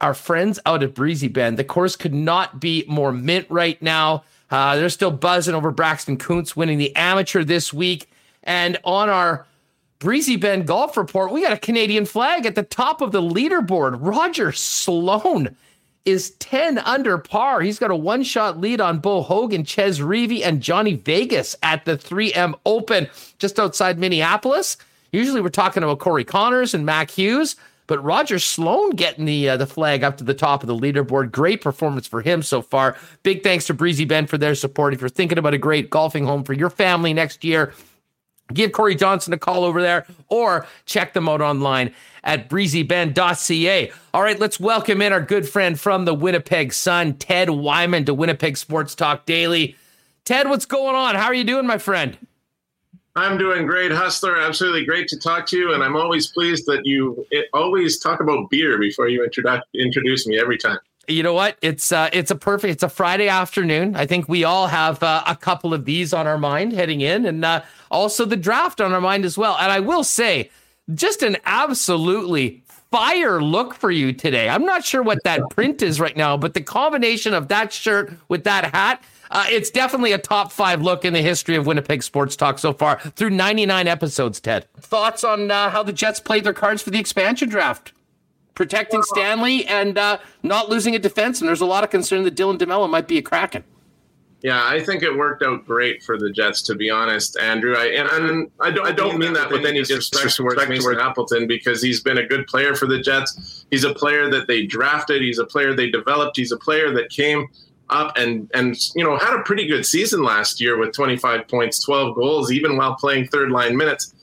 our 0.00 0.14
friends 0.14 0.58
out 0.66 0.82
at 0.82 0.94
Breezy 0.94 1.28
Bend. 1.28 1.58
The 1.58 1.64
course 1.64 1.96
could 1.96 2.14
not 2.14 2.58
be 2.58 2.84
more 2.88 3.12
mint 3.12 3.46
right 3.50 3.80
now. 3.82 4.24
Uh, 4.50 4.76
they're 4.76 4.88
still 4.88 5.10
buzzing 5.10 5.54
over 5.54 5.70
Braxton 5.70 6.16
Kuntz 6.16 6.56
winning 6.56 6.78
the 6.78 6.94
amateur 6.96 7.44
this 7.44 7.72
week. 7.72 8.08
And 8.42 8.78
on 8.84 9.08
our 9.08 9.46
Breezy 10.04 10.36
Bend 10.36 10.66
Golf 10.66 10.98
Report, 10.98 11.32
we 11.32 11.40
got 11.40 11.54
a 11.54 11.58
Canadian 11.58 12.04
flag 12.04 12.44
at 12.44 12.56
the 12.56 12.62
top 12.62 13.00
of 13.00 13.10
the 13.10 13.22
leaderboard. 13.22 13.96
Roger 14.02 14.52
Sloan 14.52 15.56
is 16.04 16.32
10 16.40 16.76
under 16.76 17.16
par. 17.16 17.62
He's 17.62 17.78
got 17.78 17.90
a 17.90 17.96
one 17.96 18.22
shot 18.22 18.60
lead 18.60 18.82
on 18.82 18.98
Bo 18.98 19.22
Hogan, 19.22 19.64
Chez 19.64 20.00
Reavie, 20.00 20.44
and 20.44 20.60
Johnny 20.60 20.92
Vegas 20.92 21.56
at 21.62 21.86
the 21.86 21.96
3M 21.96 22.52
Open 22.66 23.08
just 23.38 23.58
outside 23.58 23.98
Minneapolis. 23.98 24.76
Usually 25.10 25.40
we're 25.40 25.48
talking 25.48 25.82
about 25.82 26.00
Corey 26.00 26.22
Conners 26.24 26.74
and 26.74 26.84
Mac 26.84 27.10
Hughes. 27.10 27.56
But 27.86 28.04
Roger 28.04 28.38
Sloan 28.38 28.90
getting 28.90 29.24
the 29.24 29.48
uh, 29.50 29.56
the 29.56 29.66
flag 29.66 30.04
up 30.04 30.18
to 30.18 30.24
the 30.24 30.34
top 30.34 30.62
of 30.62 30.66
the 30.66 30.76
leaderboard. 30.76 31.30
Great 31.30 31.60
performance 31.62 32.06
for 32.06 32.22
him 32.22 32.42
so 32.42 32.62
far. 32.62 32.96
Big 33.22 33.42
thanks 33.42 33.66
to 33.66 33.74
Breezy 33.74 34.04
Bend 34.06 34.30
for 34.30 34.38
their 34.38 34.54
support. 34.54 34.94
If 34.94 35.00
you're 35.00 35.10
thinking 35.10 35.36
about 35.36 35.52
a 35.52 35.58
great 35.58 35.90
golfing 35.90 36.24
home 36.24 36.44
for 36.44 36.54
your 36.54 36.70
family 36.70 37.12
next 37.12 37.44
year, 37.44 37.74
give 38.52 38.72
Corey 38.72 38.94
Johnson 38.94 39.32
a 39.32 39.38
call 39.38 39.64
over 39.64 39.80
there 39.80 40.06
or 40.28 40.66
check 40.86 41.12
them 41.12 41.28
out 41.28 41.40
online 41.40 41.94
at 42.22 42.48
breezybend.ca. 42.48 43.92
All 44.12 44.22
right, 44.22 44.38
let's 44.38 44.60
welcome 44.60 45.02
in 45.02 45.12
our 45.12 45.20
good 45.20 45.48
friend 45.48 45.78
from 45.78 46.04
the 46.04 46.14
Winnipeg 46.14 46.72
Sun, 46.72 47.14
Ted 47.14 47.50
Wyman, 47.50 48.04
to 48.06 48.14
Winnipeg 48.14 48.56
Sports 48.56 48.94
Talk 48.94 49.26
Daily. 49.26 49.76
Ted, 50.24 50.48
what's 50.48 50.66
going 50.66 50.94
on? 50.94 51.14
How 51.16 51.26
are 51.26 51.34
you 51.34 51.44
doing, 51.44 51.66
my 51.66 51.78
friend? 51.78 52.16
I'm 53.16 53.38
doing 53.38 53.66
great, 53.66 53.92
Hustler. 53.92 54.36
Absolutely 54.38 54.84
great 54.84 55.06
to 55.08 55.18
talk 55.18 55.46
to 55.46 55.56
you, 55.56 55.72
and 55.72 55.84
I'm 55.84 55.94
always 55.96 56.32
pleased 56.32 56.66
that 56.66 56.84
you 56.84 57.24
always 57.52 58.00
talk 58.00 58.20
about 58.20 58.50
beer 58.50 58.76
before 58.78 59.08
you 59.08 59.24
introduce 59.74 60.26
me 60.26 60.38
every 60.38 60.58
time. 60.58 60.78
You 61.08 61.22
know 61.22 61.34
what? 61.34 61.56
It's 61.62 61.92
uh, 61.92 62.10
it's 62.12 62.30
a 62.30 62.36
perfect. 62.36 62.72
It's 62.72 62.82
a 62.82 62.88
Friday 62.88 63.28
afternoon. 63.28 63.96
I 63.96 64.06
think 64.06 64.28
we 64.28 64.44
all 64.44 64.66
have 64.66 65.02
uh, 65.02 65.22
a 65.26 65.36
couple 65.36 65.74
of 65.74 65.84
these 65.84 66.12
on 66.12 66.26
our 66.26 66.38
mind 66.38 66.72
heading 66.72 67.00
in, 67.00 67.26
and 67.26 67.44
uh, 67.44 67.62
also 67.90 68.24
the 68.24 68.36
draft 68.36 68.80
on 68.80 68.92
our 68.92 69.00
mind 69.00 69.24
as 69.24 69.36
well. 69.36 69.56
And 69.58 69.70
I 69.70 69.80
will 69.80 70.04
say, 70.04 70.50
just 70.94 71.22
an 71.22 71.36
absolutely 71.44 72.62
fire 72.90 73.42
look 73.42 73.74
for 73.74 73.90
you 73.90 74.12
today. 74.12 74.48
I'm 74.48 74.64
not 74.64 74.84
sure 74.84 75.02
what 75.02 75.24
that 75.24 75.50
print 75.50 75.82
is 75.82 75.98
right 75.98 76.16
now, 76.16 76.36
but 76.36 76.54
the 76.54 76.62
combination 76.62 77.34
of 77.34 77.48
that 77.48 77.72
shirt 77.72 78.12
with 78.28 78.44
that 78.44 78.72
hat 78.74 79.02
uh, 79.30 79.46
it's 79.48 79.68
definitely 79.68 80.12
a 80.12 80.18
top 80.18 80.52
five 80.52 80.80
look 80.80 81.04
in 81.04 81.12
the 81.12 81.20
history 81.20 81.56
of 81.56 81.66
Winnipeg 81.66 82.02
Sports 82.02 82.36
Talk 82.36 82.58
so 82.58 82.72
far 82.72 83.00
through 83.00 83.30
99 83.30 83.88
episodes, 83.88 84.40
Ted. 84.40 84.66
Thoughts 84.78 85.24
on 85.24 85.50
uh, 85.50 85.70
how 85.70 85.82
the 85.82 85.92
Jets 85.92 86.20
played 86.20 86.44
their 86.44 86.52
cards 86.52 86.82
for 86.82 86.90
the 86.90 87.00
expansion 87.00 87.48
draft? 87.48 87.92
Protecting 88.54 89.02
Stanley 89.02 89.66
and 89.66 89.98
uh, 89.98 90.18
not 90.42 90.68
losing 90.68 90.94
a 90.94 90.98
defense, 90.98 91.40
and 91.40 91.48
there's 91.48 91.60
a 91.60 91.66
lot 91.66 91.82
of 91.82 91.90
concern 91.90 92.22
that 92.24 92.36
Dylan 92.36 92.58
DeMelo 92.58 92.88
might 92.88 93.08
be 93.08 93.18
a 93.18 93.22
Kraken. 93.22 93.64
Yeah, 94.44 94.62
I 94.62 94.84
think 94.84 95.02
it 95.02 95.16
worked 95.16 95.42
out 95.42 95.64
great 95.64 96.02
for 96.02 96.18
the 96.18 96.30
Jets, 96.30 96.60
to 96.64 96.74
be 96.74 96.90
honest, 96.90 97.38
Andrew. 97.38 97.76
I 97.76 97.86
and, 97.86 98.08
and 98.10 98.50
I 98.60 98.70
don't 98.70 98.86
I 98.86 98.92
don't 98.92 99.18
mean 99.18 99.32
that 99.32 99.50
with 99.50 99.64
any 99.64 99.78
disrespect 99.78 100.36
towards 100.36 100.68
Mason 100.68 101.00
Appleton 101.00 101.46
because 101.46 101.80
he's 101.80 102.02
been 102.02 102.18
a 102.18 102.26
good 102.26 102.46
player 102.46 102.74
for 102.74 102.84
the 102.84 103.00
Jets. 103.00 103.64
He's 103.70 103.84
a 103.84 103.94
player 103.94 104.30
that 104.30 104.46
they 104.46 104.66
drafted. 104.66 105.22
He's 105.22 105.38
a 105.38 105.46
player 105.46 105.74
they 105.74 105.88
developed. 105.88 106.36
He's 106.36 106.52
a 106.52 106.58
player 106.58 106.92
that 106.92 107.08
came 107.08 107.48
up 107.88 108.16
and 108.18 108.50
and 108.52 108.76
you 108.94 109.02
know 109.02 109.16
had 109.16 109.34
a 109.34 109.42
pretty 109.44 109.66
good 109.66 109.86
season 109.86 110.22
last 110.22 110.60
year 110.60 110.76
with 110.76 110.92
25 110.92 111.48
points, 111.48 111.82
12 111.82 112.14
goals, 112.14 112.52
even 112.52 112.76
while 112.76 112.96
playing 112.96 113.28
third 113.28 113.50
line 113.50 113.74
minutes. 113.74 114.13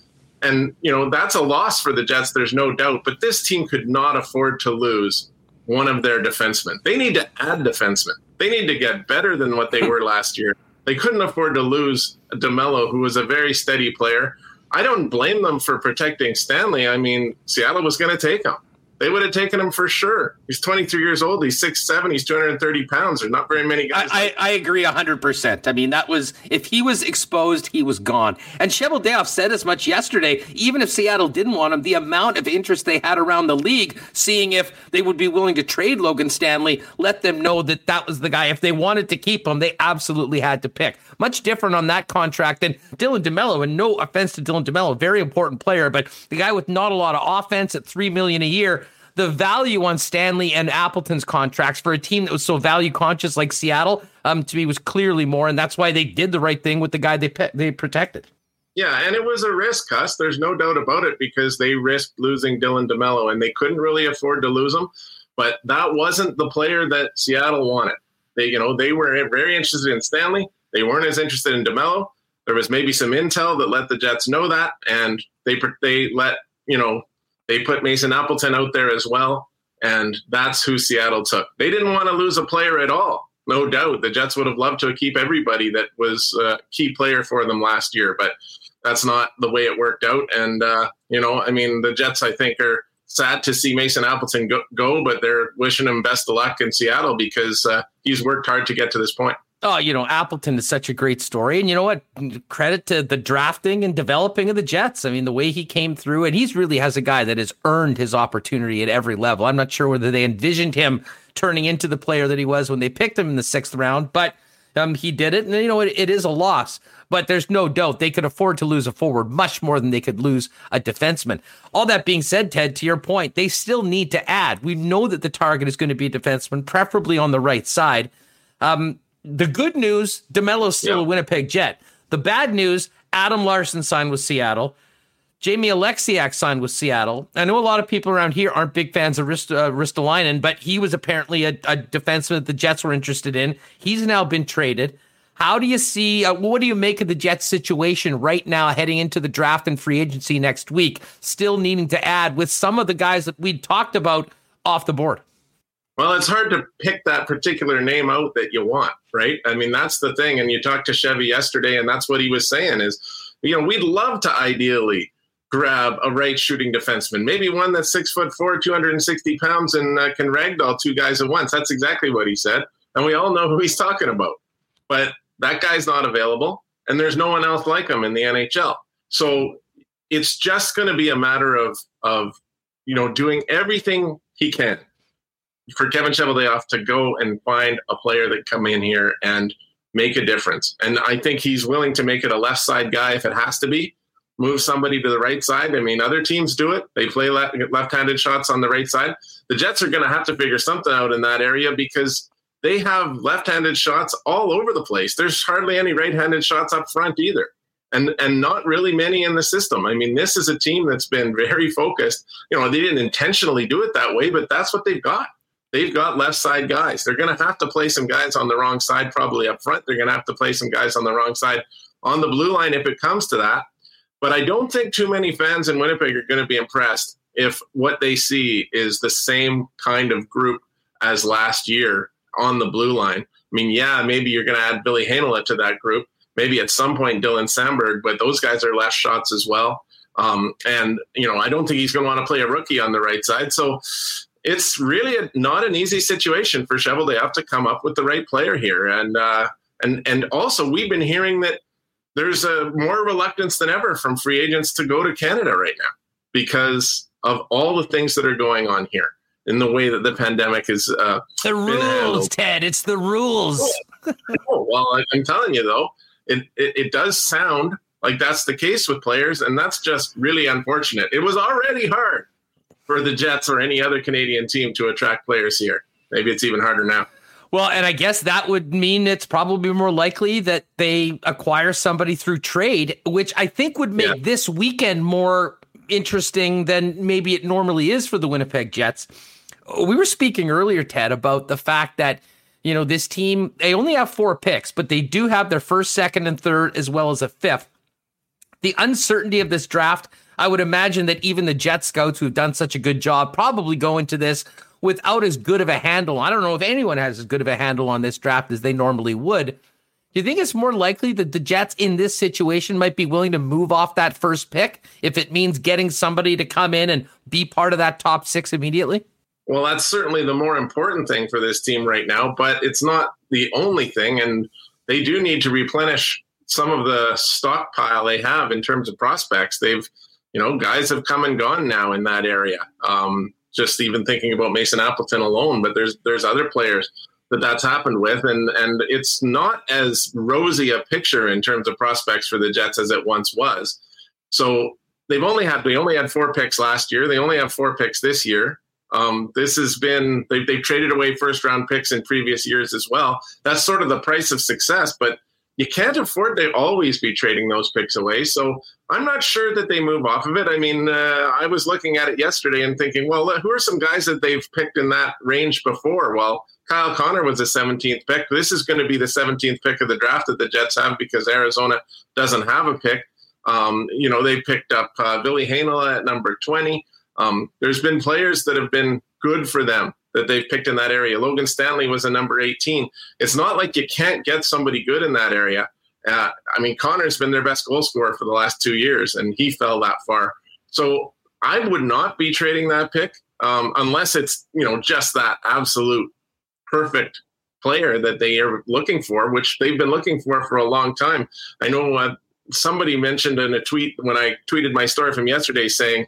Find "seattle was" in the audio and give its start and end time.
17.46-17.98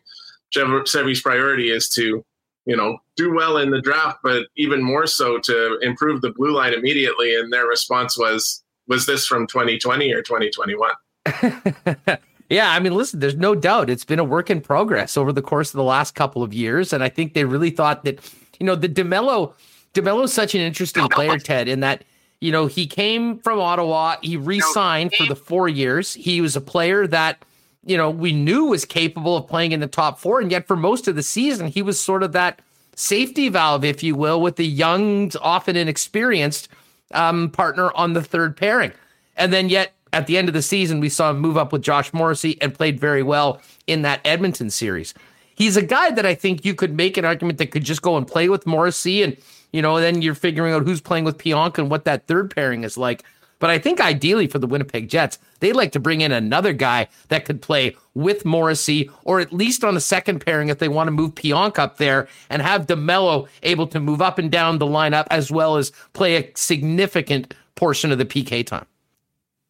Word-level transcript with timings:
Chevy's 0.52 1.22
priority 1.22 1.70
is 1.70 1.90
to 1.90 2.24
you 2.66 2.76
know, 2.76 2.98
do 3.16 3.34
well 3.34 3.58
in 3.58 3.72
the 3.72 3.82
draft, 3.82 4.20
but 4.24 4.48
even 4.56 4.82
more 4.82 5.06
so 5.06 5.38
to 5.40 5.78
improve 5.82 6.22
the 6.22 6.32
blue 6.32 6.52
line 6.52 6.74
immediately. 6.74 7.36
And 7.36 7.52
their 7.52 7.68
response 7.68 8.18
was, 8.18 8.64
was 8.88 9.06
this 9.06 9.26
from 9.26 9.48
2020 9.48 10.14
or 10.14 10.22
2021? 10.22 10.92
yeah, 12.50 12.72
I 12.72 12.80
mean, 12.80 12.96
listen, 12.96 13.20
there's 13.20 13.36
no 13.36 13.56
doubt 13.56 13.90
it's 13.90 14.06
been 14.06 14.20
a 14.20 14.24
work 14.24 14.50
in 14.50 14.62
progress 14.62 15.18
over 15.18 15.32
the 15.32 15.42
course 15.42 15.70
of 15.70 15.78
the 15.78 15.84
last 15.84 16.16
couple 16.16 16.44
of 16.44 16.54
years. 16.54 16.94
And 16.94 17.04
I 17.04 17.10
think 17.10 17.34
they 17.34 17.46
really 17.46 17.70
thought 17.70 18.04
that, 18.04 18.20
you 18.60 18.66
know, 18.66 18.76
the 18.76 18.90
DeMelo, 18.90 19.54
DeMelo's 19.94 20.34
such 20.34 20.56
an 20.56 20.62
interesting 20.62 21.08
player, 21.10 21.38
Ted, 21.40 21.68
in 21.68 21.82
that, 21.82 22.04
you 22.40 22.52
know, 22.52 22.68
he 22.68 22.88
came 22.88 23.40
from 23.40 23.60
Ottawa, 23.60 24.18
he 24.22 24.36
re 24.38 24.60
signed 24.60 25.14
for 25.14 25.26
the 25.26 25.36
four 25.36 25.70
years. 25.70 26.14
He 26.14 26.42
was 26.42 26.56
a 26.56 26.62
player 26.62 27.08
that, 27.08 27.44
you 27.86 27.98
know, 27.98 28.10
we 28.10 28.32
knew 28.32 28.66
was 28.66 28.86
capable 28.86 29.36
of 29.36 29.48
playing 29.48 29.72
in 29.72 29.80
the 29.80 29.88
top 29.88 30.20
four. 30.20 30.40
And 30.40 30.52
yet 30.52 30.68
for 30.68 30.76
most 30.76 31.08
of 31.08 31.16
the 31.16 31.24
season, 31.24 31.68
he 31.68 31.82
was 31.82 32.00
sort 32.00 32.24
of 32.24 32.32
that 32.32 32.62
safety 32.96 33.50
valve, 33.50 33.84
if 33.84 34.04
you 34.04 34.16
will, 34.16 34.40
with 34.40 34.56
the 34.56 34.66
young, 34.66 35.32
often 35.42 35.76
inexperienced 35.76 36.70
um, 37.14 37.50
partner 37.50 37.92
on 37.94 38.14
the 38.14 38.24
third 38.24 38.56
pairing. 38.56 38.92
And 39.36 39.52
then 39.52 39.70
yet 39.70 39.94
at 40.14 40.28
the 40.28 40.38
end 40.38 40.48
of 40.48 40.54
the 40.54 40.62
season, 40.62 41.00
we 41.00 41.10
saw 41.10 41.32
him 41.32 41.40
move 41.40 41.58
up 41.58 41.74
with 41.74 41.82
Josh 41.82 42.14
Morrissey 42.14 42.62
and 42.62 42.74
played 42.74 43.00
very 43.00 43.24
well 43.24 43.62
in 43.88 44.04
that 44.04 44.22
Edmonton 44.24 44.70
series. 44.70 45.14
He's 45.56 45.76
a 45.76 45.82
guy 45.82 46.12
that 46.12 46.26
I 46.26 46.36
think 46.36 46.66
you 46.66 46.76
could 46.76 46.96
make 46.96 47.18
an 47.18 47.26
argument 47.26 47.58
that 47.58 47.72
could 47.72 47.84
just 47.84 48.02
go 48.02 48.16
and 48.18 48.28
play 48.28 48.48
with 48.50 48.66
Morrissey 48.66 49.24
and 49.24 49.38
You 49.74 49.82
know, 49.82 50.00
then 50.00 50.22
you're 50.22 50.36
figuring 50.36 50.72
out 50.74 50.84
who's 50.84 51.02
playing 51.02 51.26
with 51.26 51.40
Pionk 51.40 51.80
and 51.80 51.90
what 51.90 52.06
that 52.06 52.28
third 52.28 52.54
pairing 52.56 52.84
is 52.84 52.96
like. 52.96 53.24
But 53.64 53.70
I 53.70 53.80
think 53.80 54.02
ideally 54.02 54.48
for 54.48 54.60
the 54.60 54.68
Winnipeg 54.68 55.08
Jets, 55.08 55.40
they'd 55.62 55.72
like 55.72 55.94
to 55.94 56.00
bring 56.02 56.20
in 56.20 56.34
another 56.34 56.74
guy 56.74 57.08
that 57.30 57.46
could 57.46 57.62
play 57.62 57.96
with 58.14 58.44
Morrissey 58.44 59.10
or 59.24 59.40
at 59.40 59.54
least 59.54 59.86
on 59.86 59.96
a 59.96 60.02
second 60.02 60.46
pairing 60.46 60.68
if 60.68 60.80
they 60.80 60.90
want 60.90 61.08
to 61.08 61.12
move 61.12 61.34
Pionk 61.34 61.80
up 61.80 61.96
there 61.96 62.28
and 62.50 62.62
have 62.62 62.88
DeMelo 62.88 63.48
able 63.64 63.88
to 63.88 64.02
move 64.02 64.22
up 64.22 64.38
and 64.38 64.52
down 64.52 64.80
the 64.80 64.86
lineup 64.86 65.28
as 65.32 65.50
well 65.50 65.78
as 65.78 65.94
play 66.12 66.36
a 66.36 66.52
significant 66.58 67.54
portion 67.76 68.12
of 68.12 68.18
the 68.18 68.26
PK 68.26 68.68
time. 68.68 68.86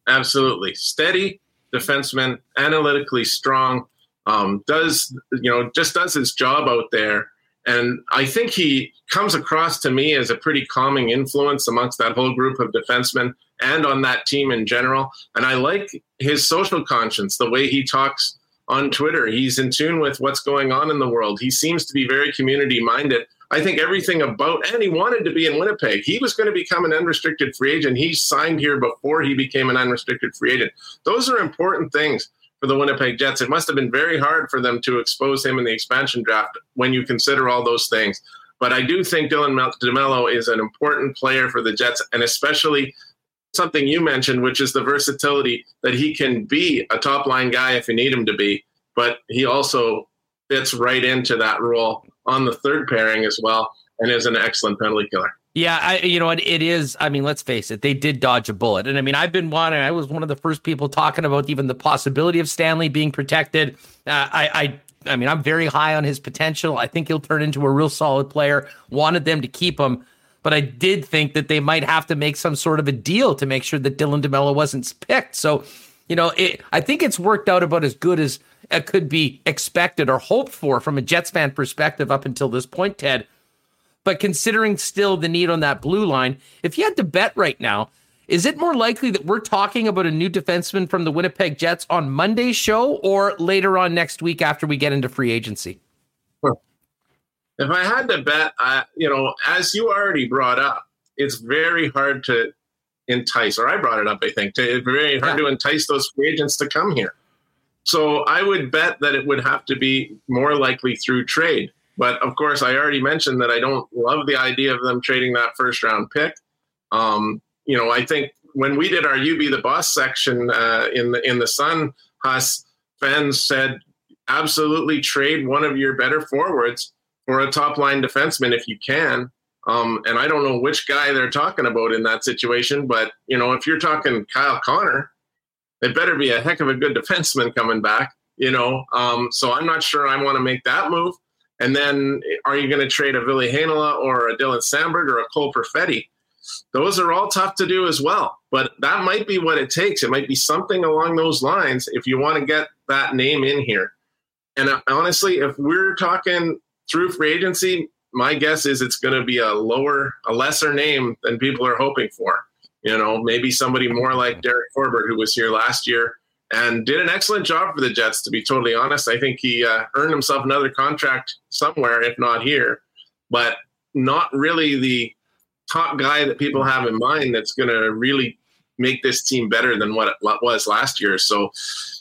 Absolutely. 0.08 0.74
Steady 0.74 1.40
defenseman, 1.72 2.40
analytically 2.58 3.24
strong, 3.24 3.86
um, 4.26 4.64
does, 4.66 5.16
you 5.40 5.48
know, 5.48 5.70
just 5.72 5.94
does 5.94 6.14
his 6.14 6.32
job 6.32 6.66
out 6.66 6.86
there. 6.90 7.28
And 7.64 8.00
I 8.10 8.26
think 8.26 8.50
he 8.50 8.92
comes 9.10 9.36
across 9.36 9.78
to 9.82 9.90
me 9.92 10.14
as 10.14 10.30
a 10.30 10.34
pretty 10.34 10.66
calming 10.66 11.10
influence 11.10 11.68
amongst 11.68 11.98
that 11.98 12.12
whole 12.12 12.34
group 12.34 12.58
of 12.58 12.72
defensemen 12.72 13.34
and 13.64 13.86
on 13.86 14.02
that 14.02 14.26
team 14.26 14.50
in 14.50 14.66
general. 14.66 15.10
And 15.34 15.44
I 15.44 15.54
like 15.54 16.02
his 16.18 16.48
social 16.48 16.84
conscience, 16.84 17.36
the 17.36 17.50
way 17.50 17.66
he 17.66 17.82
talks 17.82 18.38
on 18.68 18.90
Twitter. 18.90 19.26
He's 19.26 19.58
in 19.58 19.70
tune 19.70 20.00
with 20.00 20.20
what's 20.20 20.40
going 20.40 20.72
on 20.72 20.90
in 20.90 20.98
the 20.98 21.08
world. 21.08 21.40
He 21.40 21.50
seems 21.50 21.84
to 21.86 21.92
be 21.92 22.06
very 22.06 22.32
community 22.32 22.82
minded. 22.82 23.26
I 23.50 23.62
think 23.62 23.78
everything 23.78 24.22
about, 24.22 24.66
and 24.72 24.82
he 24.82 24.88
wanted 24.88 25.24
to 25.24 25.32
be 25.32 25.46
in 25.46 25.58
Winnipeg. 25.58 26.02
He 26.04 26.18
was 26.18 26.34
going 26.34 26.46
to 26.46 26.52
become 26.52 26.84
an 26.84 26.92
unrestricted 26.92 27.54
free 27.54 27.72
agent. 27.72 27.98
He 27.98 28.12
signed 28.14 28.58
here 28.58 28.80
before 28.80 29.22
he 29.22 29.34
became 29.34 29.70
an 29.70 29.76
unrestricted 29.76 30.34
free 30.34 30.54
agent. 30.54 30.72
Those 31.04 31.28
are 31.28 31.38
important 31.38 31.92
things 31.92 32.30
for 32.60 32.66
the 32.66 32.78
Winnipeg 32.78 33.18
Jets. 33.18 33.42
It 33.42 33.50
must 33.50 33.66
have 33.68 33.76
been 33.76 33.90
very 33.90 34.18
hard 34.18 34.48
for 34.50 34.60
them 34.60 34.80
to 34.82 34.98
expose 34.98 35.44
him 35.44 35.58
in 35.58 35.64
the 35.64 35.72
expansion 35.72 36.22
draft 36.22 36.58
when 36.74 36.92
you 36.92 37.04
consider 37.04 37.48
all 37.48 37.62
those 37.62 37.88
things. 37.88 38.20
But 38.58 38.72
I 38.72 38.80
do 38.80 39.04
think 39.04 39.30
Dylan 39.30 39.72
DeMelo 39.82 40.34
is 40.34 40.48
an 40.48 40.58
important 40.58 41.16
player 41.16 41.50
for 41.50 41.60
the 41.60 41.74
Jets, 41.74 42.02
and 42.12 42.22
especially 42.22 42.94
something 43.54 43.86
you 43.86 44.00
mentioned, 44.00 44.42
which 44.42 44.60
is 44.60 44.72
the 44.72 44.82
versatility 44.82 45.64
that 45.82 45.94
he 45.94 46.14
can 46.14 46.44
be 46.44 46.86
a 46.90 46.98
top 46.98 47.26
line 47.26 47.50
guy 47.50 47.72
if 47.72 47.88
you 47.88 47.94
need 47.94 48.12
him 48.12 48.26
to 48.26 48.34
be, 48.34 48.64
but 48.94 49.18
he 49.28 49.44
also 49.44 50.08
fits 50.48 50.74
right 50.74 51.04
into 51.04 51.36
that 51.36 51.60
role 51.60 52.04
on 52.26 52.44
the 52.44 52.54
third 52.54 52.88
pairing 52.88 53.24
as 53.24 53.38
well 53.42 53.72
and 53.98 54.10
is 54.10 54.26
an 54.26 54.36
excellent 54.36 54.78
penalty 54.78 55.08
killer. 55.10 55.32
Yeah, 55.54 55.78
I, 55.80 55.98
you 55.98 56.18
know 56.18 56.26
what 56.26 56.44
it 56.44 56.62
is. 56.62 56.96
I 56.98 57.08
mean, 57.08 57.22
let's 57.22 57.40
face 57.40 57.70
it, 57.70 57.80
they 57.80 57.94
did 57.94 58.18
dodge 58.18 58.48
a 58.48 58.52
bullet, 58.52 58.88
and 58.88 58.98
I 58.98 59.02
mean, 59.02 59.14
I've 59.14 59.30
been 59.30 59.50
wanting. 59.50 59.78
I 59.78 59.92
was 59.92 60.08
one 60.08 60.24
of 60.24 60.28
the 60.28 60.34
first 60.34 60.64
people 60.64 60.88
talking 60.88 61.24
about 61.24 61.48
even 61.48 61.68
the 61.68 61.76
possibility 61.76 62.40
of 62.40 62.48
Stanley 62.48 62.88
being 62.88 63.12
protected. 63.12 63.76
Uh, 64.04 64.28
I, 64.32 64.50
I, 65.06 65.12
I 65.12 65.16
mean, 65.16 65.28
I'm 65.28 65.44
very 65.44 65.66
high 65.66 65.94
on 65.94 66.02
his 66.02 66.18
potential. 66.18 66.76
I 66.76 66.88
think 66.88 67.06
he'll 67.06 67.20
turn 67.20 67.40
into 67.40 67.64
a 67.64 67.70
real 67.70 67.88
solid 67.88 68.30
player. 68.30 68.68
Wanted 68.90 69.26
them 69.26 69.42
to 69.42 69.48
keep 69.48 69.78
him, 69.78 70.04
but 70.44 70.52
I 70.52 70.60
did 70.60 71.04
think 71.04 71.32
that 71.32 71.48
they 71.48 71.58
might 71.58 71.82
have 71.84 72.06
to 72.06 72.14
make 72.14 72.36
some 72.36 72.54
sort 72.54 72.78
of 72.78 72.86
a 72.86 72.92
deal 72.92 73.34
to 73.34 73.46
make 73.46 73.64
sure 73.64 73.78
that 73.78 73.96
Dylan 73.96 74.22
DeMelo 74.22 74.54
wasn't 74.54 74.92
picked. 75.00 75.34
So, 75.34 75.64
you 76.06 76.14
know, 76.14 76.32
it, 76.36 76.60
I 76.70 76.82
think 76.82 77.02
it's 77.02 77.18
worked 77.18 77.48
out 77.48 77.62
about 77.62 77.82
as 77.82 77.94
good 77.94 78.20
as 78.20 78.38
it 78.70 78.84
could 78.84 79.08
be 79.08 79.40
expected 79.46 80.10
or 80.10 80.18
hoped 80.18 80.52
for 80.52 80.80
from 80.80 80.98
a 80.98 81.02
Jets 81.02 81.30
fan 81.30 81.50
perspective 81.50 82.12
up 82.12 82.26
until 82.26 82.50
this 82.50 82.66
point, 82.66 82.98
Ted. 82.98 83.26
But 84.04 84.20
considering 84.20 84.76
still 84.76 85.16
the 85.16 85.30
need 85.30 85.48
on 85.48 85.60
that 85.60 85.80
blue 85.80 86.04
line, 86.04 86.36
if 86.62 86.76
you 86.76 86.84
had 86.84 86.96
to 86.98 87.04
bet 87.04 87.32
right 87.34 87.58
now, 87.58 87.88
is 88.28 88.44
it 88.44 88.58
more 88.58 88.74
likely 88.74 89.10
that 89.12 89.24
we're 89.24 89.40
talking 89.40 89.88
about 89.88 90.04
a 90.04 90.10
new 90.10 90.28
defenseman 90.28 90.90
from 90.90 91.04
the 91.04 91.12
Winnipeg 91.12 91.56
Jets 91.56 91.86
on 91.88 92.10
Monday's 92.10 92.56
show 92.56 92.96
or 92.96 93.34
later 93.38 93.78
on 93.78 93.94
next 93.94 94.20
week 94.20 94.42
after 94.42 94.66
we 94.66 94.76
get 94.76 94.92
into 94.92 95.08
free 95.08 95.30
agency? 95.30 95.80
If 97.58 97.70
I 97.70 97.84
had 97.84 98.08
to 98.08 98.22
bet, 98.22 98.52
I, 98.58 98.84
you 98.96 99.08
know, 99.08 99.34
as 99.46 99.74
you 99.74 99.88
already 99.88 100.26
brought 100.26 100.58
up, 100.58 100.86
it's 101.16 101.36
very 101.36 101.88
hard 101.90 102.24
to 102.24 102.52
entice, 103.06 103.58
or 103.58 103.68
I 103.68 103.76
brought 103.76 104.00
it 104.00 104.08
up, 104.08 104.18
I 104.22 104.30
think, 104.30 104.54
to, 104.54 104.76
it's 104.76 104.84
very 104.84 105.20
hard 105.20 105.38
yeah. 105.38 105.44
to 105.44 105.46
entice 105.46 105.86
those 105.86 106.08
free 106.14 106.30
agents 106.30 106.56
to 106.56 106.68
come 106.68 106.94
here. 106.96 107.14
So 107.84 108.24
I 108.24 108.42
would 108.42 108.70
bet 108.70 108.98
that 109.00 109.14
it 109.14 109.26
would 109.26 109.44
have 109.44 109.64
to 109.66 109.76
be 109.76 110.16
more 110.28 110.56
likely 110.56 110.96
through 110.96 111.26
trade. 111.26 111.70
But 111.96 112.20
of 112.22 112.34
course, 112.34 112.62
I 112.62 112.74
already 112.74 113.00
mentioned 113.00 113.40
that 113.40 113.50
I 113.50 113.60
don't 113.60 113.86
love 113.94 114.26
the 114.26 114.36
idea 114.36 114.74
of 114.74 114.82
them 114.82 115.00
trading 115.00 115.34
that 115.34 115.50
first 115.56 115.82
round 115.82 116.10
pick. 116.10 116.34
Um, 116.90 117.40
you 117.66 117.76
know, 117.76 117.90
I 117.90 118.04
think 118.04 118.32
when 118.54 118.76
we 118.76 118.88
did 118.88 119.06
our 119.06 119.16
"You 119.16 119.38
Be 119.38 119.48
the 119.48 119.58
Boss" 119.58 119.94
section 119.94 120.50
uh, 120.50 120.88
in 120.92 121.12
the 121.12 121.28
in 121.28 121.38
the 121.38 121.46
Sun, 121.46 121.92
Huss 122.24 122.64
fans 122.98 123.40
said 123.40 123.78
absolutely 124.26 125.00
trade 125.00 125.46
one 125.46 125.62
of 125.62 125.76
your 125.76 125.94
better 125.94 126.22
forwards 126.22 126.92
for 127.26 127.40
a 127.40 127.50
top 127.50 127.78
line 127.78 128.02
defenseman 128.02 128.52
if 128.52 128.68
you 128.68 128.78
can. 128.84 129.30
Um, 129.66 130.02
and 130.04 130.18
I 130.18 130.28
don't 130.28 130.44
know 130.44 130.58
which 130.58 130.86
guy 130.86 131.12
they're 131.12 131.30
talking 131.30 131.66
about 131.66 131.92
in 131.92 132.02
that 132.02 132.24
situation, 132.24 132.86
but 132.86 133.12
you 133.26 133.38
know, 133.38 133.52
if 133.52 133.66
you're 133.66 133.78
talking 133.78 134.26
Kyle 134.32 134.60
Connor, 134.62 135.10
it 135.80 135.94
better 135.94 136.16
be 136.16 136.30
a 136.30 136.40
heck 136.40 136.60
of 136.60 136.68
a 136.68 136.74
good 136.74 136.96
defenseman 136.96 137.54
coming 137.54 137.80
back. 137.80 138.12
You 138.36 138.50
know, 138.50 138.84
um, 138.92 139.28
so 139.30 139.52
I'm 139.52 139.64
not 139.64 139.82
sure 139.82 140.08
I 140.08 140.20
want 140.20 140.36
to 140.36 140.42
make 140.42 140.64
that 140.64 140.90
move. 140.90 141.14
And 141.60 141.74
then 141.74 142.20
are 142.44 142.56
you 142.56 142.68
going 142.68 142.80
to 142.80 142.88
trade 142.88 143.14
a 143.14 143.24
Ville 143.24 143.38
Heinola 143.38 143.96
or 143.98 144.28
a 144.28 144.36
Dylan 144.36 144.58
Samberg 144.58 145.08
or 145.08 145.20
a 145.20 145.24
Cole 145.32 145.52
Perfetti? 145.52 146.08
Those 146.72 146.98
are 146.98 147.12
all 147.12 147.28
tough 147.28 147.54
to 147.56 147.66
do 147.66 147.86
as 147.86 148.02
well. 148.02 148.38
But 148.50 148.72
that 148.80 149.04
might 149.04 149.26
be 149.26 149.38
what 149.38 149.58
it 149.58 149.70
takes. 149.70 150.02
It 150.02 150.10
might 150.10 150.28
be 150.28 150.34
something 150.34 150.84
along 150.84 151.16
those 151.16 151.42
lines 151.42 151.88
if 151.92 152.06
you 152.06 152.18
want 152.18 152.38
to 152.38 152.44
get 152.44 152.68
that 152.88 153.14
name 153.14 153.44
in 153.44 153.60
here. 153.60 153.92
And 154.56 154.68
uh, 154.68 154.80
honestly, 154.88 155.38
if 155.38 155.56
we're 155.58 155.94
talking 155.94 156.60
through 156.90 157.12
free 157.12 157.32
agency, 157.32 157.88
my 158.12 158.34
guess 158.34 158.66
is 158.66 158.80
it's 158.80 158.96
going 158.96 159.14
to 159.14 159.24
be 159.24 159.38
a 159.38 159.52
lower, 159.52 160.14
a 160.26 160.32
lesser 160.32 160.72
name 160.72 161.16
than 161.22 161.38
people 161.38 161.66
are 161.66 161.76
hoping 161.76 162.08
for. 162.10 162.44
You 162.82 162.96
know, 162.98 163.22
maybe 163.22 163.50
somebody 163.50 163.88
more 163.88 164.14
like 164.14 164.42
Derek 164.42 164.66
Forbort, 164.76 165.08
who 165.08 165.16
was 165.16 165.34
here 165.34 165.50
last 165.50 165.86
year 165.86 166.16
and 166.52 166.84
did 166.84 167.00
an 167.00 167.08
excellent 167.08 167.46
job 167.46 167.74
for 167.74 167.80
the 167.80 167.90
Jets. 167.90 168.22
To 168.22 168.30
be 168.30 168.42
totally 168.42 168.74
honest, 168.74 169.08
I 169.08 169.18
think 169.18 169.40
he 169.40 169.64
uh, 169.64 169.84
earned 169.96 170.12
himself 170.12 170.44
another 170.44 170.70
contract 170.70 171.34
somewhere, 171.48 172.02
if 172.02 172.18
not 172.18 172.42
here, 172.42 172.80
but 173.30 173.56
not 173.94 174.28
really 174.32 174.78
the 174.78 175.12
top 175.72 175.98
guy 175.98 176.24
that 176.24 176.38
people 176.38 176.62
have 176.62 176.86
in 176.86 176.98
mind 176.98 177.34
that's 177.34 177.52
going 177.52 177.68
to 177.70 177.92
really 177.92 178.38
make 178.78 179.02
this 179.02 179.22
team 179.22 179.48
better 179.48 179.78
than 179.78 179.94
what 179.94 180.08
it 180.08 180.16
was 180.22 180.66
last 180.66 181.00
year. 181.00 181.18
So 181.18 181.50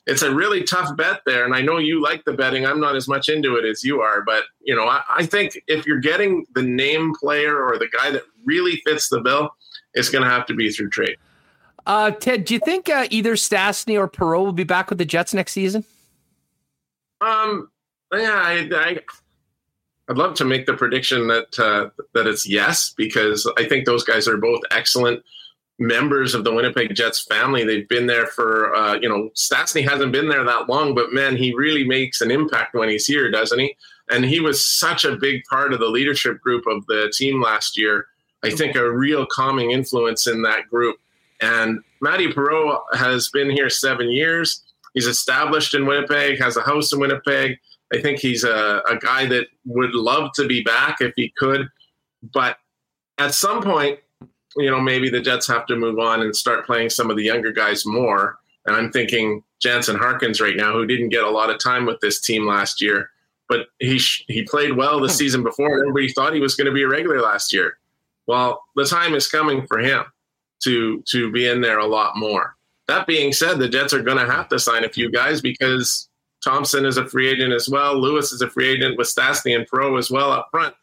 it's 0.07 0.21
a 0.21 0.33
really 0.33 0.63
tough 0.63 0.95
bet 0.97 1.21
there. 1.25 1.45
And 1.45 1.55
I 1.55 1.61
know 1.61 1.77
you 1.77 2.01
like 2.01 2.25
the 2.25 2.33
betting. 2.33 2.65
I'm 2.65 2.79
not 2.79 2.95
as 2.95 3.07
much 3.07 3.29
into 3.29 3.55
it 3.55 3.65
as 3.65 3.83
you 3.83 4.01
are, 4.01 4.21
but 4.23 4.43
you 4.61 4.75
know, 4.75 4.85
I, 4.85 5.03
I 5.09 5.25
think 5.25 5.61
if 5.67 5.85
you're 5.85 5.99
getting 5.99 6.45
the 6.55 6.63
name 6.63 7.13
player 7.13 7.63
or 7.63 7.77
the 7.77 7.89
guy 7.89 8.11
that 8.11 8.23
really 8.45 8.81
fits 8.85 9.09
the 9.09 9.21
bill, 9.21 9.55
it's 9.93 10.09
going 10.09 10.23
to 10.23 10.29
have 10.29 10.45
to 10.47 10.53
be 10.53 10.71
through 10.71 10.89
trade. 10.89 11.17
Uh, 11.85 12.11
Ted, 12.11 12.45
do 12.45 12.53
you 12.53 12.59
think 12.59 12.89
uh, 12.89 13.07
either 13.09 13.33
Stastny 13.33 13.97
or 13.97 14.07
Perreault 14.07 14.45
will 14.45 14.53
be 14.53 14.63
back 14.63 14.89
with 14.89 14.97
the 14.97 15.05
Jets 15.05 15.33
next 15.33 15.51
season? 15.51 15.83
Um, 17.19 17.69
yeah, 18.13 18.31
I, 18.31 18.69
I 18.73 18.99
I'd 20.09 20.17
love 20.17 20.33
to 20.35 20.45
make 20.45 20.65
the 20.65 20.73
prediction 20.73 21.27
that 21.27 21.59
uh, 21.59 21.89
that 22.13 22.27
it's 22.27 22.47
yes 22.47 22.93
because 22.95 23.49
I 23.57 23.65
think 23.65 23.85
those 23.85 24.03
guys 24.03 24.27
are 24.27 24.37
both 24.37 24.61
excellent 24.71 25.23
members 25.79 26.35
of 26.35 26.43
the 26.43 26.53
Winnipeg 26.53 26.95
Jets 26.95 27.23
family. 27.23 27.63
They've 27.63 27.87
been 27.87 28.07
there 28.07 28.27
for 28.27 28.75
uh, 28.75 28.95
you 28.95 29.09
know 29.09 29.29
Stastny 29.35 29.87
hasn't 29.87 30.11
been 30.11 30.29
there 30.29 30.43
that 30.43 30.69
long, 30.69 30.95
but 30.95 31.13
man, 31.13 31.35
he 31.35 31.53
really 31.53 31.83
makes 31.83 32.21
an 32.21 32.31
impact 32.31 32.73
when 32.73 32.89
he's 32.89 33.05
here, 33.05 33.29
doesn't 33.31 33.59
he? 33.59 33.75
And 34.09 34.25
he 34.25 34.39
was 34.39 34.65
such 34.65 35.05
a 35.05 35.15
big 35.15 35.43
part 35.49 35.73
of 35.73 35.79
the 35.79 35.87
leadership 35.87 36.41
group 36.41 36.65
of 36.67 36.85
the 36.87 37.11
team 37.15 37.41
last 37.41 37.77
year. 37.77 38.07
I 38.43 38.49
think 38.49 38.75
a 38.75 38.91
real 38.91 39.25
calming 39.25 39.71
influence 39.71 40.27
in 40.27 40.41
that 40.41 40.69
group. 40.69 40.97
And 41.41 41.79
Matty 42.01 42.27
Perreault 42.27 42.81
has 42.93 43.29
been 43.29 43.49
here 43.49 43.69
seven 43.69 44.11
years. 44.11 44.61
He's 44.93 45.07
established 45.07 45.73
in 45.73 45.85
Winnipeg, 45.85 46.39
has 46.39 46.57
a 46.57 46.61
house 46.61 46.91
in 46.91 46.99
Winnipeg. 46.99 47.57
I 47.93 48.01
think 48.01 48.19
he's 48.19 48.43
a, 48.43 48.81
a 48.89 48.97
guy 48.97 49.25
that 49.27 49.47
would 49.65 49.93
love 49.93 50.31
to 50.33 50.47
be 50.47 50.61
back 50.61 50.97
if 50.99 51.13
he 51.15 51.33
could. 51.37 51.67
But 52.33 52.57
at 53.17 53.33
some 53.33 53.61
point, 53.61 53.99
you 54.57 54.69
know, 54.69 54.79
maybe 54.79 55.09
the 55.09 55.21
Jets 55.21 55.47
have 55.47 55.65
to 55.67 55.75
move 55.75 55.99
on 55.99 56.21
and 56.21 56.35
start 56.35 56.65
playing 56.65 56.89
some 56.89 57.09
of 57.09 57.17
the 57.17 57.23
younger 57.23 57.51
guys 57.51 57.85
more. 57.85 58.37
And 58.65 58.75
I'm 58.75 58.91
thinking 58.91 59.43
Jansen 59.61 59.97
Harkins 59.97 60.39
right 60.39 60.55
now, 60.55 60.73
who 60.73 60.85
didn't 60.85 61.09
get 61.09 61.23
a 61.23 61.29
lot 61.29 61.49
of 61.49 61.59
time 61.59 61.85
with 61.85 61.99
this 61.99 62.19
team 62.19 62.45
last 62.45 62.81
year, 62.81 63.09
but 63.49 63.67
he 63.79 63.99
he 64.27 64.43
played 64.43 64.77
well 64.77 64.99
the 64.99 65.09
season 65.09 65.43
before. 65.43 65.79
Everybody 65.79 66.11
thought 66.11 66.33
he 66.33 66.39
was 66.39 66.55
going 66.55 66.67
to 66.67 66.73
be 66.73 66.83
a 66.83 66.87
regular 66.87 67.21
last 67.21 67.51
year. 67.51 67.77
Well, 68.27 68.63
the 68.75 68.85
time 68.85 69.15
is 69.15 69.27
coming 69.27 69.67
for 69.67 69.79
him 69.79 70.03
to 70.63 71.01
to 71.07 71.31
be 71.31 71.47
in 71.47 71.61
there 71.61 71.79
a 71.79 71.85
lot 71.85 72.15
more. 72.15 72.55
That 72.87 73.07
being 73.07 73.31
said, 73.31 73.59
the 73.59 73.69
Jets 73.69 73.93
are 73.93 74.03
going 74.03 74.17
to 74.17 74.31
have 74.31 74.49
to 74.49 74.59
sign 74.59 74.83
a 74.83 74.89
few 74.89 75.09
guys 75.09 75.41
because 75.41 76.09
Thompson 76.43 76.85
is 76.85 76.97
a 76.97 77.07
free 77.07 77.29
agent 77.29 77.53
as 77.53 77.69
well. 77.69 77.97
Lewis 77.97 78.31
is 78.31 78.41
a 78.41 78.49
free 78.49 78.69
agent 78.69 78.97
with 78.97 79.07
Stastny 79.07 79.55
and 79.55 79.69
Perreault 79.69 79.97
as 79.97 80.11
well 80.11 80.31
up 80.31 80.49
front. 80.51 80.75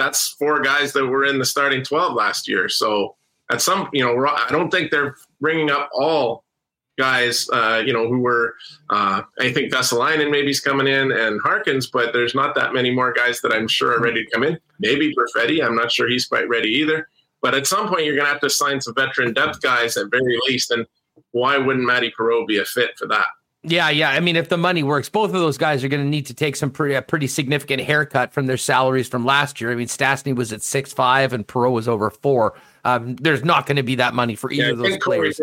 That's 0.00 0.30
four 0.30 0.60
guys 0.60 0.92
that 0.94 1.06
were 1.06 1.24
in 1.24 1.38
the 1.38 1.44
starting 1.44 1.82
12 1.84 2.14
last 2.14 2.48
year. 2.48 2.68
So 2.68 3.16
at 3.50 3.60
some, 3.60 3.88
you 3.92 4.02
know, 4.02 4.26
I 4.26 4.46
don't 4.50 4.70
think 4.70 4.90
they're 4.90 5.16
bringing 5.40 5.70
up 5.70 5.90
all 5.92 6.44
guys, 6.98 7.48
uh, 7.52 7.82
you 7.84 7.92
know, 7.92 8.08
who 8.08 8.20
were, 8.20 8.54
uh, 8.90 9.22
I 9.38 9.52
think 9.52 9.72
Vesalainen 9.72 10.30
maybe 10.30 10.50
is 10.50 10.60
coming 10.60 10.86
in 10.86 11.12
and 11.12 11.40
Harkins, 11.42 11.88
but 11.88 12.12
there's 12.12 12.34
not 12.34 12.54
that 12.54 12.72
many 12.74 12.90
more 12.90 13.12
guys 13.12 13.40
that 13.40 13.52
I'm 13.52 13.68
sure 13.68 13.92
are 13.92 14.00
ready 14.00 14.24
to 14.24 14.30
come 14.30 14.42
in. 14.42 14.58
Maybe 14.78 15.14
Perfetti, 15.14 15.64
I'm 15.64 15.76
not 15.76 15.92
sure 15.92 16.08
he's 16.08 16.26
quite 16.26 16.48
ready 16.48 16.68
either. 16.68 17.08
But 17.42 17.54
at 17.54 17.66
some 17.66 17.88
point, 17.88 18.04
you're 18.04 18.16
going 18.16 18.26
to 18.26 18.32
have 18.32 18.40
to 18.40 18.50
sign 18.50 18.80
some 18.80 18.94
veteran 18.94 19.32
depth 19.32 19.62
guys 19.62 19.96
at 19.96 20.10
very 20.10 20.38
least. 20.46 20.70
And 20.70 20.86
why 21.32 21.56
wouldn't 21.56 21.86
Matty 21.86 22.12
Perreault 22.18 22.46
be 22.46 22.58
a 22.58 22.64
fit 22.64 22.98
for 22.98 23.06
that? 23.08 23.26
Yeah, 23.62 23.90
yeah. 23.90 24.10
I 24.10 24.20
mean, 24.20 24.36
if 24.36 24.48
the 24.48 24.56
money 24.56 24.82
works, 24.82 25.10
both 25.10 25.34
of 25.34 25.40
those 25.40 25.58
guys 25.58 25.84
are 25.84 25.88
going 25.88 26.02
to 26.02 26.08
need 26.08 26.26
to 26.26 26.34
take 26.34 26.56
some 26.56 26.70
pretty, 26.70 26.98
pretty 27.02 27.26
significant 27.26 27.82
haircut 27.82 28.32
from 28.32 28.46
their 28.46 28.56
salaries 28.56 29.08
from 29.08 29.26
last 29.26 29.60
year. 29.60 29.70
I 29.70 29.74
mean, 29.74 29.86
Stastny 29.86 30.34
was 30.34 30.52
at 30.52 30.62
six 30.62 30.92
five 30.92 31.34
and 31.34 31.46
Perreault 31.46 31.72
was 31.72 31.86
over 31.86 32.08
four. 32.08 32.54
Um, 32.84 33.16
there's 33.16 33.44
not 33.44 33.66
going 33.66 33.76
to 33.76 33.82
be 33.82 33.96
that 33.96 34.14
money 34.14 34.34
for 34.34 34.50
either 34.50 34.64
yeah, 34.64 34.72
of 34.72 34.78
those 34.78 34.96
players. 34.98 35.38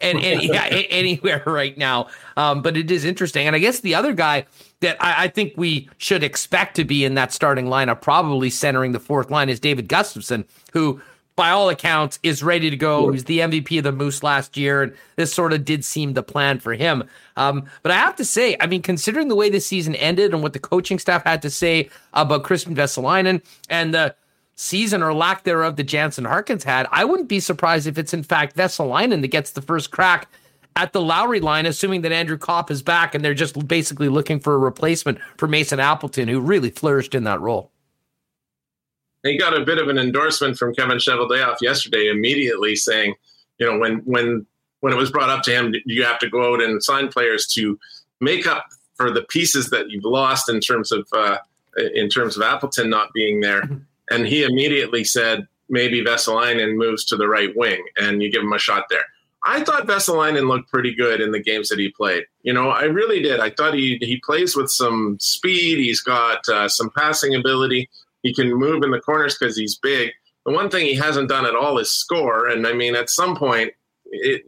And, 0.00 0.18
and 0.20 0.42
yeah, 0.42 0.64
anywhere 0.64 1.42
right 1.44 1.76
now. 1.76 2.08
Um, 2.38 2.62
but 2.62 2.78
it 2.78 2.90
is 2.90 3.04
interesting. 3.04 3.46
And 3.46 3.54
I 3.54 3.58
guess 3.58 3.80
the 3.80 3.94
other 3.94 4.14
guy 4.14 4.46
that 4.80 4.96
I, 5.02 5.24
I, 5.24 5.28
think 5.28 5.52
we 5.56 5.90
should 5.98 6.22
expect 6.22 6.76
to 6.76 6.84
be 6.84 7.04
in 7.04 7.14
that 7.16 7.34
starting 7.34 7.66
lineup, 7.66 8.00
probably 8.00 8.48
centering 8.48 8.92
the 8.92 9.00
fourth 9.00 9.30
line, 9.30 9.50
is 9.50 9.60
David 9.60 9.88
Gustafson, 9.88 10.46
who 10.72 11.02
by 11.40 11.48
all 11.48 11.70
accounts, 11.70 12.18
is 12.22 12.42
ready 12.42 12.68
to 12.68 12.76
go. 12.76 13.04
He 13.04 13.12
was 13.12 13.24
the 13.24 13.38
MVP 13.38 13.78
of 13.78 13.84
the 13.84 13.92
Moose 13.92 14.22
last 14.22 14.58
year, 14.58 14.82
and 14.82 14.94
this 15.16 15.32
sort 15.32 15.54
of 15.54 15.64
did 15.64 15.86
seem 15.86 16.12
the 16.12 16.22
plan 16.22 16.58
for 16.58 16.74
him. 16.74 17.02
Um, 17.38 17.64
but 17.82 17.90
I 17.90 17.94
have 17.94 18.14
to 18.16 18.26
say, 18.26 18.58
I 18.60 18.66
mean, 18.66 18.82
considering 18.82 19.28
the 19.28 19.34
way 19.34 19.48
the 19.48 19.58
season 19.58 19.94
ended 19.94 20.34
and 20.34 20.42
what 20.42 20.52
the 20.52 20.58
coaching 20.58 20.98
staff 20.98 21.24
had 21.24 21.40
to 21.40 21.48
say 21.48 21.88
about 22.12 22.42
Kristian 22.42 22.74
Vesalainen 22.74 23.42
and 23.70 23.94
the 23.94 24.14
season 24.54 25.02
or 25.02 25.14
lack 25.14 25.44
thereof 25.44 25.76
that 25.76 25.84
Jansen 25.84 26.26
Harkins 26.26 26.64
had, 26.64 26.86
I 26.92 27.06
wouldn't 27.06 27.30
be 27.30 27.40
surprised 27.40 27.86
if 27.86 27.96
it's 27.96 28.12
in 28.12 28.22
fact 28.22 28.54
Vesalainen 28.54 29.22
that 29.22 29.28
gets 29.28 29.52
the 29.52 29.62
first 29.62 29.90
crack 29.90 30.28
at 30.76 30.92
the 30.92 31.00
Lowry 31.00 31.40
line, 31.40 31.64
assuming 31.64 32.02
that 32.02 32.12
Andrew 32.12 32.36
Copp 32.36 32.70
is 32.70 32.82
back 32.82 33.14
and 33.14 33.24
they're 33.24 33.32
just 33.32 33.66
basically 33.66 34.10
looking 34.10 34.40
for 34.40 34.54
a 34.54 34.58
replacement 34.58 35.18
for 35.38 35.48
Mason 35.48 35.80
Appleton, 35.80 36.28
who 36.28 36.38
really 36.38 36.68
flourished 36.68 37.14
in 37.14 37.24
that 37.24 37.40
role 37.40 37.72
he 39.22 39.36
got 39.36 39.58
a 39.58 39.64
bit 39.64 39.78
of 39.78 39.88
an 39.88 39.98
endorsement 39.98 40.56
from 40.56 40.74
Kevin 40.74 40.98
Cheveldayoff 40.98 41.60
yesterday, 41.60 42.08
immediately 42.08 42.76
saying, 42.76 43.14
you 43.58 43.66
know, 43.66 43.78
when 43.78 43.98
when 44.00 44.46
when 44.80 44.92
it 44.92 44.96
was 44.96 45.10
brought 45.10 45.28
up 45.28 45.42
to 45.42 45.52
him, 45.52 45.74
you 45.84 46.04
have 46.04 46.18
to 46.20 46.30
go 46.30 46.54
out 46.54 46.62
and 46.62 46.82
sign 46.82 47.08
players 47.08 47.46
to 47.48 47.78
make 48.20 48.46
up 48.46 48.66
for 48.96 49.10
the 49.10 49.22
pieces 49.22 49.70
that 49.70 49.90
you've 49.90 50.04
lost 50.04 50.48
in 50.48 50.60
terms 50.60 50.92
of 50.92 51.06
uh, 51.12 51.38
in 51.94 52.08
terms 52.08 52.36
of 52.36 52.42
Appleton 52.42 52.90
not 52.90 53.12
being 53.12 53.40
there. 53.40 53.62
Mm-hmm. 53.62 53.76
And 54.10 54.26
he 54.26 54.42
immediately 54.42 55.04
said 55.04 55.46
maybe 55.68 56.04
Vesalainen 56.04 56.76
moves 56.76 57.04
to 57.06 57.16
the 57.16 57.28
right 57.28 57.54
wing 57.56 57.84
and 57.96 58.22
you 58.22 58.30
give 58.30 58.42
him 58.42 58.52
a 58.52 58.58
shot 58.58 58.86
there. 58.90 59.04
I 59.46 59.64
thought 59.64 59.86
Vesalainen 59.86 60.48
looked 60.48 60.70
pretty 60.70 60.94
good 60.94 61.20
in 61.20 61.30
the 61.30 61.40
games 61.40 61.68
that 61.68 61.78
he 61.78 61.88
played. 61.88 62.24
You 62.42 62.52
know, 62.52 62.70
I 62.70 62.82
really 62.82 63.22
did. 63.22 63.40
I 63.40 63.50
thought 63.50 63.74
he 63.74 63.98
he 64.02 64.18
plays 64.18 64.54
with 64.56 64.70
some 64.70 65.18
speed. 65.18 65.78
He's 65.78 66.00
got 66.00 66.46
uh, 66.48 66.68
some 66.68 66.90
passing 66.90 67.34
ability. 67.34 67.88
He 68.22 68.34
can 68.34 68.52
move 68.54 68.82
in 68.82 68.90
the 68.90 69.00
corners 69.00 69.36
because 69.38 69.56
he's 69.56 69.78
big. 69.78 70.10
The 70.46 70.52
one 70.52 70.70
thing 70.70 70.86
he 70.86 70.94
hasn't 70.94 71.28
done 71.28 71.46
at 71.46 71.54
all 71.54 71.78
is 71.78 71.90
score. 71.90 72.48
And 72.48 72.66
I 72.66 72.72
mean, 72.72 72.94
at 72.94 73.10
some 73.10 73.36
point, 73.36 73.72
it, 74.06 74.42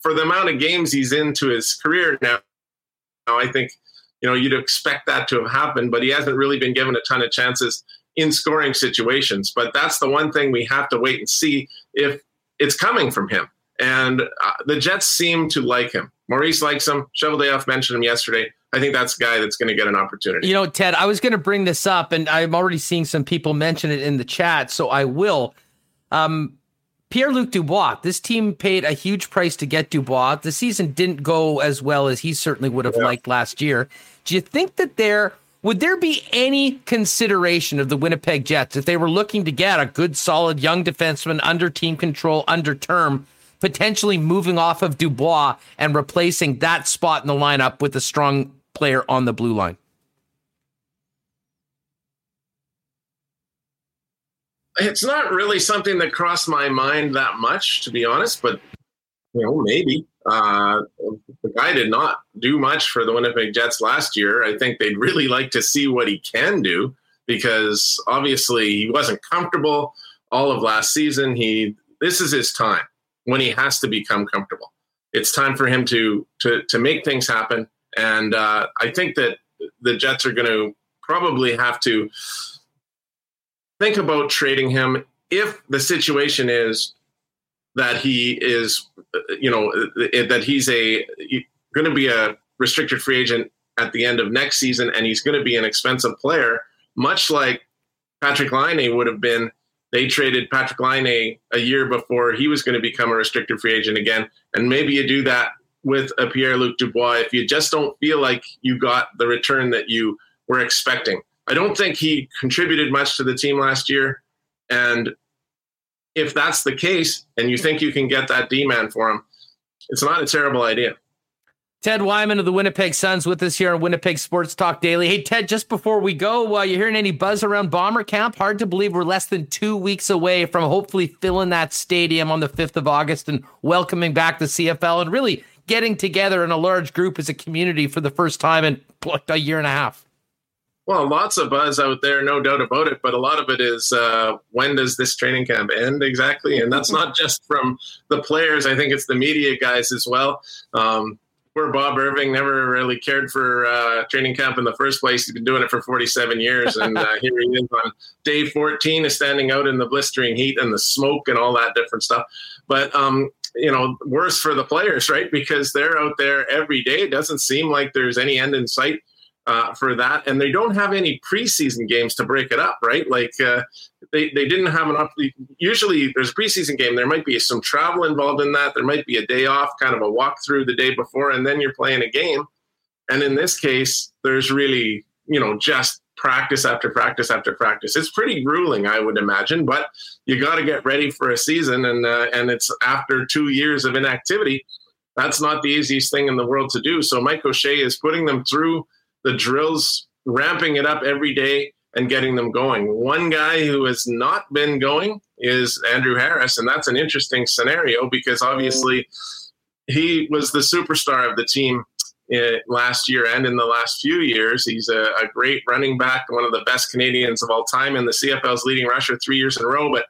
for 0.00 0.14
the 0.14 0.22
amount 0.22 0.48
of 0.48 0.58
games 0.58 0.92
he's 0.92 1.12
into 1.12 1.48
his 1.48 1.74
career 1.74 2.18
now, 2.20 2.38
I 3.28 3.48
think 3.48 3.72
you 4.20 4.28
know 4.28 4.34
you'd 4.34 4.52
expect 4.52 5.06
that 5.06 5.28
to 5.28 5.42
have 5.42 5.50
happened, 5.50 5.90
but 5.90 6.02
he 6.02 6.10
hasn't 6.10 6.36
really 6.36 6.58
been 6.58 6.74
given 6.74 6.96
a 6.96 7.00
ton 7.00 7.22
of 7.22 7.30
chances 7.30 7.84
in 8.16 8.32
scoring 8.32 8.74
situations. 8.74 9.52
But 9.54 9.72
that's 9.74 9.98
the 9.98 10.08
one 10.08 10.32
thing 10.32 10.50
we 10.50 10.64
have 10.66 10.88
to 10.90 10.98
wait 10.98 11.18
and 11.18 11.28
see 11.28 11.68
if 11.94 12.20
it's 12.58 12.76
coming 12.76 13.10
from 13.10 13.28
him. 13.28 13.48
And 13.78 14.22
uh, 14.22 14.52
the 14.64 14.78
Jets 14.78 15.06
seem 15.06 15.48
to 15.50 15.60
like 15.60 15.92
him. 15.92 16.10
Maurice 16.28 16.62
likes 16.62 16.88
him. 16.88 17.06
Cheveldayoff 17.14 17.66
mentioned 17.66 17.98
him 17.98 18.02
yesterday. 18.02 18.50
I 18.72 18.80
think 18.80 18.92
that's 18.92 19.16
a 19.16 19.18
guy 19.18 19.38
that's 19.38 19.56
going 19.56 19.68
to 19.68 19.74
get 19.74 19.86
an 19.86 19.96
opportunity. 19.96 20.48
You 20.48 20.54
know, 20.54 20.66
Ted, 20.66 20.94
I 20.94 21.06
was 21.06 21.20
going 21.20 21.32
to 21.32 21.38
bring 21.38 21.64
this 21.64 21.86
up, 21.86 22.12
and 22.12 22.28
I'm 22.28 22.54
already 22.54 22.78
seeing 22.78 23.04
some 23.04 23.24
people 23.24 23.54
mention 23.54 23.90
it 23.90 24.02
in 24.02 24.16
the 24.16 24.24
chat, 24.24 24.70
so 24.70 24.88
I 24.88 25.04
will. 25.04 25.54
Um, 26.10 26.58
Pierre 27.08 27.32
Luc 27.32 27.52
Dubois, 27.52 27.96
this 28.02 28.18
team 28.18 28.52
paid 28.52 28.84
a 28.84 28.92
huge 28.92 29.30
price 29.30 29.56
to 29.56 29.66
get 29.66 29.90
Dubois. 29.90 30.36
The 30.36 30.52
season 30.52 30.92
didn't 30.92 31.22
go 31.22 31.60
as 31.60 31.80
well 31.80 32.08
as 32.08 32.20
he 32.20 32.34
certainly 32.34 32.68
would 32.68 32.84
have 32.84 32.96
yeah. 32.96 33.04
liked 33.04 33.26
last 33.26 33.60
year. 33.60 33.88
Do 34.24 34.34
you 34.34 34.40
think 34.40 34.76
that 34.76 34.96
there 34.96 35.32
would 35.62 35.80
there 35.80 35.96
be 35.96 36.22
any 36.32 36.72
consideration 36.84 37.80
of 37.80 37.88
the 37.88 37.96
Winnipeg 37.96 38.44
Jets 38.44 38.76
if 38.76 38.84
they 38.84 38.96
were 38.96 39.10
looking 39.10 39.44
to 39.44 39.52
get 39.52 39.80
a 39.80 39.86
good, 39.86 40.16
solid 40.16 40.60
young 40.60 40.84
defenseman 40.84 41.40
under 41.42 41.70
team 41.70 41.96
control, 41.96 42.44
under 42.46 42.74
term, 42.74 43.26
potentially 43.60 44.18
moving 44.18 44.58
off 44.58 44.82
of 44.82 44.98
Dubois 44.98 45.56
and 45.78 45.94
replacing 45.94 46.58
that 46.58 46.86
spot 46.88 47.22
in 47.22 47.28
the 47.28 47.34
lineup 47.34 47.80
with 47.80 47.96
a 47.96 48.00
strong 48.00 48.52
player 48.74 49.04
on 49.08 49.24
the 49.24 49.32
blue 49.32 49.54
line? 49.54 49.76
It's 54.78 55.04
not 55.04 55.30
really 55.32 55.58
something 55.58 55.98
that 55.98 56.12
crossed 56.12 56.48
my 56.48 56.68
mind 56.68 57.14
that 57.16 57.38
much, 57.38 57.82
to 57.82 57.90
be 57.90 58.04
honest, 58.04 58.42
but 58.42 58.60
you 59.32 59.42
know, 59.42 59.62
maybe. 59.62 60.06
Uh, 60.26 60.82
the 61.42 61.52
guy 61.56 61.72
did 61.72 61.88
not 61.88 62.18
do 62.40 62.58
much 62.58 62.90
for 62.90 63.04
the 63.04 63.12
Winnipeg 63.12 63.54
Jets 63.54 63.80
last 63.80 64.16
year. 64.16 64.42
I 64.42 64.58
think 64.58 64.78
they'd 64.78 64.98
really 64.98 65.28
like 65.28 65.50
to 65.52 65.62
see 65.62 65.86
what 65.86 66.08
he 66.08 66.18
can 66.18 66.62
do 66.62 66.94
because 67.26 68.02
obviously 68.06 68.70
he 68.70 68.90
wasn't 68.90 69.20
comfortable 69.30 69.94
all 70.32 70.50
of 70.50 70.62
last 70.62 70.92
season. 70.92 71.36
He 71.36 71.76
this 72.00 72.20
is 72.20 72.32
his 72.32 72.52
time 72.52 72.82
when 73.26 73.40
he 73.40 73.50
has 73.50 73.78
to 73.80 73.88
become 73.88 74.26
comfortable. 74.26 74.72
It's 75.12 75.32
time 75.32 75.56
for 75.56 75.66
him 75.66 75.84
to 75.86 76.26
to 76.40 76.62
to 76.68 76.78
make 76.78 77.04
things 77.04 77.28
happen, 77.28 77.68
and 77.96 78.34
uh, 78.34 78.66
I 78.80 78.90
think 78.90 79.14
that 79.16 79.38
the 79.80 79.96
Jets 79.96 80.26
are 80.26 80.32
going 80.32 80.48
to 80.48 80.74
probably 81.02 81.56
have 81.56 81.78
to 81.80 82.10
think 83.78 83.96
about 83.96 84.30
trading 84.30 84.70
him 84.70 85.04
if 85.30 85.62
the 85.68 85.80
situation 85.80 86.48
is 86.48 86.94
that 87.74 87.96
he 87.96 88.32
is, 88.32 88.88
you 89.40 89.50
know, 89.50 89.70
that 90.28 90.42
he's 90.44 90.68
a 90.68 91.06
going 91.74 91.84
to 91.84 91.94
be 91.94 92.08
a 92.08 92.36
restricted 92.58 93.00
free 93.02 93.18
agent 93.18 93.52
at 93.78 93.92
the 93.92 94.04
end 94.04 94.20
of 94.20 94.32
next 94.32 94.58
season, 94.58 94.90
and 94.94 95.04
he's 95.06 95.20
going 95.20 95.38
to 95.38 95.44
be 95.44 95.56
an 95.56 95.64
expensive 95.64 96.18
player, 96.18 96.62
much 96.96 97.30
like 97.30 97.62
Patrick 98.22 98.50
Laine 98.50 98.96
would 98.96 99.06
have 99.06 99.20
been 99.20 99.50
they 99.96 100.06
traded 100.06 100.50
Patrick 100.50 100.78
Laine 100.78 101.38
a 101.54 101.58
year 101.58 101.86
before 101.86 102.34
he 102.34 102.48
was 102.48 102.62
going 102.62 102.74
to 102.74 102.82
become 102.82 103.10
a 103.10 103.14
restricted 103.14 103.58
free 103.58 103.72
agent 103.72 103.96
again. 103.96 104.28
And 104.52 104.68
maybe 104.68 104.92
you 104.92 105.08
do 105.08 105.24
that 105.24 105.52
with 105.84 106.12
a 106.18 106.26
Pierre 106.26 106.58
Luc 106.58 106.76
Dubois 106.76 107.20
if 107.20 107.32
you 107.32 107.46
just 107.46 107.72
don't 107.72 107.98
feel 107.98 108.20
like 108.20 108.44
you 108.60 108.78
got 108.78 109.08
the 109.16 109.26
return 109.26 109.70
that 109.70 109.88
you 109.88 110.18
were 110.48 110.60
expecting. 110.60 111.22
I 111.46 111.54
don't 111.54 111.74
think 111.74 111.96
he 111.96 112.28
contributed 112.38 112.92
much 112.92 113.16
to 113.16 113.24
the 113.24 113.34
team 113.34 113.58
last 113.58 113.88
year. 113.88 114.22
And 114.68 115.14
if 116.14 116.34
that's 116.34 116.62
the 116.62 116.76
case 116.76 117.24
and 117.38 117.48
you 117.50 117.56
think 117.56 117.80
you 117.80 117.90
can 117.90 118.06
get 118.06 118.28
that 118.28 118.50
D 118.50 118.66
man 118.66 118.90
for 118.90 119.08
him, 119.08 119.24
it's 119.88 120.02
not 120.02 120.22
a 120.22 120.26
terrible 120.26 120.64
idea. 120.64 120.96
Ted 121.82 122.02
Wyman 122.02 122.38
of 122.38 122.44
the 122.44 122.52
Winnipeg 122.52 122.94
Suns 122.94 123.26
with 123.26 123.42
us 123.42 123.58
here 123.58 123.74
on 123.74 123.80
Winnipeg 123.80 124.18
Sports 124.18 124.54
Talk 124.54 124.80
Daily. 124.80 125.06
Hey, 125.08 125.22
Ted, 125.22 125.46
just 125.46 125.68
before 125.68 126.00
we 126.00 126.14
go, 126.14 126.56
uh, 126.56 126.62
you 126.62 126.76
hearing 126.76 126.96
any 126.96 127.12
buzz 127.12 127.44
around 127.44 127.70
Bomber 127.70 128.02
Camp? 128.02 128.34
Hard 128.36 128.58
to 128.58 128.66
believe 128.66 128.92
we're 128.92 129.04
less 129.04 129.26
than 129.26 129.46
two 129.46 129.76
weeks 129.76 130.10
away 130.10 130.46
from 130.46 130.64
hopefully 130.64 131.06
filling 131.20 131.50
that 131.50 131.72
stadium 131.72 132.30
on 132.32 132.40
the 132.40 132.48
5th 132.48 132.76
of 132.76 132.88
August 132.88 133.28
and 133.28 133.44
welcoming 133.62 134.12
back 134.12 134.40
the 134.40 134.46
CFL 134.46 135.02
and 135.02 135.12
really 135.12 135.44
getting 135.68 135.96
together 135.96 136.42
in 136.42 136.50
a 136.50 136.56
large 136.56 136.92
group 136.92 137.18
as 137.18 137.28
a 137.28 137.34
community 137.34 137.86
for 137.86 138.00
the 138.00 138.10
first 138.10 138.40
time 138.40 138.64
in 138.64 138.80
a 139.28 139.36
year 139.36 139.58
and 139.58 139.66
a 139.66 139.70
half. 139.70 140.04
Well, 140.86 141.08
lots 141.08 141.36
of 141.36 141.50
buzz 141.50 141.80
out 141.80 142.00
there, 142.00 142.22
no 142.22 142.40
doubt 142.40 142.60
about 142.60 142.86
it. 142.86 143.00
But 143.02 143.12
a 143.12 143.18
lot 143.18 143.40
of 143.40 143.50
it 143.50 143.60
is 143.60 143.92
uh, 143.92 144.36
when 144.52 144.76
does 144.76 144.96
this 144.96 145.16
training 145.16 145.46
camp 145.46 145.70
end 145.76 146.02
exactly? 146.02 146.60
And 146.60 146.72
that's 146.72 146.92
not 146.92 147.14
just 147.16 147.44
from 147.44 147.76
the 148.08 148.22
players. 148.22 148.66
I 148.66 148.76
think 148.76 148.92
it's 148.92 149.06
the 149.06 149.16
media 149.16 149.58
guys 149.58 149.90
as 149.90 150.06
well. 150.08 150.42
Um, 150.74 151.18
where 151.56 151.72
Bob 151.72 151.96
Irving 151.96 152.32
never 152.32 152.68
really 152.68 152.98
cared 152.98 153.30
for 153.30 153.64
uh, 153.64 154.04
training 154.10 154.36
camp 154.36 154.58
in 154.58 154.64
the 154.64 154.74
first 154.74 155.00
place. 155.00 155.24
He's 155.24 155.32
been 155.32 155.42
doing 155.42 155.62
it 155.62 155.70
for 155.70 155.80
47 155.80 156.38
years, 156.38 156.76
and 156.76 156.98
uh, 156.98 157.14
here 157.22 157.32
he 157.40 157.48
is 157.48 157.66
on 157.82 157.92
day 158.24 158.50
14, 158.50 159.06
is 159.06 159.16
standing 159.16 159.50
out 159.50 159.66
in 159.66 159.78
the 159.78 159.86
blistering 159.86 160.36
heat 160.36 160.60
and 160.60 160.70
the 160.70 160.78
smoke 160.78 161.28
and 161.28 161.38
all 161.38 161.54
that 161.54 161.72
different 161.74 162.02
stuff. 162.02 162.26
But 162.68 162.94
um, 162.94 163.30
you 163.54 163.72
know, 163.72 163.96
worse 164.04 164.38
for 164.38 164.52
the 164.52 164.64
players, 164.64 165.08
right? 165.08 165.30
Because 165.32 165.72
they're 165.72 165.98
out 165.98 166.18
there 166.18 166.46
every 166.50 166.82
day. 166.82 167.00
It 167.00 167.10
doesn't 167.10 167.38
seem 167.38 167.70
like 167.70 167.94
there's 167.94 168.18
any 168.18 168.38
end 168.38 168.54
in 168.54 168.66
sight 168.66 169.00
uh, 169.46 169.72
for 169.72 169.94
that, 169.94 170.26
and 170.26 170.38
they 170.38 170.52
don't 170.52 170.74
have 170.74 170.92
any 170.92 171.18
preseason 171.20 171.88
games 171.88 172.14
to 172.16 172.26
break 172.26 172.52
it 172.52 172.58
up, 172.58 172.78
right? 172.84 173.08
Like 173.10 173.32
uh, 173.40 173.62
they 174.16 174.30
they 174.30 174.48
didn't 174.48 174.66
have 174.66 174.88
an 174.88 175.08
usually 175.58 176.12
there's 176.14 176.30
a 176.30 176.34
preseason 176.34 176.78
game. 176.78 176.96
There 176.96 177.06
might 177.06 177.24
be 177.24 177.38
some 177.38 177.60
travel 177.60 178.04
involved 178.04 178.40
in 178.40 178.52
that. 178.52 178.74
There 178.74 178.84
might 178.84 179.06
be 179.06 179.16
a 179.16 179.26
day 179.26 179.46
off, 179.46 179.70
kind 179.80 179.94
of 179.94 180.02
a 180.02 180.10
walkthrough 180.10 180.66
the 180.66 180.76
day 180.76 180.94
before, 180.94 181.30
and 181.30 181.46
then 181.46 181.60
you're 181.60 181.74
playing 181.74 182.02
a 182.02 182.10
game. 182.10 182.44
And 183.10 183.22
in 183.22 183.34
this 183.34 183.58
case, 183.58 184.12
there's 184.24 184.50
really 184.50 185.04
you 185.26 185.40
know 185.40 185.58
just 185.58 186.00
practice 186.16 186.64
after 186.64 186.88
practice 186.90 187.30
after 187.30 187.52
practice. 187.52 187.94
It's 187.94 188.10
pretty 188.10 188.42
grueling, 188.42 188.86
I 188.86 189.00
would 189.00 189.18
imagine, 189.18 189.66
but 189.66 189.90
you 190.24 190.40
got 190.40 190.56
to 190.56 190.64
get 190.64 190.84
ready 190.86 191.10
for 191.10 191.30
a 191.30 191.36
season, 191.36 191.84
and 191.84 192.06
uh, 192.06 192.26
and 192.32 192.50
it's 192.50 192.70
after 192.82 193.26
two 193.26 193.50
years 193.50 193.84
of 193.84 193.94
inactivity 193.94 194.64
that's 195.16 195.40
not 195.40 195.62
the 195.62 195.70
easiest 195.70 196.12
thing 196.12 196.28
in 196.28 196.36
the 196.36 196.46
world 196.46 196.70
to 196.70 196.80
do. 196.80 197.02
So 197.02 197.20
Mike 197.20 197.44
O'Shea 197.44 197.80
is 197.80 197.96
putting 197.96 198.26
them 198.26 198.44
through 198.44 198.86
the 199.24 199.32
drills, 199.32 200.06
ramping 200.26 200.76
it 200.76 200.86
up 200.86 201.02
every 201.02 201.34
day 201.34 201.72
and 201.96 202.10
getting 202.10 202.36
them 202.36 202.52
going. 202.52 202.94
One 202.94 203.30
guy 203.30 203.66
who 203.66 203.86
has 203.86 204.06
not 204.06 204.52
been 204.52 204.78
going 204.78 205.20
is 205.38 205.82
Andrew 205.92 206.14
Harris, 206.14 206.58
and 206.58 206.68
that's 206.68 206.88
an 206.88 206.96
interesting 206.96 207.46
scenario 207.46 208.08
because 208.08 208.42
obviously 208.42 209.08
he 209.86 210.28
was 210.30 210.52
the 210.52 210.58
superstar 210.58 211.28
of 211.28 211.36
the 211.36 211.46
team 211.46 211.84
eh, 212.30 212.58
last 212.68 213.08
year 213.08 213.26
and 213.26 213.46
in 213.46 213.56
the 213.56 213.64
last 213.64 214.00
few 214.02 214.20
years. 214.20 214.64
He's 214.66 214.88
a, 214.88 215.02
a, 215.02 215.28
great 215.32 215.62
running 215.68 215.96
back, 215.96 216.26
one 216.28 216.44
of 216.44 216.52
the 216.52 216.62
best 216.66 216.90
Canadians 216.90 217.42
of 217.42 217.50
all 217.50 217.64
time, 217.64 217.96
and 217.96 218.06
the 218.06 218.12
CFL's 218.12 218.64
leading 218.64 218.86
rusher 218.86 219.18
three 219.24 219.38
years 219.38 219.56
in 219.56 219.64
a 219.64 219.68
row. 219.68 219.90
But 219.90 220.06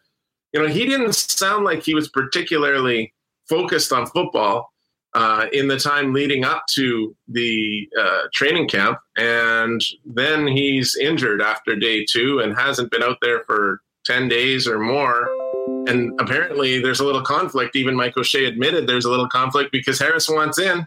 you 0.53 0.61
know, 0.61 0.69
he 0.69 0.87
didn't 0.87 1.15
sound 1.15 1.65
like 1.65 1.85
he 1.85 1.95
was 1.95 2.09
particularly 2.09 3.13
focused 3.49 3.93
on 3.93 4.07
football 4.07 4.73
uh, 5.17 5.47
in 5.53 5.67
the 5.67 5.79
time 5.79 6.13
leading 6.13 6.45
up 6.45 6.65
to 6.75 7.17
the 7.27 7.89
uh, 8.01 8.23
training 8.33 8.69
camp, 8.69 8.99
and 9.17 9.81
then 10.05 10.47
he's 10.47 10.97
injured 10.97 11.41
after 11.43 11.75
day 11.75 12.05
two 12.05 12.39
and 12.39 12.57
hasn't 12.57 12.91
been 12.91 13.03
out 13.03 13.19
there 13.23 13.43
for 13.47 13.81
ten 14.05 14.29
days 14.29 14.69
or 14.69 14.79
more 14.79 15.29
and 15.89 16.19
apparently 16.21 16.81
there's 16.81 17.01
a 17.01 17.05
little 17.05 17.23
conflict. 17.23 17.77
Even 17.77 17.95
Mike 17.95 18.17
O'Shea 18.17 18.45
admitted 18.45 18.87
there's 18.87 19.05
a 19.05 19.11
little 19.11 19.29
conflict 19.29 19.73
because 19.73 19.99
Harris 19.99 20.29
wants 20.29 20.59
in 20.59 20.87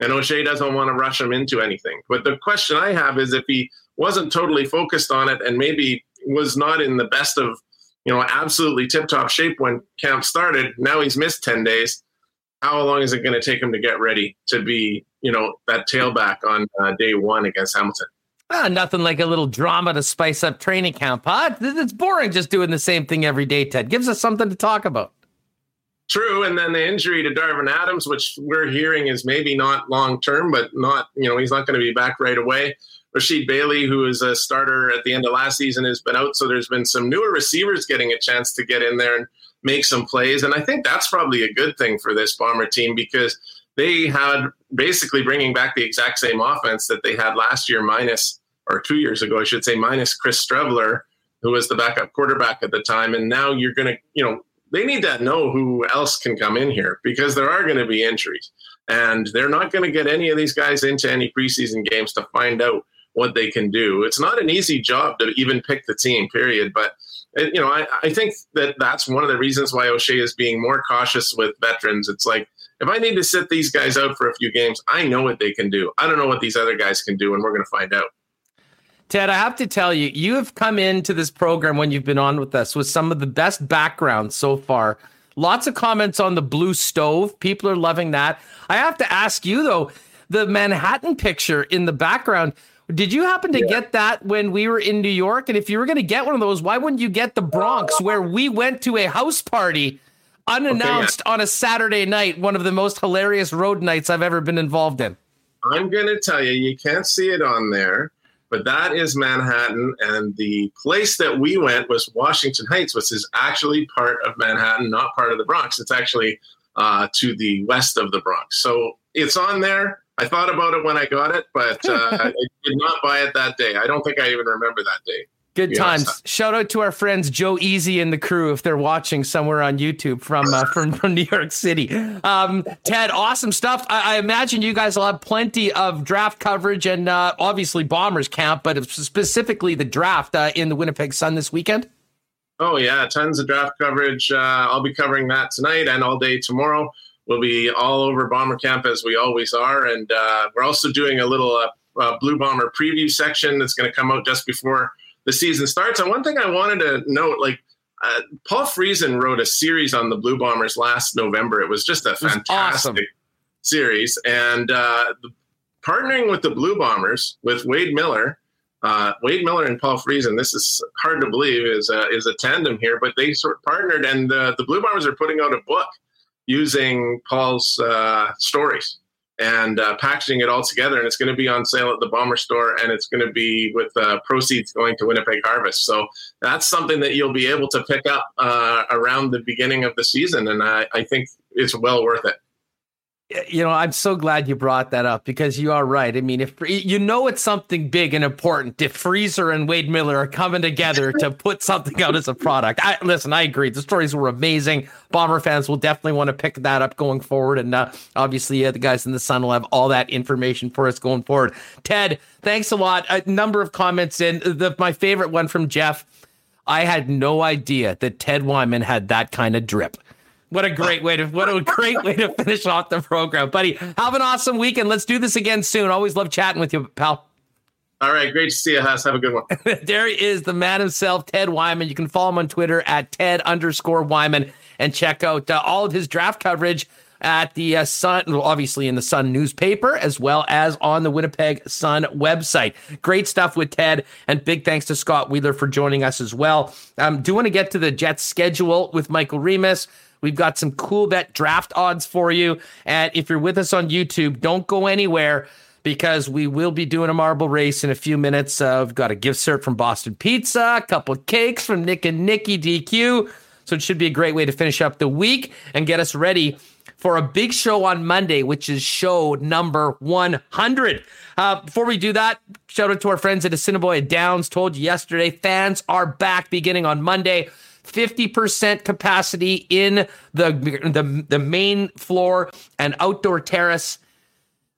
and 0.00 0.12
O'Shea 0.12 0.42
doesn't 0.42 0.74
want 0.74 0.88
to 0.88 0.94
rush 0.94 1.20
him 1.20 1.32
into 1.32 1.60
anything. 1.60 2.00
But 2.08 2.24
the 2.24 2.36
question 2.38 2.76
I 2.76 2.92
have 2.92 3.18
is 3.18 3.32
if 3.32 3.44
he 3.46 3.70
wasn't 3.96 4.32
totally 4.32 4.64
focused 4.64 5.10
on 5.10 5.28
it 5.28 5.40
and 5.42 5.56
maybe 5.56 6.04
was 6.26 6.56
not 6.56 6.80
in 6.80 6.96
the 6.96 7.04
best 7.04 7.38
of, 7.38 7.58
you 8.04 8.12
know, 8.12 8.24
absolutely 8.28 8.86
tip 8.86 9.08
top 9.08 9.30
shape 9.30 9.60
when 9.60 9.82
camp 10.00 10.24
started, 10.24 10.72
now 10.78 11.00
he's 11.00 11.16
missed 11.16 11.44
10 11.44 11.64
days. 11.64 12.02
How 12.62 12.82
long 12.82 13.02
is 13.02 13.12
it 13.12 13.22
going 13.22 13.40
to 13.40 13.40
take 13.40 13.62
him 13.62 13.72
to 13.72 13.78
get 13.78 14.00
ready 14.00 14.36
to 14.48 14.62
be, 14.62 15.04
you 15.22 15.32
know, 15.32 15.54
that 15.66 15.88
tailback 15.88 16.38
on 16.46 16.66
uh, 16.80 16.92
day 16.98 17.14
one 17.14 17.46
against 17.46 17.76
Hamilton? 17.76 18.06
Ah, 18.50 18.68
nothing 18.68 19.00
like 19.00 19.20
a 19.20 19.26
little 19.26 19.46
drama 19.46 19.94
to 19.94 20.02
spice 20.02 20.42
up 20.42 20.58
training 20.58 20.92
camp, 20.92 21.22
huh? 21.24 21.54
It's 21.60 21.92
boring 21.92 22.32
just 22.32 22.50
doing 22.50 22.70
the 22.70 22.80
same 22.80 23.06
thing 23.06 23.24
every 23.24 23.46
day, 23.46 23.64
Ted. 23.64 23.88
Gives 23.88 24.08
us 24.08 24.20
something 24.20 24.50
to 24.50 24.56
talk 24.56 24.84
about. 24.84 25.12
True, 26.10 26.42
and 26.42 26.58
then 26.58 26.72
the 26.72 26.84
injury 26.84 27.22
to 27.22 27.30
Darvin 27.30 27.70
Adams, 27.70 28.08
which 28.08 28.34
we're 28.40 28.66
hearing 28.66 29.06
is 29.06 29.24
maybe 29.24 29.56
not 29.56 29.88
long 29.88 30.20
term, 30.20 30.50
but 30.50 30.70
not 30.74 31.06
you 31.14 31.28
know 31.28 31.38
he's 31.38 31.52
not 31.52 31.66
going 31.66 31.78
to 31.78 31.84
be 31.84 31.92
back 31.92 32.18
right 32.18 32.36
away. 32.36 32.76
Rasheed 33.16 33.46
Bailey, 33.46 33.86
who 33.86 34.06
is 34.06 34.20
a 34.20 34.34
starter 34.34 34.90
at 34.90 35.04
the 35.04 35.12
end 35.12 35.24
of 35.24 35.32
last 35.32 35.56
season, 35.56 35.84
has 35.84 36.02
been 36.02 36.16
out, 36.16 36.34
so 36.34 36.48
there's 36.48 36.66
been 36.66 36.84
some 36.84 37.08
newer 37.08 37.30
receivers 37.30 37.86
getting 37.86 38.10
a 38.10 38.18
chance 38.18 38.52
to 38.54 38.64
get 38.64 38.82
in 38.82 38.96
there 38.96 39.16
and 39.16 39.26
make 39.62 39.84
some 39.84 40.06
plays, 40.06 40.42
and 40.42 40.54
I 40.54 40.60
think 40.60 40.84
that's 40.84 41.08
probably 41.08 41.42
a 41.42 41.52
good 41.52 41.76
thing 41.76 41.98
for 41.98 42.14
this 42.14 42.36
Bomber 42.36 42.66
team 42.66 42.94
because 42.94 43.38
they 43.76 44.06
had 44.06 44.46
basically 44.74 45.22
bringing 45.22 45.52
back 45.52 45.74
the 45.74 45.84
exact 45.84 46.18
same 46.18 46.40
offense 46.40 46.86
that 46.86 47.02
they 47.02 47.16
had 47.16 47.34
last 47.34 47.68
year, 47.68 47.82
minus 47.82 48.40
or 48.68 48.80
two 48.80 48.96
years 48.96 49.22
ago, 49.22 49.40
I 49.40 49.44
should 49.44 49.64
say, 49.64 49.74
minus 49.74 50.14
Chris 50.14 50.44
Streveler, 50.44 51.00
who 51.42 51.50
was 51.50 51.68
the 51.68 51.74
backup 51.74 52.12
quarterback 52.12 52.62
at 52.62 52.70
the 52.70 52.82
time. 52.82 53.14
And 53.14 53.28
now 53.28 53.52
you're 53.52 53.74
going 53.74 53.88
to, 53.88 53.98
you 54.14 54.24
know, 54.24 54.40
they 54.72 54.84
need 54.84 55.02
to 55.02 55.22
know 55.22 55.50
who 55.50 55.84
else 55.88 56.16
can 56.18 56.36
come 56.36 56.56
in 56.56 56.70
here 56.70 57.00
because 57.02 57.34
there 57.34 57.50
are 57.50 57.64
going 57.64 57.78
to 57.78 57.86
be 57.86 58.04
injuries. 58.04 58.50
And 58.88 59.28
they're 59.32 59.48
not 59.48 59.72
going 59.72 59.84
to 59.84 59.90
get 59.90 60.06
any 60.06 60.28
of 60.30 60.36
these 60.36 60.52
guys 60.52 60.84
into 60.84 61.10
any 61.10 61.32
preseason 61.36 61.84
games 61.84 62.12
to 62.12 62.28
find 62.32 62.62
out 62.62 62.86
what 63.14 63.34
they 63.34 63.50
can 63.50 63.70
do. 63.70 64.04
It's 64.04 64.20
not 64.20 64.40
an 64.40 64.50
easy 64.50 64.80
job 64.80 65.18
to 65.18 65.32
even 65.36 65.60
pick 65.62 65.86
the 65.86 65.94
team, 65.94 66.28
period. 66.28 66.72
But, 66.72 66.94
you 67.36 67.60
know, 67.60 67.68
I, 67.68 67.86
I 68.02 68.12
think 68.12 68.34
that 68.54 68.74
that's 68.78 69.08
one 69.08 69.22
of 69.22 69.28
the 69.28 69.38
reasons 69.38 69.72
why 69.72 69.88
O'Shea 69.88 70.18
is 70.18 70.34
being 70.34 70.60
more 70.60 70.82
cautious 70.82 71.32
with 71.36 71.54
veterans. 71.60 72.08
It's 72.08 72.26
like, 72.26 72.48
if 72.80 72.88
I 72.88 72.96
need 72.96 73.14
to 73.16 73.24
sit 73.24 73.50
these 73.50 73.70
guys 73.70 73.96
out 73.96 74.16
for 74.16 74.28
a 74.28 74.34
few 74.34 74.50
games, 74.50 74.80
I 74.88 75.06
know 75.06 75.22
what 75.22 75.38
they 75.38 75.52
can 75.52 75.70
do. 75.70 75.92
I 75.98 76.06
don't 76.06 76.18
know 76.18 76.26
what 76.26 76.40
these 76.40 76.56
other 76.56 76.76
guys 76.76 77.02
can 77.02 77.16
do, 77.16 77.34
and 77.34 77.42
we're 77.42 77.50
going 77.50 77.62
to 77.62 77.70
find 77.70 77.92
out. 77.92 78.10
Ted, 79.08 79.28
I 79.28 79.34
have 79.34 79.56
to 79.56 79.66
tell 79.66 79.92
you, 79.92 80.08
you 80.14 80.36
have 80.36 80.54
come 80.54 80.78
into 80.78 81.12
this 81.12 81.30
program 81.30 81.76
when 81.76 81.90
you've 81.90 82.04
been 82.04 82.18
on 82.18 82.38
with 82.38 82.54
us 82.54 82.76
with 82.76 82.86
some 82.86 83.10
of 83.10 83.18
the 83.18 83.26
best 83.26 83.66
background 83.66 84.32
so 84.32 84.56
far. 84.56 84.98
Lots 85.36 85.66
of 85.66 85.74
comments 85.74 86.20
on 86.20 86.36
the 86.36 86.42
blue 86.42 86.74
stove. 86.74 87.38
People 87.40 87.68
are 87.68 87.76
loving 87.76 88.12
that. 88.12 88.40
I 88.68 88.76
have 88.76 88.96
to 88.98 89.12
ask 89.12 89.44
you, 89.44 89.62
though, 89.62 89.90
the 90.28 90.46
Manhattan 90.46 91.16
picture 91.16 91.64
in 91.64 91.86
the 91.86 91.92
background. 91.92 92.52
Did 92.94 93.12
you 93.12 93.22
happen 93.22 93.52
to 93.52 93.60
yeah. 93.60 93.66
get 93.66 93.92
that 93.92 94.24
when 94.24 94.52
we 94.52 94.68
were 94.68 94.78
in 94.78 95.00
New 95.00 95.08
York? 95.08 95.48
And 95.48 95.56
if 95.56 95.70
you 95.70 95.78
were 95.78 95.86
going 95.86 95.96
to 95.96 96.02
get 96.02 96.26
one 96.26 96.34
of 96.34 96.40
those, 96.40 96.62
why 96.62 96.78
wouldn't 96.78 97.00
you 97.00 97.08
get 97.08 97.34
the 97.34 97.42
Bronx, 97.42 98.00
where 98.00 98.22
we 98.22 98.48
went 98.48 98.82
to 98.82 98.96
a 98.96 99.06
house 99.06 99.42
party 99.42 100.00
unannounced 100.46 101.20
okay, 101.20 101.30
yeah. 101.30 101.32
on 101.34 101.40
a 101.40 101.46
Saturday 101.46 102.06
night? 102.06 102.38
One 102.38 102.56
of 102.56 102.64
the 102.64 102.72
most 102.72 103.00
hilarious 103.00 103.52
road 103.52 103.82
nights 103.82 104.10
I've 104.10 104.22
ever 104.22 104.40
been 104.40 104.58
involved 104.58 105.00
in. 105.00 105.16
I'm 105.72 105.90
going 105.90 106.06
to 106.06 106.18
tell 106.18 106.42
you, 106.42 106.52
you 106.52 106.76
can't 106.76 107.06
see 107.06 107.28
it 107.28 107.42
on 107.42 107.70
there 107.70 108.12
but 108.50 108.64
that 108.64 108.94
is 108.94 109.16
Manhattan. 109.16 109.94
And 110.00 110.36
the 110.36 110.70
place 110.82 111.16
that 111.16 111.38
we 111.38 111.56
went 111.56 111.88
was 111.88 112.10
Washington 112.14 112.66
Heights, 112.66 112.94
which 112.94 113.12
is 113.12 113.26
actually 113.32 113.86
part 113.86 114.18
of 114.26 114.36
Manhattan, 114.36 114.90
not 114.90 115.14
part 115.14 115.32
of 115.32 115.38
the 115.38 115.44
Bronx. 115.44 115.78
It's 115.78 115.92
actually 115.92 116.38
uh, 116.76 117.08
to 117.14 117.36
the 117.36 117.64
west 117.64 117.96
of 117.96 118.10
the 118.10 118.20
Bronx. 118.20 118.60
So 118.60 118.98
it's 119.14 119.36
on 119.36 119.60
there. 119.60 120.00
I 120.18 120.28
thought 120.28 120.52
about 120.52 120.74
it 120.74 120.84
when 120.84 120.96
I 120.96 121.06
got 121.06 121.34
it, 121.34 121.46
but 121.54 121.80
uh, 121.88 122.18
I 122.20 122.32
did 122.64 122.76
not 122.76 123.02
buy 123.02 123.20
it 123.20 123.34
that 123.34 123.56
day. 123.56 123.76
I 123.76 123.86
don't 123.86 124.02
think 124.02 124.20
I 124.20 124.28
even 124.30 124.46
remember 124.46 124.82
that 124.82 125.00
day. 125.06 125.26
Good 125.54 125.74
times. 125.74 126.22
Shout 126.24 126.54
out 126.54 126.70
to 126.70 126.80
our 126.80 126.92
friends 126.92 127.28
Joe 127.28 127.58
Easy 127.60 128.00
and 128.00 128.12
the 128.12 128.18
crew 128.18 128.52
if 128.52 128.62
they're 128.62 128.76
watching 128.76 129.24
somewhere 129.24 129.60
on 129.60 129.78
YouTube 129.78 130.22
from 130.22 130.46
uh, 130.54 130.64
from, 130.72 130.92
from 130.92 131.14
New 131.14 131.26
York 131.30 131.50
City. 131.50 131.92
Um, 132.22 132.64
Ted, 132.84 133.10
awesome 133.10 133.50
stuff. 133.50 133.84
I, 133.88 134.14
I, 134.14 134.18
imagine 134.18 134.62
you 134.62 134.72
guys 134.72 134.96
will 134.96 135.06
have 135.06 135.20
plenty 135.20 135.72
of 135.72 136.04
draft 136.04 136.38
coverage 136.38 136.86
and 136.86 137.08
uh, 137.08 137.34
obviously 137.38 137.82
Bombers 137.82 138.28
camp, 138.28 138.62
but 138.62 138.88
specifically 138.88 139.74
the 139.74 139.84
draft 139.84 140.36
uh, 140.36 140.52
in 140.54 140.68
the 140.68 140.76
Winnipeg 140.76 141.12
Sun 141.12 141.34
this 141.34 141.52
weekend. 141.52 141.88
Oh 142.60 142.76
yeah, 142.76 143.08
tons 143.08 143.40
of 143.40 143.48
draft 143.48 143.72
coverage. 143.80 144.30
Uh, 144.30 144.36
I'll 144.36 144.82
be 144.82 144.94
covering 144.94 145.26
that 145.28 145.50
tonight 145.50 145.88
and 145.88 146.04
all 146.04 146.18
day 146.18 146.38
tomorrow. 146.38 146.92
We'll 147.30 147.40
be 147.40 147.70
all 147.70 148.02
over 148.02 148.26
Bomber 148.26 148.56
camp 148.56 148.86
as 148.86 149.04
we 149.04 149.14
always 149.14 149.52
are, 149.52 149.86
and 149.86 150.10
uh, 150.10 150.48
we're 150.52 150.64
also 150.64 150.90
doing 150.90 151.20
a 151.20 151.26
little 151.26 151.64
uh, 151.96 152.18
Blue 152.18 152.36
Bomber 152.36 152.72
preview 152.76 153.08
section 153.08 153.60
that's 153.60 153.72
going 153.72 153.88
to 153.88 153.94
come 153.94 154.10
out 154.10 154.26
just 154.26 154.44
before 154.46 154.90
the 155.26 155.32
season 155.32 155.68
starts. 155.68 156.00
And 156.00 156.10
one 156.10 156.24
thing 156.24 156.38
I 156.38 156.50
wanted 156.50 156.80
to 156.80 157.04
note, 157.06 157.38
like 157.38 157.60
uh, 158.02 158.22
Paul 158.48 158.66
Friesen 158.66 159.22
wrote 159.22 159.38
a 159.38 159.46
series 159.46 159.94
on 159.94 160.10
the 160.10 160.16
Blue 160.16 160.38
Bombers 160.38 160.76
last 160.76 161.14
November. 161.14 161.60
It 161.60 161.68
was 161.68 161.84
just 161.84 162.04
a 162.04 162.16
fantastic 162.16 162.50
awesome. 162.50 162.96
series, 163.62 164.18
and 164.26 164.72
uh, 164.72 165.14
partnering 165.82 166.28
with 166.28 166.42
the 166.42 166.50
Blue 166.50 166.76
Bombers 166.76 167.38
with 167.44 167.64
Wade 167.64 167.94
Miller. 167.94 168.38
Uh, 168.82 169.12
Wade 169.22 169.44
Miller 169.44 169.66
and 169.66 169.78
Paul 169.78 169.98
Friesen. 169.98 170.36
This 170.36 170.52
is 170.52 170.82
hard 171.00 171.20
to 171.20 171.30
believe 171.30 171.64
is 171.64 171.90
a, 171.90 172.08
is 172.08 172.26
a 172.26 172.34
tandem 172.40 172.76
here, 172.80 172.98
but 172.98 173.12
they 173.16 173.34
sort 173.34 173.58
of 173.58 173.62
partnered, 173.62 174.04
and 174.04 174.28
the, 174.28 174.56
the 174.58 174.64
Blue 174.64 174.82
Bombers 174.82 175.06
are 175.06 175.14
putting 175.14 175.38
out 175.38 175.52
a 175.52 175.60
book 175.68 175.86
using 176.50 177.20
Paul's 177.28 177.78
uh, 177.78 178.32
stories 178.38 178.98
and 179.38 179.78
uh, 179.78 179.96
packaging 179.98 180.40
it 180.40 180.48
all 180.48 180.62
together. 180.62 180.98
And 180.98 181.06
it's 181.06 181.16
going 181.16 181.30
to 181.30 181.36
be 181.36 181.48
on 181.48 181.64
sale 181.64 181.90
at 181.92 182.00
the 182.00 182.08
Bomber 182.08 182.36
Store, 182.36 182.74
and 182.82 182.90
it's 182.90 183.06
going 183.06 183.24
to 183.24 183.32
be 183.32 183.72
with 183.72 183.92
uh, 183.96 184.18
proceeds 184.24 184.72
going 184.72 184.96
to 184.98 185.06
Winnipeg 185.06 185.40
Harvest. 185.44 185.86
So 185.86 186.08
that's 186.42 186.66
something 186.66 186.98
that 187.00 187.14
you'll 187.14 187.32
be 187.32 187.46
able 187.46 187.68
to 187.68 187.84
pick 187.84 188.04
up 188.06 188.26
uh, 188.36 188.82
around 188.90 189.30
the 189.30 189.40
beginning 189.40 189.84
of 189.84 189.94
the 189.96 190.04
season, 190.04 190.48
and 190.48 190.62
I, 190.62 190.86
I 190.92 191.04
think 191.04 191.28
it's 191.52 191.74
well 191.74 192.04
worth 192.04 192.24
it 192.24 192.36
you 193.48 193.62
know, 193.62 193.70
I'm 193.70 193.92
so 193.92 194.16
glad 194.16 194.48
you 194.48 194.56
brought 194.56 194.90
that 194.90 195.06
up 195.06 195.24
because 195.24 195.58
you 195.58 195.70
are 195.70 195.86
right. 195.86 196.16
I 196.16 196.20
mean, 196.20 196.40
if 196.40 196.54
you 196.66 196.98
know 196.98 197.28
it's 197.28 197.40
something 197.40 197.88
big 197.88 198.12
and 198.12 198.24
important, 198.24 198.82
if 198.82 198.92
Freezer 198.92 199.52
and 199.52 199.68
Wade 199.68 199.88
Miller 199.88 200.16
are 200.16 200.26
coming 200.26 200.62
together 200.62 201.12
to 201.12 201.30
put 201.30 201.62
something 201.62 202.02
out 202.02 202.16
as 202.16 202.26
a 202.26 202.34
product, 202.34 202.80
I 202.82 202.98
listen. 203.02 203.32
I 203.32 203.42
agree. 203.42 203.70
The 203.70 203.82
stories 203.82 204.16
were 204.16 204.28
amazing. 204.28 204.88
Bomber 205.10 205.38
fans 205.38 205.68
will 205.68 205.76
definitely 205.76 206.12
want 206.12 206.28
to 206.28 206.32
pick 206.32 206.56
that 206.56 206.82
up 206.82 206.96
going 206.96 207.20
forward, 207.20 207.58
and 207.58 207.72
uh, 207.72 207.92
obviously, 208.16 208.66
uh, 208.66 208.72
the 208.72 208.80
guys 208.80 209.06
in 209.06 209.12
the 209.12 209.20
Sun 209.20 209.42
will 209.42 209.52
have 209.52 209.64
all 209.64 209.88
that 209.88 210.10
information 210.10 210.68
for 210.68 210.88
us 210.88 210.98
going 210.98 211.22
forward. 211.22 211.54
Ted, 211.84 212.18
thanks 212.42 212.72
a 212.72 212.76
lot. 212.76 213.06
A 213.10 213.28
number 213.30 213.60
of 213.60 213.70
comments 213.70 214.20
in. 214.20 214.40
The, 214.40 214.74
my 214.78 214.92
favorite 214.92 215.30
one 215.30 215.46
from 215.46 215.68
Jeff. 215.68 216.04
I 216.66 216.84
had 216.84 217.08
no 217.08 217.42
idea 217.42 217.96
that 218.00 218.18
Ted 218.18 218.44
Wyman 218.44 218.82
had 218.82 219.08
that 219.08 219.32
kind 219.32 219.56
of 219.56 219.66
drip. 219.66 219.96
What 220.50 220.64
a 220.64 220.70
great 220.70 221.02
way 221.02 221.16
to 221.16 221.26
what 221.26 221.48
a 221.48 221.60
great 221.60 222.02
way 222.02 222.16
to 222.16 222.34
finish 222.34 222.66
off 222.66 222.88
the 222.88 223.00
program, 223.00 223.50
buddy. 223.50 223.74
Have 223.96 224.14
an 224.14 224.22
awesome 224.22 224.58
weekend. 224.58 224.88
Let's 224.88 225.04
do 225.04 225.18
this 225.18 225.36
again 225.36 225.62
soon. 225.62 225.90
Always 225.90 226.16
love 226.16 226.30
chatting 226.30 226.60
with 226.60 226.72
you, 226.72 226.88
pal. 226.96 227.26
All 228.00 228.12
right, 228.12 228.32
great 228.32 228.46
to 228.46 228.56
see 228.56 228.72
you, 228.72 228.80
Huss. 228.80 229.04
Have 229.04 229.14
a 229.14 229.18
good 229.18 229.34
one. 229.34 229.44
there 229.82 230.08
he 230.08 230.14
is, 230.14 230.42
the 230.42 230.54
man 230.54 230.80
himself, 230.80 231.26
Ted 231.26 231.50
Wyman. 231.50 231.86
You 231.86 231.94
can 231.94 232.08
follow 232.08 232.30
him 232.30 232.38
on 232.38 232.48
Twitter 232.48 232.82
at 232.86 233.12
Ted 233.12 233.42
underscore 233.42 234.02
Wyman 234.02 234.52
and 234.78 234.94
check 234.94 235.22
out 235.22 235.50
uh, 235.50 235.62
all 235.64 235.84
of 235.84 235.92
his 235.92 236.08
draft 236.08 236.42
coverage 236.42 236.88
at 237.20 237.54
the 237.54 237.76
uh, 237.76 237.84
Sun, 237.84 238.24
well, 238.26 238.40
obviously 238.42 238.88
in 238.88 238.94
the 238.94 239.02
Sun 239.02 239.32
newspaper, 239.32 239.96
as 239.96 240.18
well 240.18 240.46
as 240.48 240.78
on 240.80 241.02
the 241.02 241.10
Winnipeg 241.10 241.68
Sun 241.68 242.04
website. 242.04 242.74
Great 243.02 243.28
stuff 243.28 243.56
with 243.56 243.70
Ted, 243.70 244.04
and 244.26 244.42
big 244.44 244.64
thanks 244.64 244.86
to 244.86 244.96
Scott 244.96 245.28
Wheeler 245.30 245.52
for 245.52 245.68
joining 245.68 246.02
us 246.02 246.20
as 246.20 246.34
well. 246.34 246.74
Um, 246.98 247.20
do 247.22 247.34
want 247.34 247.46
to 247.46 247.50
get 247.50 247.70
to 247.72 247.78
the 247.78 247.90
Jets 247.90 248.22
schedule 248.22 248.90
with 248.92 249.10
Michael 249.10 249.38
Remis. 249.38 249.86
We've 250.20 250.34
got 250.34 250.58
some 250.58 250.72
Coolbet 250.72 251.32
draft 251.32 251.72
odds 251.76 252.06
for 252.06 252.30
you. 252.30 252.58
And 252.84 253.10
if 253.14 253.28
you're 253.28 253.38
with 253.38 253.58
us 253.58 253.72
on 253.72 253.90
YouTube, 253.90 254.40
don't 254.40 254.66
go 254.66 254.86
anywhere 254.86 255.48
because 255.82 256.28
we 256.28 256.46
will 256.46 256.72
be 256.72 256.84
doing 256.84 257.10
a 257.10 257.14
marble 257.14 257.48
race 257.48 257.84
in 257.84 257.90
a 257.90 257.94
few 257.94 258.18
minutes. 258.18 258.60
Uh, 258.60 258.84
we've 258.86 258.94
got 258.94 259.10
a 259.10 259.14
gift 259.14 259.38
cert 259.38 259.62
from 259.62 259.74
Boston 259.74 260.14
Pizza, 260.14 260.78
a 260.82 260.86
couple 260.86 261.14
of 261.14 261.26
cakes 261.26 261.64
from 261.64 261.84
Nick 261.84 262.04
and 262.04 262.26
Nikki 262.26 262.58
DQ. 262.58 263.30
So 263.64 263.76
it 263.76 263.82
should 263.82 263.98
be 263.98 264.06
a 264.06 264.10
great 264.10 264.34
way 264.34 264.44
to 264.44 264.52
finish 264.52 264.80
up 264.80 264.98
the 264.98 265.08
week 265.08 265.52
and 265.74 265.86
get 265.86 266.00
us 266.00 266.14
ready 266.14 266.58
for 266.96 267.16
a 267.16 267.22
big 267.22 267.52
show 267.52 267.84
on 267.84 268.04
Monday, 268.04 268.42
which 268.42 268.68
is 268.68 268.82
show 268.82 269.34
number 269.34 269.96
100. 270.00 271.04
Uh, 271.38 271.60
before 271.62 271.86
we 271.86 271.96
do 271.96 272.12
that, 272.12 272.40
shout 272.66 272.90
out 272.90 273.00
to 273.00 273.08
our 273.08 273.16
friends 273.16 273.44
at 273.44 273.54
Assiniboia 273.54 274.02
Downs. 274.02 274.48
Told 274.48 274.76
you 274.76 274.82
yesterday, 274.82 275.30
fans 275.30 275.82
are 275.88 276.04
back 276.04 276.50
beginning 276.50 276.84
on 276.84 277.00
Monday. 277.00 277.48
50% 277.84 278.84
capacity 278.84 279.66
in 279.70 280.06
the, 280.34 280.52
the, 280.52 281.24
the 281.28 281.38
main 281.38 281.88
floor 281.90 282.50
and 282.78 282.94
outdoor 283.00 283.40
terrace. 283.40 283.98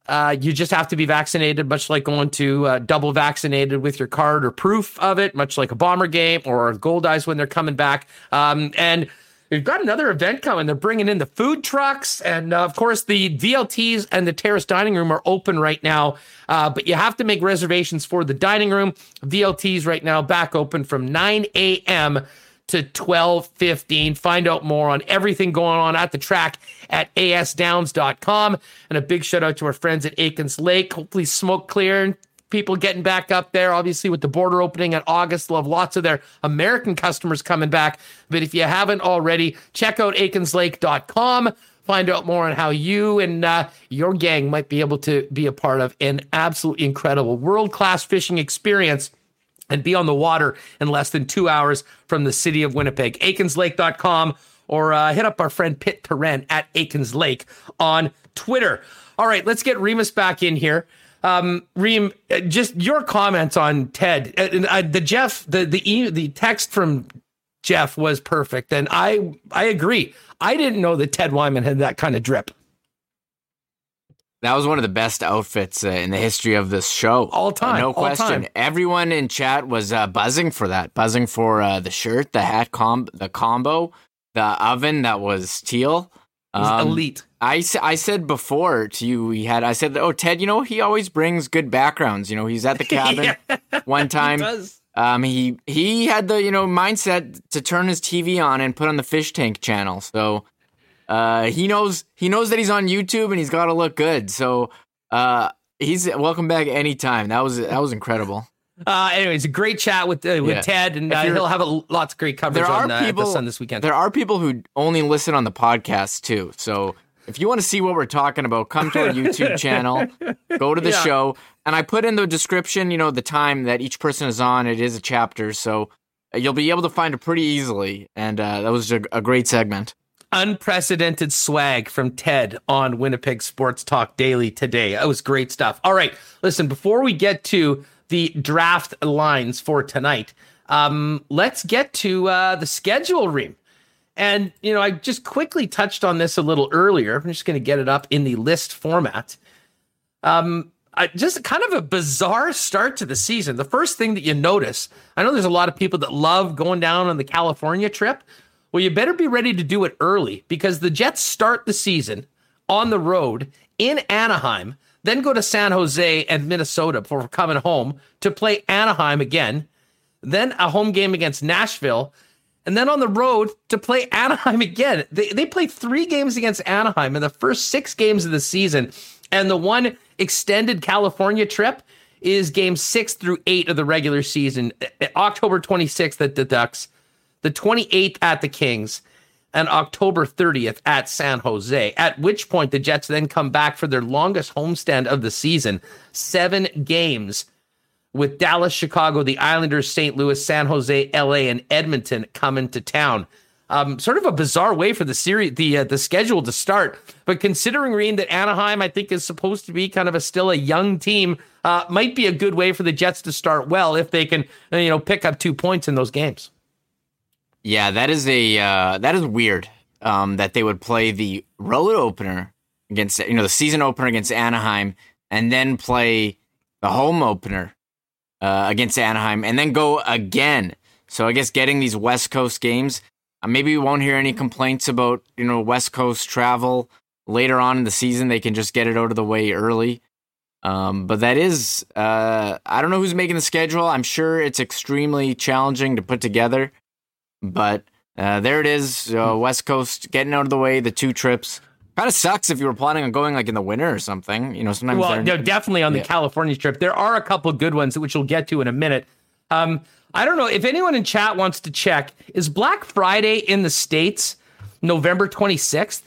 Uh, 0.09 0.37
you 0.41 0.53
just 0.53 0.73
have 0.73 0.89
to 0.89 0.97
be 0.97 1.07
vaccinated, 1.07 1.69
much 1.69 1.89
like 1.89 2.05
going 2.05 2.29
to 2.31 2.67
uh, 2.67 2.79
double 2.81 3.13
vaccinated 3.13 3.81
with 3.81 3.99
your 3.99 4.09
card 4.09 4.45
or 4.45 4.51
proof 4.51 4.99
of 4.99 5.19
it, 5.19 5.35
much 5.35 5.57
like 5.57 5.71
a 5.71 5.77
bomber 5.77 6.09
game 6.09 6.43
or 6.45 6.75
Goldeyes 6.75 7.27
when 7.27 7.37
they're 7.37 7.47
coming 7.47 7.77
back. 7.77 8.09
Um, 8.33 8.73
and 8.77 9.07
we've 9.51 9.63
got 9.63 9.81
another 9.81 10.11
event 10.11 10.43
coming. 10.43 10.67
They're 10.67 10.75
bringing 10.75 11.09
in 11.09 11.19
the 11.19 11.27
food 11.27 11.63
trucks. 11.63 12.21
And 12.23 12.53
uh, 12.53 12.65
of 12.65 12.75
course, 12.75 13.05
the 13.05 13.39
VLTs 13.39 14.09
and 14.11 14.27
the 14.27 14.33
terrace 14.33 14.65
dining 14.65 14.97
room 14.97 15.13
are 15.13 15.23
open 15.25 15.61
right 15.61 15.83
now. 15.85 16.17
Uh, 16.49 16.69
but 16.69 16.89
you 16.89 16.95
have 16.95 17.17
to 17.19 17.25
make 17.25 17.41
reservations 17.41 18.05
for 18.05 18.25
the 18.25 18.35
dining 18.35 18.71
room. 18.71 18.95
VLTs 19.25 19.87
right 19.87 20.03
now 20.03 20.21
back 20.21 20.57
open 20.57 20.83
from 20.83 21.07
9 21.07 21.47
a.m 21.55 22.27
to 22.69 22.79
1215. 22.79 24.15
Find 24.15 24.49
out 24.49 24.65
more 24.65 24.89
on 24.89 25.03
everything 25.07 25.53
going 25.53 25.79
on 25.79 25.97
at 25.97 26.13
the 26.13 26.19
track 26.19 26.59
at 26.91 27.15
asdowns.com. 27.15 28.59
And 28.89 28.97
a 28.97 29.03
big 29.03 29.25
shout 29.25 29.43
out 29.43 29.57
to 29.59 29.67
our 29.67 29.73
friends 29.73 30.07
at 30.07 30.15
Aikens 30.19 30.61
Lake. 30.61 30.93
Hopefully, 30.93 31.25
smoke 31.25 31.69
clearing. 31.69 32.17
People 32.51 32.77
getting 32.77 33.03
back 33.03 33.31
up 33.31 33.53
there, 33.53 33.73
obviously, 33.73 34.11
with 34.11 34.21
the 34.21 34.29
border 34.29 34.61
opening 34.61 34.93
in 34.93 35.03
August. 35.07 35.51
Love 35.51 35.67
lots 35.67 35.97
of 35.97 36.03
their 36.03 36.21
American 36.43 36.95
customers 36.95 37.41
coming 37.41 37.71
back. 37.71 37.99
But 38.29 38.43
if 38.43 38.53
you 38.55 38.63
haven't 38.63 39.01
already, 39.01 39.57
check 39.73 39.99
out 40.01 40.15
aikenslake.com 40.17 41.55
find 41.85 42.09
out 42.09 42.25
more 42.25 42.49
on 42.49 42.55
how 42.55 42.71
you 42.71 43.19
and 43.19 43.45
uh, 43.45 43.69
your 43.91 44.15
gang 44.15 44.51
might 44.51 44.69
be 44.69 44.81
able 44.81 44.99
to 44.99 45.27
be 45.33 45.47
a 45.47 45.53
part 45.53 45.81
of 45.81 45.97
an 46.01 46.21
absolutely 46.33 46.85
incredible 46.85 47.37
world 47.37 47.73
class 47.73 48.05
fishing 48.05 48.39
experience 48.39 49.11
and 49.73 49.83
be 49.83 49.95
on 49.95 50.07
the 50.07 50.15
water 50.15 50.57
in 50.81 50.89
less 50.89 51.11
than 51.11 51.27
two 51.27 51.49
hours 51.49 51.83
from 52.07 52.25
the 52.25 52.33
city 52.33 52.63
of 52.63 52.75
Winnipeg. 52.75 53.19
AikensLake.com 53.21 54.35
or 54.69 54.93
uh, 54.93 55.13
hit 55.13 55.25
up 55.25 55.41
our 55.41 55.51
friend 55.51 55.79
Pitt 55.79 56.03
Terren 56.03 56.47
at 56.51 56.67
Aikens 56.75 57.15
Lake 57.15 57.47
on 57.81 58.11
Twitter. 58.35 58.83
All 59.19 59.27
right, 59.27 59.45
let's 59.45 59.63
get 59.63 59.79
Remis 59.79 60.11
back 60.11 60.43
in 60.43 60.57
here. 60.57 60.87
Um, 61.23 61.67
Reem, 61.77 62.13
uh, 62.31 62.41
just 62.41 62.75
your 62.77 63.03
comments 63.03 63.57
on 63.57 63.89
Ted. 63.89 64.35
Uh, 64.37 64.67
uh, 64.69 64.83
the 64.83 65.01
Jeff, 65.01 65.45
the 65.49 65.65
the 65.65 66.11
the 66.11 66.29
text 66.31 66.71
from 66.73 67.07
Jeff 67.63 67.97
was 67.97 68.21
perfect, 68.21 68.73
and 68.73 68.89
I 68.91 69.35
I 69.53 69.65
agree. 69.65 70.15
I 70.41 70.57
didn't 70.57 70.81
know 70.81 70.97
that 70.97 71.13
Ted 71.13 71.33
Wyman 71.33 71.63
had 71.63 71.79
that 71.79 71.97
kind 71.97 72.17
of 72.17 72.23
drip. 72.23 72.51
That 74.43 74.55
was 74.57 74.67
one 74.67 74.77
of 74.79 74.83
the 74.83 74.89
best 74.89 75.23
outfits 75.23 75.85
uh, 75.85 75.89
in 75.91 76.11
the 76.11 76.17
history 76.19 76.55
of 76.55 76.69
this 76.71 76.89
show. 76.91 77.29
All 77.31 77.53
time. 77.53 77.77
Uh, 77.77 77.81
no 77.81 77.93
question. 77.95 78.27
time. 78.27 78.47
Everyone 78.57 79.13
in 79.13 79.29
chat 79.29 79.69
was 79.69 79.93
uh, 79.93 80.09
buzzing 80.09 80.51
for 80.51 80.67
that, 80.69 80.95
buzzing 80.95 81.27
for 81.29 81.63
uh, 81.63 81.79
the 81.81 81.91
shirt, 81.93 82.33
the 82.33 82.43
hat, 82.43 82.73
com- 82.73 83.07
the 83.15 83.29
combo, 83.29 83.93
the 84.35 84.43
oven 84.43 85.03
that 85.03 85.21
was 85.21 85.61
teal. 85.61 86.11
It 86.55 86.59
was 86.59 86.69
Um, 86.83 86.89
elite. 86.89 87.25
I, 87.41 87.63
I 87.81 87.95
said 87.95 88.27
before 88.27 88.89
to 88.89 89.07
you, 89.07 89.27
we 89.27 89.45
had, 89.45 89.63
I 89.65 89.73
said, 89.73 89.97
oh, 89.97 90.13
Ted, 90.13 90.41
you 90.41 90.47
know, 90.47 90.63
he 90.63 90.81
always 90.81 91.09
brings 91.09 91.49
good 91.49 91.71
backgrounds. 91.71 92.29
You 92.31 92.37
know, 92.37 92.47
he's 92.47 92.67
at 92.67 92.79
the 92.79 92.85
cabin 92.97 93.37
one 93.85 94.09
time. 94.09 94.41
does. 94.41 94.81
Um, 94.95 95.23
he 95.23 95.57
he 95.67 96.05
had 96.07 96.29
the 96.29 96.43
you 96.43 96.51
know 96.51 96.67
mindset 96.67 97.41
to 97.53 97.63
turn 97.63 97.89
his 97.89 97.99
TV 97.99 98.45
on 98.45 98.61
and 98.61 98.77
put 98.77 98.89
on 98.89 98.97
the 98.97 99.03
fish 99.03 99.33
tank 99.33 99.61
channel. 99.63 100.03
So 100.03 100.45
uh, 101.09 101.45
he 101.45 101.67
knows 101.69 102.05
he 102.15 102.29
knows 102.29 102.51
that 102.51 102.59
he's 102.59 102.71
on 102.71 102.89
YouTube 102.89 103.27
and 103.31 103.39
he's 103.39 103.51
got 103.51 103.67
to 103.67 103.75
look 103.75 103.97
good. 103.97 104.31
So 104.31 104.71
uh, 105.11 105.51
he's 105.79 106.07
welcome 106.07 106.49
back 106.49 106.67
anytime. 106.67 107.29
That 107.29 107.43
was 107.43 107.59
that 107.59 107.81
was 107.81 107.93
incredible. 107.93 108.47
Uh, 108.87 109.11
anyways, 109.13 109.45
a 109.45 109.49
great 109.49 109.79
chat 109.79 110.09
with 110.09 110.25
uh, 110.25 110.41
with 110.43 110.57
Yeah. 110.57 110.61
Ted, 110.63 110.97
and 110.97 111.13
uh, 111.13 111.23
he'll 111.25 111.47
have 111.47 111.61
a, 111.61 111.65
lots 111.65 112.15
of 112.15 112.19
great 112.19 112.39
coverage 112.39 112.65
on 112.65 112.91
uh, 112.91 113.05
people 113.05 113.25
the 113.27 113.31
Sun 113.33 113.45
this 113.45 113.61
weekend. 113.61 113.85
There 113.85 113.95
are 113.95 114.11
people 114.11 114.39
who 114.39 114.63
only 114.75 115.03
listen 115.03 115.35
on 115.35 115.45
the 115.45 115.53
podcast 115.53 116.23
too. 116.23 116.53
So 116.57 116.95
if 117.29 117.39
you 117.39 117.47
want 117.49 117.61
to 117.61 117.67
see 117.67 117.81
what 117.81 117.95
we're 117.95 118.07
talking 118.07 118.45
about, 118.45 118.71
come 118.71 118.91
to 118.93 119.01
our 119.09 119.13
YouTube 119.13 119.57
channel, 119.59 120.07
go 120.59 120.75
to 120.75 120.81
the 120.81 120.91
Yeah. 120.91 121.03
show, 121.05 121.37
and 121.67 121.77
I 121.77 121.83
put 121.83 122.05
in 122.05 122.17
the 122.17 122.27
description. 122.27 122.91
You 122.91 122.99
know 122.99 123.11
the 123.11 123.23
time 123.23 123.65
that 123.65 123.81
each 123.81 124.01
person 124.01 124.27
is 124.27 124.41
on. 124.41 124.67
It 124.67 124.81
is 124.81 124.97
a 124.97 125.01
chapter, 125.01 125.53
so 125.53 125.91
uh, 126.35 126.39
you'll 126.39 126.53
be 126.55 126.71
able 126.71 126.83
to 126.83 126.91
find 126.91 127.13
it 127.15 127.19
pretty 127.19 127.43
easily. 127.43 128.09
And 128.17 128.41
uh, 128.41 128.63
that 128.63 128.73
was 128.73 128.91
a, 128.91 129.03
a 129.13 129.21
great 129.21 129.47
segment. 129.47 129.95
Unprecedented 130.33 131.33
swag 131.33 131.89
from 131.91 132.13
Ted 132.13 132.57
on 132.67 132.99
Winnipeg 132.99 133.43
Sports 133.43 133.85
Talk 133.85 134.17
Daily 134.17 134.51
today. 134.51 134.93
That 134.93 135.07
was 135.07 135.21
great 135.21 135.53
stuff. 135.53 135.81
All 135.85 135.93
right, 135.93 136.15
listen, 136.43 136.69
before 136.69 137.03
we 137.03 137.13
get 137.13 137.45
to 137.45 137.85
the 138.09 138.31
draft 138.31 138.95
lines 139.05 139.61
for 139.61 139.83
tonight, 139.83 140.33
um, 140.69 141.25
let's 141.29 141.65
get 141.65 141.93
to 141.95 142.29
uh, 142.29 142.57
the 142.57 142.67
schedule, 142.67 143.29
Reem. 143.29 143.57
And, 144.17 144.53
you 144.63 144.73
know, 144.73 144.81
I 144.81 144.91
just 144.91 145.25
quickly 145.25 145.67
touched 145.67 146.05
on 146.05 146.19
this 146.19 146.39
a 146.39 146.43
little 146.43 146.69
earlier. 146.73 147.17
I'm 147.17 147.29
just 147.29 147.45
going 147.45 147.55
to 147.55 147.65
get 147.65 147.79
it 147.79 147.89
up 147.89 148.07
in 148.11 148.25
the 148.25 148.37
list 148.37 148.73
format. 148.73 149.37
Um, 150.23 150.73
I, 150.95 151.09
just 151.09 151.43
kind 151.45 151.63
of 151.65 151.73
a 151.73 151.83
bizarre 151.83 152.53
start 152.53 152.99
to 152.99 153.07
the 153.07 153.17
season. 153.17 153.57
The 153.57 153.65
first 153.65 153.97
thing 153.97 154.15
that 154.15 154.23
you 154.23 154.35
notice, 154.35 154.89
I 155.17 155.23
know 155.23 155.33
there's 155.33 155.45
a 155.45 155.51
lot 155.51 155.69
of 155.69 155.77
people 155.77 155.99
that 156.01 156.13
love 156.13 156.57
going 156.57 156.81
down 156.81 157.09
on 157.09 157.17
the 157.17 157.25
California 157.25 157.89
trip. 157.89 158.23
Well, 158.73 158.83
you 158.83 158.91
better 158.91 159.13
be 159.13 159.29
ready 159.29 159.53
to 159.53 159.63
do 159.63 159.85
it 159.85 159.97
early 160.01 160.45
because 160.49 160.81
the 160.81 160.91
Jets 160.91 161.21
start 161.21 161.67
the 161.67 161.75
season 161.75 162.27
on 162.69 162.91
the 162.91 162.99
road 162.99 163.53
in 163.79 163.99
Anaheim, 164.09 164.77
then 165.03 165.21
go 165.21 165.33
to 165.33 165.43
San 165.43 165.73
Jose 165.73 166.25
and 166.25 166.49
Minnesota 166.49 167.03
before 167.03 167.29
coming 167.29 167.59
home 167.59 168.01
to 168.21 168.31
play 168.31 168.65
Anaheim 168.69 169.21
again, 169.21 169.69
then 170.23 170.53
a 170.53 170.71
home 170.71 170.93
game 170.93 171.13
against 171.13 171.43
Nashville, 171.43 172.15
and 172.65 172.77
then 172.77 172.89
on 172.89 173.01
the 173.01 173.09
road 173.09 173.51
to 173.69 173.77
play 173.77 174.07
Anaheim 174.13 174.61
again. 174.61 175.05
They, 175.13 175.29
they 175.29 175.47
played 175.47 175.71
three 175.71 176.07
games 176.07 176.37
against 176.37 176.67
Anaheim 176.67 177.15
in 177.17 177.23
the 177.23 177.31
first 177.31 177.69
six 177.69 177.95
games 177.95 178.25
of 178.25 178.31
the 178.31 178.41
season. 178.41 178.93
And 179.31 179.51
the 179.51 179.57
one 179.57 179.97
extended 180.19 180.83
California 180.83 181.47
trip 181.47 181.83
is 182.21 182.51
game 182.51 182.77
six 182.77 183.15
through 183.15 183.39
eight 183.47 183.69
of 183.69 183.77
the 183.77 183.85
regular 183.85 184.23
season. 184.23 184.73
Uh, 184.81 185.07
October 185.17 185.61
26th 185.61 186.21
at 186.21 186.37
the 186.37 186.45
Ducks, 186.45 186.89
the 187.43 187.51
28th 187.51 188.17
at 188.23 188.41
the 188.41 188.49
Kings, 188.49 189.03
and 189.55 189.69
October 189.69 190.27
30th 190.27 190.79
at 190.87 191.09
San 191.09 191.41
Jose. 191.41 191.93
At 191.97 192.19
which 192.19 192.49
point 192.49 192.71
the 192.71 192.79
Jets 192.79 193.09
then 193.09 193.29
come 193.29 193.51
back 193.51 193.77
for 193.77 193.87
their 193.87 194.03
longest 194.03 194.55
homestand 194.55 195.07
of 195.07 195.23
the 195.23 195.31
season, 195.31 195.81
seven 196.13 196.69
games 196.85 197.45
with 198.15 198.39
Dallas, 198.39 198.73
Chicago, 198.73 199.23
the 199.23 199.39
Islanders, 199.39 199.91
St. 199.91 200.17
Louis, 200.17 200.45
San 200.45 200.67
Jose, 200.67 201.11
LA, 201.15 201.49
and 201.51 201.65
Edmonton 201.71 202.27
coming 202.35 202.69
to 202.71 202.81
town. 202.81 203.27
Um, 203.71 203.99
sort 203.99 204.19
of 204.19 204.27
a 204.27 204.33
bizarre 204.33 204.75
way 204.75 204.93
for 204.93 205.05
the 205.05 205.15
series, 205.15 205.55
the 205.55 205.79
uh, 205.79 205.85
the 205.85 205.97
schedule 205.97 206.43
to 206.43 206.53
start. 206.53 206.99
But 207.25 207.41
considering 207.41 207.95
Reen 207.95 208.17
that 208.17 208.31
Anaheim, 208.31 208.83
I 208.83 208.89
think, 208.89 209.11
is 209.11 209.25
supposed 209.25 209.65
to 209.65 209.73
be 209.73 209.89
kind 209.89 210.11
of 210.11 210.15
a 210.15 210.21
still 210.21 210.51
a 210.51 210.55
young 210.55 210.99
team, 210.99 211.39
uh, 211.65 211.85
might 211.89 212.15
be 212.15 212.27
a 212.27 212.33
good 212.33 212.55
way 212.55 212.75
for 212.75 212.83
the 212.83 212.93
Jets 212.93 213.23
to 213.23 213.33
start 213.33 213.69
well 213.69 213.97
if 213.97 214.11
they 214.11 214.27
can, 214.27 214.45
you 214.73 214.91
know, 214.91 214.99
pick 214.99 215.25
up 215.25 215.39
two 215.39 215.55
points 215.55 215.89
in 215.89 215.95
those 215.95 216.11
games. 216.11 216.51
Yeah, 217.65 217.91
that 217.93 218.11
is 218.11 218.27
a 218.29 218.59
uh, 218.59 218.99
that 218.99 219.15
is 219.15 219.25
weird. 219.25 219.69
Um, 220.01 220.37
that 220.37 220.53
they 220.53 220.65
would 220.65 220.81
play 220.81 221.13
the 221.13 221.45
road 221.59 221.95
opener 221.95 222.53
against 222.91 223.19
you 223.21 223.35
know 223.35 223.43
the 223.43 223.49
season 223.49 223.83
opener 223.83 224.09
against 224.09 224.33
Anaheim, 224.33 224.97
and 225.31 225.53
then 225.53 225.77
play 225.77 226.39
the 226.81 226.89
home 226.89 227.23
opener 227.23 227.75
uh, 228.41 228.67
against 228.69 228.99
Anaheim, 228.99 229.45
and 229.45 229.59
then 229.59 229.73
go 229.73 230.01
again. 230.01 230.75
So 231.09 231.29
I 231.29 231.33
guess 231.33 231.51
getting 231.51 231.79
these 231.79 231.95
West 231.95 232.31
Coast 232.31 232.61
games, 232.61 233.01
uh, 233.43 233.47
maybe 233.47 233.77
we 233.77 233.85
won't 233.85 234.03
hear 234.03 234.17
any 234.17 234.33
complaints 234.33 234.89
about 234.89 235.23
you 235.37 235.45
know 235.45 235.61
West 235.61 235.93
Coast 235.93 236.29
travel 236.29 236.91
later 237.29 237.61
on 237.61 237.79
in 237.79 237.85
the 237.85 237.91
season. 237.93 238.27
They 238.29 238.41
can 238.41 238.55
just 238.55 238.75
get 238.75 238.89
it 238.89 238.97
out 238.97 239.11
of 239.11 239.17
the 239.17 239.25
way 239.25 239.53
early. 239.53 240.03
Um, 240.65 241.07
but 241.07 241.21
that 241.21 241.37
is, 241.37 241.85
uh, 241.97 242.59
I 242.65 242.81
don't 242.83 242.91
know 242.91 243.01
who's 243.01 243.17
making 243.17 243.35
the 243.35 243.43
schedule. 243.43 243.85
I'm 243.87 244.05
sure 244.05 244.41
it's 244.41 244.61
extremely 244.61 245.35
challenging 245.35 245.97
to 245.97 246.03
put 246.03 246.21
together. 246.21 246.71
But 247.43 247.85
uh, 248.17 248.41
there 248.41 248.61
it 248.61 248.67
is, 248.67 249.13
uh, 249.15 249.37
West 249.37 249.67
Coast 249.67 250.11
getting 250.11 250.33
out 250.35 250.43
of 250.43 250.51
the 250.51 250.59
way, 250.59 250.81
the 250.81 250.91
two 250.93 251.13
trips. 251.13 251.61
Kind 251.97 252.09
of 252.09 252.15
sucks 252.15 252.49
if 252.49 252.59
you 252.59 252.67
were 252.67 252.75
planning 252.75 253.05
on 253.05 253.11
going 253.13 253.35
like 253.35 253.49
in 253.49 253.55
the 253.55 253.61
winter 253.63 253.93
or 253.93 253.99
something. 253.99 254.55
You 254.55 254.65
know, 254.65 254.73
sometimes 254.73 255.01
Well, 255.01 255.23
no, 255.23 255.37
definitely 255.37 255.83
on 255.83 255.93
the 255.93 255.99
Yeah. 255.99 256.05
California 256.05 256.57
trip. 256.57 256.79
There 256.81 256.95
are 256.95 257.17
a 257.17 257.21
couple 257.23 257.53
good 257.53 257.75
ones 257.75 257.99
which 257.99 258.15
we'll 258.15 258.25
get 258.25 258.49
to 258.49 258.61
in 258.63 258.69
a 258.69 258.73
minute. 258.73 259.07
Um, 259.51 259.81
I 260.15 260.25
don't 260.25 260.37
know 260.39 260.47
if 260.47 260.65
anyone 260.65 260.95
in 260.95 261.05
chat 261.05 261.37
wants 261.37 261.61
to 261.61 261.71
check. 261.71 262.13
Is 262.35 262.49
Black 262.49 262.85
Friday 262.85 263.39
in 263.39 263.63
the 263.63 263.71
states 263.71 264.37
November 264.81 265.29
26th? 265.29 266.03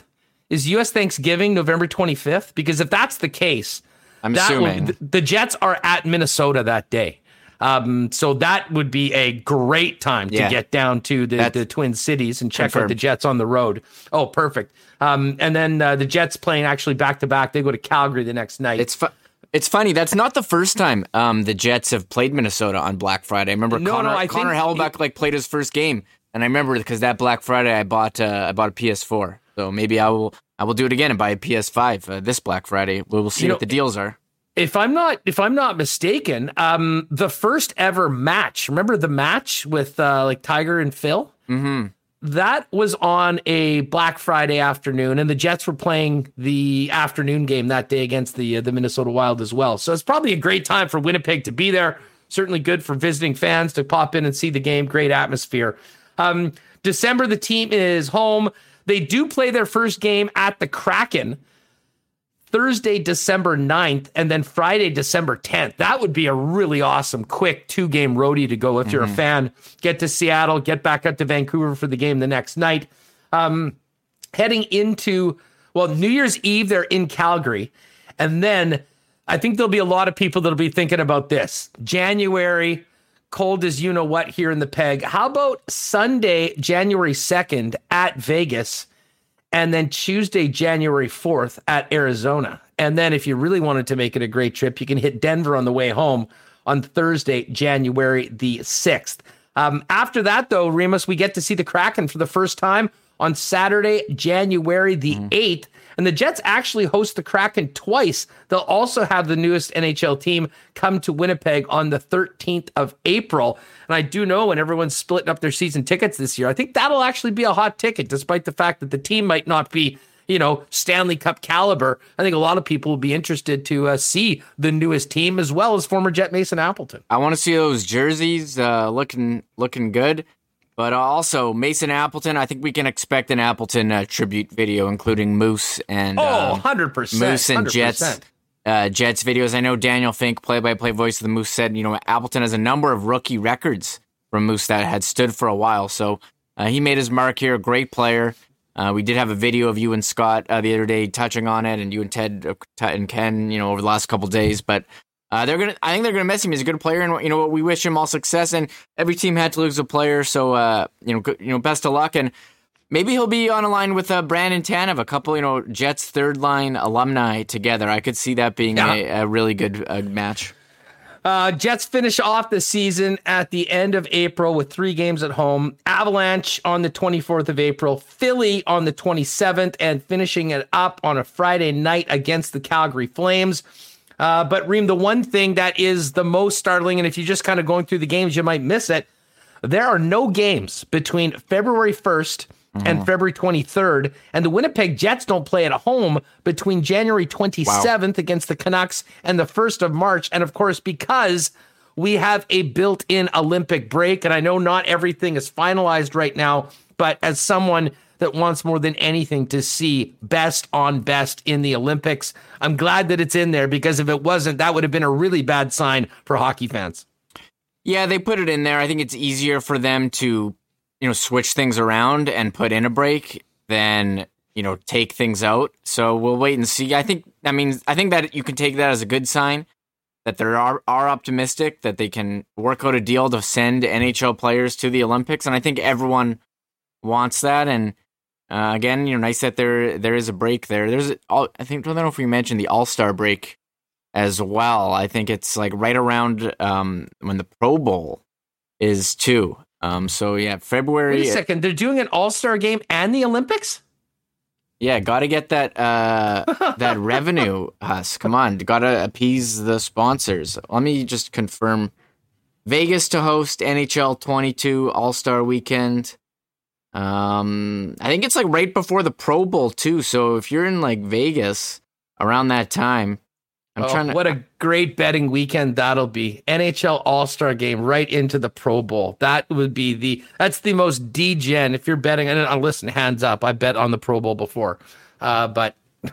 Is 0.50 0.68
U.S. 0.70 0.92
Thanksgiving 0.92 1.54
November 1.54 1.88
25th? 1.88 2.54
Because 2.56 2.80
if 2.80 2.90
that's 2.90 3.18
the 3.18 3.30
case, 3.30 3.82
I'm 4.24 4.36
assuming 4.36 4.96
the 5.02 5.22
Jets 5.22 5.56
are 5.62 5.80
at 5.84 6.06
Minnesota 6.06 6.64
that 6.64 6.90
day. 6.90 7.20
Um, 7.66 8.12
so 8.12 8.34
that 8.36 8.70
would 8.72 8.92
be 8.92 9.14
a 9.14 9.32
great 9.34 10.00
time 10.02 10.30
to 10.30 10.36
Yeah. 10.36 10.50
get 10.50 10.72
down 10.72 11.02
to 11.02 11.26
the, 11.26 11.50
the 11.50 11.66
Twin 11.66 11.94
Cities 11.94 12.42
and 12.42 12.52
check 12.52 12.76
out 12.76 12.88
the 12.88 12.96
Jets 12.96 13.26
on 13.26 13.38
the 13.38 13.46
road. 13.48 13.82
Oh, 14.12 14.28
perfect. 14.28 14.74
Um, 15.02 15.36
and 15.40 15.56
then 15.56 15.82
uh, 15.82 15.96
the 15.96 16.06
Jets 16.06 16.38
playing 16.38 16.64
actually 16.66 16.96
back 16.96 17.20
to 17.22 17.28
back. 17.28 17.54
They 17.54 17.62
go 17.62 17.72
to 17.72 17.78
Calgary 17.78 18.24
the 18.24 18.34
next 18.34 18.60
night. 18.60 18.80
It's 18.80 18.94
fu- 18.96 19.08
it's 19.52 19.68
funny. 19.68 19.94
That's 19.94 20.14
not 20.14 20.34
the 20.34 20.44
first 20.44 20.78
time 20.78 21.06
um, 21.14 21.44
the 21.44 21.54
Jets 21.54 21.92
have 21.92 22.08
played 22.10 22.34
Minnesota 22.34 22.78
on 22.78 22.98
Black 22.98 23.24
Friday. 23.26 23.52
I 23.52 23.56
remember 23.56 23.80
No, 23.80 23.92
Connor, 23.92 24.10
no, 24.10 24.16
I 24.18 24.28
Connor 24.28 24.52
think 24.54 24.62
Hellebuyck 24.80 25.00
like 25.00 25.16
played 25.16 25.34
his 25.34 25.48
first 25.48 25.72
game, 25.74 26.04
and 26.34 26.44
I 26.44 26.46
remember 26.48 26.76
because 26.78 27.00
that 27.00 27.18
Black 27.18 27.42
Friday 27.42 27.74
I 27.74 27.84
bought 27.84 28.20
uh, 28.20 28.48
I 28.50 28.52
bought 28.52 28.70
a 28.70 28.74
PS4. 28.74 29.40
So 29.58 29.72
maybe 29.72 30.00
I 30.00 30.10
will 30.10 30.34
I 30.60 30.66
will 30.66 30.74
do 30.74 30.86
it 30.86 30.92
again 30.94 31.10
and 31.10 31.18
buy 31.18 31.30
a 31.30 31.38
PS5 31.38 32.10
uh, 32.10 32.20
this 32.20 32.40
Black 32.40 32.68
Friday. 32.68 33.02
We'll, 33.08 33.22
we'll 33.22 33.30
see 33.32 33.46
You 33.46 33.52
what 33.54 33.56
know, 33.56 33.60
the 33.60 33.66
deals 33.66 33.96
are. 33.98 34.18
If 34.56 34.76
I'm 34.76 34.94
not 34.94 35.22
if 35.26 35.40
I'm 35.40 35.56
not 35.56 35.78
mistaken, 35.78 36.52
um, 36.58 37.08
the 37.12 37.30
first 37.30 37.74
ever 37.78 38.10
match. 38.10 38.70
Remember 38.70 38.98
the 38.98 39.08
match 39.08 39.66
with 39.66 40.00
uh, 40.00 40.26
like 40.26 40.42
Tiger 40.42 40.80
and 40.80 40.94
Phil? 40.94 41.32
Mm-hmm. 41.50 41.88
That 42.22 42.68
was 42.72 42.96
on 42.96 43.40
a 43.46 43.82
Black 43.82 44.18
Friday 44.18 44.58
afternoon, 44.60 45.20
and 45.20 45.30
the 45.30 45.36
Jets 45.36 45.68
were 45.68 45.74
playing 45.74 46.32
the 46.38 46.90
afternoon 46.92 47.46
game 47.46 47.68
that 47.68 47.90
day 47.90 48.04
against 48.04 48.36
the 48.36 48.58
uh, 48.58 48.62
the 48.62 48.72
Minnesota 48.72 49.12
Wild 49.12 49.42
as 49.42 49.54
well. 49.54 49.78
So 49.78 49.94
it's 49.94 50.04
probably 50.04 50.34
a 50.34 50.38
great 50.38 50.66
time 50.66 50.90
for 50.90 51.00
Winnipeg 51.00 51.44
to 51.44 51.52
be 51.52 51.70
there. 51.72 52.00
Certainly 52.30 52.60
good 52.60 52.84
for 52.84 52.96
visiting 52.96 53.36
fans 53.36 53.74
to 53.74 53.84
pop 53.84 54.16
in 54.16 54.26
and 54.26 54.36
see 54.36 54.50
the 54.50 54.60
game. 54.60 54.86
Great 54.86 55.12
atmosphere. 55.12 55.78
Um, 56.18 56.54
December, 56.82 57.28
the 57.28 57.38
team 57.38 57.72
is 57.72 58.08
home. 58.08 58.50
They 58.86 59.00
do 59.00 59.28
play 59.28 59.52
their 59.52 59.66
first 59.66 60.00
game 60.00 60.30
at 60.36 60.60
the 60.60 60.68
Kraken. 60.68 61.38
Thursday, 62.56 63.00
December 63.00 63.58
9th, 63.58 64.08
and 64.16 64.32
then 64.32 64.42
Friday, 64.42 64.90
December 64.90 65.36
10th. 65.36 65.76
That 65.76 66.00
would 66.00 66.14
be 66.14 66.28
a 66.28 66.34
really 66.34 66.80
awesome, 66.80 67.26
quick 67.26 67.68
two 67.68 67.90
game 67.90 68.16
roadie 68.16 68.48
to 68.48 68.56
go 68.56 68.80
if 68.80 68.94
you're 68.94 69.04
a 69.04 69.10
fan. 69.10 69.52
Get 69.82 70.00
to 70.00 70.08
Seattle, 70.08 70.62
get 70.62 70.82
back 70.82 71.06
up 71.06 71.18
to 71.18 71.26
Vancouver 71.26 71.76
for 71.76 71.88
the 71.88 71.98
game 71.98 72.20
the 72.20 72.28
next 72.28 72.56
night. 72.56 72.88
Um, 73.34 73.76
heading 74.34 74.64
into, 74.72 75.38
well, 75.74 75.90
New 75.90 76.08
Year's 76.08 76.40
Eve, 76.44 76.70
they're 76.70 76.84
in 76.84 77.08
Calgary. 77.08 77.74
And 78.18 78.42
then 78.42 78.84
I 79.28 79.38
think 79.38 79.58
there'll 79.58 79.68
be 79.68 79.80
a 79.80 79.84
lot 79.84 80.08
of 80.08 80.16
people 80.16 80.42
that'll 80.42 80.56
be 80.56 80.70
thinking 80.70 81.02
about 81.02 81.28
this. 81.28 81.70
January, 81.84 82.86
cold 83.32 83.66
as 83.66 83.84
you 83.84 83.92
know 83.92 84.06
what 84.06 84.30
here 84.30 84.50
in 84.50 84.60
the 84.60 84.66
peg. 84.66 85.04
How 85.04 85.26
about 85.26 85.62
Sunday, 85.70 86.56
January 86.56 87.12
2nd 87.12 87.76
at 87.92 88.16
Vegas? 88.16 88.88
And 89.56 89.74
then 89.74 89.88
Tuesday, 89.88 90.50
January 90.50 91.08
4th 91.08 91.60
at 91.66 91.92
Arizona. 91.94 92.60
And 92.78 92.98
then 92.98 93.14
if 93.14 93.26
you 93.26 93.38
really 93.38 93.62
wanted 93.62 93.88
to 93.88 93.96
make 93.96 94.18
it 94.18 94.22
a 94.22 94.28
great 94.28 94.54
trip, 94.54 94.82
you 94.82 94.86
can 94.86 94.98
hit 94.98 95.22
Denver 95.22 95.56
on 95.56 95.64
the 95.64 95.72
way 95.72 95.92
home 95.92 96.28
on 96.66 96.82
Thursday, 96.82 97.46
January 97.46 98.28
the 98.28 98.58
6th. 98.60 99.20
Um, 99.56 99.86
after 99.90 100.22
that, 100.24 100.50
though, 100.50 100.68
Remis, 100.68 101.08
we 101.08 101.16
get 101.16 101.34
to 101.36 101.42
see 101.42 101.54
the 101.54 101.64
Kraken 101.64 102.10
for 102.10 102.18
the 102.18 102.26
first 102.26 102.58
time 102.58 102.90
on 103.18 103.34
Saturday, 103.34 104.04
January 104.14 104.96
the 104.96 105.16
8th. 105.30 105.68
And 105.98 106.06
the 106.06 106.12
Jets 106.12 106.42
actually 106.44 106.86
host 106.86 107.16
the 107.16 107.24
Kraken 107.24 107.70
twice. 107.70 108.28
They'll 108.50 108.60
also 108.60 109.06
have 109.06 109.28
the 109.28 109.36
newest 109.36 109.74
NHL 109.74 110.20
team 110.20 110.50
come 110.74 111.00
to 111.02 111.14
Winnipeg 111.14 111.66
on 111.70 111.90
the 111.90 112.00
13th 112.00 112.70
of 112.76 112.96
April. 113.06 113.58
And 113.88 113.96
I 113.96 114.02
do 114.02 114.26
know 114.26 114.48
when 114.48 114.60
everyone's 114.60 114.96
splitting 114.96 115.30
up 115.30 115.40
their 115.40 115.52
season 115.52 115.84
tickets 115.84 116.18
this 116.18 116.38
year, 116.38 116.48
I 116.48 116.54
think 116.54 116.74
that'll 116.74 117.04
actually 117.04 117.32
be 117.32 117.44
a 117.44 117.54
hot 117.54 117.78
ticket, 117.78 118.10
despite 118.10 118.46
the 118.46 118.52
fact 118.52 118.80
that 118.80 118.92
the 118.92 118.98
team 118.98 119.26
might 119.26 119.48
not 119.48 119.72
be, 119.72 119.98
you 120.28 120.40
know, 120.40 120.64
Stanley 120.70 121.16
Cup 121.16 121.42
caliber. 121.42 122.00
I 122.18 122.24
think 122.24 122.36
a 122.36 122.40
lot 122.40 122.58
of 122.58 122.66
people 122.66 122.92
will 122.92 122.98
be 122.98 123.14
interested 123.14 123.66
to 123.66 123.88
uh, 123.90 123.98
see 123.98 124.42
the 124.58 124.72
newest 124.72 125.12
team 125.12 125.40
as 125.40 125.52
well 125.52 125.76
as 125.76 125.86
former 125.86 126.12
Jet 126.12 126.32
Mason 126.32 126.60
Appleton. 126.60 127.04
I 127.10 127.18
want 127.18 127.34
to 127.34 127.42
see 127.42 127.54
those 127.54 127.86
jerseys 127.86 128.60
uh, 128.60 128.90
looking 128.90 129.44
looking 129.58 129.92
good. 129.92 130.26
But 130.78 130.92
also 130.94 131.54
Mason 131.54 131.90
Appleton, 131.90 132.36
I 132.36 132.46
think 132.46 132.62
we 132.64 132.74
can 132.74 132.86
expect 132.86 133.32
an 133.32 133.40
Appleton 133.40 133.92
uh, 133.92 134.06
tribute 134.08 134.52
video, 134.52 134.88
including 134.90 135.38
Moose 135.38 135.80
and 135.88 136.20
Oh, 136.20 136.54
um, 136.56 136.62
100%. 136.62 137.20
Moose 137.20 137.50
and 137.50 137.68
100%. 137.68 137.72
Jets 137.72 138.20
uh, 138.66 138.90
Jets 138.90 139.24
videos. 139.24 139.54
I 139.56 139.60
know 139.62 139.76
Daniel 139.76 140.12
Fink, 140.12 140.42
play-by-play 140.42 140.92
voice 140.92 141.20
of 141.22 141.24
the 141.24 141.30
Moose, 141.30 141.50
said 141.50 141.78
you 141.78 141.84
know 141.84 141.98
Appleton 142.08 142.42
has 142.42 142.52
a 142.54 142.58
number 142.58 142.92
of 142.92 143.06
rookie 143.06 143.38
records 143.38 144.00
from 144.32 144.46
Moose 144.46 144.68
that 144.68 144.86
had 144.86 145.04
stood 145.04 145.34
for 145.36 145.48
a 145.48 145.56
while. 145.56 145.88
So 145.88 146.20
uh, 146.58 146.68
he 146.68 146.80
made 146.80 146.98
his 146.98 147.12
mark 147.12 147.40
here. 147.40 147.58
Great 147.58 147.92
player. 147.92 148.36
Uh, 148.76 148.92
we 148.94 149.02
did 149.04 149.16
have 149.16 149.30
a 149.30 149.36
video 149.36 149.70
of 149.70 149.78
you 149.78 149.94
and 149.94 150.04
Scott 150.04 150.46
uh, 150.50 150.60
the 150.60 150.74
other 150.74 150.86
day 150.86 151.08
touching 151.08 151.48
on 151.48 151.66
it, 151.66 151.80
and 151.80 151.94
you 151.94 152.02
and 152.02 152.12
Ted 152.12 152.46
uh, 152.46 152.56
Ted 152.76 152.96
and 152.96 153.08
Ken, 153.08 153.50
you 153.50 153.60
know, 153.60 153.72
over 153.72 153.80
the 153.80 153.88
last 153.88 154.08
couple 154.08 154.28
days. 154.28 154.62
But 154.62 154.84
uh, 155.36 155.46
they're 155.46 155.58
gonna, 155.58 155.76
I 155.84 155.92
think 155.94 156.04
they're 156.04 156.12
gonna 156.14 156.26
miss 156.26 156.44
him. 156.46 156.52
He's 156.52 156.62
a 156.62 156.66
good 156.66 156.80
player, 156.80 157.02
and 157.02 157.22
you 157.24 157.30
know, 157.30 157.38
what? 157.40 157.52
we 157.52 157.62
wish 157.62 157.86
him 157.86 157.98
all 157.98 158.08
success. 158.08 158.54
And 158.54 158.70
every 158.98 159.16
team 159.16 159.36
had 159.36 159.54
to 159.54 159.60
lose 159.62 159.78
a 159.80 159.84
player, 159.84 160.24
so 160.24 160.54
uh, 160.54 160.88
you 161.06 161.14
know, 161.14 161.20
good, 161.20 161.38
you 161.40 161.48
know, 161.50 161.60
best 161.60 161.86
of 161.86 161.94
luck. 161.94 162.16
And 162.16 162.32
maybe 162.90 163.12
he'll 163.12 163.28
be 163.28 163.50
on 163.50 163.64
a 163.64 163.70
line 163.70 163.94
with 163.94 164.10
uh, 164.12 164.22
Brandon 164.22 164.62
Tanev, 164.62 165.00
a 165.00 165.06
couple, 165.06 165.36
you 165.36 165.42
know, 165.42 165.62
Jets 165.62 166.10
third 166.10 166.38
line 166.38 166.76
alumni 166.76 167.44
together. 167.44 167.90
I 167.90 168.00
could 168.00 168.16
see 168.18 168.34
that 168.36 168.56
being 168.56 168.78
Yeah. 168.78 168.94
a, 168.94 169.22
a 169.24 169.28
really 169.28 169.54
good 169.54 169.84
uh, 169.88 170.02
match. 170.02 170.54
Uh, 171.24 171.52
Jets 171.52 171.86
finish 171.86 172.20
off 172.20 172.52
the 172.52 172.62
season 172.62 173.18
at 173.26 173.50
the 173.50 173.68
end 173.72 173.96
of 173.96 174.08
April 174.12 174.54
with 174.54 174.72
three 174.72 174.94
games 174.94 175.24
at 175.24 175.32
home. 175.32 175.76
Avalanche 175.88 176.62
on 176.64 176.84
the 176.84 176.90
24th 176.92 177.50
of 177.50 177.58
April, 177.58 177.98
Philly 177.98 178.64
on 178.68 178.86
the 178.86 178.94
27th, 178.94 179.76
and 179.80 180.04
finishing 180.04 180.52
it 180.52 180.70
up 180.72 181.02
on 181.04 181.18
a 181.18 181.24
Friday 181.24 181.72
night 181.72 182.06
against 182.10 182.54
the 182.54 182.60
Calgary 182.60 183.08
Flames. 183.08 183.64
Uh, 184.20 184.44
but 184.44 184.68
Reem, 184.68 184.88
the 184.88 184.96
one 184.96 185.24
thing 185.24 185.56
that 185.56 185.80
is 185.80 186.14
the 186.14 186.24
most 186.24 186.58
startling, 186.58 187.00
and 187.00 187.08
if 187.08 187.18
you're 187.18 187.28
just 187.28 187.44
kind 187.44 187.60
of 187.60 187.66
going 187.66 187.86
through 187.86 188.00
the 188.00 188.06
games, 188.06 188.36
you 188.36 188.44
might 188.44 188.62
miss 188.62 188.90
it. 188.90 189.08
There 189.62 189.86
are 189.86 190.00
no 190.00 190.30
games 190.30 190.84
between 190.86 191.32
February 191.32 191.94
1st 191.94 192.48
and 192.84 193.06
February 193.06 193.32
23rd, 193.32 194.14
and 194.34 194.44
the 194.44 194.50
Winnipeg 194.50 194.98
Jets 194.98 195.24
don't 195.24 195.46
play 195.46 195.66
at 195.66 195.72
home 195.72 196.20
between 196.44 196.82
January 196.82 197.26
27th 197.26 198.18
against 198.18 198.50
the 198.50 198.56
Canucks 198.56 199.06
and 199.24 199.40
the 199.40 199.46
1st 199.46 199.82
of 199.82 199.94
March. 199.94 200.28
And 200.34 200.44
of 200.44 200.54
course, 200.54 200.82
because 200.82 201.52
we 201.96 202.14
have 202.14 202.46
a 202.50 202.64
built 202.64 203.06
in 203.08 203.30
Olympic 203.34 203.90
break, 203.90 204.26
and 204.26 204.34
I 204.34 204.42
know 204.42 204.58
not 204.58 204.86
everything 204.88 205.38
is 205.38 205.50
finalized 205.50 206.16
right 206.16 206.36
now, 206.36 206.68
but 206.98 207.18
as 207.22 207.40
someone 207.40 207.92
that 208.20 208.34
wants 208.34 208.66
more 208.66 208.80
than 208.80 208.96
anything 208.96 209.48
to 209.48 209.62
see 209.62 210.16
best 210.22 210.68
on 210.74 211.02
best 211.02 211.42
in 211.46 211.62
the 211.62 211.76
Olympics, 211.76 212.34
I'm 212.62 212.78
glad 212.78 213.10
that 213.10 213.20
it's 213.20 213.36
in 213.36 213.52
there 213.52 213.68
because 213.68 214.00
if 214.00 214.10
it 214.10 214.24
wasn't, 214.24 214.58
that 214.60 214.74
would 214.74 214.84
have 214.84 214.92
been 214.92 215.04
a 215.04 215.10
really 215.10 215.42
bad 215.42 215.74
sign 215.74 216.08
for 216.26 216.38
hockey 216.38 216.68
fans. 216.68 217.06
Yeah, 217.84 218.06
they 218.06 218.20
put 218.20 218.40
it 218.40 218.50
in 218.50 218.64
there. 218.64 218.80
I 218.80 218.88
think 218.88 219.02
it's 219.02 219.16
easier 219.16 219.62
for 219.62 219.78
them 219.78 220.10
to, 220.12 220.56
you 221.02 221.08
know, 221.08 221.14
switch 221.14 221.54
things 221.54 221.78
around 221.78 222.30
and 222.30 222.54
put 222.54 222.72
in 222.72 222.86
a 222.86 222.90
break 222.90 223.46
than, 223.70 224.26
you 224.56 224.64
know, 224.64 224.78
take 224.88 225.14
things 225.14 225.44
out. 225.44 225.72
So 225.84 226.16
we'll 226.16 226.38
wait 226.38 226.58
and 226.58 226.68
see. 226.68 226.96
I 226.96 227.04
think 227.04 227.26
I 227.44 227.52
mean 227.52 227.80
I 227.88 227.94
think 227.94 228.12
that 228.12 228.34
you 228.34 228.44
can 228.44 228.56
take 228.56 228.78
that 228.78 228.90
as 228.90 229.02
a 229.02 229.06
good 229.06 229.28
sign 229.28 229.68
that 230.26 230.38
they 230.38 230.46
are 230.46 230.84
are 230.88 231.08
optimistic 231.08 231.84
that 231.84 231.98
they 231.98 232.10
can 232.10 232.46
work 232.58 232.84
out 232.84 232.96
a 232.96 233.02
deal 233.02 233.30
to 233.30 233.42
send 233.42 233.84
NHL 233.84 234.38
players 234.38 234.76
to 234.78 234.90
the 234.90 235.04
Olympics 235.04 235.46
and 235.46 235.56
I 235.56 235.60
think 235.60 235.80
everyone 235.80 236.40
wants 237.04 237.42
that 237.42 237.68
and 237.68 237.94
uh, 238.50 238.74
again, 238.76 239.08
you 239.08 239.16
know, 239.16 239.22
nice 239.22 239.40
that 239.42 239.56
there 239.56 239.98
there 239.98 240.16
is 240.16 240.30
a 240.30 240.34
break 240.34 240.68
there. 240.68 240.90
There's 240.90 241.12
all 241.30 241.50
I 241.58 241.64
think 241.64 241.86
I 241.88 241.94
don't 241.94 242.04
know 242.04 242.08
if 242.08 242.18
we 242.18 242.26
mentioned 242.26 242.60
the 242.60 242.68
All 242.68 242.86
Star 242.86 243.14
break 243.14 243.58
as 244.14 244.42
well. 244.42 244.94
I 244.94 245.08
think 245.08 245.30
it's 245.30 245.58
like 245.58 245.74
right 245.76 245.96
around 245.96 246.54
um, 246.60 247.08
when 247.22 247.38
the 247.38 247.44
Pro 247.44 247.78
Bowl 247.78 248.22
is 248.80 249.16
too. 249.16 249.58
Um, 249.82 250.08
so 250.10 250.36
yeah, 250.36 250.58
February. 250.58 251.18
Wait 251.18 251.28
a 251.28 251.32
second, 251.32 251.62
they're 251.62 251.74
doing 251.74 252.00
an 252.00 252.08
All 252.08 252.30
Star 252.30 252.58
game 252.58 252.82
and 252.90 253.14
the 253.14 253.26
Olympics? 253.26 253.82
Yeah, 254.80 255.00
got 255.00 255.20
to 255.20 255.28
get 255.28 255.50
that 255.50 255.78
uh, 255.80 256.46
that 256.78 256.98
revenue. 256.98 257.70
Us, 257.82 258.18
come 258.18 258.36
on, 258.36 258.58
got 258.60 258.80
to 258.80 259.04
appease 259.04 259.64
the 259.64 259.80
sponsors. 259.80 260.60
Let 260.70 260.84
me 260.84 261.04
just 261.04 261.32
confirm: 261.32 261.92
Vegas 262.66 263.10
to 263.10 263.22
host 263.22 263.62
NHL 263.62 264.20
22 264.20 264.92
All 264.92 265.14
Star 265.14 265.44
Weekend. 265.44 266.18
Um, 266.96 267.96
I 268.00 268.08
think 268.08 268.24
it's 268.24 268.36
like 268.38 268.46
right 268.50 268.74
before 268.74 269.04
the 269.04 269.12
Pro 269.12 269.46
Bowl 269.46 269.70
too. 269.70 270.02
So 270.02 270.38
if 270.38 270.52
you're 270.52 270.66
in 270.66 270.80
like 270.82 271.02
Vegas 271.02 271.82
around 272.22 272.48
that 272.48 272.70
time, 272.70 273.20
I'm 273.76 273.84
Oh, 273.84 273.90
trying 273.90 274.08
to. 274.08 274.14
what 274.14 274.26
a 274.28 274.42
great 274.60 274.96
betting 274.96 275.30
weekend 275.30 275.76
that'll 275.76 276.08
be. 276.08 276.42
NHL 276.48 277.02
All 277.06 277.28
Star 277.28 277.54
game 277.54 277.82
right 277.82 278.10
into 278.10 278.40
the 278.40 278.50
Pro 278.50 278.82
Bowl. 278.82 279.18
That 279.20 279.50
would 279.50 279.74
be 279.74 279.94
the 279.94 280.24
that's 280.40 280.62
the 280.62 280.72
most 280.72 281.12
degen 281.12 281.76
if 281.76 281.86
you're 281.86 281.98
betting. 281.98 282.30
And 282.30 282.40
uh, 282.40 282.58
listen, 282.58 282.88
hands 282.88 283.24
up, 283.24 283.44
I 283.44 283.52
bet 283.52 283.76
on 283.76 283.92
the 283.92 283.98
Pro 283.98 284.22
Bowl 284.22 284.36
before, 284.36 284.80
uh, 285.20 285.50
but 285.50 285.76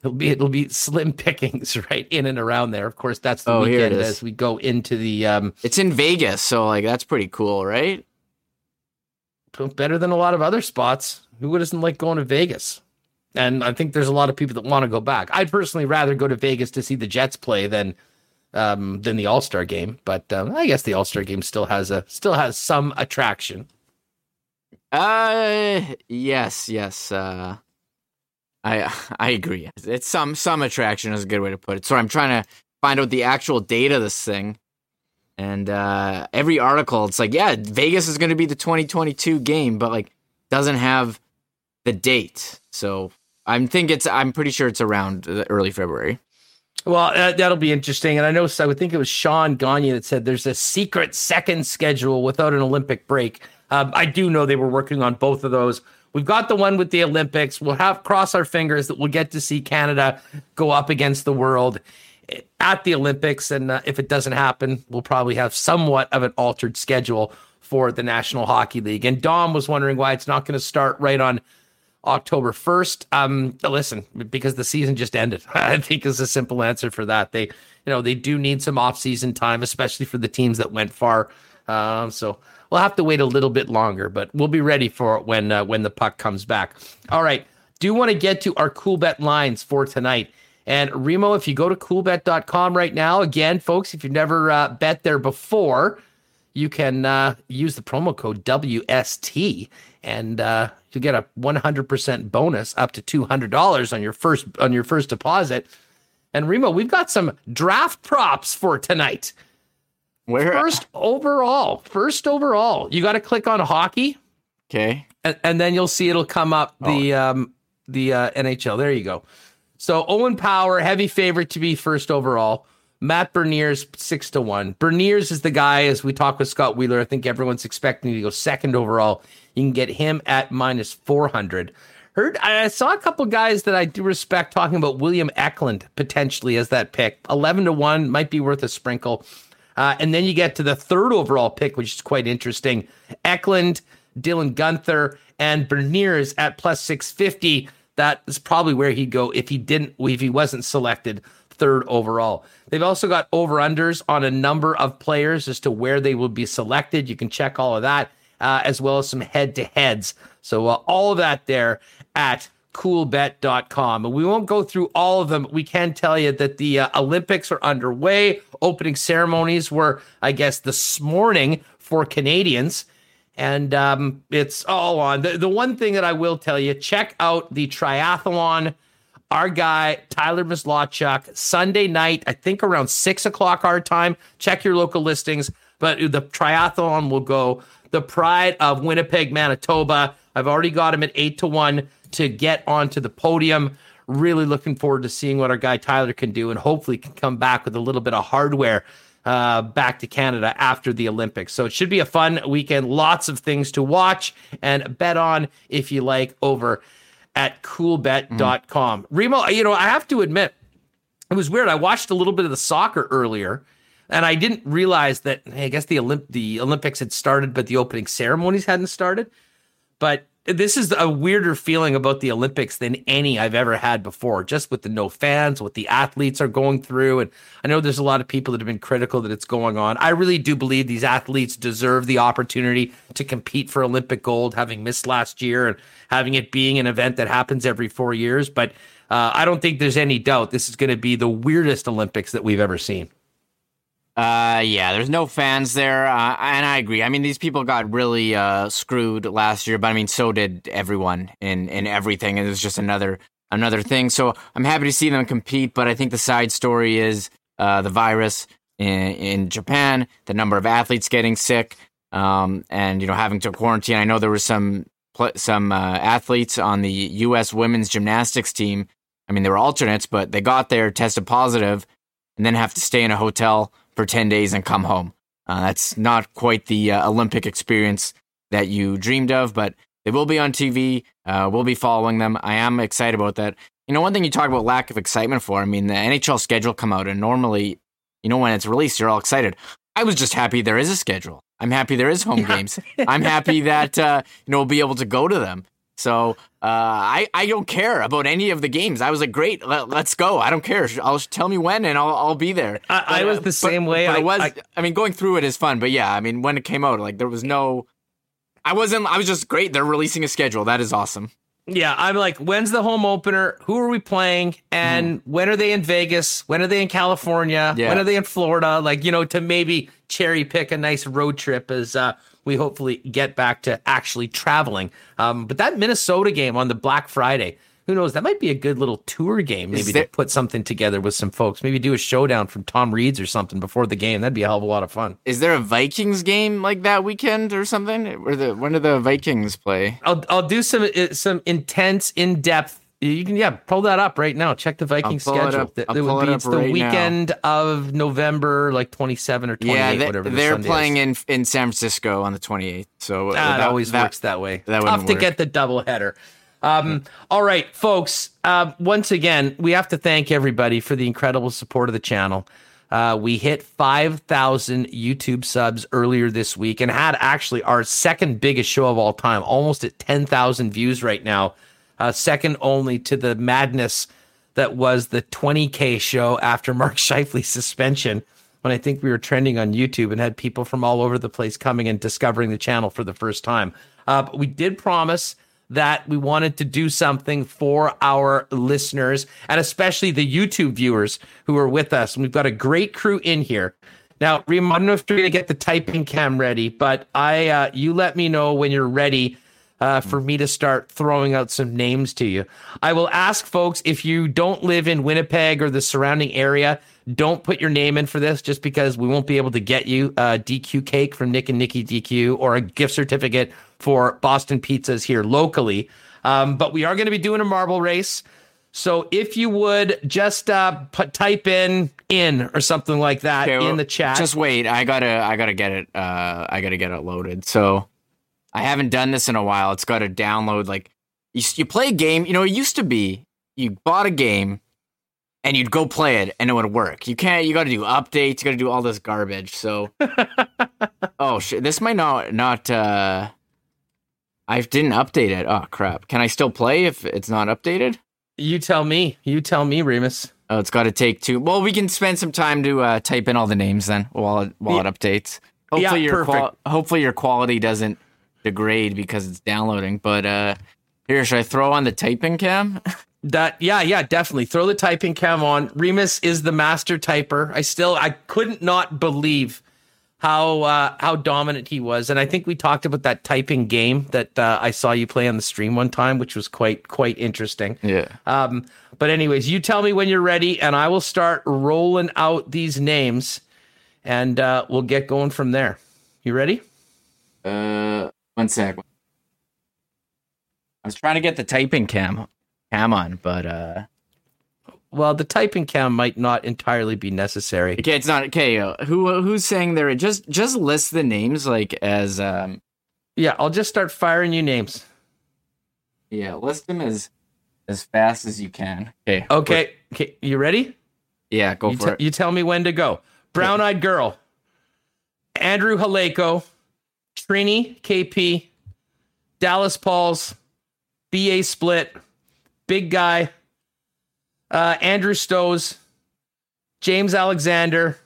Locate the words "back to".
199.62-200.06, 323.36-323.80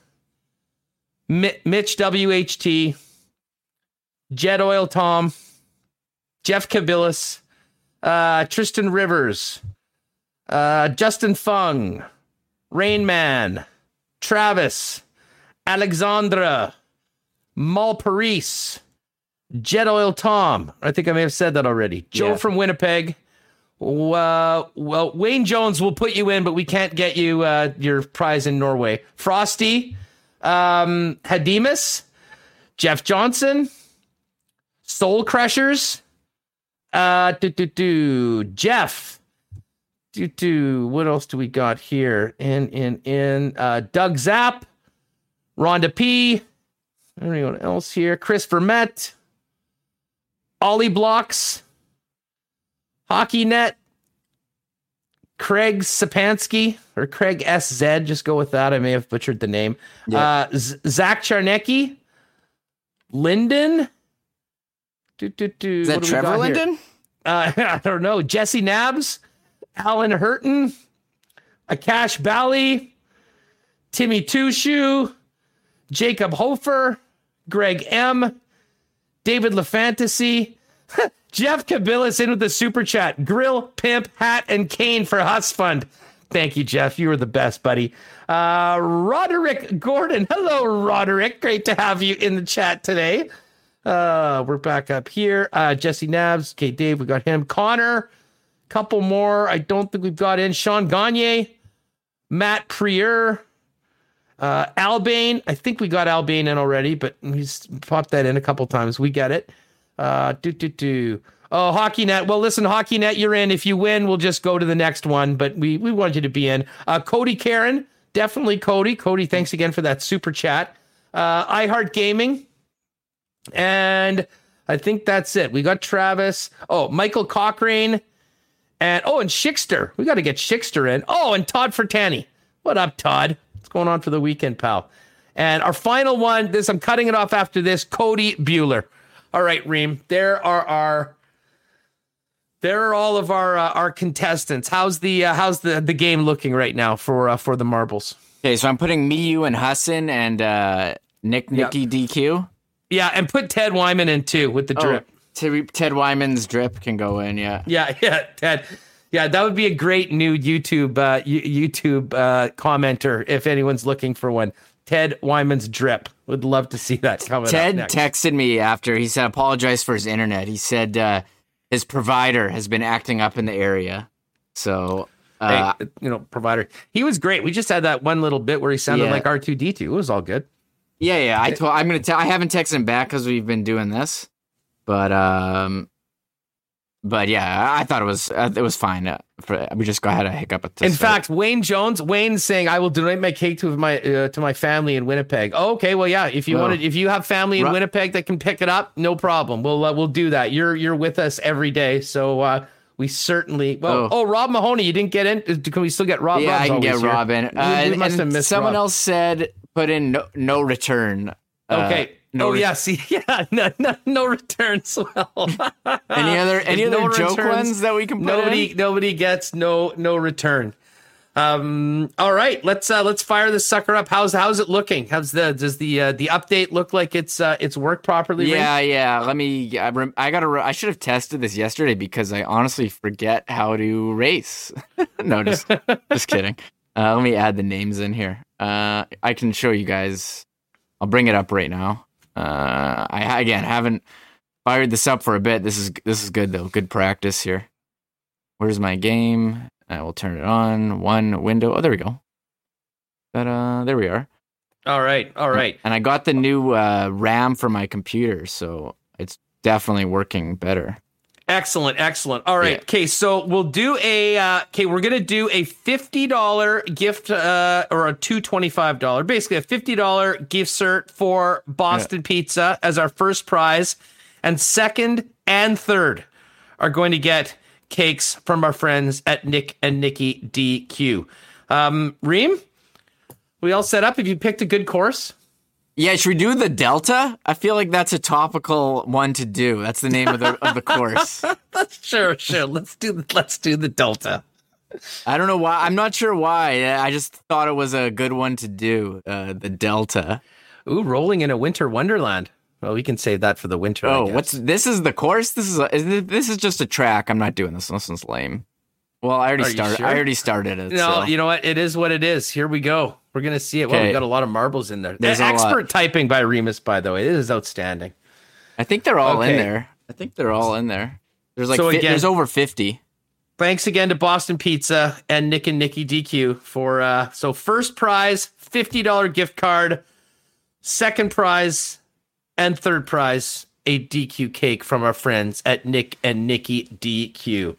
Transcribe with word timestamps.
Mitch 1.27 1.95
WHT, 1.97 2.95
Jet 4.33 4.61
Oil 4.61 4.87
Tom, 4.87 5.31
Jeff 6.43 6.67
Kabilis, 6.67 7.39
uh, 8.01 8.45
Tristan 8.45 8.91
Rivers, 8.91 9.59
uh, 10.49 10.89
Justin 10.89 11.35
Fung, 11.35 12.03
Rain 12.71 13.05
Man, 13.05 13.63
Travis, 14.19 15.03
Alexandra, 15.67 16.73
Mal 17.55 17.95
Paris, 17.95 18.79
Jet 19.61 19.87
Oil 19.87 20.13
Tom. 20.13 20.71
I 20.81 20.91
think 20.91 21.07
I 21.07 21.11
may 21.11 21.21
have 21.21 21.33
said 21.33 21.53
that 21.55 21.65
already. 21.65 22.05
Joe 22.11 22.29
yeah. 22.29 22.35
from 22.35 22.55
Winnipeg. 22.55 23.15
Well, 23.79 24.71
well, 24.75 25.11
Wayne 25.15 25.45
Jones 25.45 25.81
will 25.81 25.93
put 25.93 26.15
you 26.15 26.29
in, 26.29 26.43
but 26.43 26.53
we 26.53 26.65
can't 26.65 26.93
get 26.95 27.15
you 27.15 27.43
uh, 27.43 27.73
your 27.79 28.03
prize 28.03 28.45
in 28.45 28.59
Norway. 28.59 29.01
Frosty, 29.15 29.95
um, 30.41 31.17
Hadimus, 31.23 32.03
Jeff 32.75 33.03
Johnson, 33.03 33.69
Soul 34.83 35.23
Crushers, 35.23 36.01
uh, 36.91 37.33
do, 37.33 37.49
do, 37.49 37.67
do, 37.67 38.43
Jeff, 38.45 39.19
do, 40.11 40.27
do, 40.27 40.87
what 40.87 41.07
else 41.07 41.25
do 41.25 41.37
we 41.37 41.47
got 41.47 41.79
here? 41.79 42.35
In, 42.39 42.67
in, 42.69 43.01
in, 43.03 43.53
uh, 43.57 43.81
Doug 43.91 44.17
Zapp, 44.17 44.65
Rhonda 45.57 45.93
P, 45.93 46.41
anyone 47.21 47.57
else 47.59 47.91
here? 47.91 48.17
Chris 48.17 48.45
Vermette, 48.45 49.13
Ollie 50.61 50.89
Blocks, 50.89 51.63
Hockey 53.07 53.45
Net, 53.45 53.77
Craig 55.37 55.79
Sapansky 55.83 56.77
or 56.97 57.07
Craig 57.07 57.43
SZ, 57.47 57.79
just 58.05 58.25
go 58.25 58.35
with 58.35 58.51
that. 58.51 58.73
I 58.73 58.79
may 58.79 58.91
have 58.91 59.07
butchered 59.07 59.39
the 59.39 59.47
name. 59.47 59.77
Yeah. 60.07 60.19
Uh, 60.19 60.49
Z- 60.57 60.77
Zach 60.85 61.23
Charnecki, 61.23 61.95
Linden. 63.11 63.87
Do, 65.17 65.29
do, 65.29 65.47
do. 65.47 65.81
Is 65.81 65.87
that 65.87 66.03
Trevor 66.03 66.37
Linden? 66.37 66.77
Uh, 67.25 67.51
I 67.57 67.81
don't 67.83 68.01
know. 68.01 68.21
Jesse 68.21 68.61
Nabs, 68.61 69.19
Alan 69.77 70.11
Hurton, 70.11 70.73
Akash 71.69 72.21
Bally, 72.21 72.93
Timmy 73.91 74.21
Tushu, 74.21 75.13
Jacob 75.89 76.33
Hofer, 76.33 76.99
Greg 77.47 77.85
M, 77.87 78.39
David 79.23 79.53
LaFantasy. 79.53 80.55
Jeff 81.31 81.65
Cabillas 81.65 82.19
in 82.19 82.31
with 82.31 82.39
the 82.39 82.49
super 82.49 82.83
chat. 82.83 83.23
Grill, 83.23 83.63
pimp, 83.63 84.09
hat, 84.15 84.45
and 84.47 84.69
cane 84.69 85.05
for 85.05 85.19
Huss 85.19 85.51
Fund. 85.51 85.85
Thank 86.31 86.57
you, 86.57 86.63
Jeff. 86.63 86.99
You 86.99 87.09
were 87.09 87.17
the 87.17 87.25
best, 87.25 87.63
buddy. 87.63 87.93
Uh, 88.27 88.77
Roderick 88.81 89.79
Gordon. 89.79 90.27
Hello, 90.29 90.83
Roderick. 90.83 91.41
Great 91.41 91.65
to 91.65 91.75
have 91.75 92.03
you 92.03 92.15
in 92.15 92.35
the 92.35 92.43
chat 92.43 92.83
today. 92.83 93.29
Uh, 93.85 94.43
we're 94.47 94.57
back 94.57 94.91
up 94.91 95.07
here. 95.07 95.49
Uh, 95.53 95.73
Jesse 95.73 96.07
Nabs. 96.07 96.53
Okay, 96.53 96.71
Dave, 96.71 96.99
we 96.99 97.05
got 97.05 97.23
him. 97.23 97.45
Connor. 97.45 98.09
Couple 98.69 99.01
more. 99.01 99.49
I 99.49 99.57
don't 99.57 99.91
think 99.91 100.03
we've 100.03 100.15
got 100.15 100.37
in. 100.37 100.53
Sean 100.53 100.87
Gagne. 100.87 101.55
Matt 102.29 102.67
Prieur. 102.67 103.41
Uh, 104.39 104.67
Albane. 104.77 105.41
I 105.47 105.53
think 105.53 105.81
we 105.81 105.87
got 105.87 106.07
Albane 106.07 106.47
in 106.47 106.57
already, 106.57 106.95
but 106.95 107.17
he's 107.21 107.67
popped 107.81 108.11
that 108.11 108.25
in 108.25 108.37
a 108.37 108.41
couple 108.41 108.65
times. 108.67 108.99
We 108.99 109.09
get 109.09 109.31
it. 109.31 109.51
Uh, 109.97 110.33
do, 110.41 110.51
do, 110.51 110.69
do. 110.69 111.21
Oh, 111.51 111.71
Hockey 111.71 112.05
Net. 112.05 112.27
Well, 112.27 112.39
listen, 112.39 112.63
Hockey 112.63 112.97
Net, 112.97 113.17
you're 113.17 113.33
in. 113.33 113.51
If 113.51 113.65
you 113.65 113.75
win, 113.75 114.07
we'll 114.07 114.17
just 114.17 114.43
go 114.43 114.57
to 114.57 114.65
the 114.65 114.75
next 114.75 115.05
one, 115.05 115.35
but 115.35 115.57
we, 115.57 115.77
we 115.77 115.91
want 115.91 116.15
you 116.15 116.21
to 116.21 116.29
be 116.29 116.47
in. 116.47 116.65
Uh, 116.87 116.99
Cody 116.99 117.35
Karen, 117.35 117.85
definitely 118.13 118.57
Cody. 118.57 118.95
Cody, 118.95 119.25
thanks 119.25 119.51
again 119.51 119.71
for 119.71 119.81
that 119.81 120.01
super 120.01 120.31
chat. 120.31 120.75
Uh, 121.13 121.45
iHeart 121.53 121.91
Gaming. 121.91 122.45
And 123.51 124.27
I 124.67 124.77
think 124.77 125.05
that's 125.05 125.35
it. 125.35 125.51
We 125.51 125.63
got 125.63 125.81
Travis. 125.81 126.51
Oh, 126.69 126.87
Michael 126.89 127.25
Cochrane. 127.25 127.99
And 128.79 129.01
oh, 129.05 129.19
and 129.19 129.29
Schickster. 129.29 129.91
We 129.97 130.05
got 130.05 130.15
to 130.15 130.21
get 130.21 130.37
Schickster 130.37 130.89
in. 130.89 131.03
Oh, 131.07 131.33
and 131.33 131.45
Todd 131.47 131.71
Fertani. 131.71 132.27
What 132.61 132.77
up, 132.77 132.95
Todd? 132.95 133.35
What's 133.69 133.73
going 133.75 133.87
on 133.87 134.01
for 134.01 134.09
the 134.09 134.19
weekend, 134.19 134.57
pal? 134.57 134.89
And 135.35 135.61
our 135.61 135.73
final 135.73 136.17
one, 136.17 136.51
this 136.51 136.69
I'm 136.69 136.79
cutting 136.79 137.07
it 137.07 137.13
off 137.13 137.33
after 137.33 137.61
this, 137.61 137.83
Cody 137.83 138.33
Bueller. 138.33 138.85
All 139.31 139.43
right, 139.43 139.63
Reem. 139.67 140.01
There 140.07 140.43
are 140.43 140.67
our 140.67 141.15
there 142.61 142.89
are 142.89 142.95
all 142.95 143.15
of 143.15 143.29
our 143.29 143.59
uh, 143.59 143.69
our 143.73 143.91
contestants. 143.91 144.69
How's 144.69 145.01
the 145.01 145.25
uh, 145.25 145.35
how's 145.35 145.59
the 145.59 145.81
the 145.81 145.93
game 145.93 146.23
looking 146.23 146.55
right 146.55 146.75
now 146.75 146.95
for 146.95 147.29
uh, 147.29 147.37
for 147.37 147.55
the 147.55 147.63
marbles? 147.63 148.15
Okay, 148.39 148.55
so 148.55 148.67
I'm 148.67 148.77
putting 148.79 149.07
me, 149.07 149.17
you, 149.17 149.43
and 149.43 149.55
Hassan 149.55 150.09
and 150.09 150.41
uh, 150.41 150.95
Nick, 151.21 151.51
Nicky, 151.51 151.81
yep. 151.81 151.89
DQ. 151.91 152.49
Yeah, 152.89 153.11
and 153.13 153.29
put 153.29 153.51
Ted 153.51 153.73
Wyman 153.73 154.09
in 154.09 154.23
too 154.23 154.49
with 154.49 154.65
the 154.65 154.73
oh, 154.79 154.81
drip. 154.81 155.07
Oh, 155.43 155.61
Ted 155.73 155.93
Wyman's 155.93 156.47
drip 156.47 156.81
can 156.81 156.97
go 156.97 157.19
in. 157.19 157.37
Yeah. 157.37 157.61
Yeah, 157.67 157.95
yeah, 158.01 158.25
Ted. 158.35 158.65
Yeah, 159.11 159.27
that 159.27 159.41
would 159.41 159.55
be 159.55 159.65
a 159.65 159.73
great 159.73 160.11
new 160.11 160.37
YouTube 160.37 160.97
uh, 160.97 161.21
YouTube 161.23 162.13
uh, 162.13 162.49
commenter 162.51 163.23
if 163.27 163.47
anyone's 163.47 163.85
looking 163.85 164.13
for 164.13 164.31
one. 164.31 164.53
Ted 164.85 165.17
Wyman's 165.21 165.67
drip. 165.67 166.09
Would 166.27 166.43
love 166.43 166.69
to 166.69 166.77
see 166.77 166.97
that 166.97 167.25
coming. 167.25 167.49
Ted 167.49 167.75
texted 167.89 168.33
me 168.33 168.59
after 168.59 168.95
he 168.95 169.07
said 169.07 169.25
apologize 169.25 169.83
for 169.83 169.93
his 169.93 170.05
internet. 170.05 170.47
He 170.47 170.57
said 170.57 170.97
uh, 170.97 171.23
his 171.71 171.85
provider 171.85 172.49
has 172.49 172.67
been 172.67 172.83
acting 172.83 173.19
up 173.19 173.37
in 173.37 173.45
the 173.45 173.53
area. 173.53 174.09
So 174.55 175.09
uh, 175.41 175.73
hey, 175.79 175.87
you 176.01 176.09
know, 176.09 176.19
provider. 176.31 176.67
He 176.91 177.03
was 177.03 177.17
great. 177.17 177.43
We 177.43 177.51
just 177.51 177.69
had 177.69 177.83
that 177.83 178.03
one 178.03 178.21
little 178.21 178.39
bit 178.39 178.61
where 178.61 178.71
he 178.71 178.77
sounded 178.77 179.05
yeah. 179.05 179.11
like 179.11 179.25
R 179.25 179.39
two 179.39 179.55
D 179.55 179.73
two. 179.73 179.93
It 179.93 179.95
was 179.95 180.09
all 180.09 180.21
good. 180.21 180.45
Yeah, 180.99 181.17
yeah. 181.17 181.41
I 181.41 181.51
told. 181.51 181.71
I'm 181.71 181.87
gonna 181.87 181.99
tell. 181.99 182.19
I 182.19 182.25
haven't 182.25 182.51
texted 182.51 182.73
him 182.73 182.85
back 182.85 183.07
because 183.07 183.25
we've 183.25 183.45
been 183.45 183.63
doing 183.63 183.89
this, 183.89 184.29
but 184.85 185.11
um, 185.11 185.89
but 187.03 187.29
yeah, 187.29 187.73
I 187.73 187.85
thought 187.85 188.01
it 188.01 188.05
was 188.05 188.29
uh, 188.29 188.51
it 188.53 188.61
was 188.61 188.75
fine. 188.75 189.07
Uh, 189.07 189.19
for, 189.39 189.67
we 189.75 189.85
just 189.85 190.01
got 190.01 190.15
had 190.15 190.25
a 190.25 190.31
hiccup 190.31 190.65
at 190.65 190.75
this. 190.75 190.91
In 190.91 190.97
fact, 190.97 191.29
Wayne 191.29 191.61
Jones, 191.61 192.01
Wayne's 192.01 192.43
saying, 192.43 192.67
"I 192.67 192.79
will 192.79 192.89
donate 192.89 193.19
my 193.19 193.31
cake 193.31 193.59
to 193.59 193.75
my 193.77 193.99
uh, 194.01 194.29
to 194.29 194.41
my 194.41 194.51
family 194.51 194.95
in 194.95 195.05
Winnipeg." 195.05 195.53
Oh, 195.55 195.73
okay, 195.73 195.95
well, 195.95 196.07
yeah. 196.07 196.27
If 196.27 196.47
you 196.47 196.55
well, 196.55 196.65
wanted, 196.65 196.81
if 196.81 196.95
you 196.95 197.07
have 197.07 197.25
family 197.25 197.61
in 197.61 197.71
Winnipeg 197.71 198.13
that 198.13 198.25
can 198.25 198.37
pick 198.37 198.61
it 198.61 198.67
up, 198.67 198.97
no 198.97 199.15
problem. 199.15 199.63
We'll 199.63 199.85
uh, 199.85 199.93
we'll 199.93 200.07
do 200.07 200.31
that. 200.31 200.51
You're 200.51 200.75
you're 200.75 200.95
with 200.95 201.19
us 201.19 201.39
every 201.39 201.71
day, 201.71 202.01
so 202.01 202.41
uh, 202.41 202.65
we 202.97 203.07
certainly. 203.07 203.77
Well, 203.77 203.93
oh. 203.93 204.09
oh. 204.11 204.23
Rob 204.23 204.49
Mahoney, 204.49 204.83
you 204.83 204.91
didn't 204.91 205.11
get 205.11 205.25
in. 205.25 205.37
Uh, 205.47 205.57
can 205.71 205.81
we 205.81 205.89
still 205.89 206.05
get 206.05 206.21
Rob? 206.21 206.41
Yeah, 206.41 206.51
Rob's 206.51 206.63
I 206.63 206.67
can 206.67 206.81
get 206.81 206.97
Rob 206.97 207.29
in. 207.29 207.57
Uh, 207.57 207.81
we, 207.85 207.91
we 207.91 207.97
must 207.97 208.17
have 208.17 208.31
missed. 208.31 208.49
Someone 208.49 208.73
Rob. 208.73 208.81
else 208.81 208.95
said 208.95 209.53
put 209.73 209.89
in 209.89 210.11
no, 210.11 210.25
no 210.35 210.59
return. 210.61 211.33
Okay. 211.69 212.18
No 212.31 212.47
oh 212.47 212.51
re- 212.51 212.59
yeah, 212.59 212.73
see, 212.73 213.01
yeah, 213.09 213.45
no, 213.51 213.71
no, 213.79 213.95
no 214.05 214.25
returns. 214.25 214.97
Well, 214.97 215.31
any 216.09 216.37
other 216.37 216.59
any 216.59 216.85
other 216.85 216.99
no 216.99 217.11
joke 217.11 217.37
returns, 217.37 217.55
ones 217.55 217.81
that 217.81 217.95
we 217.95 218.05
can 218.05 218.19
put 218.19 218.27
nobody 218.27 218.71
in? 218.71 218.77
nobody 218.77 219.13
gets 219.13 219.55
no 219.55 219.93
no 219.97 220.15
return. 220.15 220.73
Um, 221.35 222.09
all 222.17 222.33
right, 222.33 222.63
let's 222.65 222.89
uh, 222.91 223.03
let's 223.03 223.23
fire 223.23 223.49
this 223.49 223.65
sucker 223.65 223.95
up. 223.95 224.09
How's 224.09 224.33
how's 224.33 224.59
it 224.59 224.67
looking? 224.69 225.07
How's 225.07 225.31
the 225.31 225.53
does 225.53 225.77
the 225.77 226.01
uh, 226.01 226.11
the 226.11 226.27
update 226.27 226.71
look 226.71 226.91
like 226.91 227.15
it's 227.15 227.39
uh, 227.39 227.55
it's 227.59 227.77
worked 227.77 228.03
properly? 228.03 228.49
Yeah, 228.51 228.79
yeah. 228.79 229.19
Let 229.21 229.35
me. 229.35 229.77
I, 229.79 229.91
I 230.17 230.31
gotta. 230.31 230.49
I 230.49 230.71
should 230.71 230.89
have 230.89 230.99
tested 230.99 231.41
this 231.41 231.55
yesterday 231.55 231.93
because 231.93 232.33
I 232.33 232.43
honestly 232.43 232.89
forget 232.89 233.45
how 233.47 233.77
to 233.77 234.13
race. 234.13 234.71
no, 235.23 235.43
just 235.43 235.67
just 236.11 236.27
kidding. 236.27 236.57
Uh, 236.95 237.15
let 237.15 237.23
me 237.23 237.35
add 237.35 237.55
the 237.55 237.63
names 237.63 237.99
in 237.99 238.13
here. 238.13 238.43
Uh, 238.59 239.05
I 239.23 239.33
can 239.33 239.51
show 239.51 239.71
you 239.71 239.85
guys. 239.85 240.45
I'll 240.99 241.07
bring 241.07 241.27
it 241.27 241.35
up 241.35 241.51
right 241.51 241.69
now. 241.69 242.05
Uh, 242.35 243.07
I 243.09 243.41
again 243.41 243.63
haven't 243.63 244.03
fired 244.65 244.89
this 244.89 245.07
up 245.07 245.23
for 245.23 245.35
a 245.35 245.39
bit. 245.39 245.63
This 245.63 245.77
is 245.77 245.91
this 246.05 246.23
is 246.23 246.29
good 246.29 246.51
though. 246.51 246.67
Good 246.67 246.89
practice 246.89 247.41
here. 247.41 247.65
Where's 248.57 248.79
my 248.79 248.95
game? 248.95 249.69
I 249.87 250.01
will 250.01 250.13
turn 250.13 250.37
it 250.37 250.43
on. 250.43 251.01
One 251.01 251.41
window. 251.41 251.75
Oh, 251.75 251.81
there 251.81 251.91
we 251.91 251.97
go. 251.97 252.19
But 253.33 253.47
uh, 253.47 253.83
there 253.85 253.97
we 253.97 254.07
are. 254.07 254.27
All 254.85 255.01
right, 255.01 255.31
all 255.35 255.51
right. 255.51 255.79
And 255.83 255.93
I 255.93 255.99
got 255.99 256.25
the 256.25 256.33
new 256.33 256.73
uh, 256.73 257.09
RAM 257.11 257.55
for 257.55 257.69
my 257.69 257.85
computer, 257.85 258.45
so 258.45 258.95
it's 259.17 259.37
definitely 259.61 260.05
working 260.05 260.55
better. 260.55 260.97
Excellent, 261.49 261.99
excellent. 261.99 262.43
All 262.45 262.59
right, 262.59 262.79
okay. 262.83 263.01
Yeah. 263.01 263.07
So 263.07 263.43
we'll 263.43 263.63
do 263.63 263.97
a. 264.01 264.37
Uh, 264.37 264.61
okay, 264.65 264.85
we're 264.85 265.01
gonna 265.01 265.19
do 265.19 265.49
a 265.51 265.63
fifty 265.63 266.27
dollar 266.27 266.83
gift 266.83 267.31
uh, 267.31 267.87
or 267.89 268.07
a 268.07 268.13
two 268.13 268.39
twenty 268.39 268.69
five 268.69 268.99
dollar, 268.99 269.23
basically 269.23 269.57
a 269.57 269.61
fifty 269.61 269.95
dollar 269.95 270.37
gift 270.37 270.69
cert 270.69 271.09
for 271.09 271.63
Boston 271.67 272.19
yeah. 272.19 272.27
Pizza 272.27 272.79
as 272.83 272.99
our 272.99 273.09
first 273.09 273.47
prize, 273.47 273.95
and 274.43 274.61
second 274.61 275.27
and 275.47 275.77
third 275.77 276.23
are 276.77 276.91
going 276.91 277.11
to 277.11 277.19
get 277.19 277.57
cakes 277.89 278.35
from 278.45 278.63
our 278.63 278.71
friends 278.71 279.23
at 279.25 279.43
Nick 279.43 279.75
and 279.81 279.99
Nikki 279.99 280.47
DQ. 280.51 281.25
Um, 281.69 282.15
Reem, 282.21 282.59
we 283.61 283.71
all 283.71 283.81
set 283.81 284.03
up. 284.03 284.17
Have 284.17 284.27
you 284.27 284.35
picked 284.35 284.61
a 284.61 284.65
good 284.65 284.85
course? 284.85 285.33
Yeah, 285.99 286.15
should 286.15 286.29
we 286.29 286.35
do 286.35 286.55
the 286.55 286.69
Delta? 286.69 287.37
I 287.45 287.53
feel 287.53 287.75
like 287.75 287.91
that's 287.91 288.13
a 288.13 288.19
topical 288.19 289.03
one 289.03 289.33
to 289.33 289.45
do. 289.45 289.81
That's 289.81 289.99
the 289.99 290.07
name 290.07 290.29
of 290.29 290.39
the 290.39 290.57
of 290.65 290.73
the 290.73 290.81
course. 290.81 291.43
sure, 292.01 292.39
sure. 292.39 292.65
Let's 292.65 292.95
do 292.95 293.21
let's 293.33 293.57
do 293.57 293.75
the 293.75 293.89
Delta. 293.89 294.45
I 295.27 295.37
don't 295.37 295.47
know 295.47 295.57
why. 295.57 295.85
I'm 295.85 295.95
not 295.95 296.15
sure 296.15 296.33
why. 296.33 296.95
I 296.95 297.11
just 297.11 297.33
thought 297.49 297.67
it 297.67 297.73
was 297.73 297.93
a 297.93 298.11
good 298.11 298.31
one 298.31 298.55
to 298.55 298.69
do. 298.69 299.21
Uh, 299.27 299.51
the 299.51 299.69
Delta. 299.69 300.41
Ooh, 300.89 301.03
rolling 301.03 301.41
in 301.41 301.51
a 301.51 301.57
winter 301.57 301.89
wonderland. 301.89 302.49
Well, 302.81 302.93
we 302.93 303.03
can 303.03 303.17
save 303.17 303.41
that 303.41 303.59
for 303.59 303.67
the 303.67 303.77
winter. 303.77 304.07
Oh, 304.07 304.25
what's 304.25 304.53
this? 304.53 304.87
Is 304.87 305.01
the 305.01 305.11
course? 305.11 305.51
This 305.51 305.67
is, 305.67 305.79
a, 305.79 305.93
is 305.93 306.27
this 306.27 306.47
is 306.47 306.55
just 306.55 306.79
a 306.79 306.85
track. 306.85 307.29
I'm 307.29 307.37
not 307.37 307.55
doing 307.55 307.73
this. 307.73 307.89
This 307.89 308.07
one's 308.07 308.23
lame. 308.23 308.63
Well, 309.21 309.35
I 309.35 309.49
already 309.49 309.65
started. 309.65 309.97
Sure? 309.97 310.05
I 310.05 310.13
already 310.13 310.33
started 310.33 310.79
it. 310.79 310.93
No, 310.93 311.15
so. 311.15 311.23
you 311.23 311.35
know 311.35 311.47
what? 311.47 311.65
It 311.65 311.77
is 311.77 311.97
what 311.97 312.13
it 312.13 312.23
is. 312.23 312.49
Here 312.49 312.69
we 312.69 312.79
go. 312.79 313.17
We're 313.39 313.43
gonna 313.43 313.59
see 313.61 313.79
it. 313.79 313.89
Well, 313.89 314.03
we 314.03 314.11
got 314.11 314.21
a 314.21 314.25
lot 314.25 314.43
of 314.43 314.49
marbles 314.49 314.91
in 314.91 315.01
there. 315.01 315.15
There's 315.17 315.39
expert 315.39 315.87
typing 315.87 316.27
by 316.27 316.39
Remis, 316.41 316.81
by 316.81 316.99
the 316.99 317.13
way. 317.13 317.25
It 317.25 317.35
is 317.35 317.49
outstanding. 317.49 318.11
I 318.77 318.83
think 318.83 319.05
they're 319.05 319.17
all 319.17 319.37
okay. 319.37 319.51
in 319.51 319.55
there. 319.55 319.87
I 320.09 320.13
think 320.13 320.35
they're 320.35 320.51
all 320.51 320.75
in 320.75 320.87
there. 320.87 321.21
There's 321.55 321.69
like 321.69 321.77
so 321.77 321.87
again, 321.87 322.01
there's 322.11 322.25
over 322.25 322.45
fifty. 322.45 322.99
Thanks 323.57 323.87
again 323.87 324.09
to 324.09 324.15
Boston 324.15 324.57
Pizza 324.57 325.15
and 325.29 325.49
Nick 325.49 325.67
and 325.67 325.79
Nikki 325.79 326.05
DQ 326.05 326.59
for 326.59 327.01
uh 327.01 327.29
so 327.29 327.53
first 327.53 327.95
prize 327.95 328.47
fifty 328.57 329.03
dollar 329.03 329.29
gift 329.29 329.55
card, 329.55 330.03
second 330.81 331.31
prize, 331.31 331.99
and 332.57 332.77
third 332.77 333.07
prize 333.07 333.67
a 333.85 334.05
DQ 334.05 334.53
cake 334.53 334.83
from 334.83 335.01
our 335.01 335.13
friends 335.13 335.63
at 335.65 335.85
Nick 335.85 336.17
and 336.25 336.45
Nikki 336.45 336.87
DQ. 336.87 337.77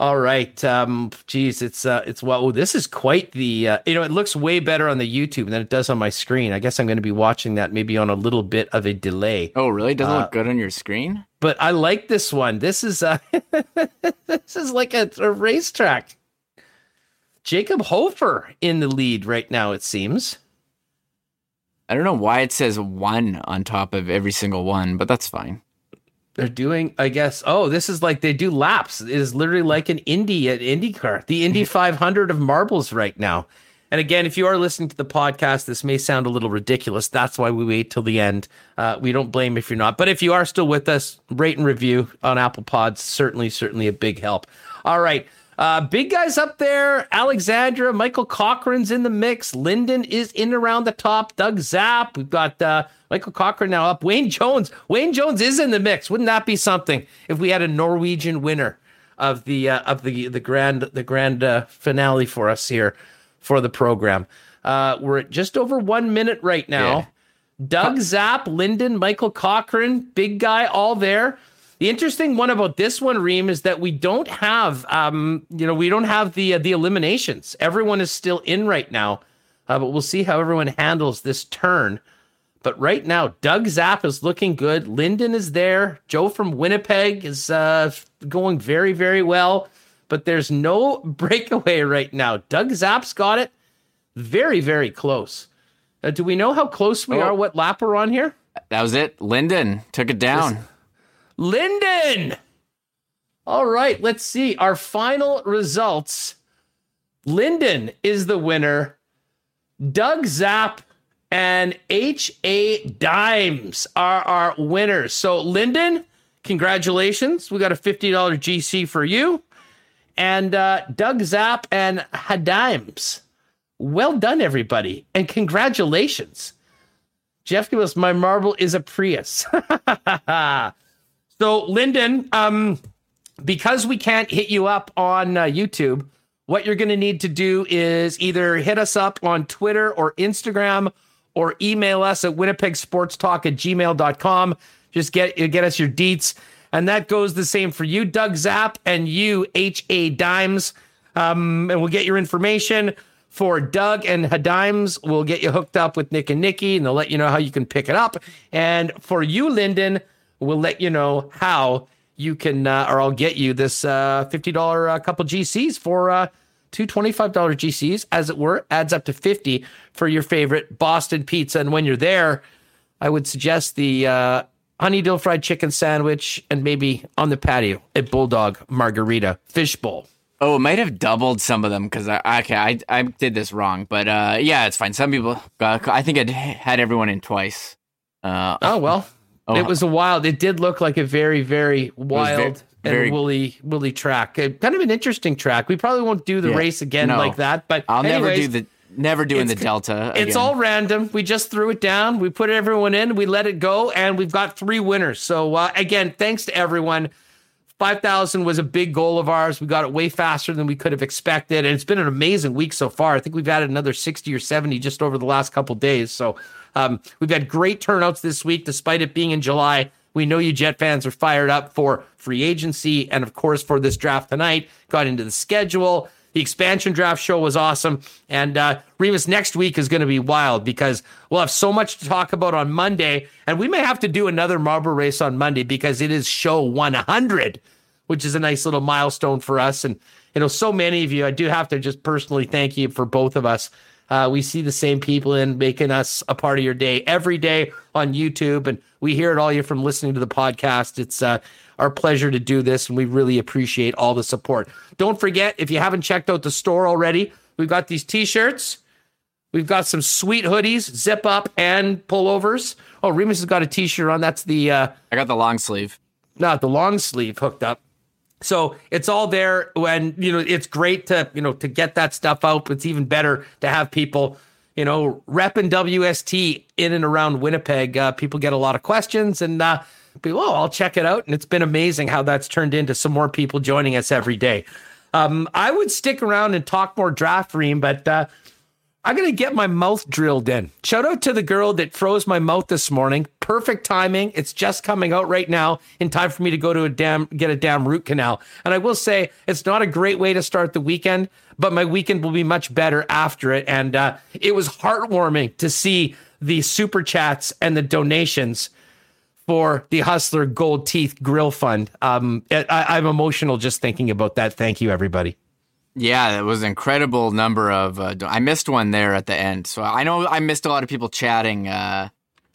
All 0.00 0.16
right. 0.16 0.62
Um, 0.62 1.10
geez, 1.26 1.60
it's 1.60 1.84
uh, 1.84 2.04
it's 2.06 2.22
well. 2.22 2.44
Oh, 2.44 2.52
this 2.52 2.76
is 2.76 2.86
quite 2.86 3.32
the. 3.32 3.68
Uh, 3.68 3.78
you 3.84 3.94
know, 3.94 4.02
it 4.02 4.12
looks 4.12 4.36
way 4.36 4.60
better 4.60 4.88
on 4.88 4.98
the 4.98 5.12
YouTube 5.12 5.50
than 5.50 5.60
it 5.60 5.70
does 5.70 5.90
on 5.90 5.98
my 5.98 6.08
screen. 6.08 6.52
I 6.52 6.60
guess 6.60 6.78
I'm 6.78 6.86
going 6.86 6.98
to 6.98 7.02
be 7.02 7.10
watching 7.10 7.56
that 7.56 7.72
maybe 7.72 7.96
on 7.98 8.08
a 8.08 8.14
little 8.14 8.44
bit 8.44 8.68
of 8.68 8.86
a 8.86 8.94
delay. 8.94 9.52
Oh, 9.56 9.68
really? 9.68 9.94
Doesn't 9.94 10.14
uh, 10.14 10.20
look 10.20 10.32
good 10.32 10.46
on 10.46 10.56
your 10.56 10.70
screen. 10.70 11.24
But 11.40 11.56
I 11.60 11.72
like 11.72 12.06
this 12.06 12.32
one. 12.32 12.60
This 12.60 12.84
is 12.84 13.02
uh, 13.02 13.18
this 14.26 14.54
is 14.54 14.70
like 14.70 14.94
a, 14.94 15.10
a 15.18 15.32
racetrack. 15.32 16.16
Jacob 17.42 17.82
Hofer 17.82 18.54
in 18.60 18.78
the 18.78 18.88
lead 18.88 19.24
right 19.26 19.50
now. 19.50 19.72
It 19.72 19.82
seems. 19.82 20.38
I 21.88 21.94
don't 21.94 22.04
know 22.04 22.12
why 22.12 22.40
it 22.40 22.52
says 22.52 22.78
one 22.78 23.36
on 23.44 23.64
top 23.64 23.94
of 23.94 24.08
every 24.08 24.32
single 24.32 24.64
one, 24.64 24.96
but 24.96 25.08
that's 25.08 25.28
fine. 25.28 25.62
They're 26.38 26.48
doing, 26.48 26.94
I 26.98 27.08
guess. 27.08 27.42
Oh, 27.44 27.68
this 27.68 27.88
is 27.88 28.00
like 28.00 28.20
they 28.20 28.32
do 28.32 28.52
laps. 28.52 29.00
It 29.00 29.10
is 29.10 29.34
literally 29.34 29.62
like 29.62 29.88
an 29.88 29.98
indie 30.06 30.46
at 30.46 30.60
IndyCar, 30.60 31.26
the 31.26 31.44
Indy 31.44 31.64
500 31.64 32.30
of 32.30 32.38
marbles 32.38 32.92
right 32.92 33.18
now. 33.18 33.48
And 33.90 34.00
again, 34.00 34.24
if 34.24 34.38
you 34.38 34.46
are 34.46 34.56
listening 34.56 34.88
to 34.90 34.96
the 34.96 35.04
podcast, 35.04 35.64
this 35.64 35.82
may 35.82 35.98
sound 35.98 36.26
a 36.26 36.30
little 36.30 36.48
ridiculous. 36.48 37.08
That's 37.08 37.38
why 37.38 37.50
we 37.50 37.64
wait 37.64 37.90
till 37.90 38.04
the 38.04 38.20
end. 38.20 38.46
Uh, 38.76 38.98
we 39.00 39.10
don't 39.10 39.32
blame 39.32 39.56
if 39.58 39.68
you're 39.68 39.76
not. 39.76 39.98
But 39.98 40.06
if 40.06 40.22
you 40.22 40.32
are 40.32 40.44
still 40.44 40.68
with 40.68 40.88
us, 40.88 41.18
rate 41.28 41.58
and 41.58 41.66
review 41.66 42.08
on 42.22 42.38
Apple 42.38 42.62
Pods. 42.62 43.00
Certainly, 43.00 43.50
certainly 43.50 43.88
a 43.88 43.92
big 43.92 44.20
help. 44.20 44.46
All 44.84 45.00
right. 45.00 45.26
Uh, 45.58 45.80
big 45.80 46.10
guys 46.10 46.38
up 46.38 46.58
there. 46.58 47.08
Alexandra, 47.12 47.92
Michael 47.92 48.24
Cochran's 48.24 48.90
in 48.90 49.02
the 49.02 49.10
mix. 49.10 49.54
Lyndon 49.54 50.04
is 50.04 50.30
in 50.32 50.54
around 50.54 50.84
the 50.84 50.92
top. 50.92 51.34
Doug 51.36 51.58
Zapp. 51.58 52.16
We've 52.16 52.30
got 52.30 52.62
uh, 52.62 52.86
Michael 53.10 53.32
Cochran 53.32 53.70
now 53.70 53.86
up. 53.86 54.04
Wayne 54.04 54.30
Jones. 54.30 54.70
Wayne 54.86 55.12
Jones 55.12 55.40
is 55.40 55.58
in 55.58 55.72
the 55.72 55.80
mix. 55.80 56.08
Wouldn't 56.08 56.28
that 56.28 56.46
be 56.46 56.54
something 56.54 57.06
if 57.28 57.38
we 57.38 57.50
had 57.50 57.60
a 57.60 57.68
Norwegian 57.68 58.40
winner 58.40 58.78
of 59.18 59.44
the 59.44 59.68
uh, 59.68 59.80
of 59.80 60.02
the 60.02 60.28
the 60.28 60.40
grand 60.40 60.82
the 60.82 61.02
grand 61.02 61.42
uh, 61.42 61.66
finale 61.66 62.24
for 62.24 62.48
us 62.48 62.68
here? 62.68 62.94
for 63.48 63.60
the 63.60 63.68
program. 63.70 64.26
Uh, 64.62 64.98
we're 65.00 65.20
at 65.20 65.30
just 65.30 65.56
over 65.56 65.78
one 65.78 66.12
minute 66.12 66.38
right 66.42 66.68
now. 66.68 66.98
Yeah. 66.98 67.06
Doug 67.66 67.98
Zapp, 67.98 68.46
Lyndon, 68.46 68.98
Michael 68.98 69.30
Cochran, 69.30 70.00
big 70.14 70.38
guy, 70.38 70.66
all 70.66 70.94
there. 70.94 71.38
The 71.78 71.88
interesting 71.88 72.36
one 72.36 72.50
about 72.50 72.76
this 72.76 73.00
one, 73.00 73.18
Reem, 73.18 73.48
is 73.48 73.62
that 73.62 73.80
we 73.80 73.90
don't 73.90 74.28
have, 74.28 74.84
um, 74.86 75.46
you 75.50 75.66
know, 75.66 75.74
we 75.74 75.88
don't 75.88 76.04
have 76.04 76.34
the 76.34 76.54
uh, 76.54 76.58
the 76.58 76.72
eliminations. 76.72 77.54
Everyone 77.60 78.00
is 78.00 78.10
still 78.10 78.40
in 78.40 78.66
right 78.66 78.90
now, 78.90 79.20
uh, 79.68 79.78
but 79.78 79.86
we'll 79.90 80.02
see 80.02 80.24
how 80.24 80.40
everyone 80.40 80.68
handles 80.78 81.22
this 81.22 81.44
turn. 81.44 82.00
But 82.64 82.78
right 82.80 83.06
now, 83.06 83.34
Doug 83.40 83.68
Zapp 83.68 84.04
is 84.04 84.24
looking 84.24 84.56
good. 84.56 84.88
Lyndon 84.88 85.34
is 85.34 85.52
there. 85.52 86.00
Joe 86.08 86.28
from 86.28 86.52
Winnipeg 86.52 87.24
is 87.24 87.48
uh, 87.48 87.92
going 88.28 88.58
very, 88.58 88.92
very 88.92 89.22
well 89.22 89.68
but 90.08 90.24
there's 90.24 90.50
no 90.50 90.98
breakaway 91.04 91.82
right 91.82 92.12
now. 92.12 92.38
Doug 92.48 92.72
Zapp's 92.72 93.12
got 93.12 93.38
it 93.38 93.52
very, 94.16 94.60
very 94.60 94.90
close. 94.90 95.48
Uh, 96.02 96.10
do 96.10 96.24
we 96.24 96.36
know 96.36 96.52
how 96.52 96.66
close 96.66 97.06
we 97.06 97.16
oh. 97.16 97.20
are? 97.20 97.34
What 97.34 97.54
lap 97.54 97.82
we're 97.82 97.96
on 97.96 98.10
here? 98.10 98.34
That 98.70 98.82
was 98.82 98.94
it. 98.94 99.20
Lyndon 99.20 99.82
took 99.92 100.10
it 100.10 100.18
down. 100.18 100.58
Lyndon! 101.38 102.36
All 103.46 103.64
right, 103.64 103.98
let's 104.02 104.26
see. 104.26 104.56
Our 104.56 104.76
final 104.76 105.40
results. 105.46 106.34
Linden 107.24 107.92
is 108.02 108.26
the 108.26 108.36
winner. 108.36 108.98
Doug 109.92 110.26
Zapp 110.26 110.82
and 111.30 111.78
H.A. 111.88 112.84
Dimes 112.84 113.86
are 113.96 114.22
our 114.22 114.54
winners. 114.58 115.14
So, 115.14 115.40
Linden, 115.40 116.04
congratulations. 116.42 117.50
We 117.50 117.58
got 117.58 117.72
a 117.72 117.76
$50 117.76 118.12
GC 118.38 118.86
for 118.88 119.04
you 119.04 119.42
and 120.18 120.54
uh, 120.54 120.82
Doug 120.94 121.22
Zapp 121.22 121.66
and 121.70 122.04
Hadimes. 122.12 123.20
Well 123.78 124.18
done, 124.18 124.40
everybody, 124.40 125.06
and 125.14 125.28
congratulations. 125.28 126.52
Jeff 127.44 127.72
us 127.72 127.96
my 127.96 128.12
marble 128.12 128.56
is 128.58 128.74
a 128.74 128.80
Prius. 128.80 129.46
so, 131.40 131.64
Lyndon, 131.64 132.28
um, 132.32 132.78
because 133.44 133.86
we 133.86 133.96
can't 133.96 134.30
hit 134.30 134.50
you 134.50 134.66
up 134.66 134.90
on 134.96 135.36
uh, 135.36 135.44
YouTube, 135.44 136.06
what 136.46 136.64
you're 136.64 136.74
going 136.74 136.88
to 136.88 136.96
need 136.96 137.20
to 137.20 137.28
do 137.28 137.66
is 137.68 138.18
either 138.20 138.56
hit 138.56 138.78
us 138.78 138.96
up 138.96 139.18
on 139.22 139.46
Twitter 139.46 139.92
or 139.92 140.12
Instagram 140.14 140.92
or 141.34 141.54
email 141.60 142.02
us 142.02 142.24
at 142.24 142.34
winnipegsportstalk 142.34 143.46
at 143.46 143.54
gmail.com. 143.54 144.56
Just 144.90 145.12
get, 145.12 145.36
get 145.36 145.64
us 145.64 145.78
your 145.78 145.88
deets 145.88 146.34
and 146.72 146.88
that 146.88 147.08
goes 147.08 147.34
the 147.34 147.44
same 147.44 147.70
for 147.70 147.84
you, 147.84 148.04
Doug 148.04 148.36
Zapp, 148.36 148.78
and 148.84 149.08
you, 149.08 149.46
H.A. 149.54 150.10
Dimes. 150.10 150.74
Um, 151.16 151.70
and 151.70 151.80
we'll 151.80 151.90
get 151.90 152.04
your 152.04 152.18
information 152.18 152.94
for 153.30 153.60
Doug 153.60 154.04
and 154.04 154.26
Hadimes. 154.26 154.98
We'll 155.02 155.24
get 155.24 155.42
you 155.42 155.50
hooked 155.50 155.76
up 155.76 155.96
with 155.96 156.12
Nick 156.12 156.30
and 156.30 156.40
Nikki, 156.40 156.76
and 156.76 156.84
they'll 156.84 156.92
let 156.94 157.10
you 157.10 157.18
know 157.18 157.28
how 157.28 157.38
you 157.38 157.50
can 157.50 157.66
pick 157.66 157.88
it 157.88 157.96
up. 157.96 158.16
And 158.52 158.92
for 159.00 159.22
you, 159.22 159.48
Lyndon, 159.48 160.00
we'll 160.40 160.60
let 160.60 160.80
you 160.80 160.90
know 160.90 161.30
how 161.32 161.88
you 162.16 162.34
can, 162.34 162.66
uh, 162.66 162.86
or 162.88 163.00
I'll 163.00 163.12
get 163.12 163.36
you 163.36 163.54
this 163.54 163.84
uh, 163.84 164.28
$50 164.30 164.94
uh, 164.94 164.98
couple 165.00 165.24
GCs 165.24 165.78
for 165.78 166.10
uh, 166.10 166.28
two 166.70 166.86
$25 166.86 167.32
GCs, 167.32 168.06
as 168.12 168.28
it 168.30 168.36
were, 168.36 168.66
adds 168.70 168.92
up 168.92 169.04
to 169.06 169.12
50 169.12 169.64
for 169.92 170.08
your 170.08 170.22
favorite 170.22 170.78
Boston 170.78 171.24
pizza. 171.24 171.60
And 171.60 171.72
when 171.72 171.84
you're 171.84 171.96
there, 171.96 172.42
I 173.00 173.08
would 173.08 173.26
suggest 173.26 173.76
the 173.76 174.06
uh, 174.06 174.42
honey 174.80 175.02
dill 175.02 175.18
fried 175.18 175.42
chicken 175.42 175.70
sandwich, 175.70 176.44
and 176.50 176.62
maybe 176.64 177.04
on 177.16 177.30
the 177.30 177.36
patio 177.36 177.82
a 177.94 178.02
bulldog 178.02 178.58
margarita 178.68 179.38
fish 179.46 179.76
bowl. 179.76 180.08
Oh, 180.40 180.56
it 180.56 180.60
might 180.60 180.78
have 180.78 180.98
doubled 180.98 181.40
some 181.40 181.64
of 181.64 181.70
them 181.70 181.84
because 181.84 182.08
I 182.08 182.20
okay 182.40 182.54
I 182.54 182.78
I 182.88 183.02
did 183.02 183.34
this 183.34 183.52
wrong, 183.52 183.86
but 183.88 184.06
uh, 184.06 184.38
yeah, 184.40 184.66
it's 184.66 184.76
fine. 184.76 184.92
Some 184.92 185.10
people, 185.10 185.42
uh, 185.60 185.78
I 185.84 186.02
think 186.02 186.18
I 186.18 186.30
had 186.30 186.78
everyone 186.78 187.08
in 187.08 187.20
twice. 187.20 187.76
Uh, 188.22 188.56
oh 188.62 188.78
well, 188.78 189.06
oh, 189.48 189.56
it 189.56 189.66
was 189.66 189.82
a 189.82 189.86
wild. 189.86 190.24
It 190.24 190.38
did 190.38 190.60
look 190.60 190.80
like 190.80 190.96
a 190.96 191.04
very 191.04 191.42
very 191.42 191.92
wild 191.96 192.62
very, 192.82 193.06
and 193.06 193.12
woolly 193.12 193.58
woolly 193.62 193.92
track. 193.92 194.34
kind 194.34 194.64
of 194.64 194.80
an 194.80 194.90
interesting 194.90 195.36
track. 195.36 195.68
We 195.68 195.76
probably 195.76 196.02
won't 196.02 196.24
do 196.24 196.40
the 196.40 196.50
yeah, 196.50 196.56
race 196.56 196.82
again 196.82 197.08
no, 197.08 197.16
like 197.16 197.36
that, 197.36 197.66
but 197.68 197.84
I'll 197.88 198.06
anyways, 198.06 198.22
never 198.22 198.36
do 198.36 198.48
the 198.48 198.66
Never 198.96 199.24
doing 199.24 199.46
the 199.46 199.54
Delta. 199.54 200.10
Again. 200.10 200.26
It's 200.26 200.36
all 200.36 200.56
random. 200.56 201.10
We 201.12 201.22
just 201.22 201.50
threw 201.50 201.70
it 201.70 201.80
down. 201.80 202.18
We 202.18 202.30
put 202.30 202.50
everyone 202.50 202.94
in. 202.94 203.14
We 203.14 203.26
let 203.26 203.46
it 203.46 203.58
go, 203.60 203.90
and 203.90 204.16
we've 204.16 204.32
got 204.32 204.58
three 204.58 204.80
winners. 204.80 205.20
So 205.20 205.54
uh, 205.54 205.70
again, 205.76 206.14
thanks 206.16 206.46
to 206.46 206.54
everyone. 206.56 207.10
Five 207.78 208.00
thousand 208.00 208.44
was 208.44 208.58
a 208.58 208.64
big 208.64 208.92
goal 208.92 209.20
of 209.20 209.28
ours. 209.28 209.60
We 209.60 209.68
got 209.68 209.84
it 209.84 209.92
way 209.92 210.08
faster 210.08 210.52
than 210.52 210.66
we 210.66 210.74
could 210.74 210.90
have 210.90 211.02
expected, 211.02 211.64
and 211.64 211.74
it's 211.74 211.84
been 211.84 211.98
an 211.98 212.08
amazing 212.08 212.54
week 212.54 212.72
so 212.72 212.88
far. 212.88 213.14
I 213.14 213.20
think 213.20 213.36
we've 213.36 213.48
added 213.48 213.70
another 213.70 213.92
sixty 213.92 214.34
or 214.34 214.40
seventy 214.40 214.80
just 214.80 215.00
over 215.00 215.16
the 215.16 215.26
last 215.26 215.52
couple 215.52 215.76
days. 215.76 216.10
So 216.10 216.36
um, 216.78 217.00
we've 217.18 217.28
had 217.28 217.48
great 217.48 217.80
turnouts 217.80 218.20
this 218.20 218.44
week, 218.44 218.64
despite 218.64 219.02
it 219.02 219.12
being 219.12 219.32
in 219.32 219.40
July. 219.40 219.90
We 220.14 220.26
know 220.26 220.38
you 220.38 220.52
Jet 220.52 220.78
fans 220.78 221.04
are 221.06 221.10
fired 221.10 221.50
up 221.50 221.74
for 221.74 222.04
free 222.16 222.44
agency 222.44 223.10
and, 223.10 223.24
of 223.24 223.34
course, 223.34 223.64
for 223.64 223.80
this 223.80 223.96
draft 223.96 224.30
tonight. 224.30 224.68
Got 224.88 225.08
into 225.08 225.24
the 225.24 225.32
schedule. 225.32 226.08
The 226.34 226.40
expansion 226.40 226.92
draft 226.92 227.20
show 227.20 227.40
was 227.40 227.56
awesome. 227.56 228.00
And 228.28 228.56
uh, 228.56 228.80
Remis, 228.98 229.26
next 229.26 229.56
week 229.56 229.76
is 229.76 229.88
going 229.88 230.02
to 230.02 230.06
be 230.06 230.20
wild 230.20 230.62
because 230.62 231.02
we'll 231.30 231.40
have 231.40 231.50
so 231.50 231.72
much 231.72 231.98
to 231.98 232.04
talk 232.04 232.32
about 232.32 232.54
on 232.54 232.70
Monday. 232.70 233.26
And 233.48 233.58
we 233.58 233.66
may 233.66 233.80
have 233.80 233.98
to 234.00 234.08
do 234.08 234.28
another 234.28 234.60
marble 234.60 234.92
race 234.92 235.20
on 235.20 235.36
Monday 235.36 235.64
because 235.64 236.00
it 236.00 236.12
is 236.12 236.28
show 236.28 236.62
100, 236.62 237.60
which 238.06 238.24
is 238.24 238.36
a 238.36 238.40
nice 238.40 238.64
little 238.64 238.80
milestone 238.80 239.40
for 239.40 239.58
us. 239.58 239.84
And, 239.84 239.98
you 240.32 240.40
know, 240.40 240.48
so 240.48 240.72
many 240.72 241.02
of 241.02 241.10
you, 241.10 241.26
I 241.26 241.32
do 241.32 241.46
have 241.46 241.66
to 241.68 241.80
just 241.80 242.04
personally 242.04 242.44
thank 242.44 242.76
you 242.76 242.88
for 242.88 243.04
both 243.04 243.34
of 243.34 243.44
us. 243.44 243.68
Uh, 244.10 244.28
we 244.30 244.40
see 244.42 244.62
the 244.62 244.72
same 244.72 245.00
people 245.00 245.34
in 245.34 245.58
making 245.58 245.90
us 245.90 246.22
a 246.28 246.34
part 246.34 246.58
of 246.58 246.64
your 246.64 246.74
day 246.74 247.02
every 247.02 247.38
day 247.38 247.72
on 247.94 248.14
YouTube, 248.14 248.66
and 248.66 248.80
we 249.00 249.14
hear 249.14 249.32
it 249.32 249.38
all 249.38 249.52
you 249.52 249.62
from 249.62 249.84
listening 249.84 250.14
to 250.14 250.20
the 250.20 250.26
podcast. 250.26 250.98
It's 250.98 251.20
uh, 251.22 251.38
our 251.78 251.90
pleasure 251.90 252.30
to 252.30 252.38
do 252.38 252.62
this, 252.62 252.88
and 252.88 252.96
we 252.96 253.04
really 253.04 253.38
appreciate 253.38 253.94
all 253.96 254.14
the 254.14 254.24
support. 254.24 254.68
Don't 254.96 255.20
forget, 255.20 255.54
if 255.58 255.70
you 255.70 255.78
haven't 255.78 256.02
checked 256.02 256.30
out 256.30 256.42
the 256.42 256.50
store 256.50 256.88
already, 256.88 257.32
we've 257.56 257.68
got 257.68 257.88
these 257.88 258.04
t 258.04 258.24
shirts. 258.24 258.78
We've 259.52 259.66
got 259.66 259.86
some 259.86 260.02
sweet 260.02 260.44
hoodies, 260.44 260.82
zip 260.90 261.24
up 261.24 261.48
and 261.56 262.06
pullovers. 262.06 262.76
Oh, 263.02 263.10
Remis 263.10 263.38
has 263.38 263.46
got 263.46 263.62
a 263.62 263.66
t 263.66 263.86
shirt 263.86 264.10
on. 264.10 264.20
That's 264.20 264.42
the. 264.44 264.70
Uh, 264.70 264.88
I 265.12 265.16
got 265.16 265.26
the 265.26 265.36
long 265.36 265.58
sleeve. 265.58 265.98
Not 266.38 266.60
the 266.60 266.68
long 266.68 266.98
sleeve 266.98 267.38
hooked 267.38 267.62
up. 267.62 267.80
So 268.40 268.76
it's 268.90 269.08
all 269.08 269.26
there 269.26 269.70
when, 269.74 270.14
you 270.16 270.32
know, 270.32 270.38
it's 270.38 270.66
great 270.66 271.06
to, 271.08 271.28
you 271.34 271.42
know, 271.42 271.52
to 271.54 271.68
get 271.68 271.94
that 271.96 272.14
stuff 272.14 272.44
out. 272.44 272.70
It's 272.70 272.86
even 272.86 273.04
better 273.04 273.44
to 273.60 273.68
have 273.68 273.90
people, 273.90 274.36
you 274.76 274.84
know, 274.84 275.22
repping 275.28 275.70
WST 275.70 276.62
in 276.76 276.92
and 276.92 277.04
around 277.04 277.40
Winnipeg. 277.40 277.96
Uh, 277.96 278.12
people 278.12 278.38
get 278.38 278.52
a 278.52 278.56
lot 278.56 278.76
of 278.76 278.82
questions 278.82 279.42
and, 279.42 279.60
uh, 279.60 279.82
people, 280.22 280.40
oh, 280.40 280.54
I'll 280.54 280.68
check 280.68 280.96
it 280.96 281.04
out. 281.04 281.26
And 281.26 281.34
it's 281.34 281.46
been 281.46 281.62
amazing 281.62 282.08
how 282.08 282.22
that's 282.22 282.48
turned 282.48 282.74
into 282.74 282.94
some 282.94 283.12
more 283.12 283.28
people 283.28 283.60
joining 283.60 283.96
us 283.96 284.12
every 284.12 284.36
day. 284.36 284.64
Um, 285.14 285.48
I 285.54 285.70
would 285.70 285.90
stick 285.90 286.22
around 286.22 286.54
and 286.54 286.66
talk 286.66 286.96
more 286.96 287.10
draft 287.10 287.54
ream, 287.54 287.80
but 287.80 288.06
uh, 288.06 288.26
I'm 289.04 289.16
going 289.16 289.28
to 289.28 289.36
get 289.36 289.54
my 289.54 289.66
mouth 289.66 290.08
drilled 290.10 290.48
in. 290.48 290.70
Shout 290.82 291.06
out 291.06 291.22
to 291.22 291.32
the 291.32 291.42
girl 291.42 291.72
that 291.74 291.94
froze 291.94 292.26
my 292.26 292.38
mouth 292.38 292.66
this 292.66 292.90
morning. 292.90 293.26
Perfect 293.40 293.86
timing. 293.86 294.32
It's 294.34 294.52
just 294.52 294.82
coming 294.82 295.12
out 295.12 295.28
right 295.28 295.48
now 295.48 295.78
in 296.00 296.10
time 296.10 296.30
for 296.30 296.42
me 296.42 296.50
to 296.50 296.58
go 296.58 296.72
to 296.72 296.84
a 296.84 296.88
damn, 296.88 297.26
get 297.26 297.48
a 297.48 297.56
damn 297.56 297.86
root 297.86 298.04
canal. 298.04 298.42
And 298.64 298.74
I 298.74 298.78
will 298.78 298.96
say 298.96 299.30
it's 299.46 299.64
not 299.64 299.82
a 299.82 299.86
great 299.86 300.18
way 300.18 300.32
to 300.32 300.42
start 300.42 300.72
the 300.72 300.80
weekend, 300.80 301.28
but 301.58 301.72
my 301.72 301.84
weekend 301.84 302.24
will 302.24 302.32
be 302.32 302.44
much 302.44 302.74
better 302.74 303.06
after 303.08 303.52
it. 303.52 303.64
And 303.68 303.94
uh, 303.94 304.16
it 304.34 304.54
was 304.54 304.68
heartwarming 304.68 305.56
to 305.58 305.70
see 305.70 306.16
the 306.42 306.60
super 306.62 307.02
chats 307.02 307.52
and 307.62 307.76
the 307.76 307.82
donations 307.82 308.70
for 309.46 309.86
the 309.88 310.00
Hustler 310.00 310.44
Gold 310.44 310.86
Teeth 310.86 311.22
Grill 311.22 311.50
Fund. 311.50 311.90
Um, 312.02 312.44
I, 312.50 312.98
am 312.98 313.06
emotional 313.06 313.56
just 313.56 313.80
thinking 313.80 314.10
about 314.10 314.34
that. 314.34 314.52
Thank 314.52 314.82
you, 314.82 314.90
everybody. 314.90 315.38
Yeah, 315.98 316.38
it 316.38 316.42
was 316.42 316.62
an 316.62 316.68
incredible 316.68 317.32
number 317.32 317.70
of. 317.72 317.98
Uh, 317.98 318.14
I 318.22 318.38
missed 318.38 318.68
one 318.68 318.92
there 318.92 319.14
at 319.14 319.26
the 319.26 319.34
end, 319.34 319.66
so 319.66 319.82
I 319.82 320.04
know 320.04 320.26
I 320.26 320.38
missed 320.40 320.64
a 320.64 320.68
lot 320.68 320.82
of 320.82 320.88
people 320.88 321.08
chatting 321.08 321.66
uh, 321.66 322.08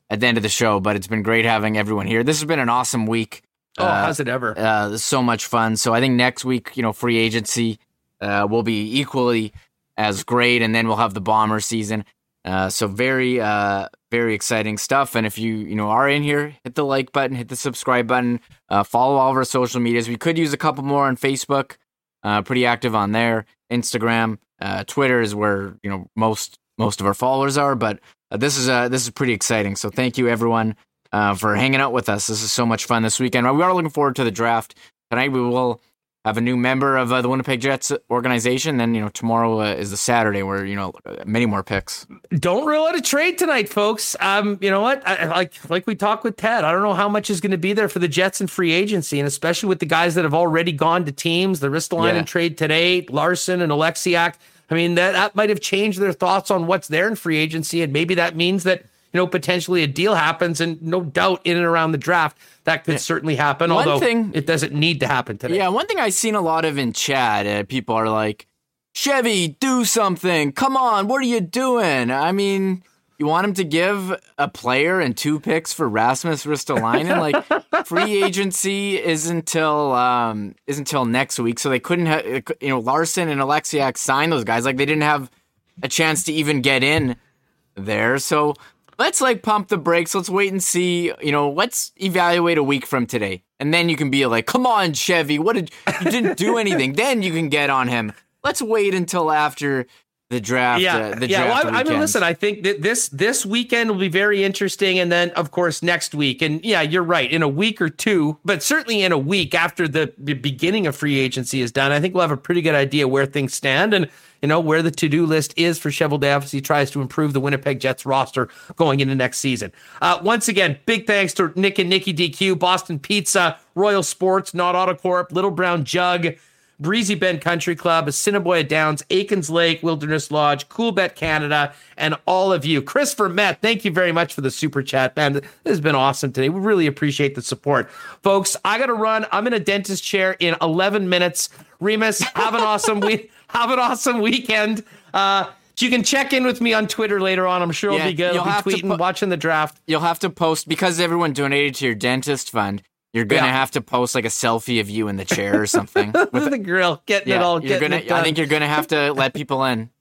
at 0.09 0.19
the 0.21 0.27
end 0.27 0.37
of 0.37 0.43
the 0.43 0.49
show. 0.49 0.79
But 0.79 0.95
it's 0.95 1.07
been 1.07 1.23
great 1.23 1.45
having 1.45 1.77
everyone 1.77 2.07
here. 2.07 2.23
This 2.23 2.39
has 2.39 2.47
been 2.47 2.59
an 2.59 2.69
awesome 2.69 3.05
week. 3.05 3.43
Oh, 3.77 3.85
uh, 3.85 4.05
how's 4.05 4.19
it 4.19 4.27
ever? 4.27 4.57
Uh, 4.57 4.97
so 4.97 5.21
much 5.21 5.45
fun. 5.45 5.75
So 5.75 5.93
I 5.93 5.99
think 5.99 6.15
next 6.15 6.45
week, 6.45 6.71
you 6.75 6.83
know, 6.83 6.93
free 6.93 7.17
agency 7.17 7.79
uh, 8.21 8.47
will 8.49 8.63
be 8.63 8.99
equally 8.99 9.51
as 9.97 10.23
great, 10.23 10.61
and 10.61 10.73
then 10.73 10.87
we'll 10.87 10.97
have 10.97 11.13
the 11.13 11.21
bomber 11.21 11.59
season. 11.59 12.05
Uh, 12.45 12.69
so 12.69 12.87
very, 12.87 13.39
uh, 13.39 13.87
very 14.11 14.33
exciting 14.33 14.77
stuff. 14.77 15.15
And 15.15 15.25
if 15.25 15.37
you, 15.37 15.55
you 15.55 15.75
know, 15.75 15.89
are 15.89 16.09
in 16.09 16.23
here, 16.23 16.55
hit 16.63 16.75
the 16.75 16.83
like 16.85 17.11
button, 17.11 17.35
hit 17.35 17.47
the 17.47 17.55
subscribe 17.55 18.05
button, 18.07 18.41
uh, 18.69 18.83
follow 18.83 19.15
all 19.15 19.31
of 19.31 19.37
our 19.37 19.45
social 19.45 19.79
medias. 19.79 20.09
We 20.09 20.17
could 20.17 20.37
use 20.37 20.53
a 20.53 20.57
couple 20.57 20.83
more 20.83 21.05
on 21.05 21.15
Facebook. 21.15 21.77
Uh, 22.23 22.41
pretty 22.41 22.65
active 22.65 22.95
on 22.95 23.11
there. 23.11 23.45
Instagram, 23.71 24.37
uh, 24.61 24.83
Twitter 24.85 25.21
is 25.21 25.35
where 25.35 25.77
you 25.83 25.89
know 25.89 26.07
most 26.15 26.57
most 26.77 27.01
of 27.01 27.07
our 27.07 27.13
followers 27.13 27.57
are. 27.57 27.75
But 27.75 27.99
uh, 28.31 28.37
this 28.37 28.57
is 28.57 28.69
uh, 28.69 28.89
this 28.89 29.03
is 29.03 29.09
pretty 29.09 29.33
exciting. 29.33 29.75
So 29.75 29.89
thank 29.89 30.17
you 30.17 30.27
everyone 30.27 30.75
uh, 31.11 31.35
for 31.35 31.55
hanging 31.55 31.79
out 31.79 31.93
with 31.93 32.09
us. 32.09 32.27
This 32.27 32.43
is 32.43 32.51
so 32.51 32.65
much 32.65 32.85
fun 32.85 33.03
this 33.03 33.19
weekend. 33.19 33.45
We 33.55 33.63
are 33.63 33.73
looking 33.73 33.89
forward 33.89 34.15
to 34.17 34.23
the 34.23 34.31
draft 34.31 34.75
tonight. 35.09 35.31
We 35.31 35.41
will 35.41 35.81
have 36.25 36.37
a 36.37 36.41
new 36.41 36.55
member 36.55 36.95
of 36.95 37.11
uh, 37.11 37.21
the 37.21 37.27
Winnipeg 37.27 37.59
Jets 37.59 37.91
organization. 38.09 38.77
Then 38.77 38.95
you 38.95 39.01
know 39.01 39.09
tomorrow 39.09 39.61
uh, 39.61 39.73
is 39.73 39.91
the 39.91 39.97
Saturday 39.97 40.41
where 40.41 40.65
you 40.65 40.75
know 40.75 40.93
many 41.25 41.45
more 41.45 41.63
picks. 41.63 42.07
Don't 42.31 42.65
rule 42.65 42.85
out 42.85 42.95
a 42.95 43.01
trade 43.01 43.37
tonight, 43.37 43.67
folks. 43.69 44.15
Um, 44.19 44.57
you 44.61 44.71
know 44.71 44.81
what? 44.81 45.05
I, 45.07 45.25
like 45.25 45.69
like 45.69 45.85
we 45.85 45.95
talked 45.95 46.23
with 46.23 46.37
Ted. 46.37 46.63
I 46.63 46.71
don't 46.71 46.83
know 46.83 46.93
how 46.93 47.09
much 47.09 47.29
is 47.29 47.41
going 47.41 47.51
to 47.51 47.57
be 47.57 47.73
there 47.73 47.89
for 47.89 47.99
the 47.99 48.07
Jets 48.07 48.39
in 48.39 48.47
free 48.47 48.71
agency, 48.71 49.19
and 49.19 49.27
especially 49.27 49.69
with 49.69 49.79
the 49.79 49.85
guys 49.85 50.15
that 50.15 50.23
have 50.23 50.33
already 50.33 50.71
gone 50.71 51.05
to 51.05 51.11
teams. 51.11 51.59
The 51.59 51.67
Ristolainen 51.67 52.15
yeah. 52.15 52.23
trade 52.23 52.57
today, 52.57 53.05
Larsson 53.09 53.61
and 53.61 53.71
Oleksiak. 53.71 54.35
I 54.69 54.75
mean 54.75 54.95
that 54.95 55.11
that 55.11 55.35
might 55.35 55.49
have 55.49 55.59
changed 55.59 55.99
their 55.99 56.13
thoughts 56.13 56.49
on 56.49 56.67
what's 56.67 56.87
there 56.87 57.07
in 57.07 57.15
free 57.15 57.37
agency, 57.37 57.81
and 57.81 57.91
maybe 57.91 58.15
that 58.15 58.35
means 58.35 58.63
that 58.63 58.85
you 59.13 59.19
know 59.19 59.27
potentially 59.27 59.83
a 59.83 59.87
deal 59.87 60.15
happens, 60.15 60.59
and 60.59 60.81
no 60.81 61.01
doubt 61.01 61.41
in 61.43 61.55
and 61.55 61.65
around 61.65 61.91
the 61.91 61.97
draft 61.97 62.37
that 62.63 62.83
could 62.83 62.93
yeah. 62.93 62.97
certainly 62.97 63.35
happen. 63.35 63.71
One 63.73 63.87
although 63.87 64.03
thing, 64.03 64.31
it 64.33 64.47
doesn't 64.47 64.73
need 64.73 64.99
to 65.01 65.07
happen 65.07 65.37
today. 65.37 65.57
Yeah, 65.57 65.69
one 65.69 65.85
thing 65.87 65.99
I've 65.99 66.13
seen 66.13 66.35
a 66.35 66.41
lot 66.41 66.65
of 66.65 66.77
in 66.77 66.93
chat, 66.93 67.45
uh, 67.45 67.63
people 67.63 67.95
are 67.95 68.09
like, 68.09 68.47
"Chevy, 68.93 69.49
do 69.59 69.85
something! 69.85 70.51
Come 70.51 70.75
on, 70.75 71.07
what 71.07 71.21
are 71.21 71.27
you 71.27 71.39
doing?" 71.39 72.11
I 72.11 72.31
mean. 72.31 72.83
You 73.19 73.27
want 73.27 73.45
him 73.45 73.53
to 73.53 73.63
give 73.63 74.19
a 74.39 74.49
player 74.49 74.99
and 74.99 75.15
two 75.15 75.39
picks 75.39 75.71
for 75.71 75.87
Rasmus 75.87 76.45
Ristolainen? 76.45 77.19
like 77.21 77.85
free 77.85 78.21
agency 78.21 78.97
is 78.97 79.29
until 79.29 79.93
um, 79.93 80.55
is 80.65 80.79
until 80.79 81.05
next 81.05 81.39
week, 81.39 81.59
so 81.59 81.69
they 81.69 81.79
couldn't 81.79 82.07
have 82.07 82.25
you 82.25 82.69
know 82.69 82.79
Larsson 82.79 83.29
and 83.29 83.39
Oleksiak 83.39 83.97
sign 83.97 84.31
those 84.31 84.43
guys. 84.43 84.65
Like 84.65 84.77
they 84.77 84.85
didn't 84.85 85.03
have 85.03 85.29
a 85.81 85.87
chance 85.87 86.23
to 86.23 86.33
even 86.33 86.61
get 86.61 86.83
in 86.83 87.15
there. 87.75 88.17
So 88.17 88.55
let's 88.97 89.21
like 89.21 89.41
pump 89.43 89.67
the 89.67 89.77
brakes. 89.77 90.15
Let's 90.15 90.29
wait 90.29 90.51
and 90.51 90.63
see. 90.63 91.11
You 91.21 91.31
know, 91.31 91.49
let's 91.49 91.91
evaluate 91.97 92.57
a 92.57 92.63
week 92.63 92.85
from 92.85 93.05
today, 93.05 93.43
and 93.59 93.73
then 93.73 93.89
you 93.89 93.95
can 93.95 94.09
be 94.09 94.25
like, 94.25 94.45
"Come 94.45 94.65
on, 94.65 94.93
Chevy, 94.93 95.39
what 95.39 95.55
did 95.55 95.71
you 96.01 96.11
didn't 96.11 96.37
do 96.37 96.57
anything?" 96.57 96.93
then 97.03 97.21
you 97.23 97.31
can 97.31 97.49
get 97.49 97.69
on 97.69 97.87
him. 97.87 98.13
Let's 98.43 98.61
wait 98.61 98.93
until 98.93 99.31
after 99.31 99.87
the 100.33 100.41
draft. 100.41 100.81
Yeah, 100.81 100.97
uh, 100.97 101.15
the 101.15 101.29
yeah. 101.29 101.45
Draft 101.45 101.65
well, 101.65 101.75
I, 101.75 101.79
I, 101.79 101.83
mean, 101.83 101.99
listen. 101.99 102.23
I 102.23 102.33
think 102.33 102.63
that 102.63 102.81
this 102.81 103.07
this 103.09 103.45
weekend 103.45 103.89
will 103.91 103.99
be 103.99 104.09
very 104.09 104.43
interesting, 104.43 104.99
and 104.99 105.11
then 105.11 105.29
of 105.31 105.51
course 105.51 105.81
next 105.81 106.13
week. 106.13 106.41
And 106.41 106.63
yeah, 106.65 106.81
you're 106.81 107.03
right. 107.03 107.31
In 107.31 107.41
a 107.41 107.47
week 107.47 107.81
or 107.81 107.89
two, 107.89 108.39
but 108.43 108.61
certainly 108.61 109.03
in 109.03 109.11
a 109.11 109.17
week 109.17 109.53
after 109.53 109.87
the 109.87 110.07
beginning 110.17 110.87
of 110.87 110.95
free 110.95 111.19
agency 111.19 111.61
is 111.61 111.71
done, 111.71 111.91
I 111.91 111.99
think 111.99 112.13
we'll 112.13 112.21
have 112.21 112.31
a 112.31 112.37
pretty 112.37 112.61
good 112.61 112.75
idea 112.75 113.07
where 113.07 113.25
things 113.25 113.53
stand 113.53 113.93
and 113.93 114.09
you 114.41 114.47
know, 114.49 114.59
where 114.59 114.81
the 114.81 114.91
to 114.91 115.07
do 115.07 115.25
list 115.25 115.53
is 115.55 115.79
for 115.79 115.89
Cheveldayoff 115.89 116.43
as 116.43 116.51
he 116.51 116.59
tries 116.59 116.91
to 116.91 117.01
improve 117.01 117.31
the 117.31 117.39
Winnipeg 117.39 117.79
Jets 117.79 118.05
roster 118.05 118.49
going 118.75 118.99
into 118.99 119.15
next 119.15 119.39
season. 119.39 119.71
Uh, 120.01 120.19
once 120.21 120.49
again, 120.49 120.77
big 120.85 121.07
thanks 121.07 121.33
to 121.35 121.53
Nick 121.55 121.79
and 121.79 121.89
Nikki 121.89 122.13
DQ, 122.13 122.59
Boston 122.59 122.99
Pizza, 122.99 123.57
Royal 123.73 124.03
Sports, 124.03 124.53
Nott 124.53 124.75
Autocorp, 124.75 125.31
Little 125.31 125.49
Brown 125.49 125.85
Jug. 125.85 126.35
Breezy 126.79 127.15
Bend 127.15 127.41
Country 127.41 127.75
Club, 127.75 128.07
Assiniboia 128.07 128.63
Downs, 128.63 129.03
Aikens 129.09 129.49
Lake, 129.49 129.81
Wilderness 129.83 130.31
Lodge, 130.31 130.67
Coolbet 130.69 131.15
Canada, 131.15 131.73
and 131.97 132.15
all 132.25 132.51
of 132.51 132.65
you. 132.65 132.81
Christopher 132.81 133.29
Met, 133.29 133.61
thank 133.61 133.85
you 133.85 133.91
very 133.91 134.11
much 134.11 134.33
for 134.33 134.41
the 134.41 134.51
super 134.51 134.81
chat, 134.81 135.15
man. 135.15 135.33
This 135.33 135.43
has 135.65 135.81
been 135.81 135.95
awesome 135.95 136.31
today. 136.31 136.49
We 136.49 136.59
really 136.59 136.87
appreciate 136.87 137.35
the 137.35 137.41
support. 137.41 137.89
Folks, 138.21 138.57
I 138.65 138.77
got 138.77 138.87
to 138.87 138.93
run. 138.93 139.25
I'm 139.31 139.47
in 139.47 139.53
a 139.53 139.59
dentist 139.59 140.03
chair 140.03 140.35
in 140.39 140.55
11 140.61 141.07
minutes. 141.09 141.49
Remis, 141.79 142.19
have 142.35 142.53
an 142.53 142.61
awesome 142.61 142.99
week. 143.01 143.31
Have 143.49 143.69
an 143.69 143.79
awesome 143.79 144.19
weekend. 144.19 144.83
Uh, 145.13 145.49
you 145.79 145.89
can 145.89 146.03
check 146.03 146.33
in 146.33 146.45
with 146.45 146.61
me 146.61 146.73
on 146.73 146.87
Twitter 146.87 147.19
later 147.19 147.47
on. 147.47 147.61
I'm 147.61 147.71
sure 147.71 147.91
yeah, 147.91 147.99
it'll 147.99 148.09
be 148.11 148.13
good. 148.15 148.33
You'll 148.35 148.43
I'll 148.43 148.61
be 148.63 148.71
tweeting, 148.73 148.89
po- 148.89 148.97
watching 148.97 149.29
the 149.29 149.37
draft. 149.37 149.79
You'll 149.87 150.01
have 150.01 150.19
to 150.19 150.29
post 150.29 150.67
because 150.67 150.99
everyone 150.99 151.33
donated 151.33 151.75
to 151.75 151.85
your 151.85 151.95
dentist 151.95 152.49
fund. 152.51 152.83
You're 153.13 153.25
gonna 153.25 153.45
yeah. 153.45 153.51
have 153.51 153.71
to 153.71 153.81
post 153.81 154.15
like 154.15 154.25
a 154.25 154.29
selfie 154.29 154.81
of 154.81 154.89
you 154.89 155.07
in 155.07 155.17
the 155.17 155.25
chair 155.25 155.61
or 155.61 155.67
something 155.67 156.11
with 156.31 156.49
the 156.49 156.57
grill, 156.57 157.03
getting 157.05 157.29
yeah, 157.29 157.35
it 157.37 157.41
all. 157.43 157.63
You're 157.63 157.79
gonna. 157.79 158.01
I 158.09 158.23
think 158.23 158.39
you're 158.39 158.47
gonna 158.47 158.67
have 158.67 158.87
to 158.87 159.13
let 159.13 159.33
people 159.35 159.63
in. 159.65 159.91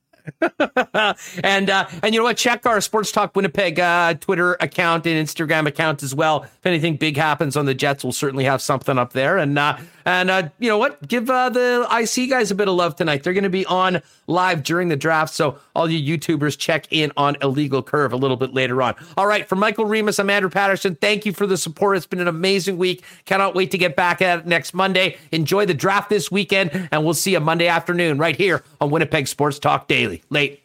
and 1.43 1.69
uh, 1.69 1.87
and 2.03 2.15
you 2.15 2.21
know 2.21 2.25
what? 2.25 2.37
Check 2.39 2.65
our 2.65 2.81
Sports 2.81 3.13
Talk 3.13 3.37
Winnipeg 3.37 3.79
uh, 3.79 4.15
Twitter 4.15 4.57
account 4.61 5.07
and 5.07 5.27
Instagram 5.27 5.67
account 5.67 6.03
as 6.03 6.15
well. 6.15 6.45
If 6.45 6.65
anything 6.65 6.97
big 6.97 7.17
happens 7.17 7.57
on 7.57 7.67
the 7.67 7.75
Jets, 7.75 8.03
we'll 8.03 8.13
certainly 8.13 8.45
have 8.45 8.63
something 8.63 8.99
up 8.99 9.13
there. 9.13 9.37
And 9.37 9.59
uh, 9.59 9.77
and 10.05 10.31
uh, 10.31 10.49
you 10.59 10.69
know 10.69 10.79
what? 10.79 11.07
Give 11.07 11.29
uh, 11.29 11.49
the 11.51 11.87
IC 11.91 12.31
guys 12.31 12.51
a 12.51 12.55
bit 12.55 12.69
of 12.69 12.75
love 12.75 12.97
tonight. 12.97 13.23
They're 13.23 13.33
going 13.33 13.45
to 13.45 13.51
be 13.51 13.67
on 13.67 14.03
live 14.27 14.63
during 14.63 14.89
the 14.89 14.97
draft, 14.97 15.35
so 15.35 15.59
all 15.75 15.91
you 15.91 16.19
YouTubers 16.19 16.59
check 16.59 16.87
in 16.91 17.13
on 17.17 17.37
Illegal 17.43 17.83
Curve 17.83 18.13
a 18.13 18.17
little 18.17 18.37
bit 18.37 18.55
later 18.55 18.83
on. 18.83 18.95
All 19.17 19.27
right, 19.27 19.49
for 19.49 19.57
Michael 19.57 19.85
Remis, 19.87 20.19
I'm 20.19 20.31
Andrew 20.31 20.51
Paterson. 20.51 20.95
Thank 20.97 21.27
you 21.27 21.33
for 21.33 21.47
the 21.47 21.57
support. 21.57 21.97
It's 21.97 22.07
been 22.07 22.21
an 22.21 22.29
amazing 22.29 22.79
week. 22.79 23.05
Cannot 23.25 23.55
wait 23.55 23.71
to 23.73 23.79
get 23.79 23.97
back 23.97 24.23
at 24.23 24.41
it 24.41 24.47
next 24.47 24.75
Monday. 24.75 25.17
Enjoy 25.31 25.67
the 25.67 25.75
draft 25.75 26.11
this 26.11 26.31
weekend, 26.31 26.89
and 26.91 27.05
we'll 27.05 27.15
see 27.15 27.33
you 27.33 27.41
Monday 27.41 27.69
afternoon 27.69 28.19
right 28.19 28.37
here 28.37 28.63
on 28.81 28.91
Winnipeg 28.91 29.29
Sports 29.29 29.59
Talk 29.59 29.89
Daily. 29.89 30.23
Late. 30.31 30.63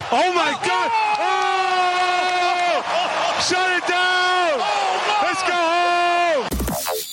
Oh 0.00 0.32
my 0.32 0.52
God! 0.64 0.90
Oh! 1.18 1.38
Shut 3.48 3.70
it 3.76 3.86
down! 3.88 4.58
Let's 5.22 5.42
go 5.42 5.54
home! 5.54 6.98